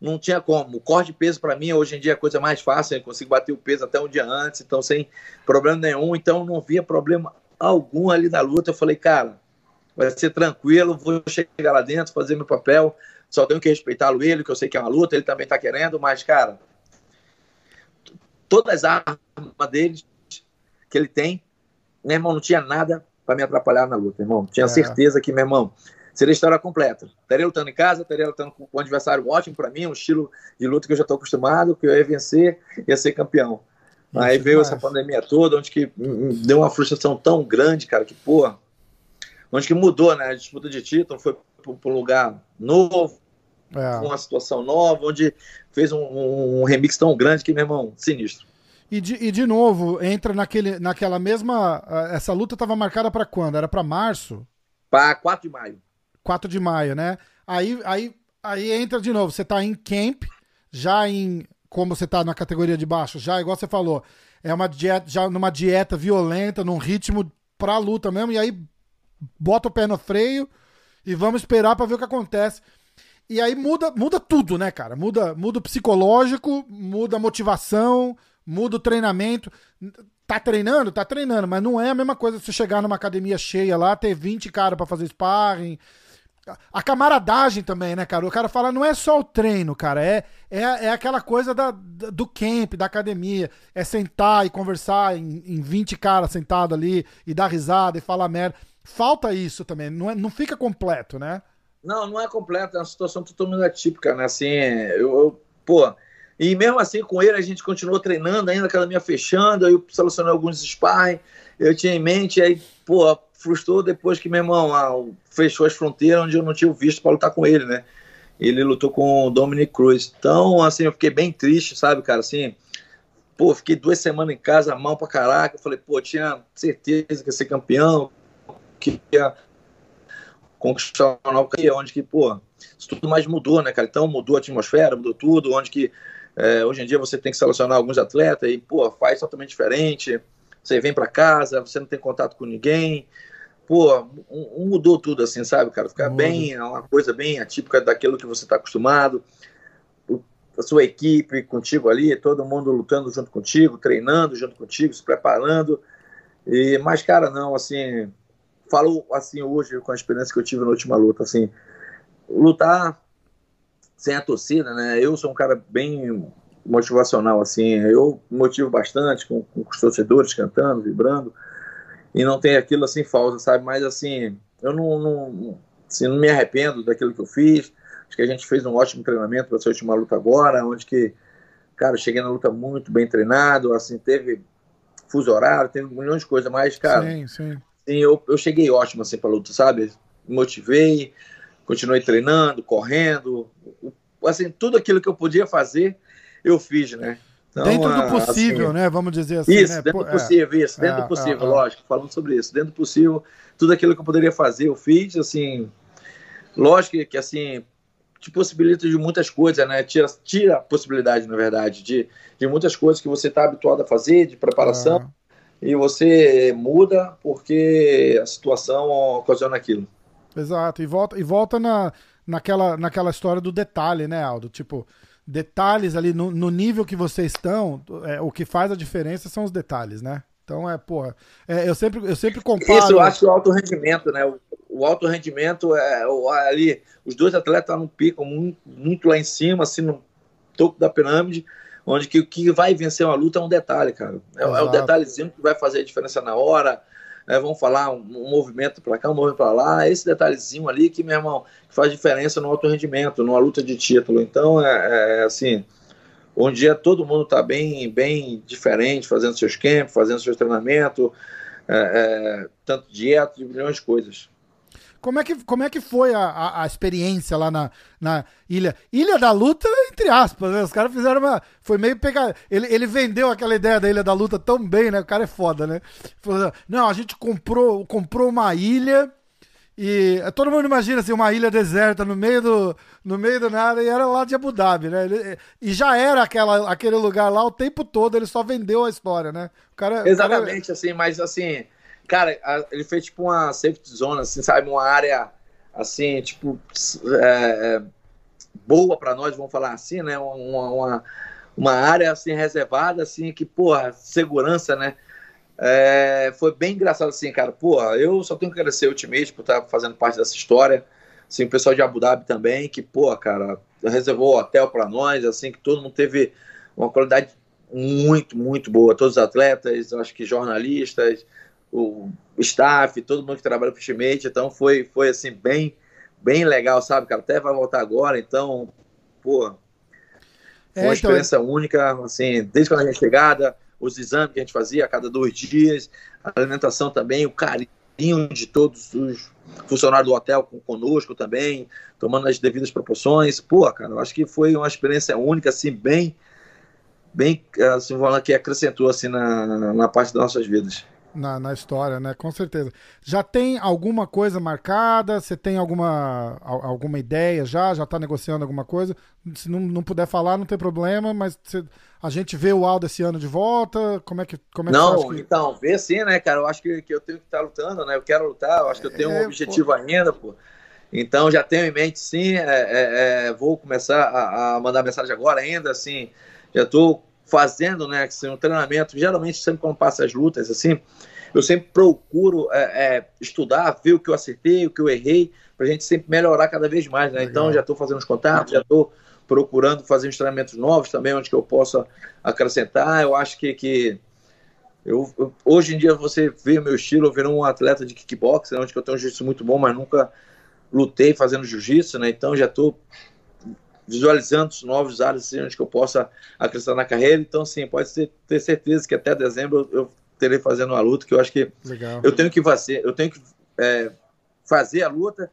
[0.00, 0.78] não tinha como.
[0.78, 3.02] O corte de peso para mim hoje em dia é a coisa mais fácil, eu
[3.02, 5.08] consigo bater o peso até um dia antes, então sem
[5.44, 8.70] problema nenhum, então não via problema algum ali na luta.
[8.70, 9.38] Eu falei, cara,
[9.96, 12.96] vai ser tranquilo, vou chegar lá dentro, fazer meu papel,
[13.30, 15.56] só tenho que respeitá-lo ele, que eu sei que é uma luta, ele também tá
[15.56, 16.58] querendo, mas, cara,
[18.48, 20.02] todas as armas dele
[20.90, 21.42] que ele tem,
[22.04, 24.44] meu irmão, não tinha nada para me atrapalhar na luta, irmão.
[24.46, 24.68] Tinha é.
[24.68, 25.72] certeza que, meu irmão,
[26.12, 27.08] seria a história completa.
[27.22, 30.66] Estaria lutando em casa, estaria lutando com um adversário ótimo para mim, um estilo de
[30.66, 32.58] luta que eu já estou acostumado, que eu ia vencer,
[32.88, 33.60] ia ser campeão.
[34.12, 35.92] Isso Aí veio essa pandemia toda, onde que
[36.44, 38.52] deu uma frustração tão grande, cara, que, pô,
[39.52, 40.26] onde que mudou, né?
[40.26, 43.19] A disputa de título foi para um lugar novo,
[43.74, 43.96] é.
[43.96, 45.34] uma situação nova, onde
[45.70, 48.46] fez um, um, remix tão grande que, meu irmão, sinistro.
[48.90, 51.82] E de, e de novo, entra naquele, naquela mesma.
[52.10, 53.56] Essa luta estava marcada para quando?
[53.56, 54.46] Era para março?
[54.90, 55.80] Para 4 de maio.
[56.24, 57.16] 4 de maio, né?
[57.46, 60.24] Aí, aí, aí entra de novo, você tá em camp,
[60.72, 61.44] já em.
[61.68, 64.02] Como você tá na categoria de baixo, já, igual você falou,
[64.42, 68.58] é uma dieta, já numa dieta violenta, num ritmo pra luta mesmo, e aí
[69.38, 70.48] bota o pé no freio
[71.04, 72.60] e vamos esperar para ver o que acontece.
[73.30, 74.96] E aí muda, muda tudo, né, cara?
[74.96, 79.52] Muda, muda o psicológico, muda a motivação, muda o treinamento.
[80.26, 80.90] Tá treinando?
[80.90, 84.14] Tá treinando, mas não é a mesma coisa você chegar numa academia cheia lá, ter
[84.16, 85.78] 20 caras para fazer sparring,
[86.72, 88.26] a camaradagem também, né, cara?
[88.26, 91.70] O cara fala, não é só o treino, cara, é, é, é aquela coisa da,
[91.70, 93.48] do camp, da academia.
[93.72, 98.28] É sentar e conversar em, em 20 caras sentado ali e dar risada e falar
[98.28, 98.56] merda.
[98.82, 101.42] Falta isso também, não, é, não fica completo, né?
[101.82, 104.24] Não, não é completo, é uma situação totalmente atípica, né?
[104.24, 105.92] Assim, eu, eu pô.
[106.38, 109.84] E mesmo assim, com ele, a gente continuou treinando, ainda a academia fechando, aí eu
[109.90, 111.20] selecionei alguns sparring,
[111.58, 114.92] eu tinha em mente, aí, pô, frustrou depois que meu irmão ah,
[115.30, 117.84] fechou as fronteiras onde eu não tinha visto para lutar com ele, né?
[118.38, 120.14] Ele lutou com o Dominic Cruz.
[120.18, 122.20] Então, assim, eu fiquei bem triste, sabe, cara?
[122.20, 122.54] Assim,
[123.36, 125.56] pô, fiquei duas semanas em casa, mal pra caraca.
[125.56, 128.10] Eu falei, pô, tinha certeza que ia ser campeão,
[128.78, 129.34] que ia
[130.60, 132.38] conquistar uma nova carreira, onde que, pô,
[132.78, 133.88] isso tudo mais mudou, né, cara?
[133.88, 135.90] Então mudou a atmosfera, mudou tudo, onde que
[136.36, 140.20] é, hoje em dia você tem que selecionar alguns atletas e, pô, faz totalmente diferente.
[140.62, 143.08] Você vem para casa, você não tem contato com ninguém,
[143.66, 145.88] pô, um, mudou tudo assim, sabe, cara?
[145.88, 149.24] Ficar bem, é uma coisa bem atípica daquilo que você está acostumado.
[150.06, 150.20] O,
[150.58, 155.80] a sua equipe contigo ali, todo mundo lutando junto contigo, treinando junto contigo, se preparando.
[156.46, 158.12] E, mas, cara, não, assim,
[158.70, 161.50] falo assim hoje com a experiência que eu tive na última luta, assim,
[162.28, 163.02] lutar
[163.96, 164.98] sem a torcida, né?
[164.98, 166.32] Eu sou um cara bem
[166.64, 171.34] motivacional, assim, eu motivo bastante com, com os torcedores cantando, vibrando
[172.14, 173.64] e não tem aquilo assim falso, sabe?
[173.64, 177.72] Mas assim, eu não, não, assim, não me arrependo daquilo que eu fiz.
[178.06, 181.14] Acho que a gente fez um ótimo treinamento para essa última luta agora, onde que,
[181.76, 184.42] cara, cheguei na luta muito bem treinado, assim, teve
[185.08, 187.62] fuso horário, teve um milhão de coisas, mas, cara, sim, sim.
[187.90, 189.92] Assim, eu, eu cheguei ótimo assim para luta, sabe?
[190.26, 191.12] Me motivei,
[191.66, 193.50] continuei treinando, correndo,
[194.24, 195.96] assim, tudo aquilo que eu podia fazer,
[196.44, 197.18] eu fiz, né?
[197.50, 198.90] Então, dentro do assim, possível, assim, né?
[198.90, 199.52] Vamos dizer assim.
[199.52, 199.82] Isso, né?
[199.82, 202.54] dentro do possível, isso, dentro é, do possível, é, é, lógico, falando sobre isso.
[202.54, 203.24] Dentro do possível,
[203.58, 205.68] tudo aquilo que eu poderia fazer, eu fiz, assim.
[206.56, 207.64] Lógico que, assim,
[208.20, 209.82] te possibilita de muitas coisas, né?
[209.82, 212.08] Tira, tira a possibilidade, na verdade, de,
[212.38, 215.19] de muitas coisas que você está habituado a fazer, de preparação, ah.
[215.60, 219.86] E você muda porque a situação ocasiona aquilo.
[220.36, 221.92] Exato, e volta, e volta na,
[222.26, 224.48] naquela, naquela história do detalhe, né, Aldo?
[224.48, 224.86] Tipo,
[225.26, 229.44] detalhes ali no, no nível que vocês estão, é, o que faz a diferença são
[229.44, 230.22] os detalhes, né?
[230.44, 231.14] Então é, porra,
[231.46, 232.78] é, eu, sempre, eu sempre comparo.
[232.78, 234.24] Isso, eu acho que o alto rendimento, né?
[234.24, 236.04] O, o alto rendimento é
[236.48, 240.02] ali, os dois atletas não pico muito, muito lá em cima, assim, no
[240.56, 241.44] topo da pirâmide,
[241.86, 244.20] onde que o que vai vencer uma luta é um detalhe, cara.
[244.36, 246.82] É, é o detalhezinho que vai fazer a diferença na hora.
[247.28, 250.90] É, vamos falar um, um movimento para cá, um movimento para lá, esse detalhezinho ali
[250.90, 254.20] que, meu irmão, que faz diferença no alto rendimento, numa luta de título.
[254.20, 255.64] Então, é, é assim,
[256.36, 261.10] um dia todo mundo está bem, bem diferente, fazendo seus campos, fazendo seus treinamentos,
[261.68, 264.28] é, é, tanto dieta, de milhões de coisas.
[265.00, 267.70] Como é que, como é que foi a, a, a, experiência lá na,
[268.00, 268.74] na ilha?
[268.92, 270.62] Ilha da Luta, entre aspas, né?
[270.62, 271.42] Os caras fizeram uma.
[271.62, 272.34] Foi meio pegar.
[272.50, 275.00] Ele, ele vendeu aquela ideia da Ilha da Luta tão bem, né?
[275.00, 275.80] O cara é foda, né?
[276.68, 279.10] Não, a gente comprou, comprou uma ilha
[279.82, 283.82] e todo mundo imagina assim, uma ilha deserta no meio do, no meio do nada,
[283.82, 285.06] e era lá de Abu Dhabi, né?
[285.06, 288.90] Ele, e já era aquela, aquele lugar lá o tempo todo, ele só vendeu a
[288.90, 289.48] história, né?
[289.72, 290.72] O cara, Exatamente, cara...
[290.74, 291.64] assim, mas assim,
[292.10, 292.36] cara,
[292.72, 294.68] ele fez tipo uma safety zone, assim, sabe?
[294.68, 295.30] Uma área
[295.72, 296.58] assim, tipo,
[297.22, 297.82] é, é
[298.66, 300.18] boa para nós, vamos falar assim, né?
[300.18, 301.04] Uma, uma,
[301.56, 304.96] uma área assim reservada, assim, que, porra, segurança, né?
[305.56, 307.52] É, foi bem engraçado assim, cara.
[307.52, 310.84] Pô, eu só tenho que agradecer o Ultimate por estar fazendo parte dessa história.
[311.28, 315.52] Assim, o pessoal de Abu Dhabi também, que, pô, cara, reservou hotel para nós, assim,
[315.52, 316.32] que todo mundo teve
[316.76, 317.28] uma qualidade
[317.72, 318.96] muito, muito boa.
[318.96, 321.24] Todos os atletas, acho que jornalistas,
[321.72, 324.26] o staff, todo mundo que trabalha com o Ultimate.
[324.26, 325.76] Então foi, foi assim, bem,
[326.20, 327.20] bem legal, sabe, cara?
[327.20, 328.72] Até vai voltar agora, então,
[329.22, 329.56] pô, foi uma
[330.74, 330.92] é, então...
[330.92, 334.88] experiência única, assim, desde quando a gente chegada os exames que a gente fazia a
[334.88, 335.90] cada dois dias,
[336.22, 337.68] a alimentação também, o carinho
[338.32, 339.30] de todos os
[339.66, 341.68] funcionários do hotel conosco também,
[341.98, 343.40] tomando as devidas proporções.
[343.40, 346.14] Pô, cara, eu acho que foi uma experiência única, assim, bem,
[347.12, 347.44] bem,
[347.74, 350.84] assim, que acrescentou, assim, na, na parte das nossas vidas
[351.14, 352.14] na, na história, né?
[352.14, 352.70] Com certeza.
[353.02, 355.20] Já tem alguma coisa marcada?
[355.20, 357.74] Você tem alguma, alguma ideia já?
[357.74, 358.96] Já está negociando alguma coisa?
[359.34, 361.64] Se não, não puder falar, não tem problema, mas você,
[362.02, 364.00] a gente vê o Aldo esse ano de volta?
[364.04, 364.38] Como é que.
[364.54, 365.20] Como é não, que...
[365.20, 366.40] então, vê sim, né, cara?
[366.40, 367.96] Eu acho que, que eu tenho que estar tá lutando, né?
[367.96, 369.72] Eu quero lutar, eu acho que eu tenho é, um objetivo pô.
[369.72, 370.34] ainda, pô.
[370.92, 372.36] Então já tenho em mente, sim.
[372.36, 376.10] É, é, é, vou começar a, a, mandar mensagem agora ainda, assim.
[376.54, 380.80] Já estou fazendo, né, assim, um treinamento, geralmente sempre quando passa as lutas, assim,
[381.34, 385.30] eu sempre procuro é, é, estudar, ver o que eu acertei, o que eu errei,
[385.56, 387.22] para a gente sempre melhorar cada vez mais, né?
[387.22, 388.92] Então já estou fazendo os contatos, já estou
[389.28, 391.86] procurando fazer uns treinamentos novos também, onde que eu possa
[392.24, 393.02] acrescentar.
[393.02, 394.00] Eu acho que, que
[394.84, 398.56] eu, eu, hoje em dia você vê meu estilo, eu virei um atleta de kickboxing,
[398.56, 400.10] né, onde eu tenho um jiu-jitsu muito bom, mas nunca
[400.72, 402.08] lutei fazendo jiu-jitsu, né?
[402.08, 402.78] Então já estou
[403.90, 406.08] visualizando os novos áreas assim, onde que eu possa
[406.38, 407.20] acrescentar na carreira.
[407.20, 411.14] Então, sim, pode ter, ter certeza que até dezembro eu terei fazendo uma luta, que
[411.14, 412.00] eu acho que Legal.
[412.04, 413.20] eu tenho que fazer, eu tenho que
[413.58, 413.90] é,
[414.44, 415.30] fazer a luta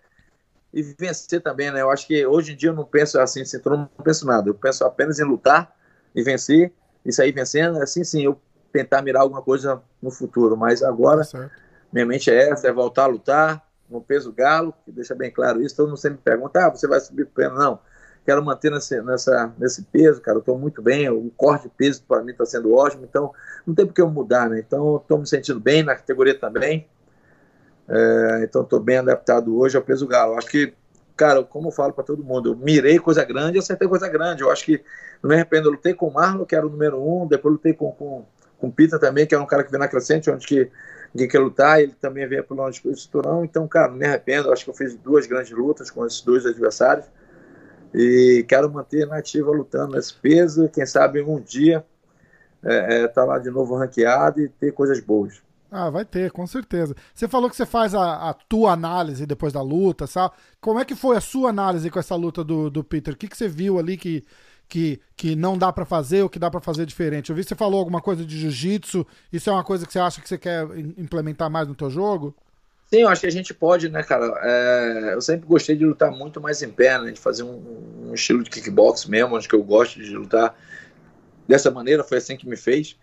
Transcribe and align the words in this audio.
e 0.74 0.82
vencer 0.82 1.42
também, 1.42 1.72
né? 1.72 1.82
Eu 1.82 1.92
acho 1.92 2.08
que 2.08 2.26
hoje 2.26 2.54
em 2.54 2.56
dia 2.56 2.70
eu 2.70 2.74
não 2.74 2.86
penso 2.86 3.20
assim, 3.20 3.42
assim 3.42 3.58
eu 3.64 3.72
não 3.72 3.90
penso 4.04 4.26
nada, 4.26 4.50
eu 4.50 4.56
penso 4.56 4.84
apenas 4.86 5.20
em 5.20 5.24
lutar 5.24 5.76
e 6.16 6.24
vencer, 6.24 6.72
e 7.06 7.12
sair 7.12 7.32
vencendo, 7.32 7.82
assim 7.82 8.04
sim, 8.04 8.24
eu 8.24 8.40
tentar 8.72 9.02
mirar 9.02 9.22
alguma 9.22 9.42
coisa 9.42 9.82
no 10.02 10.12
futuro, 10.12 10.56
mas 10.58 10.84
agora 10.84 11.26
tá 11.26 11.50
minha 11.92 12.06
mente 12.06 12.30
é 12.30 12.50
essa, 12.50 12.68
é 12.68 12.72
voltar 12.72 13.04
a 13.04 13.08
lutar 13.08 13.68
no 13.90 14.02
peso 14.02 14.32
galo, 14.32 14.74
que 14.84 14.92
deixa 14.92 15.16
bem 15.16 15.32
claro 15.32 15.62
isso, 15.62 15.76
todo 15.76 15.88
mundo 15.88 15.98
sempre 15.98 16.18
me 16.18 16.24
pergunta, 16.24 16.66
ah, 16.66 16.70
você 16.70 16.88
vai 16.88 17.00
subir 17.00 17.26
pena? 17.28 17.54
Não, 17.56 17.80
quero 18.28 18.44
manter 18.44 18.70
nesse, 18.70 19.02
nessa, 19.04 19.54
nesse 19.58 19.84
peso, 19.84 20.20
cara. 20.20 20.36
Eu 20.36 20.42
estou 20.42 20.60
muito 20.60 20.82
bem, 20.82 21.10
o 21.10 21.32
corte 21.38 21.64
de 21.64 21.70
peso 21.70 22.04
para 22.06 22.22
mim 22.22 22.32
está 22.34 22.46
sendo 22.46 22.74
ótimo, 22.74 23.06
então 23.06 23.32
não 23.66 23.74
tem 23.74 23.86
por 23.86 23.94
que 23.94 24.02
eu 24.02 24.10
mudar, 24.10 24.50
né? 24.50 24.60
Então 24.60 24.98
estou 24.98 25.18
me 25.18 25.26
sentindo 25.26 25.62
bem 25.62 25.82
na 25.82 25.96
categoria 25.96 26.38
também. 26.38 26.86
É, 27.88 28.42
então 28.44 28.64
estou 28.64 28.82
bem 28.82 28.98
adaptado 28.98 29.58
hoje 29.58 29.78
ao 29.78 29.82
peso 29.82 30.06
galo. 30.06 30.38
Acho 30.38 30.48
que, 30.48 30.74
cara, 31.16 31.42
como 31.42 31.70
eu 31.70 31.72
falo 31.72 31.94
para 31.94 32.04
todo 32.04 32.22
mundo, 32.22 32.52
eu 32.52 32.56
mirei 32.58 33.00
coisa 33.00 33.24
grande 33.24 33.58
e 33.58 33.60
acertei 33.60 33.88
coisa 33.88 34.10
grande. 34.10 34.42
Eu 34.42 34.52
acho 34.52 34.66
que 34.66 34.84
não 35.24 35.30
me 35.30 35.36
arrependo. 35.36 35.70
Eu 35.70 35.72
lutei 35.72 35.94
com 35.94 36.10
o 36.10 36.14
Marlon, 36.14 36.44
que 36.44 36.54
era 36.54 36.68
o 36.68 36.70
número 36.70 37.02
um, 37.02 37.26
depois 37.26 37.54
lutei 37.54 37.72
com, 37.72 37.94
com, 37.94 38.26
com 38.60 38.68
o 38.68 38.72
Pita 38.74 39.00
também, 39.00 39.26
que 39.26 39.34
era 39.34 39.42
um 39.42 39.48
cara 39.48 39.64
que 39.64 39.72
vem 39.72 39.80
na 39.80 39.88
crescente, 39.88 40.30
onde 40.30 40.46
que 40.46 40.70
ninguém 41.14 41.30
quer 41.30 41.40
lutar, 41.40 41.82
ele 41.82 41.96
também 42.02 42.28
veio 42.28 42.44
pelo 42.44 42.70
do 42.70 42.98
cinturão. 42.98 43.46
Então, 43.46 43.66
cara, 43.70 43.88
não 43.88 43.96
me 43.96 44.06
arrependo. 44.06 44.50
Eu 44.50 44.54
acho 44.54 44.66
que 44.66 44.70
eu 44.70 44.76
fiz 44.76 44.96
duas 44.96 45.26
grandes 45.26 45.52
lutas 45.52 45.90
com 45.90 46.06
esses 46.06 46.20
dois 46.20 46.46
adversários. 46.46 47.06
E 47.94 48.46
quero 48.48 48.72
manter 48.72 49.08
nativa 49.08 49.52
lutando 49.52 49.96
nesse 49.96 50.14
peso. 50.14 50.70
Quem 50.70 50.86
sabe 50.86 51.22
um 51.22 51.40
dia 51.40 51.86
é, 52.64 53.04
é, 53.04 53.08
tá 53.08 53.24
lá 53.24 53.40
de 53.40 53.50
novo 53.50 53.76
ranqueado 53.76 54.42
e 54.42 54.50
ter 54.50 54.72
coisas 54.72 55.00
boas. 55.00 55.42
Ah, 55.70 55.90
vai 55.90 56.06
ter, 56.06 56.32
com 56.32 56.48
certeza. 56.48 56.96
Você 57.14 57.28
falou 57.28 57.50
que 57.50 57.56
você 57.56 57.66
faz 57.66 57.94
a, 57.94 58.30
a, 58.30 58.34
tua 58.34 58.72
análise 58.72 59.26
depois 59.26 59.52
da 59.52 59.62
luta, 59.62 60.08
sabe? 60.08 60.34
Como 60.62 60.80
é 60.80 60.86
que 60.86 60.96
foi 60.96 61.18
a 61.18 61.22
sua 61.22 61.50
análise 61.50 61.90
com 61.90 62.00
essa 62.00 62.16
luta 62.16 62.44
do, 62.44 62.70
do 62.70 62.84
Peter? 62.84 63.14
O 63.14 63.18
que, 63.18 63.28
que 63.28 63.38
você 63.38 63.50
viu 63.50 63.78
ali 63.78 63.98
que, 63.98 64.24
que, 64.68 65.02
que 65.16 65.36
não 65.36 65.58
dá 65.58 65.72
para 65.74 65.86
fazer 65.86 66.24
ou 66.24 66.30
que 66.30 66.40
dá 66.40 66.50
para 66.50 66.62
fazer 66.62 66.86
diferente? 66.86 67.30
Eu 67.30 67.36
vi 67.36 67.44
que 67.44 67.50
você 67.50 67.56
falou 67.56 67.80
alguma 67.80 68.02
coisa 68.02 68.26
de 68.26 68.40
jiu-jitsu. 68.40 69.06
Isso 69.32 69.50
é 69.50 69.54
uma 69.54 69.64
coisa 69.64 69.86
que 69.86 69.92
você 69.92 70.00
acha 70.00 70.22
que 70.22 70.30
você 70.30 70.38
quer 70.38 70.66
implementar 70.98 71.50
mais 71.50 71.68
no 71.68 71.76
teu 71.76 71.90
jogo? 71.90 72.34
Sim, 72.90 73.02
eu 73.02 73.10
acho 73.10 73.22
que 73.22 73.28
a 73.28 73.32
gente 73.32 73.54
pode, 73.54 73.90
né, 73.90 74.02
cara? 74.02 74.34
É, 74.42 75.14
eu 75.14 75.22
sempre 75.22 75.46
gostei 75.46 75.76
de 75.76 75.86
lutar 75.86 76.10
muito 76.10 76.40
mais 76.40 76.62
em 76.62 76.70
pé, 76.70 76.98
né? 76.98 77.12
De 77.12 77.20
fazer 77.20 77.44
um, 77.44 78.08
um, 78.08 78.14
estilo 78.14 78.42
de 78.42 78.50
kickbox 78.50 79.06
mesmo, 79.06 79.36
onde 79.36 79.48
que 79.48 79.56
eu 79.56 79.64
gosto 79.64 80.02
de 80.02 80.16
lutar 80.16 80.58
dessa 81.46 81.70
maneira, 81.70 82.04
foi 82.04 82.20
assim 82.20 82.38
que 82.38 82.48
me 82.48 82.56
fez. 82.56 82.98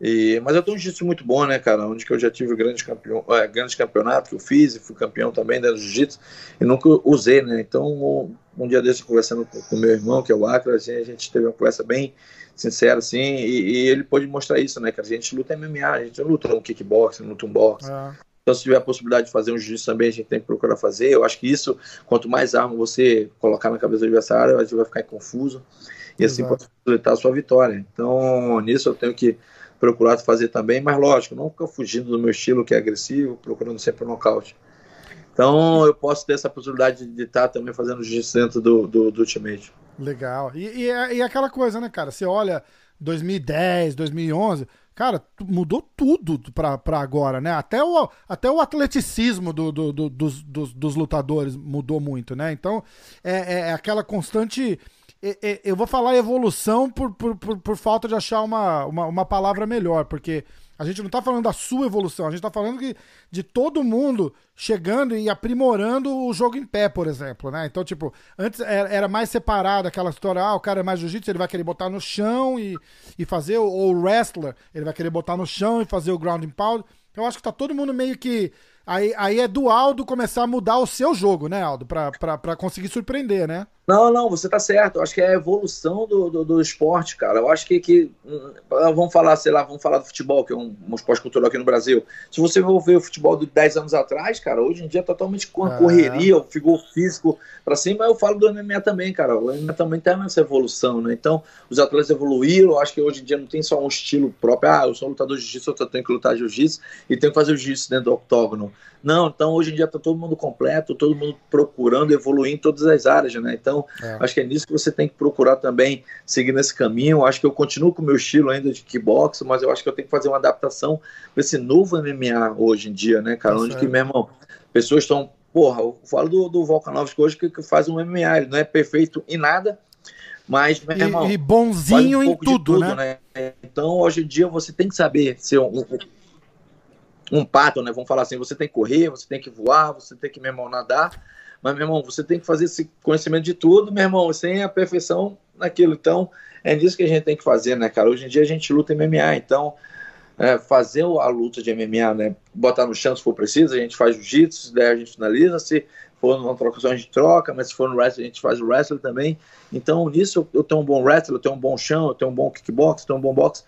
E, 0.00 0.40
mas 0.42 0.56
eu 0.56 0.62
tenho 0.62 0.76
um 0.76 0.80
jiu-jitsu 0.80 1.04
muito 1.04 1.24
bom, 1.24 1.46
né, 1.46 1.60
cara? 1.60 1.86
Onde 1.86 2.04
que 2.04 2.12
eu 2.12 2.18
já 2.18 2.28
tive 2.28 2.56
grandes, 2.56 2.82
campeão, 2.82 3.24
é, 3.28 3.46
grandes 3.46 3.76
campeonatos 3.76 4.30
que 4.30 4.34
eu 4.34 4.40
fiz 4.40 4.74
e 4.74 4.80
fui 4.80 4.96
campeão 4.96 5.30
também 5.30 5.60
dentro 5.60 5.76
do 5.76 5.82
jiu-jitsu 5.82 6.18
e 6.60 6.64
nunca 6.64 6.88
usei, 7.04 7.40
né? 7.40 7.60
Então, 7.60 7.86
um, 7.86 8.34
um 8.58 8.66
dia 8.66 8.82
desse, 8.82 9.04
conversando 9.04 9.46
com 9.46 9.76
o 9.76 9.78
meu 9.78 9.90
irmão, 9.90 10.24
que 10.24 10.32
é 10.32 10.34
o 10.34 10.44
Acra, 10.44 10.74
assim, 10.74 10.96
a 10.96 11.04
gente 11.04 11.30
teve 11.30 11.46
uma 11.46 11.52
conversa 11.52 11.84
bem 11.84 12.14
sincera, 12.56 12.98
assim, 12.98 13.36
e, 13.36 13.60
e, 13.60 13.88
ele 13.88 14.02
pôde 14.02 14.26
mostrar 14.26 14.58
isso, 14.58 14.80
né, 14.80 14.90
que 14.90 15.00
a 15.00 15.04
gente 15.04 15.36
luta 15.36 15.54
MMA, 15.56 15.88
a 15.88 16.04
gente 16.04 16.20
luta 16.20 16.52
um 16.52 16.60
kickboxing, 16.60 17.22
não 17.22 17.30
luta 17.30 17.46
um 17.46 17.52
boxe. 17.52 17.90
É. 17.90 18.29
Então, 18.50 18.54
se 18.56 18.62
tiver 18.64 18.76
a 18.76 18.80
possibilidade 18.80 19.26
de 19.26 19.32
fazer 19.32 19.52
um 19.52 19.58
jiu-jitsu 19.58 19.86
também, 19.86 20.08
a 20.08 20.12
gente 20.12 20.26
tem 20.26 20.40
que 20.40 20.46
procurar 20.46 20.76
fazer. 20.76 21.08
Eu 21.08 21.22
acho 21.22 21.38
que 21.38 21.48
isso, 21.48 21.78
quanto 22.04 22.28
mais 22.28 22.52
arma 22.52 22.74
você 22.74 23.30
colocar 23.38 23.70
na 23.70 23.78
cabeça 23.78 24.00
do 24.00 24.06
adversário, 24.06 24.58
a 24.58 24.64
gente 24.64 24.74
vai 24.74 24.84
ficar 24.84 25.04
confuso 25.04 25.62
e 26.18 26.24
assim 26.24 26.44
pode 26.44 26.66
facilitar 26.84 27.12
a 27.12 27.16
sua 27.16 27.32
vitória. 27.32 27.86
Então, 27.92 28.60
nisso 28.60 28.88
eu 28.88 28.94
tenho 28.94 29.14
que 29.14 29.38
procurado 29.78 30.22
fazer 30.24 30.48
também, 30.48 30.80
mas 30.80 30.98
lógico, 30.98 31.36
não 31.36 31.48
ficar 31.48 31.68
fugindo 31.68 32.10
do 32.10 32.18
meu 32.18 32.30
estilo 32.30 32.64
que 32.64 32.74
é 32.74 32.78
agressivo, 32.78 33.36
procurando 33.36 33.78
sempre 33.78 34.04
o 34.04 34.08
nocaute. 34.08 34.56
Então 35.32 35.86
eu 35.86 35.94
posso 35.94 36.26
ter 36.26 36.32
essa 36.32 36.50
possibilidade 36.50 37.06
de 37.06 37.22
estar 37.22 37.46
também 37.48 37.72
fazendo 37.72 38.02
jiu-jitsu 38.02 38.36
dentro 38.36 38.60
do, 38.60 38.86
do, 38.88 39.10
do 39.12 39.20
Ultimate. 39.20 39.72
Legal. 39.96 40.50
E, 40.56 40.66
e, 40.66 40.90
é, 40.90 41.14
e, 41.14 41.20
é 41.20 41.24
aquela 41.24 41.48
coisa, 41.48 41.80
né, 41.80 41.88
cara? 41.88 42.10
Você 42.10 42.26
olha 42.26 42.64
2010, 42.98 43.94
2011, 43.94 44.66
cara, 45.00 45.24
mudou 45.40 45.80
tudo 45.96 46.38
pra, 46.52 46.76
pra 46.76 47.00
agora, 47.00 47.40
né? 47.40 47.54
Até 47.54 47.82
o, 47.82 48.06
até 48.28 48.50
o 48.50 48.60
atleticismo 48.60 49.50
do, 49.50 49.72
do, 49.72 49.92
do 49.94 50.10
dos, 50.10 50.42
dos, 50.42 50.74
dos, 50.74 50.94
lutadores 50.94 51.56
mudou 51.56 51.98
muito, 51.98 52.36
né? 52.36 52.52
Então 52.52 52.84
é, 53.24 53.32
é, 53.32 53.60
é 53.70 53.72
aquela 53.72 54.04
constante 54.04 54.78
eu 55.64 55.74
vou 55.74 55.86
falar 55.86 56.16
evolução 56.16 56.90
por, 56.90 57.14
por, 57.14 57.34
por, 57.34 57.58
por 57.58 57.76
falta 57.78 58.08
de 58.08 58.14
achar 58.14 58.42
uma, 58.42 58.84
uma, 58.84 59.06
uma, 59.06 59.24
palavra 59.24 59.66
melhor, 59.66 60.04
porque 60.04 60.44
a 60.80 60.84
gente 60.86 61.00
não 61.00 61.08
está 61.08 61.20
falando 61.20 61.44
da 61.44 61.52
sua 61.52 61.84
evolução, 61.84 62.26
a 62.26 62.30
gente 62.30 62.38
está 62.38 62.50
falando 62.50 62.80
de, 62.80 62.96
de 63.30 63.42
todo 63.42 63.84
mundo 63.84 64.32
chegando 64.56 65.14
e 65.14 65.28
aprimorando 65.28 66.24
o 66.24 66.32
jogo 66.32 66.56
em 66.56 66.64
pé, 66.64 66.88
por 66.88 67.06
exemplo, 67.06 67.50
né? 67.50 67.66
Então, 67.66 67.84
tipo, 67.84 68.14
antes 68.38 68.60
era 68.60 69.06
mais 69.06 69.28
separado 69.28 69.86
aquela 69.86 70.08
história, 70.08 70.40
ah, 70.40 70.54
o 70.54 70.60
cara 70.60 70.80
é 70.80 70.82
mais 70.82 70.98
jiu-jitsu, 70.98 71.30
ele 71.30 71.38
vai 71.38 71.48
querer 71.48 71.64
botar 71.64 71.90
no 71.90 72.00
chão 72.00 72.58
e, 72.58 72.78
e 73.18 73.26
fazer, 73.26 73.58
ou 73.58 73.94
o 73.94 74.00
wrestler, 74.00 74.56
ele 74.74 74.86
vai 74.86 74.94
querer 74.94 75.10
botar 75.10 75.36
no 75.36 75.46
chão 75.46 75.82
e 75.82 75.84
fazer 75.84 76.12
o 76.12 76.18
ground 76.18 76.44
and 76.44 76.50
pound. 76.50 76.82
Eu 77.14 77.26
acho 77.26 77.36
que 77.36 77.42
tá 77.42 77.52
todo 77.52 77.74
mundo 77.74 77.92
meio 77.92 78.16
que. 78.16 78.50
Aí, 78.86 79.12
aí 79.18 79.38
é 79.38 79.46
do 79.46 79.68
Aldo 79.68 80.06
começar 80.06 80.44
a 80.44 80.46
mudar 80.46 80.78
o 80.78 80.86
seu 80.86 81.14
jogo, 81.14 81.46
né, 81.46 81.62
Aldo? 81.62 81.84
Pra, 81.84 82.10
pra, 82.12 82.38
pra 82.38 82.56
conseguir 82.56 82.88
surpreender, 82.88 83.46
né? 83.46 83.66
Não, 83.90 84.12
não, 84.12 84.30
você 84.30 84.48
tá 84.48 84.60
certo. 84.60 84.96
Eu 84.96 85.02
acho 85.02 85.12
que 85.12 85.20
é 85.20 85.30
a 85.30 85.32
evolução 85.32 86.06
do, 86.06 86.30
do, 86.30 86.44
do, 86.44 86.60
esporte, 86.60 87.16
cara. 87.16 87.40
Eu 87.40 87.50
acho 87.50 87.66
que, 87.66 87.80
que. 87.80 88.12
Hum, 88.24 88.52
vamos 88.70 89.12
falar, 89.12 89.34
sei 89.34 89.50
lá, 89.50 89.64
vamos 89.64 89.82
falar 89.82 89.98
do 89.98 90.04
futebol, 90.04 90.44
que 90.44 90.52
é 90.52 90.56
um, 90.56 90.76
um 90.88 90.94
esporte 90.94 91.20
cultural 91.20 91.48
aqui 91.48 91.58
no 91.58 91.64
Brasil. 91.64 92.04
Se 92.30 92.40
você 92.40 92.62
for 92.62 92.78
ver 92.78 92.98
o 92.98 93.00
futebol 93.00 93.36
de 93.36 93.46
10 93.46 93.78
anos 93.78 93.92
atrás, 93.92 94.38
cara, 94.38 94.62
hoje 94.62 94.84
em 94.84 94.86
dia 94.86 95.00
é 95.00 95.02
totalmente 95.02 95.48
com 95.48 95.64
a 95.64 95.70
correria, 95.70 96.36
o 96.36 96.44
figure 96.44 96.80
físico 96.94 97.36
pra 97.64 97.74
cima. 97.74 98.04
Eu 98.04 98.14
falo 98.14 98.38
do 98.38 98.54
MMA 98.54 98.80
também, 98.80 99.12
cara. 99.12 99.36
O 99.36 99.52
MMA 99.52 99.72
também 99.72 99.98
tá 99.98 100.16
nessa 100.16 100.40
evolução, 100.40 101.00
né? 101.00 101.12
Então, 101.12 101.42
os 101.68 101.80
atletas 101.80 102.10
evoluíram. 102.10 102.70
Eu 102.70 102.78
acho 102.78 102.94
que 102.94 103.00
hoje 103.00 103.22
em 103.22 103.24
dia 103.24 103.38
não 103.38 103.46
tem 103.46 103.60
só 103.60 103.82
um 103.82 103.88
estilo 103.88 104.32
próprio. 104.40 104.70
Ah, 104.70 104.86
eu 104.86 104.94
sou 104.94 105.08
lutador 105.08 105.36
de 105.36 105.42
jiu-jitsu, 105.42 105.74
eu 105.76 105.86
tenho 105.86 106.04
que 106.04 106.12
lutar 106.12 106.36
jiu-jitsu 106.36 106.80
e 107.08 107.16
tenho 107.16 107.32
que 107.32 107.38
fazer 107.38 107.54
o 107.54 107.56
jiu-jitsu 107.56 107.90
dentro 107.90 108.04
do 108.04 108.12
octógono. 108.12 108.72
Não, 109.02 109.28
então 109.28 109.52
hoje 109.54 109.72
em 109.72 109.74
dia 109.74 109.86
tá 109.86 109.98
todo 109.98 110.18
mundo 110.18 110.36
completo, 110.36 110.94
todo 110.94 111.14
mundo 111.14 111.36
procurando 111.50 112.12
evoluir 112.12 112.52
em 112.52 112.58
todas 112.58 112.86
as 112.86 113.06
áreas, 113.06 113.34
né? 113.34 113.56
Então, 113.58 113.79
é. 114.02 114.18
acho 114.20 114.34
que 114.34 114.40
é 114.40 114.44
nisso 114.44 114.66
que 114.66 114.72
você 114.72 114.90
tem 114.90 115.08
que 115.08 115.14
procurar 115.14 115.56
também 115.56 116.04
seguir 116.24 116.52
nesse 116.52 116.74
caminho. 116.74 117.24
Acho 117.24 117.40
que 117.40 117.46
eu 117.46 117.52
continuo 117.52 117.92
com 117.92 118.02
o 118.02 118.04
meu 118.04 118.16
estilo 118.16 118.50
ainda 118.50 118.72
de 118.72 118.82
kickbox, 118.82 119.42
mas 119.42 119.62
eu 119.62 119.70
acho 119.70 119.82
que 119.82 119.88
eu 119.88 119.92
tenho 119.92 120.06
que 120.06 120.10
fazer 120.10 120.28
uma 120.28 120.36
adaptação 120.36 121.00
para 121.34 121.40
esse 121.40 121.58
novo 121.58 121.96
MMA 121.96 122.54
hoje 122.56 122.88
em 122.88 122.92
dia, 122.92 123.20
né, 123.20 123.36
cara? 123.36 123.56
Tá 123.56 123.62
Onde 123.62 123.76
que, 123.76 123.86
meu 123.86 124.00
irmão, 124.00 124.28
pessoas 124.72 125.04
estão. 125.04 125.30
Porra, 125.52 125.80
eu 125.80 125.98
falo 126.04 126.28
do, 126.28 126.48
do 126.48 126.64
Volkanovski 126.64 127.20
hoje 127.20 127.36
que, 127.36 127.50
que 127.50 127.62
faz 127.62 127.88
um 127.88 127.94
MMA, 127.94 128.36
ele 128.36 128.46
não 128.46 128.58
é 128.58 128.62
perfeito 128.62 129.24
em 129.26 129.36
nada, 129.36 129.76
mas, 130.50 130.84
meu 130.84 130.96
e, 130.96 131.00
irmão, 131.00 131.30
e 131.30 131.36
bonzinho 131.36 132.18
um 132.18 132.22
em 132.24 132.36
tudo, 132.36 132.74
tudo 132.74 132.94
né? 132.96 133.18
né? 133.32 133.52
Então, 133.62 133.98
hoje 134.00 134.22
em 134.22 134.26
dia, 134.26 134.48
você 134.48 134.72
tem 134.72 134.88
que 134.88 134.96
saber 134.96 135.36
ser 135.38 135.60
um, 135.60 135.78
um, 135.78 135.98
um 137.30 137.44
pato, 137.44 137.80
né? 137.82 137.92
Vamos 137.92 138.08
falar 138.08 138.22
assim, 138.22 138.36
você 138.36 138.56
tem 138.56 138.66
que 138.66 138.74
correr, 138.74 139.08
você 139.10 139.28
tem 139.28 139.40
que 139.40 139.48
voar, 139.48 139.92
você 139.92 140.16
tem 140.16 140.28
que, 140.28 140.40
meu 140.40 140.50
irmão, 140.50 140.68
nadar, 140.68 141.10
mas, 141.62 141.74
meu 141.74 141.84
irmão, 141.84 142.02
você 142.02 142.24
tem 142.24 142.40
que 142.40 142.46
fazer 142.46 142.64
esse 142.64 142.90
conhecimento 143.02 143.44
de 143.44 143.54
tudo, 143.54 143.92
meu 143.92 144.02
irmão, 144.02 144.32
sem 144.32 144.62
a 144.62 144.68
perfeição 144.68 145.36
naquilo. 145.58 145.92
Então, 145.92 146.30
é 146.64 146.74
nisso 146.74 146.96
que 146.96 147.02
a 147.02 147.08
gente 147.08 147.24
tem 147.24 147.36
que 147.36 147.44
fazer, 147.44 147.76
né, 147.76 147.88
cara? 147.88 148.08
Hoje 148.08 148.24
em 148.24 148.28
dia 148.28 148.42
a 148.42 148.46
gente 148.46 148.72
luta 148.72 148.94
MMA, 148.94 149.36
então 149.36 149.74
é, 150.38 150.58
fazer 150.58 151.02
a 151.02 151.28
luta 151.28 151.62
de 151.62 151.72
MMA, 151.74 152.14
né? 152.14 152.36
Botar 152.54 152.86
no 152.86 152.94
chão 152.94 153.14
se 153.14 153.22
for 153.22 153.34
preciso, 153.34 153.74
a 153.74 153.78
gente 153.78 153.96
faz 153.96 154.16
jiu-jitsu, 154.16 154.72
daí 154.72 154.86
a 154.86 154.96
gente 154.96 155.12
finaliza, 155.12 155.58
se 155.58 155.84
for 156.18 156.38
numa 156.38 156.54
trocação 156.54 156.90
a 156.90 156.96
gente 156.96 157.10
troca, 157.10 157.52
mas 157.52 157.68
se 157.68 157.74
for 157.74 157.88
no 157.88 157.96
wrestling 157.96 158.24
a 158.24 158.26
gente 158.26 158.40
faz 158.40 158.60
o 158.60 158.66
wrestling 158.66 158.98
também. 158.98 159.38
Então, 159.70 160.08
nisso 160.08 160.48
eu 160.54 160.64
tenho 160.64 160.80
um 160.80 160.84
bom 160.84 161.02
wrestling, 161.02 161.34
eu 161.34 161.40
tenho 161.40 161.54
um 161.54 161.58
bom 161.58 161.76
chão, 161.76 162.08
eu 162.08 162.14
tenho 162.14 162.30
um 162.30 162.34
bom 162.34 162.50
kickbox, 162.50 163.02
eu 163.02 163.06
tenho 163.08 163.18
um 163.18 163.22
bom 163.22 163.34
boxe 163.34 163.64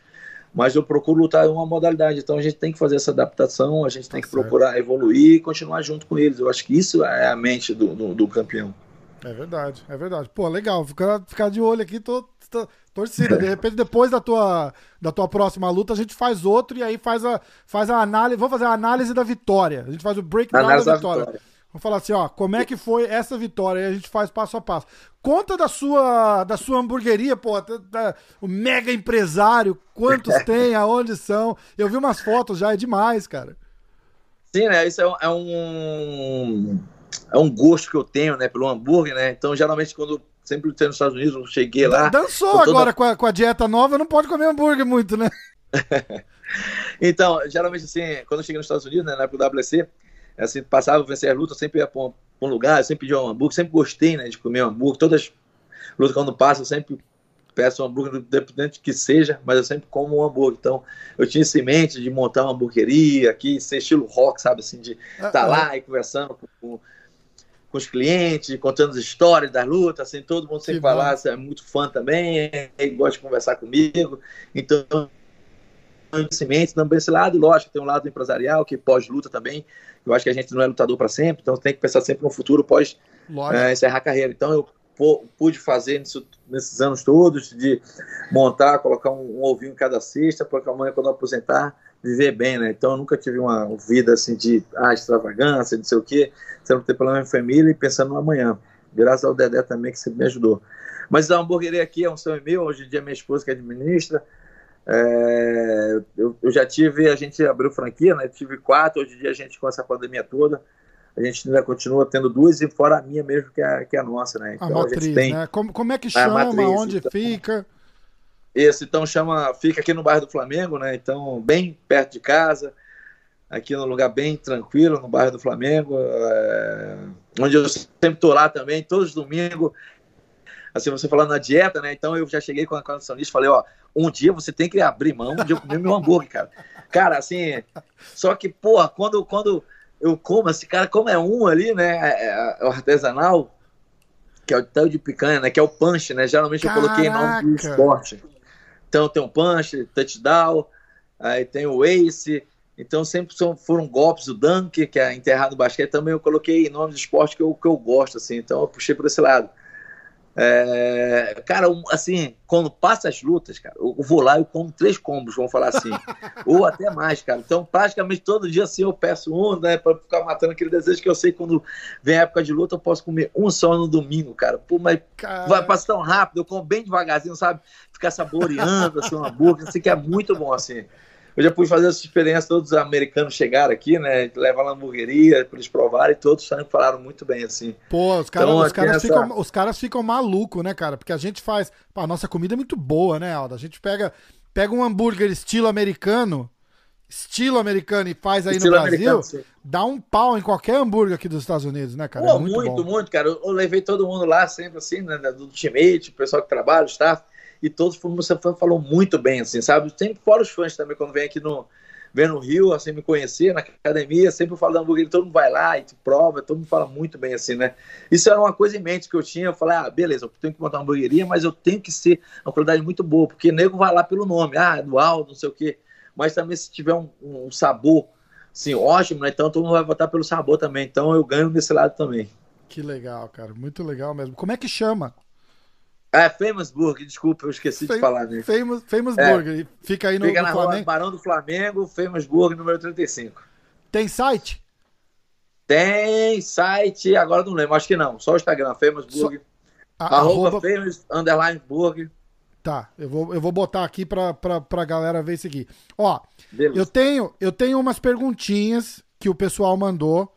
mas 0.55 0.74
eu 0.74 0.83
procuro 0.83 1.23
lutar 1.23 1.47
em 1.47 1.51
uma 1.51 1.65
modalidade. 1.65 2.19
Então 2.19 2.37
a 2.37 2.43
gente 2.43 2.57
tem 2.57 2.73
que 2.73 2.79
fazer 2.79 2.97
essa 2.97 3.11
adaptação, 3.11 3.85
a 3.85 3.89
gente 3.89 4.09
tem 4.09 4.20
tá 4.20 4.27
que 4.27 4.31
certo. 4.31 4.43
procurar 4.43 4.79
evoluir 4.79 5.37
e 5.37 5.41
continuar 5.41 5.83
junto 5.83 6.07
com 6.07 6.19
eles. 6.19 6.39
Eu 6.39 6.49
acho 6.49 6.65
que 6.65 6.77
isso 6.77 7.05
é 7.05 7.29
a 7.29 7.37
mente 7.37 7.74
do, 7.74 7.95
do, 7.95 8.15
do 8.15 8.29
campeão. 8.29 8.74
É 9.24 9.33
verdade, 9.33 9.83
é 9.89 9.97
verdade. 9.97 10.29
Pô, 10.35 10.49
legal, 10.49 10.85
ficar, 10.85 11.23
ficar 11.27 11.49
de 11.49 11.61
olho 11.61 11.81
aqui, 11.81 12.01
tô, 12.01 12.29
tô 12.51 12.69
torcida. 12.93 13.39
De 13.39 13.47
repente, 13.47 13.77
depois 13.77 14.11
da 14.11 14.20
tua, 14.20 14.74
da 15.01 15.12
tua 15.12 15.29
próxima 15.29 15.70
luta, 15.70 15.93
a 15.93 15.97
gente 15.97 16.15
faz 16.15 16.45
outro 16.45 16.77
e 16.77 16.83
aí 16.83 16.99
faz 16.99 17.24
a, 17.24 17.41
faz 17.65 17.89
a 17.89 18.01
análise. 18.01 18.39
Vamos 18.39 18.53
fazer 18.53 18.65
a 18.65 18.73
análise 18.73 19.15
da 19.15 19.23
vitória. 19.23 19.85
A 19.87 19.91
gente 19.91 20.03
faz 20.03 20.19
o 20.19 20.23
breakdown 20.23 20.66
da 20.66 20.77
vitória. 20.77 20.93
Da 20.93 20.97
vitória. 20.97 21.52
Vamos 21.73 21.82
falar 21.82 21.97
assim, 21.97 22.12
ó, 22.12 22.28
como 22.28 22.55
é 22.55 22.66
que 22.66 22.77
foi 22.77 23.05
essa 23.05 23.39
vitória? 23.39 23.81
E 23.81 23.86
a 23.86 23.93
gente 23.94 24.09
faz 24.09 24.31
passo 24.31 24.59
a 24.59 24.61
passo. 24.61 24.86
Conta 25.23 25.57
da 25.57 25.69
sua, 25.69 26.44
da 26.44 26.59
sua 26.59 26.78
hamburgueria, 26.78 27.35
pô, 27.35 27.59
da, 27.61 27.78
da, 27.78 28.15
o 28.43 28.47
mega 28.47 28.93
empresário, 28.93 29.78
quantos 29.94 30.35
tem, 30.44 30.74
aonde 30.74 31.16
são. 31.16 31.57
Eu 31.78 31.89
vi 31.89 31.97
umas 31.97 32.20
fotos 32.20 32.59
já, 32.59 32.74
é 32.74 32.77
demais, 32.77 33.27
cara. 33.27 33.57
Sim, 34.55 34.69
né? 34.69 34.86
Isso 34.86 35.01
é, 35.01 35.16
é 35.23 35.28
um 35.31 36.78
é 37.32 37.39
um 37.39 37.51
gosto 37.51 37.90
que 37.90 37.97
eu 37.97 38.05
tenho, 38.05 38.36
né, 38.36 38.49
pelo 38.49 38.69
hambúrguer, 38.69 39.15
né? 39.15 39.31
Então, 39.31 39.57
geralmente 39.57 39.94
quando 39.94 40.20
sempre 40.44 40.69
lutei 40.69 40.86
nos 40.86 40.97
Estados 40.97 41.15
Unidos, 41.15 41.35
eu 41.35 41.47
cheguei 41.47 41.86
lá. 41.86 42.11
Dançou 42.11 42.53
toda... 42.53 42.70
agora 42.70 42.93
com 42.93 43.05
a, 43.05 43.16
com 43.16 43.27
a 43.27 43.32
dieta 43.32 43.66
nova, 43.66 43.97
não 43.97 44.07
pode 44.07 44.28
comer 44.28 44.47
hambúrguer 44.47 44.85
muito, 44.85 45.16
né? 45.16 45.31
então, 47.01 47.40
geralmente 47.49 47.85
assim, 47.85 48.03
quando 48.27 48.40
eu 48.40 48.44
cheguei 48.44 48.59
nos 48.59 48.66
Estados 48.66 48.85
Unidos, 48.85 49.07
né, 49.07 49.16
na 49.16 49.24
época 49.24 49.49
do 49.49 49.59
WC, 49.59 49.89
assim, 50.36 50.62
passava 50.62 51.02
a 51.02 51.06
vencer 51.06 51.30
a 51.30 51.34
luta, 51.34 51.54
sempre 51.54 51.80
ia 51.80 51.86
para 51.86 52.02
um, 52.02 52.12
um, 52.40 52.46
lugar, 52.46 52.82
sempre 52.84 53.06
pedia 53.06 53.20
um 53.20 53.28
hambúrguer, 53.28 53.54
sempre 53.54 53.72
gostei, 53.72 54.16
né, 54.16 54.28
de 54.28 54.38
comer 54.38 54.64
um 54.64 54.68
hambúrguer. 54.68 54.98
Todas 54.98 55.22
as 55.22 55.32
lutas 55.98 56.14
quando 56.14 56.32
passa, 56.32 56.62
eu 56.62 56.66
sempre 56.66 56.98
peço 57.54 57.82
um 57.82 57.86
hambúrguer, 57.86 58.20
independente 58.20 58.80
que 58.80 58.92
seja, 58.92 59.40
mas 59.44 59.56
eu 59.56 59.64
sempre 59.64 59.86
como 59.90 60.18
um 60.18 60.24
hambúrguer. 60.24 60.59
Então, 60.59 60.82
eu 61.18 61.26
tinha 61.26 61.42
esse 61.42 61.60
mente 61.62 62.00
de 62.00 62.10
montar 62.10 62.44
uma 62.44 62.52
hamburgueria 62.52 63.30
aqui, 63.30 63.60
ser 63.60 63.78
estilo 63.78 64.06
rock, 64.06 64.40
sabe, 64.40 64.60
assim, 64.60 64.80
de 64.80 64.98
estar 65.16 65.30
tá 65.30 65.46
lá 65.46 65.76
e 65.76 65.82
conversando 65.82 66.34
com, 66.34 66.46
com, 66.60 66.80
com, 67.70 67.78
os 67.78 67.86
clientes, 67.86 68.56
contando 68.59 68.90
as 68.90 68.96
histórias 68.96 69.50
da 69.50 69.64
luta, 69.64 70.02
assim, 70.02 70.22
todo 70.22 70.48
mundo 70.48 70.60
sempre 70.60 70.80
fala, 70.80 71.14
é 71.24 71.36
muito 71.36 71.64
fã 71.64 71.88
também, 71.88 72.50
gosta 72.96 73.18
de 73.18 73.20
conversar 73.20 73.56
comigo. 73.56 74.18
Então, 74.54 75.10
conhecimento, 76.12 76.74
também 76.74 76.98
esse 76.98 77.10
lado, 77.10 77.39
lógico, 77.39 77.72
tem 77.72 77.80
um 77.80 77.86
lado 77.86 78.06
empresarial, 78.06 78.64
que 78.64 78.76
pós-luta 78.76 79.28
também, 79.28 79.64
eu 80.05 80.12
acho 80.12 80.24
que 80.24 80.30
a 80.30 80.34
gente 80.34 80.52
não 80.55 80.62
é 80.62 80.66
lutador 80.66 80.97
para 80.97 81.09
sempre, 81.09 81.43
então 81.43 81.56
tem 81.56 81.72
que 81.72 81.80
pensar 81.80 82.01
sempre 82.01 82.22
no 82.22 82.30
futuro 82.30 82.62
pós 82.62 82.98
é, 83.52 83.72
encerrar 83.72 83.98
a 83.98 84.01
carreira. 84.01 84.32
Então 84.32 84.52
eu 84.52 84.68
pude 85.39 85.59
fazer 85.59 85.98
nisso, 85.98 86.26
nesses 86.48 86.80
anos 86.80 87.02
todos, 87.02 87.51
de 87.51 87.80
montar, 88.30 88.78
colocar 88.78 89.10
um, 89.10 89.40
um 89.40 89.44
ovinho 89.44 89.72
em 89.72 89.74
cada 89.74 90.01
cesta, 90.01 90.44
porque 90.44 90.68
amanhã, 90.68 90.93
quando 90.93 91.06
eu 91.06 91.12
aposentar, 91.12 91.74
viver 92.02 92.32
bem, 92.32 92.59
né? 92.59 92.70
Então 92.70 92.93
eu 92.93 92.97
nunca 92.97 93.16
tive 93.16 93.39
uma 93.39 93.74
vida 93.76 94.12
assim 94.12 94.36
de 94.36 94.62
ah, 94.76 94.93
extravagância, 94.93 95.76
não 95.76 95.84
sei 95.84 95.98
o 95.98 96.02
quê, 96.02 96.32
sempre 96.62 96.84
ter 96.84 96.94
problema 96.94 97.20
em 97.20 97.26
família 97.26 97.70
e 97.70 97.74
pensando 97.74 98.10
no 98.10 98.16
amanhã. 98.16 98.59
Graças 98.93 99.24
ao 99.24 99.34
Dedé 99.34 99.62
também, 99.62 99.93
que 99.93 99.98
sempre 99.98 100.18
me 100.18 100.26
ajudou. 100.26 100.60
Mas 101.09 101.30
a 101.30 101.39
hamburgueria 101.39 101.82
aqui 101.82 102.05
é 102.05 102.10
um 102.10 102.16
sonho 102.16 102.43
meu, 102.44 102.62
hoje 102.62 102.84
em 102.84 102.89
dia 102.89 103.01
minha 103.01 103.12
esposa 103.12 103.44
que 103.44 103.51
administra, 103.51 104.22
é, 104.86 106.00
eu, 106.16 106.36
eu, 106.42 106.50
já 106.50 106.66
tive, 106.66 107.09
a 107.09 107.14
gente 107.14 107.44
abriu 107.44 107.70
franquia, 107.70 108.14
né? 108.14 108.26
Tive 108.28 108.59
quatro, 108.59 109.02
hoje 109.02 109.14
em 109.14 109.18
dia 109.18 109.30
a 109.30 109.34
gente 109.34 109.59
com 109.59 109.68
essa 109.68 109.84
pandemia 109.84 110.24
toda, 110.24 110.60
a 111.16 111.22
gente 111.22 111.48
ainda 111.48 111.62
continua 111.62 112.04
tendo 112.04 112.28
duas 112.28 112.60
e 112.60 112.68
fora 112.68 112.98
a 112.98 113.02
minha 113.02 113.22
mesmo, 113.22 113.50
que 113.50 113.62
é, 113.62 113.84
que 113.84 113.96
é 113.96 114.00
a 114.00 114.04
nossa, 114.04 114.38
né? 114.38 114.56
Então, 114.56 114.68
a 114.68 114.82
matriz, 114.82 115.09
a 115.09 115.14
tem, 115.14 115.32
né? 115.32 115.46
Como, 115.46 115.72
como 115.72 115.92
é 115.92 115.98
que 115.98 116.10
chama, 116.10 116.46
matriz, 116.46 116.68
onde 116.68 116.96
então, 116.98 117.10
fica? 117.10 117.64
Esse, 118.54 118.84
então, 118.84 119.06
chama, 119.06 119.54
fica 119.54 119.80
aqui 119.80 119.94
no 119.94 120.02
bairro 120.02 120.22
do 120.22 120.30
Flamengo, 120.30 120.78
né? 120.78 120.94
Então, 120.94 121.40
bem 121.40 121.78
perto 121.86 122.14
de 122.14 122.20
casa, 122.20 122.74
aqui 123.48 123.76
num 123.76 123.84
lugar 123.84 124.09
bem 124.09 124.36
tranquilo, 124.36 125.00
no 125.00 125.09
bairro 125.09 125.30
do 125.30 125.38
Flamengo, 125.38 125.96
é, 125.96 126.98
onde 127.38 127.54
eu 127.54 127.68
sempre 127.68 128.14
estou 128.14 128.34
lá 128.34 128.48
também, 128.48 128.82
todos 128.82 129.10
os 129.10 129.14
domingos, 129.14 129.70
assim, 130.74 130.90
você 130.90 131.09
falando 131.09 131.31
na 131.31 131.39
dieta, 131.39 131.81
né? 131.81 131.93
Então 131.93 132.16
eu 132.16 132.27
já 132.27 132.40
cheguei 132.40 132.66
com 132.66 132.74
a 132.74 132.82
condicionista 132.82 133.31
e 133.31 133.32
falei, 133.32 133.49
ó, 133.49 133.65
um 133.94 134.11
dia 134.11 134.32
você 134.32 134.53
tem 134.53 134.69
que 134.69 134.81
abrir 134.81 135.15
mão 135.15 135.36
de 135.36 135.53
eu 135.53 135.61
comer 135.61 135.78
meu 135.78 135.94
hambúrguer, 135.94 136.31
cara. 136.31 136.51
Cara, 136.90 137.19
assim, 137.19 137.62
só 138.15 138.35
que, 138.35 138.49
porra, 138.49 138.89
quando, 138.89 139.24
quando 139.24 139.65
eu 140.01 140.16
como, 140.16 140.49
assim, 140.49 140.66
cara, 140.66 140.86
como 140.86 141.09
é 141.09 141.19
um 141.19 141.47
ali, 141.47 141.74
né? 141.74 141.97
É, 141.97 142.27
é, 142.27 142.57
é 142.61 142.65
o 142.65 142.69
artesanal, 142.69 143.55
que 144.47 144.53
é 144.53 144.59
o 144.59 144.65
tal 144.65 144.89
de 144.89 144.99
picanha, 144.99 145.40
né? 145.40 145.51
Que 145.51 145.61
é 145.61 145.62
o 145.62 145.69
punch, 145.69 146.12
né? 146.12 146.27
Geralmente 146.27 146.66
Caraca. 146.66 146.81
eu 146.81 146.82
coloquei 146.82 147.11
nome 147.11 147.43
do 147.43 147.57
esporte. 147.57 148.23
Então 148.89 149.09
tem 149.09 149.23
o 149.23 149.28
punch, 149.28 149.89
touchdown, 149.94 150.66
aí 151.19 151.44
tem 151.44 151.66
o 151.66 151.85
ace, 151.85 152.47
então 152.77 153.05
sempre 153.05 153.35
são, 153.35 153.57
foram 153.57 153.86
golpes, 153.86 154.28
o 154.28 154.35
dunk, 154.35 154.86
que 154.86 154.99
é 154.99 155.15
enterrado 155.15 155.53
no 155.53 155.57
basquete, 155.57 155.90
também 155.90 156.12
eu 156.12 156.20
coloquei 156.20 156.69
nome 156.69 156.93
de 156.93 156.99
esporte 157.01 157.36
que 157.36 157.43
eu, 157.43 157.55
que 157.55 157.66
eu 157.66 157.77
gosto, 157.77 158.19
assim, 158.19 158.36
então 158.36 158.61
eu 158.61 158.69
puxei 158.69 158.94
por 158.94 159.07
esse 159.07 159.20
lado. 159.20 159.49
É, 160.34 161.42
cara, 161.46 161.66
assim, 161.90 162.34
quando 162.46 162.70
passa 162.70 163.09
as 163.09 163.22
lutas, 163.22 163.59
cara, 163.59 163.74
eu 163.78 163.96
vou 163.98 164.22
lá 164.22 164.40
e 164.40 164.44
como 164.44 164.72
três 164.72 164.96
combos, 164.96 165.36
vamos 165.36 165.52
falar 165.52 165.68
assim, 165.68 165.90
ou 166.46 166.64
até 166.64 166.90
mais, 166.90 167.20
cara. 167.22 167.38
Então, 167.38 167.64
praticamente 167.64 168.22
todo 168.22 168.50
dia 168.50 168.64
assim 168.64 168.82
eu 168.82 168.94
peço 168.94 169.34
um, 169.34 169.60
né, 169.60 169.76
para 169.76 169.96
ficar 169.96 170.24
matando 170.24 170.52
aquele 170.52 170.70
desejo 170.70 171.02
que 171.02 171.09
eu 171.09 171.14
sei 171.14 171.32
quando 171.32 171.62
vem 172.02 172.18
a 172.18 172.22
época 172.22 172.42
de 172.42 172.52
luta 172.52 172.74
eu 172.74 172.78
posso 172.78 173.04
comer 173.04 173.30
um 173.34 173.50
só 173.50 173.76
no 173.76 173.86
domingo, 173.86 174.34
cara. 174.34 174.56
Pô, 174.56 174.78
mas 174.78 175.00
vai 175.48 175.64
passar 175.64 175.88
tão 175.88 176.00
rápido, 176.00 176.38
eu 176.38 176.44
como 176.44 176.62
bem 176.62 176.82
devagarzinho, 176.82 177.36
sabe? 177.36 177.60
Ficar 177.92 178.10
saboreando 178.10 179.00
assim 179.00 179.14
uma 179.14 179.30
boca, 179.30 179.68
assim 179.68 179.80
que 179.80 179.90
é 179.90 179.94
muito 179.94 180.34
bom 180.34 180.52
assim. 180.52 180.86
Eu 181.36 181.42
já 181.42 181.50
pude 181.50 181.68
fazer 181.68 181.88
essa 181.88 182.04
experiência, 182.04 182.48
todos 182.48 182.72
os 182.72 182.76
americanos 182.76 183.34
chegaram 183.34 183.72
aqui, 183.72 183.98
né? 183.98 184.30
Levar 184.36 184.64
na 184.64 184.72
hamburgueria 184.72 185.44
para 185.44 185.56
eles 185.56 185.68
provarem, 185.68 186.12
e 186.14 186.18
todos 186.18 186.48
falaram 186.68 187.00
muito 187.00 187.24
bem, 187.24 187.44
assim. 187.44 187.74
Pô, 187.88 188.18
os, 188.18 188.28
cara, 188.28 188.46
então, 188.46 188.59
os, 188.59 188.72
caras, 188.72 188.96
essa... 188.96 189.00
ficam, 189.00 189.38
os 189.38 189.50
caras 189.50 189.78
ficam 189.78 190.02
malucos, 190.02 190.62
né, 190.62 190.74
cara? 190.74 190.96
Porque 190.96 191.12
a 191.12 191.16
gente 191.16 191.40
faz. 191.40 191.72
Pô, 191.94 192.02
a 192.02 192.06
nossa 192.06 192.28
comida 192.28 192.54
é 192.54 192.56
muito 192.56 192.76
boa, 192.76 193.18
né, 193.18 193.32
Alda? 193.32 193.54
A 193.54 193.59
gente 193.59 193.80
pega, 193.80 194.12
pega 194.52 194.74
um 194.74 194.84
hambúrguer 194.84 195.30
estilo 195.30 195.68
americano, 195.68 196.50
estilo 197.09 197.59
americano, 197.59 198.10
e 198.10 198.14
faz 198.14 198.46
aí 198.46 198.56
estilo 198.56 198.76
no 198.76 198.82
Brasil, 198.82 199.20
dá 199.64 199.84
um 199.84 199.98
pau 199.98 200.36
em 200.36 200.42
qualquer 200.42 200.76
hambúrguer 200.76 201.14
aqui 201.14 201.28
dos 201.28 201.40
Estados 201.40 201.64
Unidos, 201.64 201.96
né, 201.96 202.09
cara? 202.09 202.26
Pô, 202.26 202.36
é 202.36 202.38
muito, 202.38 202.56
muito, 202.56 202.84
muito, 202.84 203.10
cara. 203.10 203.28
Eu 203.28 203.50
levei 203.52 203.80
todo 203.80 204.06
mundo 204.06 204.26
lá 204.26 204.46
sempre, 204.46 204.76
assim, 204.76 205.00
né? 205.00 205.16
Do 205.32 205.48
teammate, 205.48 206.10
o 206.10 206.14
pessoal 206.14 206.42
que 206.42 206.48
trabalha, 206.48 206.84
o 206.84 206.88
staff 206.88 207.22
e 207.62 207.70
todos, 207.70 207.97
você 207.97 208.36
falou 208.59 208.80
muito 208.80 209.18
bem, 209.18 209.40
assim, 209.40 209.62
sabe? 209.62 209.93
Sempre 209.97 210.20
fora 210.24 210.43
os 210.43 210.51
fãs 210.51 210.76
também, 210.76 210.97
quando 210.97 211.12
vem 211.12 211.24
aqui 211.24 211.39
no, 211.39 211.66
vem 212.12 212.28
no 212.28 212.39
Rio, 212.39 212.72
assim, 212.72 212.93
me 212.93 213.02
conhecer 213.02 213.55
na 213.55 213.60
academia, 213.60 214.30
sempre 214.30 214.56
falo 214.56 214.74
da 214.74 214.80
hamburgueria, 214.80 215.10
todo 215.10 215.24
mundo 215.24 215.32
vai 215.32 215.51
lá 215.51 215.78
e 215.78 215.82
te 215.82 215.94
prova, 215.94 216.43
todo 216.43 216.59
mundo 216.59 216.66
fala 216.66 216.86
muito 216.86 217.16
bem, 217.16 217.34
assim, 217.34 217.55
né? 217.55 217.74
Isso 218.10 218.28
era 218.28 218.39
uma 218.39 218.52
coisa 218.52 218.76
em 218.76 218.80
mente 218.80 219.09
que 219.09 219.16
eu 219.16 219.22
tinha, 219.22 219.47
eu 219.47 219.55
falei, 219.55 219.76
ah, 219.76 219.89
beleza, 219.89 220.24
eu 220.26 220.32
tenho 220.40 220.52
que 220.52 220.60
montar 220.60 220.78
uma 220.78 220.82
hamburgueria, 220.82 221.24
mas 221.24 221.44
eu 221.44 221.52
tenho 221.52 221.80
que 221.80 221.93
ser 221.93 222.20
uma 222.44 222.52
qualidade 222.52 222.82
muito 222.82 223.02
boa, 223.02 223.28
porque 223.28 223.51
nego 223.52 223.78
vai 223.78 223.94
lá 223.94 224.05
pelo 224.05 224.26
nome, 224.26 224.56
ah, 224.59 224.80
do 224.80 224.98
Aldo, 224.98 225.28
não 225.28 225.34
sei 225.34 225.48
o 225.48 225.52
quê, 225.52 225.78
mas 226.14 226.34
também 226.34 226.56
se 226.56 226.70
tiver 226.70 226.94
um, 226.94 227.09
um 227.22 227.51
sabor, 227.51 228.09
assim, 228.52 228.74
ótimo, 228.74 229.20
né? 229.20 229.28
Então 229.28 229.51
todo 229.51 229.62
mundo 229.62 229.72
vai 229.72 229.84
votar 229.84 230.09
pelo 230.09 230.24
sabor 230.24 230.59
também, 230.59 230.84
então 230.84 231.14
eu 231.14 231.24
ganho 231.24 231.48
desse 231.48 231.72
lado 231.72 231.97
também. 231.97 232.28
Que 232.68 232.82
legal, 232.82 233.28
cara, 233.28 233.52
muito 233.55 233.82
legal 233.82 234.14
mesmo. 234.14 234.34
Como 234.34 234.51
é 234.51 234.56
que 234.56 234.68
chama? 234.68 235.14
É, 236.12 236.28
Famous 236.28 236.70
Burger, 236.70 237.06
desculpa, 237.06 237.47
eu 237.47 237.51
esqueci 237.51 237.86
Fam 237.86 237.94
de 237.94 238.01
falar 238.01 238.26
nisso. 238.26 238.44
Famous, 238.52 238.82
famous 238.86 239.16
é. 239.16 239.32
Burger, 239.32 239.66
fica 239.80 240.10
aí 240.10 240.18
no, 240.18 240.26
fica 240.26 240.43
no 240.43 240.47
na 240.47 240.52
Flamengo. 240.52 240.74
Rua 240.74 240.84
Barão 240.84 241.10
do 241.10 241.18
Flamengo, 241.18 241.86
Famous 241.86 242.26
Burger, 242.26 242.59
número 242.59 242.78
35. 242.78 243.43
Tem 243.90 244.06
site? 244.06 244.62
Tem 245.66 246.39
site, 246.43 247.16
agora 247.16 247.43
não 247.43 247.55
lembro, 247.55 247.74
acho 247.74 247.89
que 247.89 247.97
não, 247.97 248.18
só 248.18 248.34
o 248.34 248.36
Instagram, 248.36 248.74
Famous 248.74 249.06
Burger. 249.06 249.40
So, 249.40 249.47
a, 249.98 250.16
arroba, 250.18 250.48
arroba 250.48 250.68
Famous 250.68 251.06
Underline 251.10 251.62
Burger. 251.66 252.10
Tá, 252.62 252.90
eu 252.98 253.09
vou, 253.09 253.34
eu 253.34 253.40
vou 253.40 253.51
botar 253.51 253.82
aqui 253.82 254.05
pra, 254.05 254.34
pra, 254.34 254.60
pra 254.60 254.84
galera 254.84 255.22
ver 255.22 255.34
isso 255.34 255.47
aqui. 255.47 255.66
Ó, 255.97 256.20
eu 256.56 256.84
tenho, 256.84 257.34
eu 257.40 257.51
tenho 257.51 257.80
umas 257.80 257.98
perguntinhas 257.98 259.02
que 259.18 259.28
o 259.28 259.34
pessoal 259.34 259.76
mandou. 259.76 260.32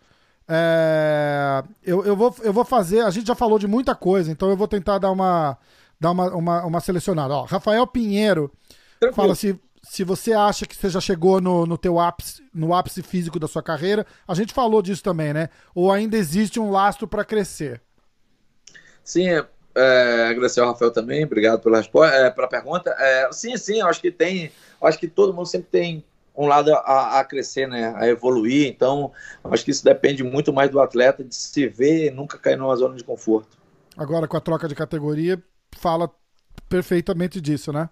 É, 0.47 1.63
eu, 1.83 2.05
eu, 2.05 2.15
vou, 2.15 2.35
eu 2.41 2.53
vou 2.53 2.65
fazer. 2.65 3.01
A 3.01 3.09
gente 3.09 3.27
já 3.27 3.35
falou 3.35 3.57
de 3.57 3.67
muita 3.67 3.95
coisa, 3.95 4.31
então 4.31 4.49
eu 4.49 4.57
vou 4.57 4.67
tentar 4.67 4.97
dar 4.99 5.11
uma, 5.11 5.57
dar 5.99 6.11
uma, 6.11 6.35
uma, 6.35 6.65
uma 6.65 6.79
selecionada. 6.79 7.33
Ó, 7.33 7.43
Rafael 7.43 7.85
Pinheiro 7.87 8.51
Tranquilo. 8.99 9.15
fala 9.15 9.35
se, 9.35 9.59
se 9.83 10.03
você 10.03 10.33
acha 10.33 10.65
que 10.65 10.75
você 10.75 10.89
já 10.89 11.01
chegou 11.01 11.41
no, 11.41 11.65
no 11.65 11.77
teu 11.77 11.99
ápice, 11.99 12.43
no 12.53 12.73
ápice 12.73 13.01
físico 13.01 13.39
da 13.39 13.47
sua 13.47 13.63
carreira. 13.63 14.05
A 14.27 14.35
gente 14.35 14.53
falou 14.53 14.81
disso 14.81 15.03
também, 15.03 15.33
né? 15.33 15.49
Ou 15.73 15.91
ainda 15.91 16.17
existe 16.17 16.59
um 16.59 16.71
lastro 16.71 17.07
para 17.07 17.25
crescer? 17.25 17.81
Sim, 19.03 19.27
é, 19.75 20.27
agradecer 20.29 20.61
ao 20.61 20.67
Rafael 20.67 20.91
também, 20.91 21.25
obrigado 21.25 21.61
pela, 21.61 21.77
resposta, 21.77 22.15
é, 22.15 22.29
pela 22.29 22.47
pergunta. 22.47 22.95
É, 22.97 23.29
sim, 23.31 23.57
sim, 23.57 23.79
eu 23.79 23.87
acho 23.87 24.01
que 24.01 24.11
tem. 24.11 24.51
Acho 24.81 24.97
que 24.97 25.07
todo 25.07 25.33
mundo 25.33 25.47
sempre 25.47 25.67
tem 25.71 26.03
um 26.37 26.47
lado 26.47 26.73
a, 26.73 27.19
a, 27.19 27.23
crescer, 27.23 27.67
né, 27.67 27.93
a 27.95 28.07
evoluir. 28.07 28.67
Então, 28.67 29.11
acho 29.43 29.63
que 29.63 29.71
isso 29.71 29.83
depende 29.83 30.23
muito 30.23 30.51
mais 30.51 30.69
do 30.69 30.79
atleta 30.79 31.23
de 31.23 31.35
se 31.35 31.67
ver 31.67 32.07
e 32.07 32.11
nunca 32.11 32.37
cair 32.37 32.57
numa 32.57 32.75
zona 32.75 32.95
de 32.95 33.03
conforto. 33.03 33.57
Agora, 33.97 34.27
com 34.27 34.35
a 34.35 34.41
troca 34.41 34.67
de 34.67 34.75
categoria, 34.75 35.41
fala 35.77 36.09
perfeitamente 36.67 37.39
disso, 37.39 37.71
né? 37.71 37.89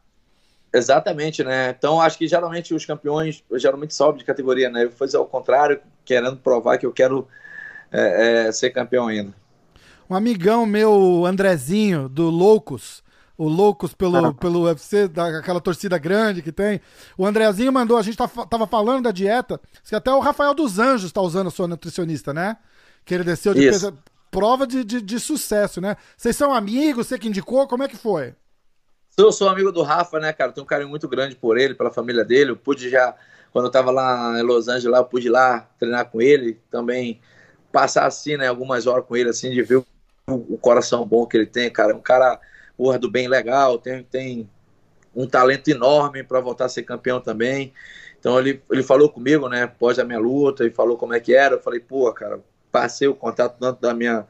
Exatamente, 0.73 1.43
né? 1.43 1.69
Então, 1.69 2.01
acho 2.01 2.17
que 2.17 2.27
geralmente 2.27 2.73
os 2.73 2.85
campeões 2.85 3.43
geralmente 3.53 3.93
sobem 3.93 4.17
de 4.17 4.25
categoria, 4.25 4.69
né? 4.69 4.83
Eu 4.83 4.89
vou 4.89 4.97
fazer 4.97 5.17
ao 5.17 5.25
contrário, 5.25 5.79
querendo 6.03 6.37
provar 6.37 6.77
que 6.77 6.85
eu 6.85 6.91
quero 6.91 7.27
é, 7.91 8.47
é, 8.47 8.51
ser 8.51 8.71
campeão 8.71 9.07
ainda. 9.07 9.33
Um 10.09 10.15
amigão 10.15 10.65
meu, 10.65 11.25
Andrezinho, 11.25 12.09
do 12.09 12.29
Loucos, 12.29 13.02
o 13.37 13.47
Loucos 13.47 13.93
pelo, 13.93 14.33
pelo 14.35 14.63
UFC, 14.63 15.07
da, 15.07 15.39
aquela 15.39 15.59
torcida 15.59 15.97
grande 15.97 16.41
que 16.41 16.51
tem. 16.51 16.79
O 17.17 17.25
Andrezinho 17.25 17.71
mandou, 17.71 17.97
a 17.97 18.01
gente 18.01 18.17
tá, 18.17 18.27
tava 18.27 18.67
falando 18.67 19.03
da 19.03 19.11
dieta, 19.11 19.59
que 19.83 19.95
até 19.95 20.11
o 20.11 20.19
Rafael 20.19 20.53
dos 20.53 20.79
Anjos 20.79 21.11
tá 21.11 21.21
usando 21.21 21.47
a 21.47 21.51
sua 21.51 21.67
nutricionista, 21.67 22.33
né? 22.33 22.57
Que 23.03 23.13
ele 23.13 23.23
desceu 23.23 23.53
de 23.53 23.61
peso, 23.61 23.97
prova 24.29 24.65
de, 24.65 24.83
de, 24.83 25.01
de, 25.01 25.19
sucesso, 25.19 25.81
né? 25.81 25.97
Vocês 26.15 26.35
são 26.35 26.53
amigos, 26.53 27.07
você 27.07 27.17
que 27.17 27.27
indicou, 27.27 27.67
como 27.67 27.83
é 27.83 27.87
que 27.87 27.97
foi? 27.97 28.35
Eu 29.17 29.31
sou 29.31 29.49
amigo 29.49 29.71
do 29.71 29.83
Rafa, 29.83 30.19
né, 30.19 30.33
cara? 30.33 30.51
Tenho 30.51 30.63
um 30.63 30.67
carinho 30.67 30.89
muito 30.89 31.07
grande 31.07 31.35
por 31.35 31.57
ele, 31.57 31.75
pela 31.75 31.91
família 31.91 32.25
dele. 32.25 32.51
Eu 32.51 32.57
pude 32.57 32.89
já, 32.89 33.15
quando 33.51 33.65
eu 33.65 33.71
tava 33.71 33.91
lá 33.91 34.39
em 34.39 34.41
Los 34.43 34.67
Angeles, 34.67 34.91
lá, 34.91 34.99
eu 34.99 35.05
pude 35.05 35.27
ir 35.27 35.29
lá 35.29 35.67
treinar 35.77 36.09
com 36.09 36.19
ele, 36.19 36.59
também 36.71 37.21
passar 37.71 38.05
assim, 38.05 38.37
né, 38.37 38.47
algumas 38.47 38.87
horas 38.87 39.05
com 39.05 39.15
ele, 39.15 39.29
assim, 39.29 39.51
de 39.51 39.61
ver 39.61 39.77
o, 39.77 39.85
o 40.27 40.57
coração 40.57 41.05
bom 41.05 41.25
que 41.25 41.37
ele 41.37 41.45
tem, 41.45 41.69
cara. 41.69 41.95
Um 41.95 42.01
cara 42.01 42.39
porra 42.77 42.97
do 42.97 43.09
bem 43.09 43.27
legal, 43.27 43.77
tem, 43.77 44.03
tem 44.03 44.49
um 45.15 45.27
talento 45.27 45.67
enorme 45.69 46.23
para 46.23 46.39
voltar 46.39 46.65
a 46.65 46.69
ser 46.69 46.83
campeão 46.83 47.19
também. 47.19 47.73
Então 48.19 48.39
ele, 48.39 48.61
ele 48.71 48.83
falou 48.83 49.09
comigo, 49.09 49.49
né, 49.49 49.63
após 49.63 49.99
a 49.99 50.03
minha 50.03 50.19
luta, 50.19 50.65
e 50.65 50.71
falou 50.71 50.97
como 50.97 51.13
é 51.13 51.19
que 51.19 51.35
era. 51.35 51.55
Eu 51.55 51.61
falei, 51.61 51.79
pô, 51.79 52.11
cara, 52.13 52.39
passei 52.71 53.07
o 53.07 53.13
contato 53.13 53.57
tanto 53.59 53.81
da 53.81 53.93
minha 53.93 54.25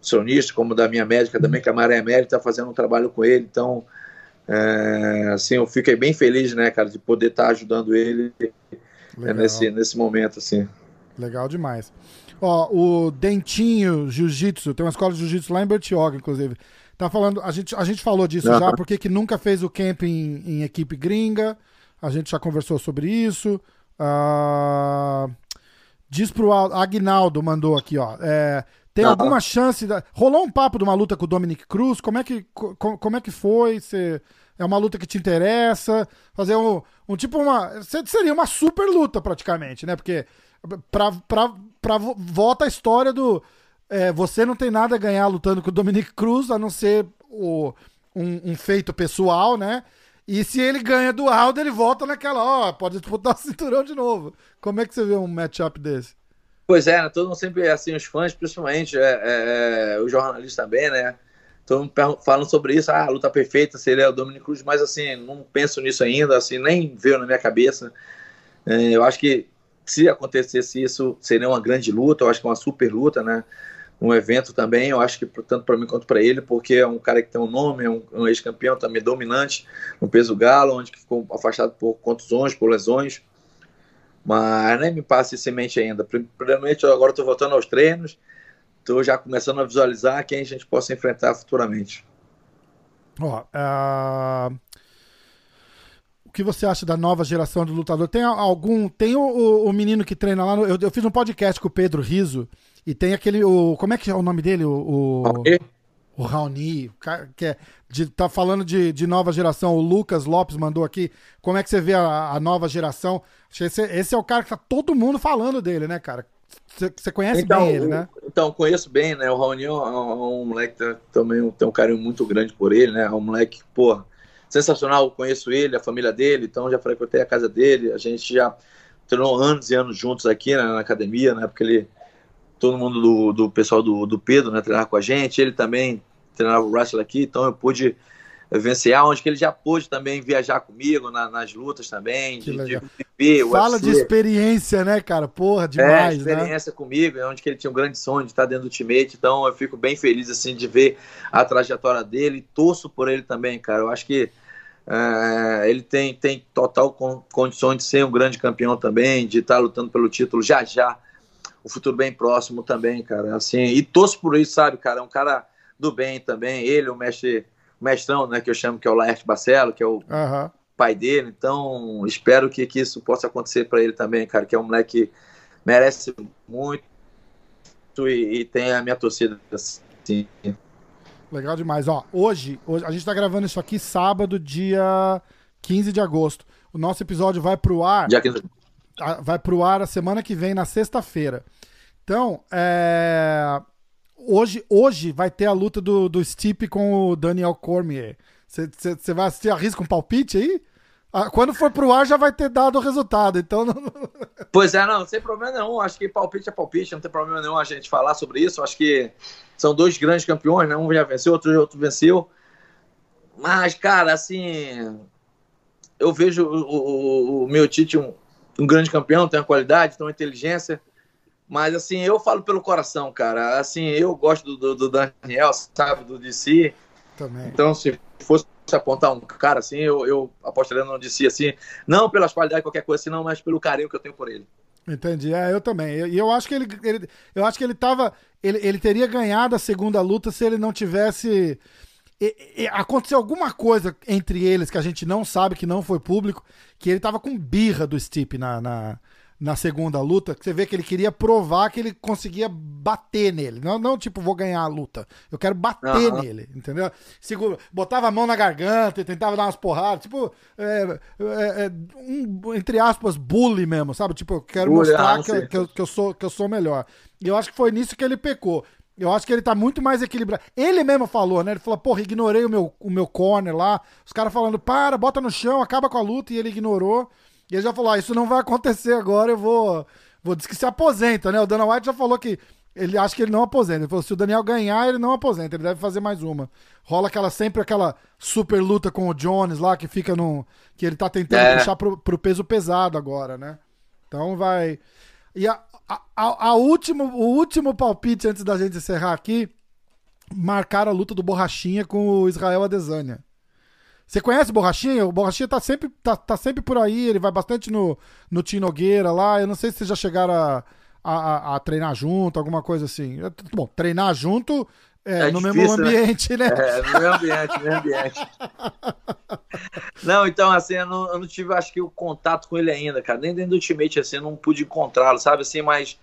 sonista 0.00 0.52
como 0.52 0.74
da 0.74 0.88
minha 0.88 1.04
médica 1.04 1.40
também, 1.40 1.60
que 1.60 1.68
a 1.68 1.72
Maria 1.72 2.02
Mérida 2.02 2.26
está 2.26 2.40
fazendo 2.40 2.70
um 2.70 2.74
trabalho 2.74 3.10
com 3.10 3.24
ele. 3.24 3.46
Então, 3.50 3.84
é, 4.48 5.30
assim, 5.34 5.56
eu 5.56 5.66
fiquei 5.66 5.96
bem 5.96 6.12
feliz, 6.12 6.54
né, 6.54 6.70
cara, 6.70 6.90
de 6.90 6.98
poder 6.98 7.28
estar 7.28 7.44
tá 7.44 7.50
ajudando 7.50 7.94
ele 7.94 8.32
é, 9.22 9.32
nesse, 9.32 9.70
nesse 9.70 9.96
momento, 9.96 10.38
assim. 10.38 10.68
Legal 11.18 11.48
demais. 11.48 11.92
Ó, 12.40 12.68
o 12.72 13.10
Dentinho 13.10 14.10
Jiu-Jitsu, 14.10 14.74
tem 14.74 14.84
uma 14.84 14.90
escola 14.90 15.12
de 15.12 15.20
Jiu-Jitsu 15.20 15.52
lá 15.52 15.62
em 15.62 15.66
Bertioga, 15.66 16.16
inclusive. 16.16 16.56
Tá 16.96 17.10
falando, 17.10 17.40
a 17.42 17.50
gente, 17.50 17.74
a 17.74 17.84
gente 17.84 18.02
falou 18.02 18.26
disso 18.26 18.50
uhum. 18.50 18.58
já, 18.58 18.72
porque 18.72 18.96
que 18.96 19.08
nunca 19.08 19.36
fez 19.36 19.62
o 19.62 19.70
camp 19.70 20.02
em, 20.02 20.42
em, 20.46 20.62
equipe 20.62 20.96
gringa. 20.96 21.58
A 22.00 22.10
gente 22.10 22.30
já 22.30 22.38
conversou 22.38 22.78
sobre 22.78 23.10
isso. 23.10 23.60
Uh, 23.98 25.32
diz 26.08 26.30
pro 26.30 26.52
Agnaldo, 26.52 27.42
mandou 27.42 27.76
aqui, 27.76 27.98
ó. 27.98 28.16
É, 28.20 28.64
tem 28.92 29.04
uhum. 29.04 29.10
alguma 29.10 29.40
chance. 29.40 29.86
Da, 29.86 30.04
rolou 30.12 30.44
um 30.44 30.50
papo 30.50 30.78
de 30.78 30.84
uma 30.84 30.94
luta 30.94 31.16
com 31.16 31.24
o 31.24 31.28
Dominic 31.28 31.66
Cruz? 31.66 32.00
Como 32.00 32.18
é 32.18 32.24
que, 32.24 32.46
co, 32.54 32.76
como 32.76 33.16
é 33.16 33.20
que 33.20 33.30
foi? 33.32 33.80
Você, 33.80 34.22
é 34.58 34.64
uma 34.64 34.78
luta 34.78 34.98
que 34.98 35.06
te 35.06 35.18
interessa? 35.18 36.08
Fazer 36.32 36.54
um, 36.54 36.80
um 37.08 37.16
tipo 37.16 37.38
uma. 37.38 37.82
Seria 37.82 38.32
uma 38.32 38.46
super 38.46 38.86
luta, 38.86 39.20
praticamente, 39.20 39.84
né? 39.84 39.96
Porque 39.96 40.26
pra, 40.90 41.12
pra, 41.26 41.52
pra, 41.80 41.98
volta 41.98 42.64
a 42.64 42.68
história 42.68 43.12
do 43.12 43.42
é, 43.88 44.12
você 44.12 44.44
não 44.44 44.56
tem 44.56 44.70
nada 44.70 44.94
a 44.96 44.98
ganhar 44.98 45.26
lutando 45.26 45.62
com 45.62 45.68
o 45.68 45.72
Dominic 45.72 46.12
Cruz, 46.14 46.50
a 46.50 46.58
não 46.58 46.70
ser 46.70 47.06
o, 47.30 47.72
um, 48.14 48.52
um 48.52 48.56
feito 48.56 48.92
pessoal, 48.92 49.56
né? 49.56 49.84
E 50.26 50.42
se 50.42 50.60
ele 50.60 50.82
ganha 50.82 51.12
do 51.12 51.28
Aldo, 51.28 51.60
ele 51.60 51.70
volta 51.70 52.06
naquela, 52.06 52.42
ó, 52.42 52.72
pode 52.72 52.98
disputar 52.98 53.34
o 53.34 53.38
cinturão 53.38 53.84
de 53.84 53.94
novo. 53.94 54.34
Como 54.60 54.80
é 54.80 54.86
que 54.86 54.94
você 54.94 55.04
vê 55.04 55.14
um 55.14 55.26
matchup 55.26 55.78
desse? 55.78 56.14
Pois 56.66 56.86
é, 56.86 57.02
né? 57.02 57.10
todo 57.10 57.26
mundo 57.26 57.36
sempre, 57.36 57.68
assim, 57.68 57.94
os 57.94 58.04
fãs, 58.04 58.32
principalmente, 58.32 58.96
é, 58.96 59.02
é, 59.02 59.94
é 59.96 60.00
os 60.00 60.10
jornalistas 60.10 60.56
também, 60.64 60.90
né? 60.90 61.14
Todo 61.66 61.80
mundo 61.80 62.18
falando 62.22 62.48
sobre 62.48 62.74
isso, 62.74 62.90
ah, 62.90 63.04
a 63.04 63.10
luta 63.10 63.28
perfeita 63.30 63.78
seria 63.78 64.08
o 64.08 64.12
Dominic 64.12 64.44
Cruz, 64.44 64.62
mas 64.62 64.82
assim, 64.82 65.16
não 65.16 65.42
penso 65.52 65.80
nisso 65.80 66.04
ainda, 66.04 66.36
assim, 66.36 66.58
nem 66.58 66.94
veio 66.94 67.18
na 67.18 67.26
minha 67.26 67.38
cabeça. 67.38 67.92
É, 68.66 68.90
eu 68.90 69.02
acho 69.04 69.18
que 69.18 69.46
se 69.84 70.08
acontecesse 70.08 70.82
isso, 70.82 71.16
seria 71.20 71.48
uma 71.48 71.60
grande 71.60 71.92
luta, 71.92 72.24
eu 72.24 72.30
acho 72.30 72.40
que 72.40 72.46
uma 72.46 72.56
super 72.56 72.92
luta, 72.92 73.22
né? 73.22 73.44
Um 74.00 74.12
evento 74.12 74.52
também, 74.52 74.90
eu 74.90 75.00
acho 75.00 75.18
que 75.18 75.26
tanto 75.26 75.64
para 75.64 75.76
mim 75.76 75.86
quanto 75.86 76.06
para 76.06 76.22
ele, 76.22 76.40
porque 76.40 76.74
é 76.74 76.86
um 76.86 76.98
cara 76.98 77.22
que 77.22 77.30
tem 77.30 77.40
um 77.40 77.50
nome, 77.50 77.84
é 77.84 77.90
um, 77.90 78.02
um 78.12 78.28
ex-campeão 78.28 78.76
também 78.76 79.02
dominante 79.02 79.66
no 80.00 80.08
peso 80.08 80.36
galo, 80.36 80.76
onde 80.78 80.92
ficou 80.92 81.26
afastado 81.30 81.72
por 81.72 81.94
contusões, 81.94 82.54
por 82.54 82.68
lesões, 82.68 83.22
mas 84.24 84.80
nem 84.80 84.92
me 84.92 85.04
isso 85.32 85.48
em 85.48 85.52
mente 85.52 85.80
ainda. 85.80 86.04
Primeiramente, 86.04 86.84
agora 86.86 87.10
estou 87.10 87.24
voltando 87.24 87.54
aos 87.54 87.66
treinos, 87.66 88.18
estou 88.80 89.02
já 89.02 89.16
começando 89.16 89.60
a 89.60 89.64
visualizar 89.64 90.26
quem 90.26 90.40
a 90.40 90.44
gente 90.44 90.66
possa 90.66 90.92
enfrentar 90.92 91.34
futuramente. 91.34 92.04
Ó, 93.20 93.42
uh... 93.42 94.54
o 96.24 96.30
que 96.30 96.42
você 96.42 96.66
acha 96.66 96.84
da 96.84 96.96
nova 96.96 97.22
geração 97.22 97.64
de 97.64 97.72
lutador? 97.72 98.08
Tem 98.08 98.22
algum. 98.22 98.88
Tem 98.88 99.14
o, 99.14 99.64
o 99.64 99.72
menino 99.72 100.04
que 100.04 100.16
treina 100.16 100.44
lá. 100.44 100.56
No... 100.56 100.64
Eu, 100.64 100.78
eu, 100.80 100.90
fiz 100.90 101.04
um 101.04 101.10
podcast 101.10 101.60
com 101.60 101.68
o 101.68 101.70
Pedro 101.70 102.02
Riso 102.02 102.48
e 102.86 102.94
tem 102.94 103.14
aquele. 103.14 103.42
O, 103.44 103.76
como 103.78 103.94
é 103.94 103.98
que 103.98 104.10
é 104.10 104.14
o 104.14 104.22
nome 104.22 104.42
dele? 104.42 104.64
O, 104.64 104.72
o, 104.72 105.22
o 106.16 106.22
Raoni, 106.22 106.90
que 107.36 107.46
é 107.46 107.56
de, 107.88 108.06
tá 108.06 108.28
falando 108.28 108.64
de, 108.64 108.92
de 108.92 109.06
nova 109.06 109.32
geração. 109.32 109.76
O 109.76 109.80
Lucas 109.80 110.24
Lopes 110.24 110.56
mandou 110.56 110.84
aqui. 110.84 111.10
Como 111.40 111.56
é 111.56 111.62
que 111.62 111.70
você 111.70 111.80
vê 111.80 111.94
a, 111.94 112.32
a 112.32 112.40
nova 112.40 112.68
geração? 112.68 113.22
Esse, 113.60 113.82
esse, 113.82 114.14
é 114.14 114.18
o 114.18 114.24
cara 114.24 114.42
que 114.42 114.50
tá 114.50 114.56
todo 114.56 114.94
mundo 114.94 115.18
falando 115.18 115.62
dele, 115.62 115.86
né, 115.86 115.98
cara? 115.98 116.26
Você 116.76 117.12
conhece 117.12 117.42
então, 117.42 117.60
bem 117.60 117.74
ele, 117.74 117.86
né? 117.86 118.08
Então, 118.24 118.52
conheço 118.52 118.90
bem, 118.90 119.14
né? 119.14 119.30
O 119.30 119.36
Raoni 119.36 119.64
é 119.64 119.72
um, 119.72 119.76
é 119.76 119.90
um 119.90 120.44
moleque 120.44 120.76
que 120.76 120.96
também 121.12 121.50
tem 121.52 121.66
um 121.66 121.72
carinho 121.72 121.98
muito 121.98 122.26
grande 122.26 122.52
por 122.52 122.72
ele, 122.72 122.92
né? 122.92 123.04
É 123.04 123.10
um 123.10 123.20
moleque, 123.20 123.60
pô, 123.72 124.02
sensacional. 124.48 125.04
Eu 125.04 125.10
conheço 125.10 125.52
ele, 125.52 125.76
a 125.76 125.80
família 125.80 126.12
dele, 126.12 126.46
então 126.46 126.70
já 126.70 126.78
frequentei 126.78 127.20
a 127.20 127.26
casa 127.26 127.48
dele. 127.48 127.92
A 127.92 127.98
gente 127.98 128.34
já 128.34 128.56
treinou 129.06 129.36
anos 129.36 129.70
e 129.70 129.74
anos 129.74 129.96
juntos 129.96 130.26
aqui 130.26 130.56
né, 130.56 130.62
na 130.62 130.80
academia, 130.80 131.34
né? 131.34 131.46
Porque 131.46 131.62
ele 131.62 131.88
todo 132.58 132.78
mundo 132.78 133.00
do, 133.00 133.32
do 133.32 133.50
pessoal 133.50 133.82
do, 133.82 134.06
do 134.06 134.18
Pedro, 134.18 134.50
né, 134.50 134.60
treinar 134.60 134.86
com 134.86 134.96
a 134.96 135.00
gente. 135.00 135.40
Ele 135.40 135.52
também 135.52 136.02
treinava 136.34 136.64
o 136.64 136.70
wrestling 136.70 137.00
aqui, 137.00 137.22
então 137.22 137.44
eu 137.44 137.52
pude 137.52 137.96
vencer 138.50 138.96
onde 139.02 139.22
que 139.22 139.28
ele 139.28 139.36
já 139.36 139.50
pôde 139.50 139.88
também 139.88 140.20
viajar 140.20 140.60
comigo 140.60 141.10
na, 141.10 141.28
nas 141.28 141.54
lutas 141.54 141.88
também, 141.88 142.38
de, 142.38 142.56
de 142.64 142.80
viver 143.18 143.48
Fala 143.48 143.74
UFC. 143.74 143.90
de 143.90 143.90
experiência, 143.90 144.84
né, 144.84 145.00
cara? 145.00 145.26
Porra, 145.26 145.66
demais, 145.66 146.14
é, 146.14 146.18
experiência 146.18 146.70
né? 146.70 146.76
comigo, 146.76 147.18
é 147.18 147.26
onde 147.26 147.42
que 147.42 147.48
ele 147.48 147.56
tinha 147.56 147.70
um 147.70 147.74
grande 147.74 147.98
sonho 147.98 148.24
de 148.24 148.32
estar 148.32 148.46
dentro 148.46 148.62
do 148.62 148.66
Ultimate, 148.66 149.16
então 149.16 149.46
eu 149.46 149.52
fico 149.54 149.76
bem 149.76 149.96
feliz, 149.96 150.30
assim, 150.30 150.54
de 150.54 150.66
ver 150.66 150.98
a 151.32 151.44
trajetória 151.44 152.04
dele, 152.04 152.46
torço 152.54 152.88
por 152.88 153.08
ele 153.08 153.22
também, 153.22 153.58
cara, 153.58 153.80
eu 153.80 153.90
acho 153.90 154.06
que 154.06 154.30
é, 154.86 155.68
ele 155.68 155.82
tem, 155.82 156.14
tem 156.14 156.44
total 156.52 156.92
condições 157.32 157.78
de 157.78 157.84
ser 157.84 158.04
um 158.04 158.10
grande 158.10 158.38
campeão 158.38 158.76
também, 158.76 159.26
de 159.26 159.38
estar 159.38 159.58
lutando 159.58 159.90
pelo 159.90 160.08
título 160.08 160.42
já 160.42 160.62
já, 160.62 160.98
o 161.64 161.68
futuro 161.68 161.96
bem 161.96 162.12
próximo 162.12 162.62
também, 162.62 163.02
cara. 163.02 163.34
Assim, 163.34 163.64
e 163.64 163.82
torço 163.82 164.20
por 164.20 164.36
isso, 164.36 164.52
sabe, 164.52 164.76
cara? 164.76 165.00
É 165.00 165.02
um 165.02 165.08
cara 165.08 165.46
do 165.80 165.90
bem 165.90 166.20
também. 166.20 166.64
Ele, 166.66 166.90
o 166.90 166.94
mestre, 166.94 167.46
o 167.80 167.84
mestrão, 167.84 168.26
né, 168.26 168.40
que 168.42 168.50
eu 168.50 168.54
chamo 168.54 168.78
que 168.78 168.86
é 168.86 168.90
o 168.90 168.94
Laerte 168.94 169.26
Barcelo, 169.26 169.72
que 169.72 169.82
é 169.82 169.86
o 169.86 169.94
uhum. 169.94 170.50
pai 170.76 170.94
dele. 170.94 171.34
Então, 171.36 172.04
espero 172.06 172.50
que, 172.50 172.66
que 172.66 172.80
isso 172.80 173.00
possa 173.00 173.26
acontecer 173.26 173.64
para 173.64 173.82
ele 173.82 173.94
também, 173.94 174.26
cara, 174.26 174.44
que 174.44 174.54
é 174.54 174.58
um 174.58 174.64
moleque 174.64 175.06
que 175.06 175.12
merece 175.64 176.14
muito 176.46 176.84
e, 177.98 178.40
e 178.40 178.44
tem 178.44 178.72
a 178.72 178.82
minha 178.82 178.96
torcida 178.96 179.40
assim. 179.50 180.28
Legal 181.32 181.56
demais. 181.56 181.88
Ó, 181.88 182.04
hoje, 182.12 182.60
hoje 182.66 182.84
a 182.84 182.90
gente 182.90 183.04
tá 183.04 183.14
gravando 183.14 183.46
isso 183.46 183.58
aqui 183.58 183.78
sábado, 183.78 184.38
dia 184.38 185.22
15 185.62 185.92
de 185.92 186.00
agosto. 186.00 186.44
O 186.72 186.78
nosso 186.78 187.02
episódio 187.02 187.40
vai 187.40 187.56
pro 187.56 187.82
ar. 187.82 188.06
Dia 188.08 188.20
15 188.20 188.42
vai 189.22 189.38
pro 189.38 189.62
ar 189.62 189.82
a 189.82 189.86
semana 189.86 190.22
que 190.22 190.34
vem, 190.34 190.54
na 190.54 190.64
sexta-feira. 190.64 191.44
Então, 192.02 192.42
é... 192.52 193.60
hoje, 194.16 194.64
hoje 194.68 195.12
vai 195.12 195.30
ter 195.30 195.46
a 195.46 195.52
luta 195.52 195.80
do, 195.80 196.08
do 196.08 196.24
Stipe 196.24 196.68
com 196.68 197.10
o 197.10 197.16
Daniel 197.16 197.54
Cormier. 197.54 198.16
Você 198.46 199.14
vai 199.14 199.26
assistir, 199.26 199.50
arrisca 199.50 199.82
um 199.82 199.86
palpite 199.86 200.38
aí? 200.38 200.62
Ah, 201.12 201.30
quando 201.30 201.54
for 201.54 201.70
pro 201.70 201.92
ar 201.92 202.04
já 202.04 202.16
vai 202.16 202.32
ter 202.32 202.48
dado 202.48 202.76
o 202.76 202.80
resultado, 202.80 203.38
então... 203.38 203.64
Pois 204.50 204.74
é, 204.74 204.84
não, 204.84 205.06
sem 205.06 205.20
problema 205.20 205.52
nenhum. 205.52 205.80
Acho 205.80 205.96
que 205.96 206.08
palpite 206.08 206.48
é 206.48 206.52
palpite, 206.52 206.92
não 206.92 207.00
tem 207.00 207.10
problema 207.10 207.40
nenhum 207.40 207.56
a 207.56 207.62
gente 207.62 207.88
falar 207.88 208.14
sobre 208.14 208.40
isso. 208.40 208.62
Acho 208.62 208.76
que 208.76 209.12
são 209.56 209.72
dois 209.72 209.96
grandes 209.96 210.24
campeões, 210.24 210.68
né? 210.68 210.76
Um 210.76 210.92
já 210.92 211.04
venceu, 211.04 211.32
outro, 211.32 211.56
outro 211.60 211.78
venceu. 211.78 212.28
Mas, 213.38 213.74
cara, 213.74 214.12
assim... 214.12 215.00
Eu 216.00 216.12
vejo 216.12 216.44
o, 216.44 217.42
o, 217.42 217.44
o 217.44 217.48
meu 217.48 217.64
um, 217.96 218.12
um 218.58 218.66
grande 218.66 218.90
campeão, 218.90 219.28
tem 219.28 219.40
uma 219.40 219.46
qualidade, 219.46 219.96
tem 219.96 220.04
uma 220.04 220.10
inteligência. 220.10 220.80
Mas, 221.48 221.74
assim, 221.74 222.00
eu 222.00 222.18
falo 222.18 222.42
pelo 222.42 222.60
coração, 222.60 223.12
cara. 223.12 223.58
Assim, 223.58 223.86
eu 223.88 224.14
gosto 224.16 224.56
do, 224.56 224.74
do 224.74 224.90
Daniel, 224.90 225.52
sabe, 225.52 226.04
do 226.04 226.18
DC. 226.18 226.74
Também. 227.16 227.48
Então, 227.48 227.74
se 227.74 227.98
fosse 228.20 228.46
apontar 228.72 229.12
um 229.12 229.20
cara 229.20 229.58
assim, 229.58 229.78
eu, 229.78 230.06
eu 230.06 230.30
apostaria 230.42 230.84
no 230.84 230.98
DC, 230.98 231.26
assim, 231.26 231.52
não 231.86 232.08
pelas 232.08 232.32
qualidades, 232.32 232.62
qualquer 232.62 232.82
coisa 232.82 233.02
assim, 233.02 233.10
não, 233.10 233.22
mas 233.22 233.40
pelo 233.40 233.60
carinho 233.60 233.88
que 233.88 233.96
eu 233.96 234.00
tenho 234.00 234.14
por 234.14 234.28
ele. 234.28 234.46
Entendi, 234.86 235.32
é, 235.32 235.52
eu 235.52 235.60
também. 235.60 235.94
E 235.94 236.00
eu, 236.00 236.26
eu, 236.26 236.30
acho 236.30 236.48
que 236.48 236.54
ele, 236.54 236.66
ele, 236.82 237.08
eu 237.34 237.44
acho 237.44 237.56
que 237.56 237.64
ele 237.64 237.74
tava, 237.74 238.12
ele, 238.42 238.58
ele 238.62 238.78
teria 238.78 239.06
ganhado 239.06 239.54
a 239.54 239.58
segunda 239.58 240.00
luta 240.00 240.30
se 240.30 240.44
ele 240.44 240.58
não 240.58 240.72
tivesse 240.72 241.58
e, 242.20 242.62
e, 242.62 242.68
aconteceu 242.68 243.18
alguma 243.18 243.52
coisa 243.52 243.96
entre 244.06 244.44
eles 244.44 244.70
que 244.70 244.78
a 244.78 244.82
gente 244.82 245.04
não 245.04 245.24
sabe, 245.24 245.56
que 245.56 245.66
não 245.66 245.82
foi 245.82 245.98
público, 245.98 246.44
que 246.78 246.88
ele 246.88 247.00
tava 247.00 247.18
com 247.18 247.36
birra 247.36 247.86
do 247.86 247.98
Stipe 247.98 248.38
na, 248.38 248.60
na, 248.60 248.98
na, 249.40 249.56
segunda 249.56 250.00
luta, 250.00 250.34
que 250.34 250.44
você 250.44 250.52
vê 250.52 250.64
que 250.64 250.76
ele 250.76 250.84
queria 250.84 251.10
provar 251.10 251.70
que 251.70 251.80
ele 251.80 251.92
conseguia 251.92 252.48
bater 252.48 253.32
nele. 253.32 253.60
Não, 253.60 253.80
não 253.80 253.98
tipo, 253.98 254.20
vou 254.20 254.34
ganhar 254.34 254.60
a 254.60 254.66
luta. 254.68 255.08
Eu 255.30 255.36
quero 255.36 255.56
bater 255.56 256.12
uhum. 256.12 256.22
nele, 256.22 256.48
entendeu? 256.54 256.90
Segura, 257.20 257.58
botava 257.72 258.06
a 258.06 258.12
mão 258.12 258.28
na 258.28 258.36
garganta 258.36 259.00
e 259.00 259.04
tentava 259.04 259.36
dar 259.36 259.46
umas 259.46 259.56
porradas. 259.56 260.04
Tipo, 260.04 260.32
é, 260.56 261.00
é, 261.18 261.64
é, 261.64 261.72
um, 261.96 262.54
entre 262.54 262.78
aspas, 262.78 263.16
bully 263.16 263.66
mesmo, 263.66 263.92
sabe? 263.92 264.14
Tipo, 264.14 264.34
eu 264.34 264.42
quero 264.42 264.70
bully, 264.70 264.88
mostrar 264.88 265.18
ah, 265.18 265.22
que, 265.22 265.30
eu, 265.32 265.48
que, 265.48 265.56
eu, 265.56 265.68
que, 265.68 265.80
eu 265.80 265.86
sou, 265.86 266.14
que 266.14 266.24
eu 266.24 266.30
sou 266.30 266.48
melhor. 266.48 266.86
E 267.20 267.26
eu 267.26 267.36
acho 267.36 267.50
que 267.50 267.56
foi 267.56 267.72
nisso 267.72 267.96
que 267.96 268.04
ele 268.04 268.16
pecou. 268.16 268.64
Eu 268.96 269.12
acho 269.12 269.26
que 269.26 269.32
ele 269.32 269.42
tá 269.42 269.54
muito 269.54 269.82
mais 269.82 270.02
equilibrado. 270.02 270.42
Ele 270.56 270.84
mesmo 270.84 271.06
falou, 271.06 271.42
né? 271.42 271.52
Ele 271.52 271.60
falou, 271.60 271.78
porra, 271.78 272.00
ignorei 272.00 272.44
o 272.44 272.48
meu, 272.48 272.72
o 272.78 272.88
meu 272.88 273.06
corner 273.06 273.54
lá. 273.54 273.80
Os 274.06 274.12
caras 274.12 274.32
falando, 274.32 274.58
para, 274.58 274.96
bota 274.96 275.20
no 275.20 275.30
chão, 275.30 275.60
acaba 275.60 275.88
com 275.88 275.98
a 275.98 276.02
luta. 276.02 276.32
E 276.32 276.38
ele 276.38 276.50
ignorou. 276.50 277.10
E 277.50 277.56
ele 277.56 277.62
já 277.62 277.72
falou, 277.72 277.90
ah, 277.90 277.98
isso 277.98 278.14
não 278.14 278.28
vai 278.28 278.40
acontecer 278.40 278.92
agora, 278.94 279.32
eu 279.32 279.36
vou. 279.36 279.86
Vou 280.22 280.34
dizer 280.34 280.48
que 280.48 280.56
se 280.56 280.64
aposenta, 280.64 281.30
né? 281.30 281.40
O 281.40 281.46
Dana 281.46 281.66
White 281.66 281.86
já 281.86 281.92
falou 281.92 282.18
que 282.18 282.38
ele 282.74 282.96
acha 282.96 283.14
que 283.14 283.22
ele 283.22 283.30
não 283.30 283.42
aposenta. 283.42 283.80
Ele 283.80 283.88
falou, 283.88 284.02
se 284.02 284.12
o 284.12 284.16
Daniel 284.16 284.42
ganhar, 284.42 284.88
ele 284.88 284.98
não 284.98 285.12
aposenta, 285.12 285.56
ele 285.56 285.62
deve 285.62 285.80
fazer 285.80 286.00
mais 286.00 286.22
uma. 286.22 286.50
Rola 286.82 287.08
aquela 287.08 287.30
sempre 287.30 287.60
aquela 287.60 287.94
super 288.18 288.60
luta 288.62 288.90
com 288.90 289.08
o 289.08 289.14
Jones 289.14 289.58
lá, 289.58 289.76
que 289.76 289.86
fica 289.86 290.16
no. 290.16 290.46
que 290.76 290.86
ele 290.86 290.96
tá 290.96 291.10
tentando 291.10 291.40
é. 291.40 291.56
puxar 291.58 291.76
pro, 291.76 291.98
pro 291.98 292.18
peso 292.18 292.42
pesado 292.42 292.96
agora, 292.96 293.36
né? 293.36 293.58
Então 294.08 294.36
vai. 294.36 294.78
E 295.34 295.46
a, 295.46 295.60
a, 295.88 296.48
a, 296.48 296.54
último, 296.54 297.04
o 297.04 297.36
último 297.36 297.74
palpite 297.74 298.28
antes 298.28 298.42
da 298.42 298.56
gente 298.56 298.76
encerrar 298.76 299.12
aqui, 299.12 299.48
marcar 300.34 300.88
a 300.88 300.92
luta 300.92 301.14
do 301.14 301.22
Borrachinha 301.22 301.84
com 301.84 302.08
o 302.08 302.28
Israel 302.28 302.62
Adesanya. 302.62 303.22
Você 304.06 304.20
conhece 304.20 304.50
o 304.50 304.54
Borrachinha? 304.54 305.06
O 305.06 305.12
Borrachinha 305.12 305.48
tá 305.48 305.60
sempre, 305.60 305.88
tá, 306.02 306.16
tá 306.16 306.36
sempre 306.36 306.62
por 306.62 306.78
aí, 306.78 307.08
ele 307.08 307.18
vai 307.18 307.32
bastante 307.32 307.70
no, 307.70 307.98
no 308.30 308.42
Tinogueira 308.42 309.10
lá. 309.10 309.40
Eu 309.40 309.46
não 309.46 309.54
sei 309.54 309.70
se 309.70 309.78
vocês 309.78 309.88
já 309.88 309.96
chegaram 309.96 310.34
a, 310.34 310.64
a, 311.02 311.56
a, 311.56 311.60
treinar 311.60 311.94
junto, 311.94 312.38
alguma 312.38 312.62
coisa 312.62 312.84
assim. 312.84 313.18
Bom, 313.52 313.66
treinar 313.66 314.14
junto 314.14 314.66
é, 315.04 315.28
é 315.28 315.30
no 315.30 315.38
difícil, 315.38 315.54
mesmo 315.54 315.76
né? 315.76 315.88
ambiente, 315.88 316.36
né? 316.36 316.48
né? 316.48 316.54
É, 316.56 316.82
no 316.82 316.92
mesmo 316.92 317.14
ambiente, 317.14 317.58
no 317.58 317.64
mesmo 317.64 317.78
ambiente. 317.78 318.28
não, 320.02 320.26
então, 320.26 320.50
assim, 320.50 320.74
eu 320.74 320.86
não, 320.86 321.12
eu 321.12 321.18
não, 321.18 321.26
tive, 321.26 321.52
acho 321.52 321.72
que, 321.72 321.80
o 321.80 321.90
contato 321.90 322.48
com 322.48 322.56
ele 322.56 322.70
ainda, 322.70 323.02
cara. 323.02 323.18
Nem 323.18 323.34
dentro 323.34 323.50
do 323.50 323.54
Ultimate, 323.56 324.00
assim, 324.00 324.16
eu 324.16 324.22
não 324.22 324.34
pude 324.34 324.62
encontrá-lo, 324.62 325.18
sabe? 325.18 325.42
Assim, 325.42 325.60
mas. 325.60 325.98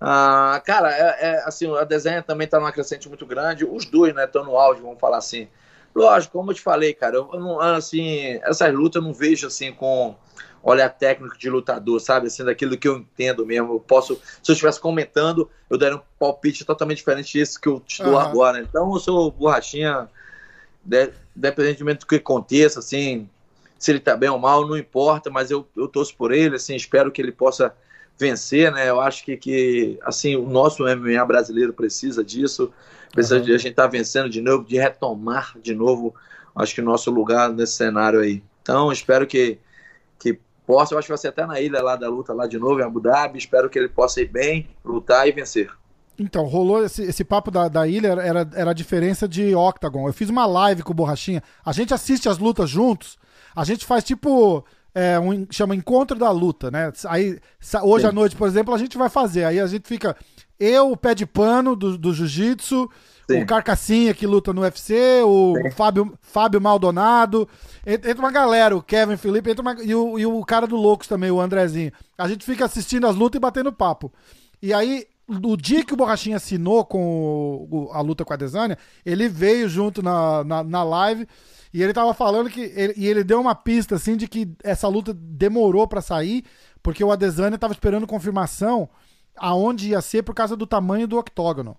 Ah, 0.00 0.60
cara, 0.66 0.90
é, 0.92 1.16
é, 1.20 1.44
assim, 1.44 1.72
a 1.76 1.84
desenha 1.84 2.20
também 2.22 2.48
tá 2.48 2.58
numa 2.58 2.72
crescente 2.72 3.08
muito 3.08 3.24
grande. 3.24 3.64
Os 3.64 3.84
dois, 3.84 4.12
né, 4.12 4.24
estão 4.24 4.44
no 4.44 4.56
auge, 4.56 4.80
vamos 4.80 4.98
falar 4.98 5.18
assim. 5.18 5.48
Lógico, 5.94 6.36
como 6.36 6.50
eu 6.50 6.54
te 6.54 6.60
falei, 6.62 6.92
cara, 6.94 7.16
eu 7.16 7.28
não, 7.34 7.60
assim, 7.60 8.40
essas 8.42 8.72
lutas 8.74 9.00
eu 9.00 9.06
não 9.06 9.14
vejo, 9.14 9.46
assim, 9.46 9.72
com 9.72 10.16
olhar 10.62 10.88
técnico 10.88 11.36
de 11.36 11.50
lutador, 11.50 12.00
sabe? 12.00 12.28
Assim, 12.28 12.44
daquilo 12.44 12.76
que 12.76 12.86
eu 12.86 12.98
entendo 12.98 13.44
mesmo. 13.44 13.74
Eu 13.74 13.80
posso, 13.80 14.20
se 14.42 14.50
eu 14.50 14.52
estivesse 14.52 14.80
comentando, 14.80 15.50
eu 15.68 15.76
daria 15.76 15.96
um 15.96 16.02
palpite 16.18 16.64
totalmente 16.64 16.98
diferente 16.98 17.38
desse 17.38 17.60
que 17.60 17.68
eu 17.68 17.80
te 17.80 18.02
dou 18.02 18.12
uhum. 18.12 18.18
agora. 18.18 18.60
Então 18.60 18.92
eu 18.92 19.00
sou 19.00 19.30
borrachinha, 19.30 20.08
independentemente 21.36 22.00
do 22.00 22.06
que 22.06 22.16
aconteça, 22.16 22.78
assim, 22.78 23.28
se 23.78 23.90
ele 23.90 24.00
tá 24.00 24.16
bem 24.16 24.28
ou 24.28 24.38
mal, 24.38 24.66
não 24.66 24.76
importa, 24.76 25.28
mas 25.30 25.50
eu, 25.50 25.66
eu 25.76 25.88
torço 25.88 26.16
por 26.16 26.32
ele, 26.32 26.54
assim, 26.54 26.76
espero 26.76 27.10
que 27.10 27.20
ele 27.20 27.32
possa 27.32 27.74
vencer, 28.18 28.70
né? 28.70 28.88
Eu 28.88 29.00
acho 29.00 29.24
que, 29.24 29.36
que 29.36 29.98
assim, 30.02 30.36
o 30.36 30.46
nosso 30.46 30.84
MMA 30.84 31.24
brasileiro 31.24 31.72
precisa 31.72 32.22
disso, 32.22 32.72
precisa 33.10 33.38
uhum. 33.38 33.42
de 33.42 33.52
a 33.52 33.58
gente 33.58 33.70
estar 33.70 33.84
tá 33.84 33.88
vencendo 33.88 34.30
de 34.30 34.40
novo, 34.40 34.64
de 34.64 34.78
retomar 34.78 35.56
de 35.60 35.74
novo, 35.74 36.14
acho 36.54 36.74
que 36.74 36.80
o 36.80 36.84
nosso 36.84 37.10
lugar 37.10 37.52
nesse 37.52 37.72
cenário 37.72 38.20
aí. 38.20 38.42
Então, 38.62 38.92
espero 38.92 39.26
que, 39.26 39.58
possa, 40.72 40.94
eu 40.94 40.98
acho 40.98 41.04
que 41.04 41.12
vai 41.12 41.18
ser 41.18 41.28
até 41.28 41.44
na 41.44 41.60
ilha 41.60 41.82
lá 41.82 41.96
da 41.96 42.08
luta 42.08 42.32
lá 42.32 42.46
de 42.46 42.58
novo, 42.58 42.80
em 42.80 42.82
Abu 42.82 42.98
Dhabi. 42.98 43.38
Espero 43.38 43.68
que 43.68 43.78
ele 43.78 43.90
possa 43.90 44.22
ir 44.22 44.28
bem, 44.28 44.66
lutar 44.82 45.28
e 45.28 45.32
vencer. 45.32 45.70
Então, 46.18 46.44
rolou 46.44 46.82
esse, 46.82 47.02
esse 47.02 47.22
papo 47.22 47.50
da, 47.50 47.68
da 47.68 47.86
ilha, 47.86 48.08
era, 48.08 48.48
era 48.54 48.70
a 48.70 48.74
diferença 48.74 49.28
de 49.28 49.54
Octagon. 49.54 50.08
Eu 50.08 50.14
fiz 50.14 50.30
uma 50.30 50.46
live 50.46 50.82
com 50.82 50.92
o 50.92 50.94
Borrachinha. 50.94 51.42
A 51.62 51.72
gente 51.72 51.92
assiste 51.92 52.26
as 52.26 52.38
lutas 52.38 52.70
juntos. 52.70 53.18
A 53.54 53.64
gente 53.64 53.84
faz 53.84 54.02
tipo. 54.02 54.64
É, 54.94 55.18
um, 55.18 55.46
chama 55.50 55.74
Encontro 55.74 56.18
da 56.18 56.30
Luta, 56.30 56.70
né? 56.70 56.92
Aí, 57.06 57.38
hoje 57.82 58.04
Sim. 58.04 58.08
à 58.08 58.12
noite, 58.12 58.36
por 58.36 58.46
exemplo, 58.46 58.74
a 58.74 58.78
gente 58.78 58.96
vai 58.96 59.10
fazer. 59.10 59.44
Aí 59.44 59.60
a 59.60 59.66
gente 59.66 59.86
fica. 59.86 60.16
Eu, 60.58 60.92
o 60.92 60.96
pé 60.96 61.14
de 61.14 61.26
pano 61.26 61.76
do, 61.76 61.98
do 61.98 62.14
jiu-jitsu, 62.14 62.88
o 63.40 63.46
Carcassinha 63.46 64.14
que 64.14 64.26
luta 64.26 64.52
no 64.52 64.62
UFC, 64.62 65.22
o 65.24 65.54
Fábio, 65.74 66.18
Fábio 66.20 66.60
Maldonado. 66.60 67.48
Entra 67.86 68.18
uma 68.18 68.30
galera, 68.30 68.76
o 68.76 68.82
Kevin 68.82 69.16
Felipe, 69.16 69.50
entra 69.50 69.62
uma, 69.62 69.82
e, 69.82 69.94
o, 69.94 70.18
e 70.18 70.26
o 70.26 70.44
cara 70.44 70.66
do 70.66 70.76
Loucos 70.76 71.06
também, 71.06 71.30
o 71.30 71.40
Andrezinho. 71.40 71.92
A 72.18 72.28
gente 72.28 72.44
fica 72.44 72.64
assistindo 72.64 73.06
as 73.06 73.16
lutas 73.16 73.38
e 73.38 73.40
batendo 73.40 73.72
papo. 73.72 74.12
E 74.60 74.72
aí, 74.72 75.06
o 75.28 75.56
dia 75.56 75.84
que 75.84 75.94
o 75.94 75.96
Borrachinha 75.96 76.36
assinou 76.36 76.84
com 76.84 77.66
o, 77.70 77.90
a 77.92 78.00
luta 78.00 78.24
com 78.24 78.32
a 78.32 78.36
Desânia, 78.36 78.78
ele 79.04 79.28
veio 79.28 79.68
junto 79.68 80.02
na, 80.02 80.44
na, 80.44 80.62
na 80.62 80.82
live 80.82 81.26
e 81.72 81.82
ele 81.82 81.92
tava 81.92 82.12
falando 82.12 82.50
que. 82.50 82.60
Ele, 82.60 82.94
e 82.96 83.06
ele 83.06 83.24
deu 83.24 83.40
uma 83.40 83.54
pista 83.54 83.96
assim 83.96 84.16
de 84.16 84.28
que 84.28 84.50
essa 84.62 84.86
luta 84.88 85.14
demorou 85.14 85.88
para 85.88 86.02
sair, 86.02 86.44
porque 86.82 87.02
o 87.02 87.10
Adesanya 87.10 87.56
tava 87.56 87.72
esperando 87.72 88.06
confirmação 88.06 88.88
aonde 89.36 89.88
ia 89.88 90.00
ser 90.02 90.22
por 90.22 90.34
causa 90.34 90.54
do 90.54 90.66
tamanho 90.66 91.06
do 91.06 91.18
octógono. 91.18 91.76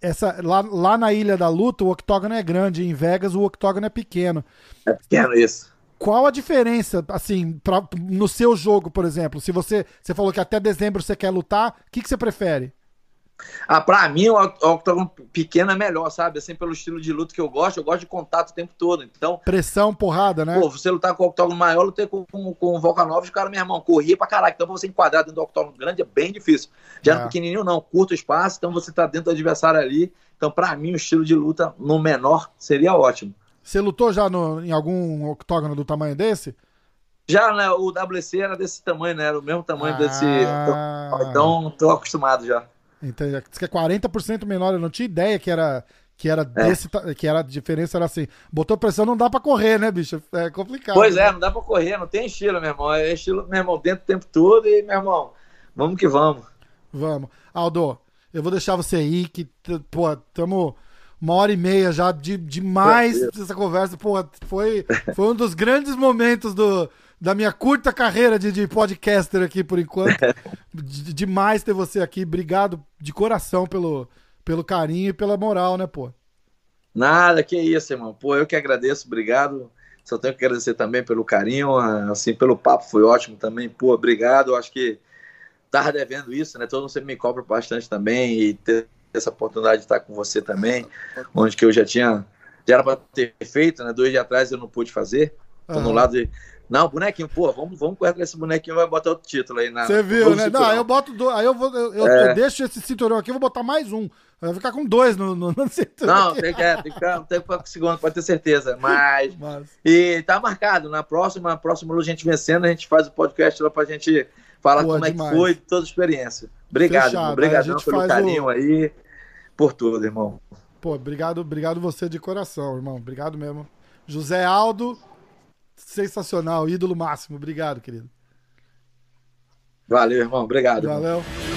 Essa, 0.00 0.40
lá, 0.42 0.60
lá 0.60 0.96
na 0.96 1.12
Ilha 1.12 1.36
da 1.36 1.48
Luta, 1.48 1.84
o 1.84 1.90
octógono 1.90 2.34
é 2.34 2.42
grande, 2.42 2.84
em 2.84 2.94
Vegas 2.94 3.34
o 3.34 3.42
octógono 3.42 3.86
é 3.86 3.90
pequeno. 3.90 4.44
É 4.86 4.92
pequeno 4.92 5.34
isso. 5.34 5.72
Qual 5.98 6.26
a 6.26 6.30
diferença, 6.30 7.04
assim, 7.08 7.58
pra, 7.58 7.82
no 8.00 8.28
seu 8.28 8.54
jogo, 8.54 8.90
por 8.90 9.04
exemplo? 9.04 9.40
Se 9.40 9.50
você, 9.50 9.84
você 10.00 10.14
falou 10.14 10.32
que 10.32 10.38
até 10.38 10.60
dezembro 10.60 11.02
você 11.02 11.16
quer 11.16 11.30
lutar, 11.30 11.70
o 11.70 11.90
que, 11.90 12.00
que 12.00 12.08
você 12.08 12.16
prefere? 12.16 12.72
Ah, 13.66 13.80
pra 13.80 14.08
mim, 14.08 14.28
o 14.28 14.36
octógono 14.36 15.08
pequeno 15.32 15.70
é 15.70 15.76
melhor, 15.76 16.10
sabe? 16.10 16.38
Assim, 16.38 16.54
pelo 16.54 16.72
estilo 16.72 17.00
de 17.00 17.12
luta 17.12 17.34
que 17.34 17.40
eu 17.40 17.48
gosto, 17.48 17.78
eu 17.78 17.84
gosto 17.84 18.00
de 18.00 18.06
contato 18.06 18.50
o 18.50 18.54
tempo 18.54 18.72
todo. 18.76 19.04
Então. 19.04 19.40
Pressão, 19.44 19.94
porrada, 19.94 20.44
né? 20.44 20.58
Pô, 20.58 20.68
você 20.68 20.90
lutar 20.90 21.14
com 21.14 21.24
o 21.24 21.26
octógono 21.28 21.56
maior, 21.56 21.84
lutei 21.84 22.06
com, 22.06 22.24
com, 22.24 22.54
com 22.54 22.76
o 22.76 22.80
Volkanovski, 22.80 23.30
o 23.30 23.32
cara, 23.32 23.50
meu 23.50 23.60
irmão, 23.60 23.80
corria 23.80 24.16
pra 24.16 24.26
caralho. 24.26 24.54
Então, 24.54 24.66
você 24.66 24.86
enquadrar 24.86 25.22
dentro 25.22 25.36
do 25.36 25.42
octógono 25.42 25.76
grande 25.76 26.02
é 26.02 26.04
bem 26.04 26.32
difícil. 26.32 26.70
Já 27.02 27.14
é. 27.14 27.18
no 27.18 27.24
pequenininho, 27.24 27.64
não, 27.64 27.80
curto 27.80 28.14
espaço, 28.14 28.56
então 28.58 28.72
você 28.72 28.90
tá 28.90 29.06
dentro 29.06 29.26
do 29.26 29.30
adversário 29.30 29.80
ali. 29.80 30.12
Então, 30.36 30.50
pra 30.50 30.74
mim, 30.76 30.92
o 30.92 30.96
estilo 30.96 31.24
de 31.24 31.34
luta 31.34 31.74
no 31.78 31.98
menor 31.98 32.50
seria 32.56 32.94
ótimo. 32.94 33.34
Você 33.62 33.80
lutou 33.80 34.12
já 34.12 34.30
no, 34.30 34.64
em 34.64 34.72
algum 34.72 35.28
octógono 35.30 35.74
do 35.74 35.84
tamanho 35.84 36.16
desse? 36.16 36.56
Já, 37.28 37.52
né? 37.52 37.70
O 37.70 37.90
WC 37.90 38.40
era 38.40 38.56
desse 38.56 38.82
tamanho, 38.82 39.14
né? 39.14 39.26
Era 39.26 39.38
o 39.38 39.42
mesmo 39.42 39.62
tamanho 39.62 39.94
ah. 39.94 39.98
desse. 39.98 40.24
Então, 41.28 41.70
tô 41.76 41.90
acostumado 41.90 42.46
já. 42.46 42.64
Então, 43.02 43.26
que 43.28 43.64
é 43.64 43.68
40% 43.68 44.44
menor, 44.44 44.72
eu 44.72 44.78
não 44.78 44.90
tinha 44.90 45.06
ideia 45.06 45.38
que 45.38 45.50
era 45.50 45.84
que 46.16 46.28
era 46.28 46.42
é. 46.42 46.44
desse 46.44 46.88
que 47.16 47.28
era 47.28 47.38
a 47.38 47.42
diferença 47.42 47.96
era 47.96 48.04
assim. 48.04 48.26
Botou 48.52 48.76
pressão, 48.76 49.06
não 49.06 49.16
dá 49.16 49.30
para 49.30 49.38
correr, 49.38 49.78
né, 49.78 49.90
bicho? 49.90 50.20
É 50.32 50.50
complicado. 50.50 50.96
Pois 50.96 51.14
né? 51.14 51.22
é, 51.22 51.32
não 51.32 51.38
dá 51.38 51.50
para 51.50 51.62
correr, 51.62 51.96
não 51.96 52.08
tem 52.08 52.26
estilo, 52.26 52.60
meu 52.60 52.70
irmão. 52.70 52.92
É 52.92 53.12
estilo, 53.12 53.46
meu 53.48 53.58
irmão, 53.58 53.78
dentro 53.78 54.02
o 54.02 54.06
tempo 54.06 54.26
todo 54.26 54.66
e, 54.66 54.82
meu 54.82 54.96
irmão, 54.96 55.32
vamos 55.76 55.96
que 55.96 56.08
vamos. 56.08 56.44
Vamos. 56.92 57.30
Aldo, 57.54 57.96
eu 58.34 58.42
vou 58.42 58.50
deixar 58.50 58.74
você 58.74 58.96
aí 58.96 59.28
que 59.28 59.48
pô, 59.90 60.16
tamo 60.34 60.76
uma 61.20 61.34
hora 61.34 61.52
e 61.52 61.56
meia 61.56 61.92
já 61.92 62.10
de 62.10 62.36
demais 62.36 63.20
essa 63.22 63.54
conversa, 63.54 63.96
pô, 63.96 64.14
foi 64.46 64.84
foi 65.14 65.26
um 65.26 65.34
dos 65.34 65.54
grandes 65.54 65.94
momentos 65.94 66.52
do 66.52 66.90
da 67.20 67.34
minha 67.34 67.52
curta 67.52 67.92
carreira 67.92 68.38
de, 68.38 68.52
de 68.52 68.66
podcaster 68.66 69.42
aqui 69.42 69.64
por 69.64 69.78
enquanto. 69.78 70.18
de, 70.72 71.12
demais 71.12 71.62
ter 71.62 71.72
você 71.72 72.00
aqui. 72.00 72.22
Obrigado 72.22 72.84
de 73.00 73.12
coração 73.12 73.66
pelo, 73.66 74.08
pelo 74.44 74.64
carinho 74.64 75.10
e 75.10 75.12
pela 75.12 75.36
moral, 75.36 75.76
né, 75.76 75.86
pô? 75.86 76.12
Nada, 76.94 77.42
que 77.42 77.56
isso, 77.56 77.92
irmão. 77.92 78.14
Pô, 78.14 78.36
eu 78.36 78.46
que 78.46 78.56
agradeço, 78.56 79.06
obrigado. 79.06 79.70
Só 80.04 80.16
tenho 80.16 80.34
que 80.34 80.44
agradecer 80.44 80.74
também 80.74 81.04
pelo 81.04 81.24
carinho, 81.24 81.76
assim, 81.76 82.34
pelo 82.34 82.56
papo 82.56 82.84
foi 82.84 83.02
ótimo 83.02 83.36
também. 83.36 83.68
Pô, 83.68 83.92
obrigado. 83.92 84.52
Eu 84.52 84.56
acho 84.56 84.72
que 84.72 84.98
tava 85.70 85.92
devendo 85.92 86.32
isso, 86.32 86.58
né? 86.58 86.66
Todo 86.66 86.80
mundo 86.80 86.90
sempre 86.90 87.08
me 87.08 87.16
cobra 87.16 87.42
bastante 87.42 87.88
também 87.88 88.40
e 88.40 88.54
ter 88.54 88.88
essa 89.12 89.30
oportunidade 89.30 89.78
de 89.78 89.84
estar 89.84 90.00
com 90.00 90.14
você 90.14 90.40
também, 90.40 90.86
onde 91.34 91.56
que 91.56 91.64
eu 91.64 91.72
já 91.72 91.84
tinha, 91.84 92.24
já 92.66 92.74
era 92.74 92.84
para 92.84 92.96
ter 92.96 93.34
feito, 93.44 93.84
né? 93.84 93.92
Dois 93.92 94.10
dias 94.10 94.22
atrás 94.22 94.50
eu 94.50 94.58
não 94.58 94.68
pude 94.68 94.90
fazer. 94.90 95.34
Tô 95.66 95.74
uhum. 95.74 95.82
no 95.82 95.92
lado 95.92 96.12
de, 96.12 96.30
não, 96.68 96.88
bonequinho, 96.88 97.28
pô, 97.28 97.50
vamos, 97.50 97.78
vamos 97.78 97.98
correr 97.98 98.12
com 98.12 98.22
esse 98.22 98.36
bonequinho 98.36 98.76
vai 98.76 98.86
botar 98.86 99.10
outro 99.10 99.26
título 99.26 99.58
aí 99.60 99.70
na. 99.70 99.86
Você 99.86 100.02
viu, 100.02 100.36
né? 100.36 100.50
Não, 100.50 100.72
eu 100.72 100.84
boto 100.84 101.14
dois. 101.14 101.34
Aí 101.36 101.46
eu 101.46 101.54
vou. 101.54 101.74
Eu, 101.74 102.06
é. 102.06 102.30
eu, 102.30 102.34
deixo 102.34 102.62
esse 102.62 102.80
cinturão 102.80 103.16
aqui, 103.16 103.30
vou 103.30 103.40
botar 103.40 103.62
mais 103.62 103.90
um. 103.90 104.08
Vai 104.40 104.54
ficar 104.54 104.70
com 104.70 104.84
dois 104.84 105.16
no, 105.16 105.34
no, 105.34 105.52
no 105.52 105.68
cinturão. 105.70 106.14
Não, 106.14 106.34
tem 106.34 106.52
que, 106.52 106.62
é, 106.62 106.74
tem 106.74 106.92
que 106.92 106.92
ficar 106.92 107.20
tem 107.20 107.38
que 107.38 107.42
ficar 107.42 107.58
com 107.58 107.64
o 107.64 107.68
segundo, 107.68 107.98
pode 107.98 108.14
ter 108.14 108.22
certeza. 108.22 108.76
Mas, 108.80 109.34
Mas. 109.40 109.68
E 109.82 110.22
tá 110.22 110.38
marcado. 110.38 110.90
Na 110.90 111.02
próxima, 111.02 111.56
próxima 111.56 111.94
luz 111.94 112.06
a 112.06 112.10
gente 112.10 112.24
vencendo, 112.24 112.66
a 112.66 112.68
gente 112.68 112.86
faz 112.86 113.06
o 113.06 113.12
podcast 113.12 113.62
lá 113.62 113.70
pra 113.70 113.86
gente 113.86 114.26
falar 114.60 114.82
Pô, 114.82 114.92
como 114.92 115.04
demais. 115.04 115.30
é 115.30 115.32
que 115.32 115.40
foi 115.40 115.54
toda 115.54 115.82
a 115.82 115.88
experiência. 115.88 116.50
Obrigado, 116.70 117.16
Obrigadão 117.16 117.78
pelo 117.78 118.06
carinho 118.06 118.44
o... 118.44 118.48
aí, 118.50 118.92
por 119.56 119.72
tudo, 119.72 120.04
irmão. 120.04 120.38
Pô, 120.82 120.94
obrigado, 120.94 121.40
obrigado 121.40 121.80
você 121.80 122.08
de 122.08 122.18
coração, 122.18 122.76
irmão. 122.76 122.96
Obrigado 122.96 123.38
mesmo. 123.38 123.66
José 124.06 124.44
Aldo, 124.44 124.98
sensacional, 125.78 126.68
ídolo 126.68 126.94
máximo. 126.94 127.36
Obrigado, 127.36 127.80
querido. 127.80 128.08
Valeu, 129.86 130.18
irmão. 130.20 130.44
Obrigado. 130.44 130.86
Valeu. 130.86 131.18
Irmão. 131.18 131.47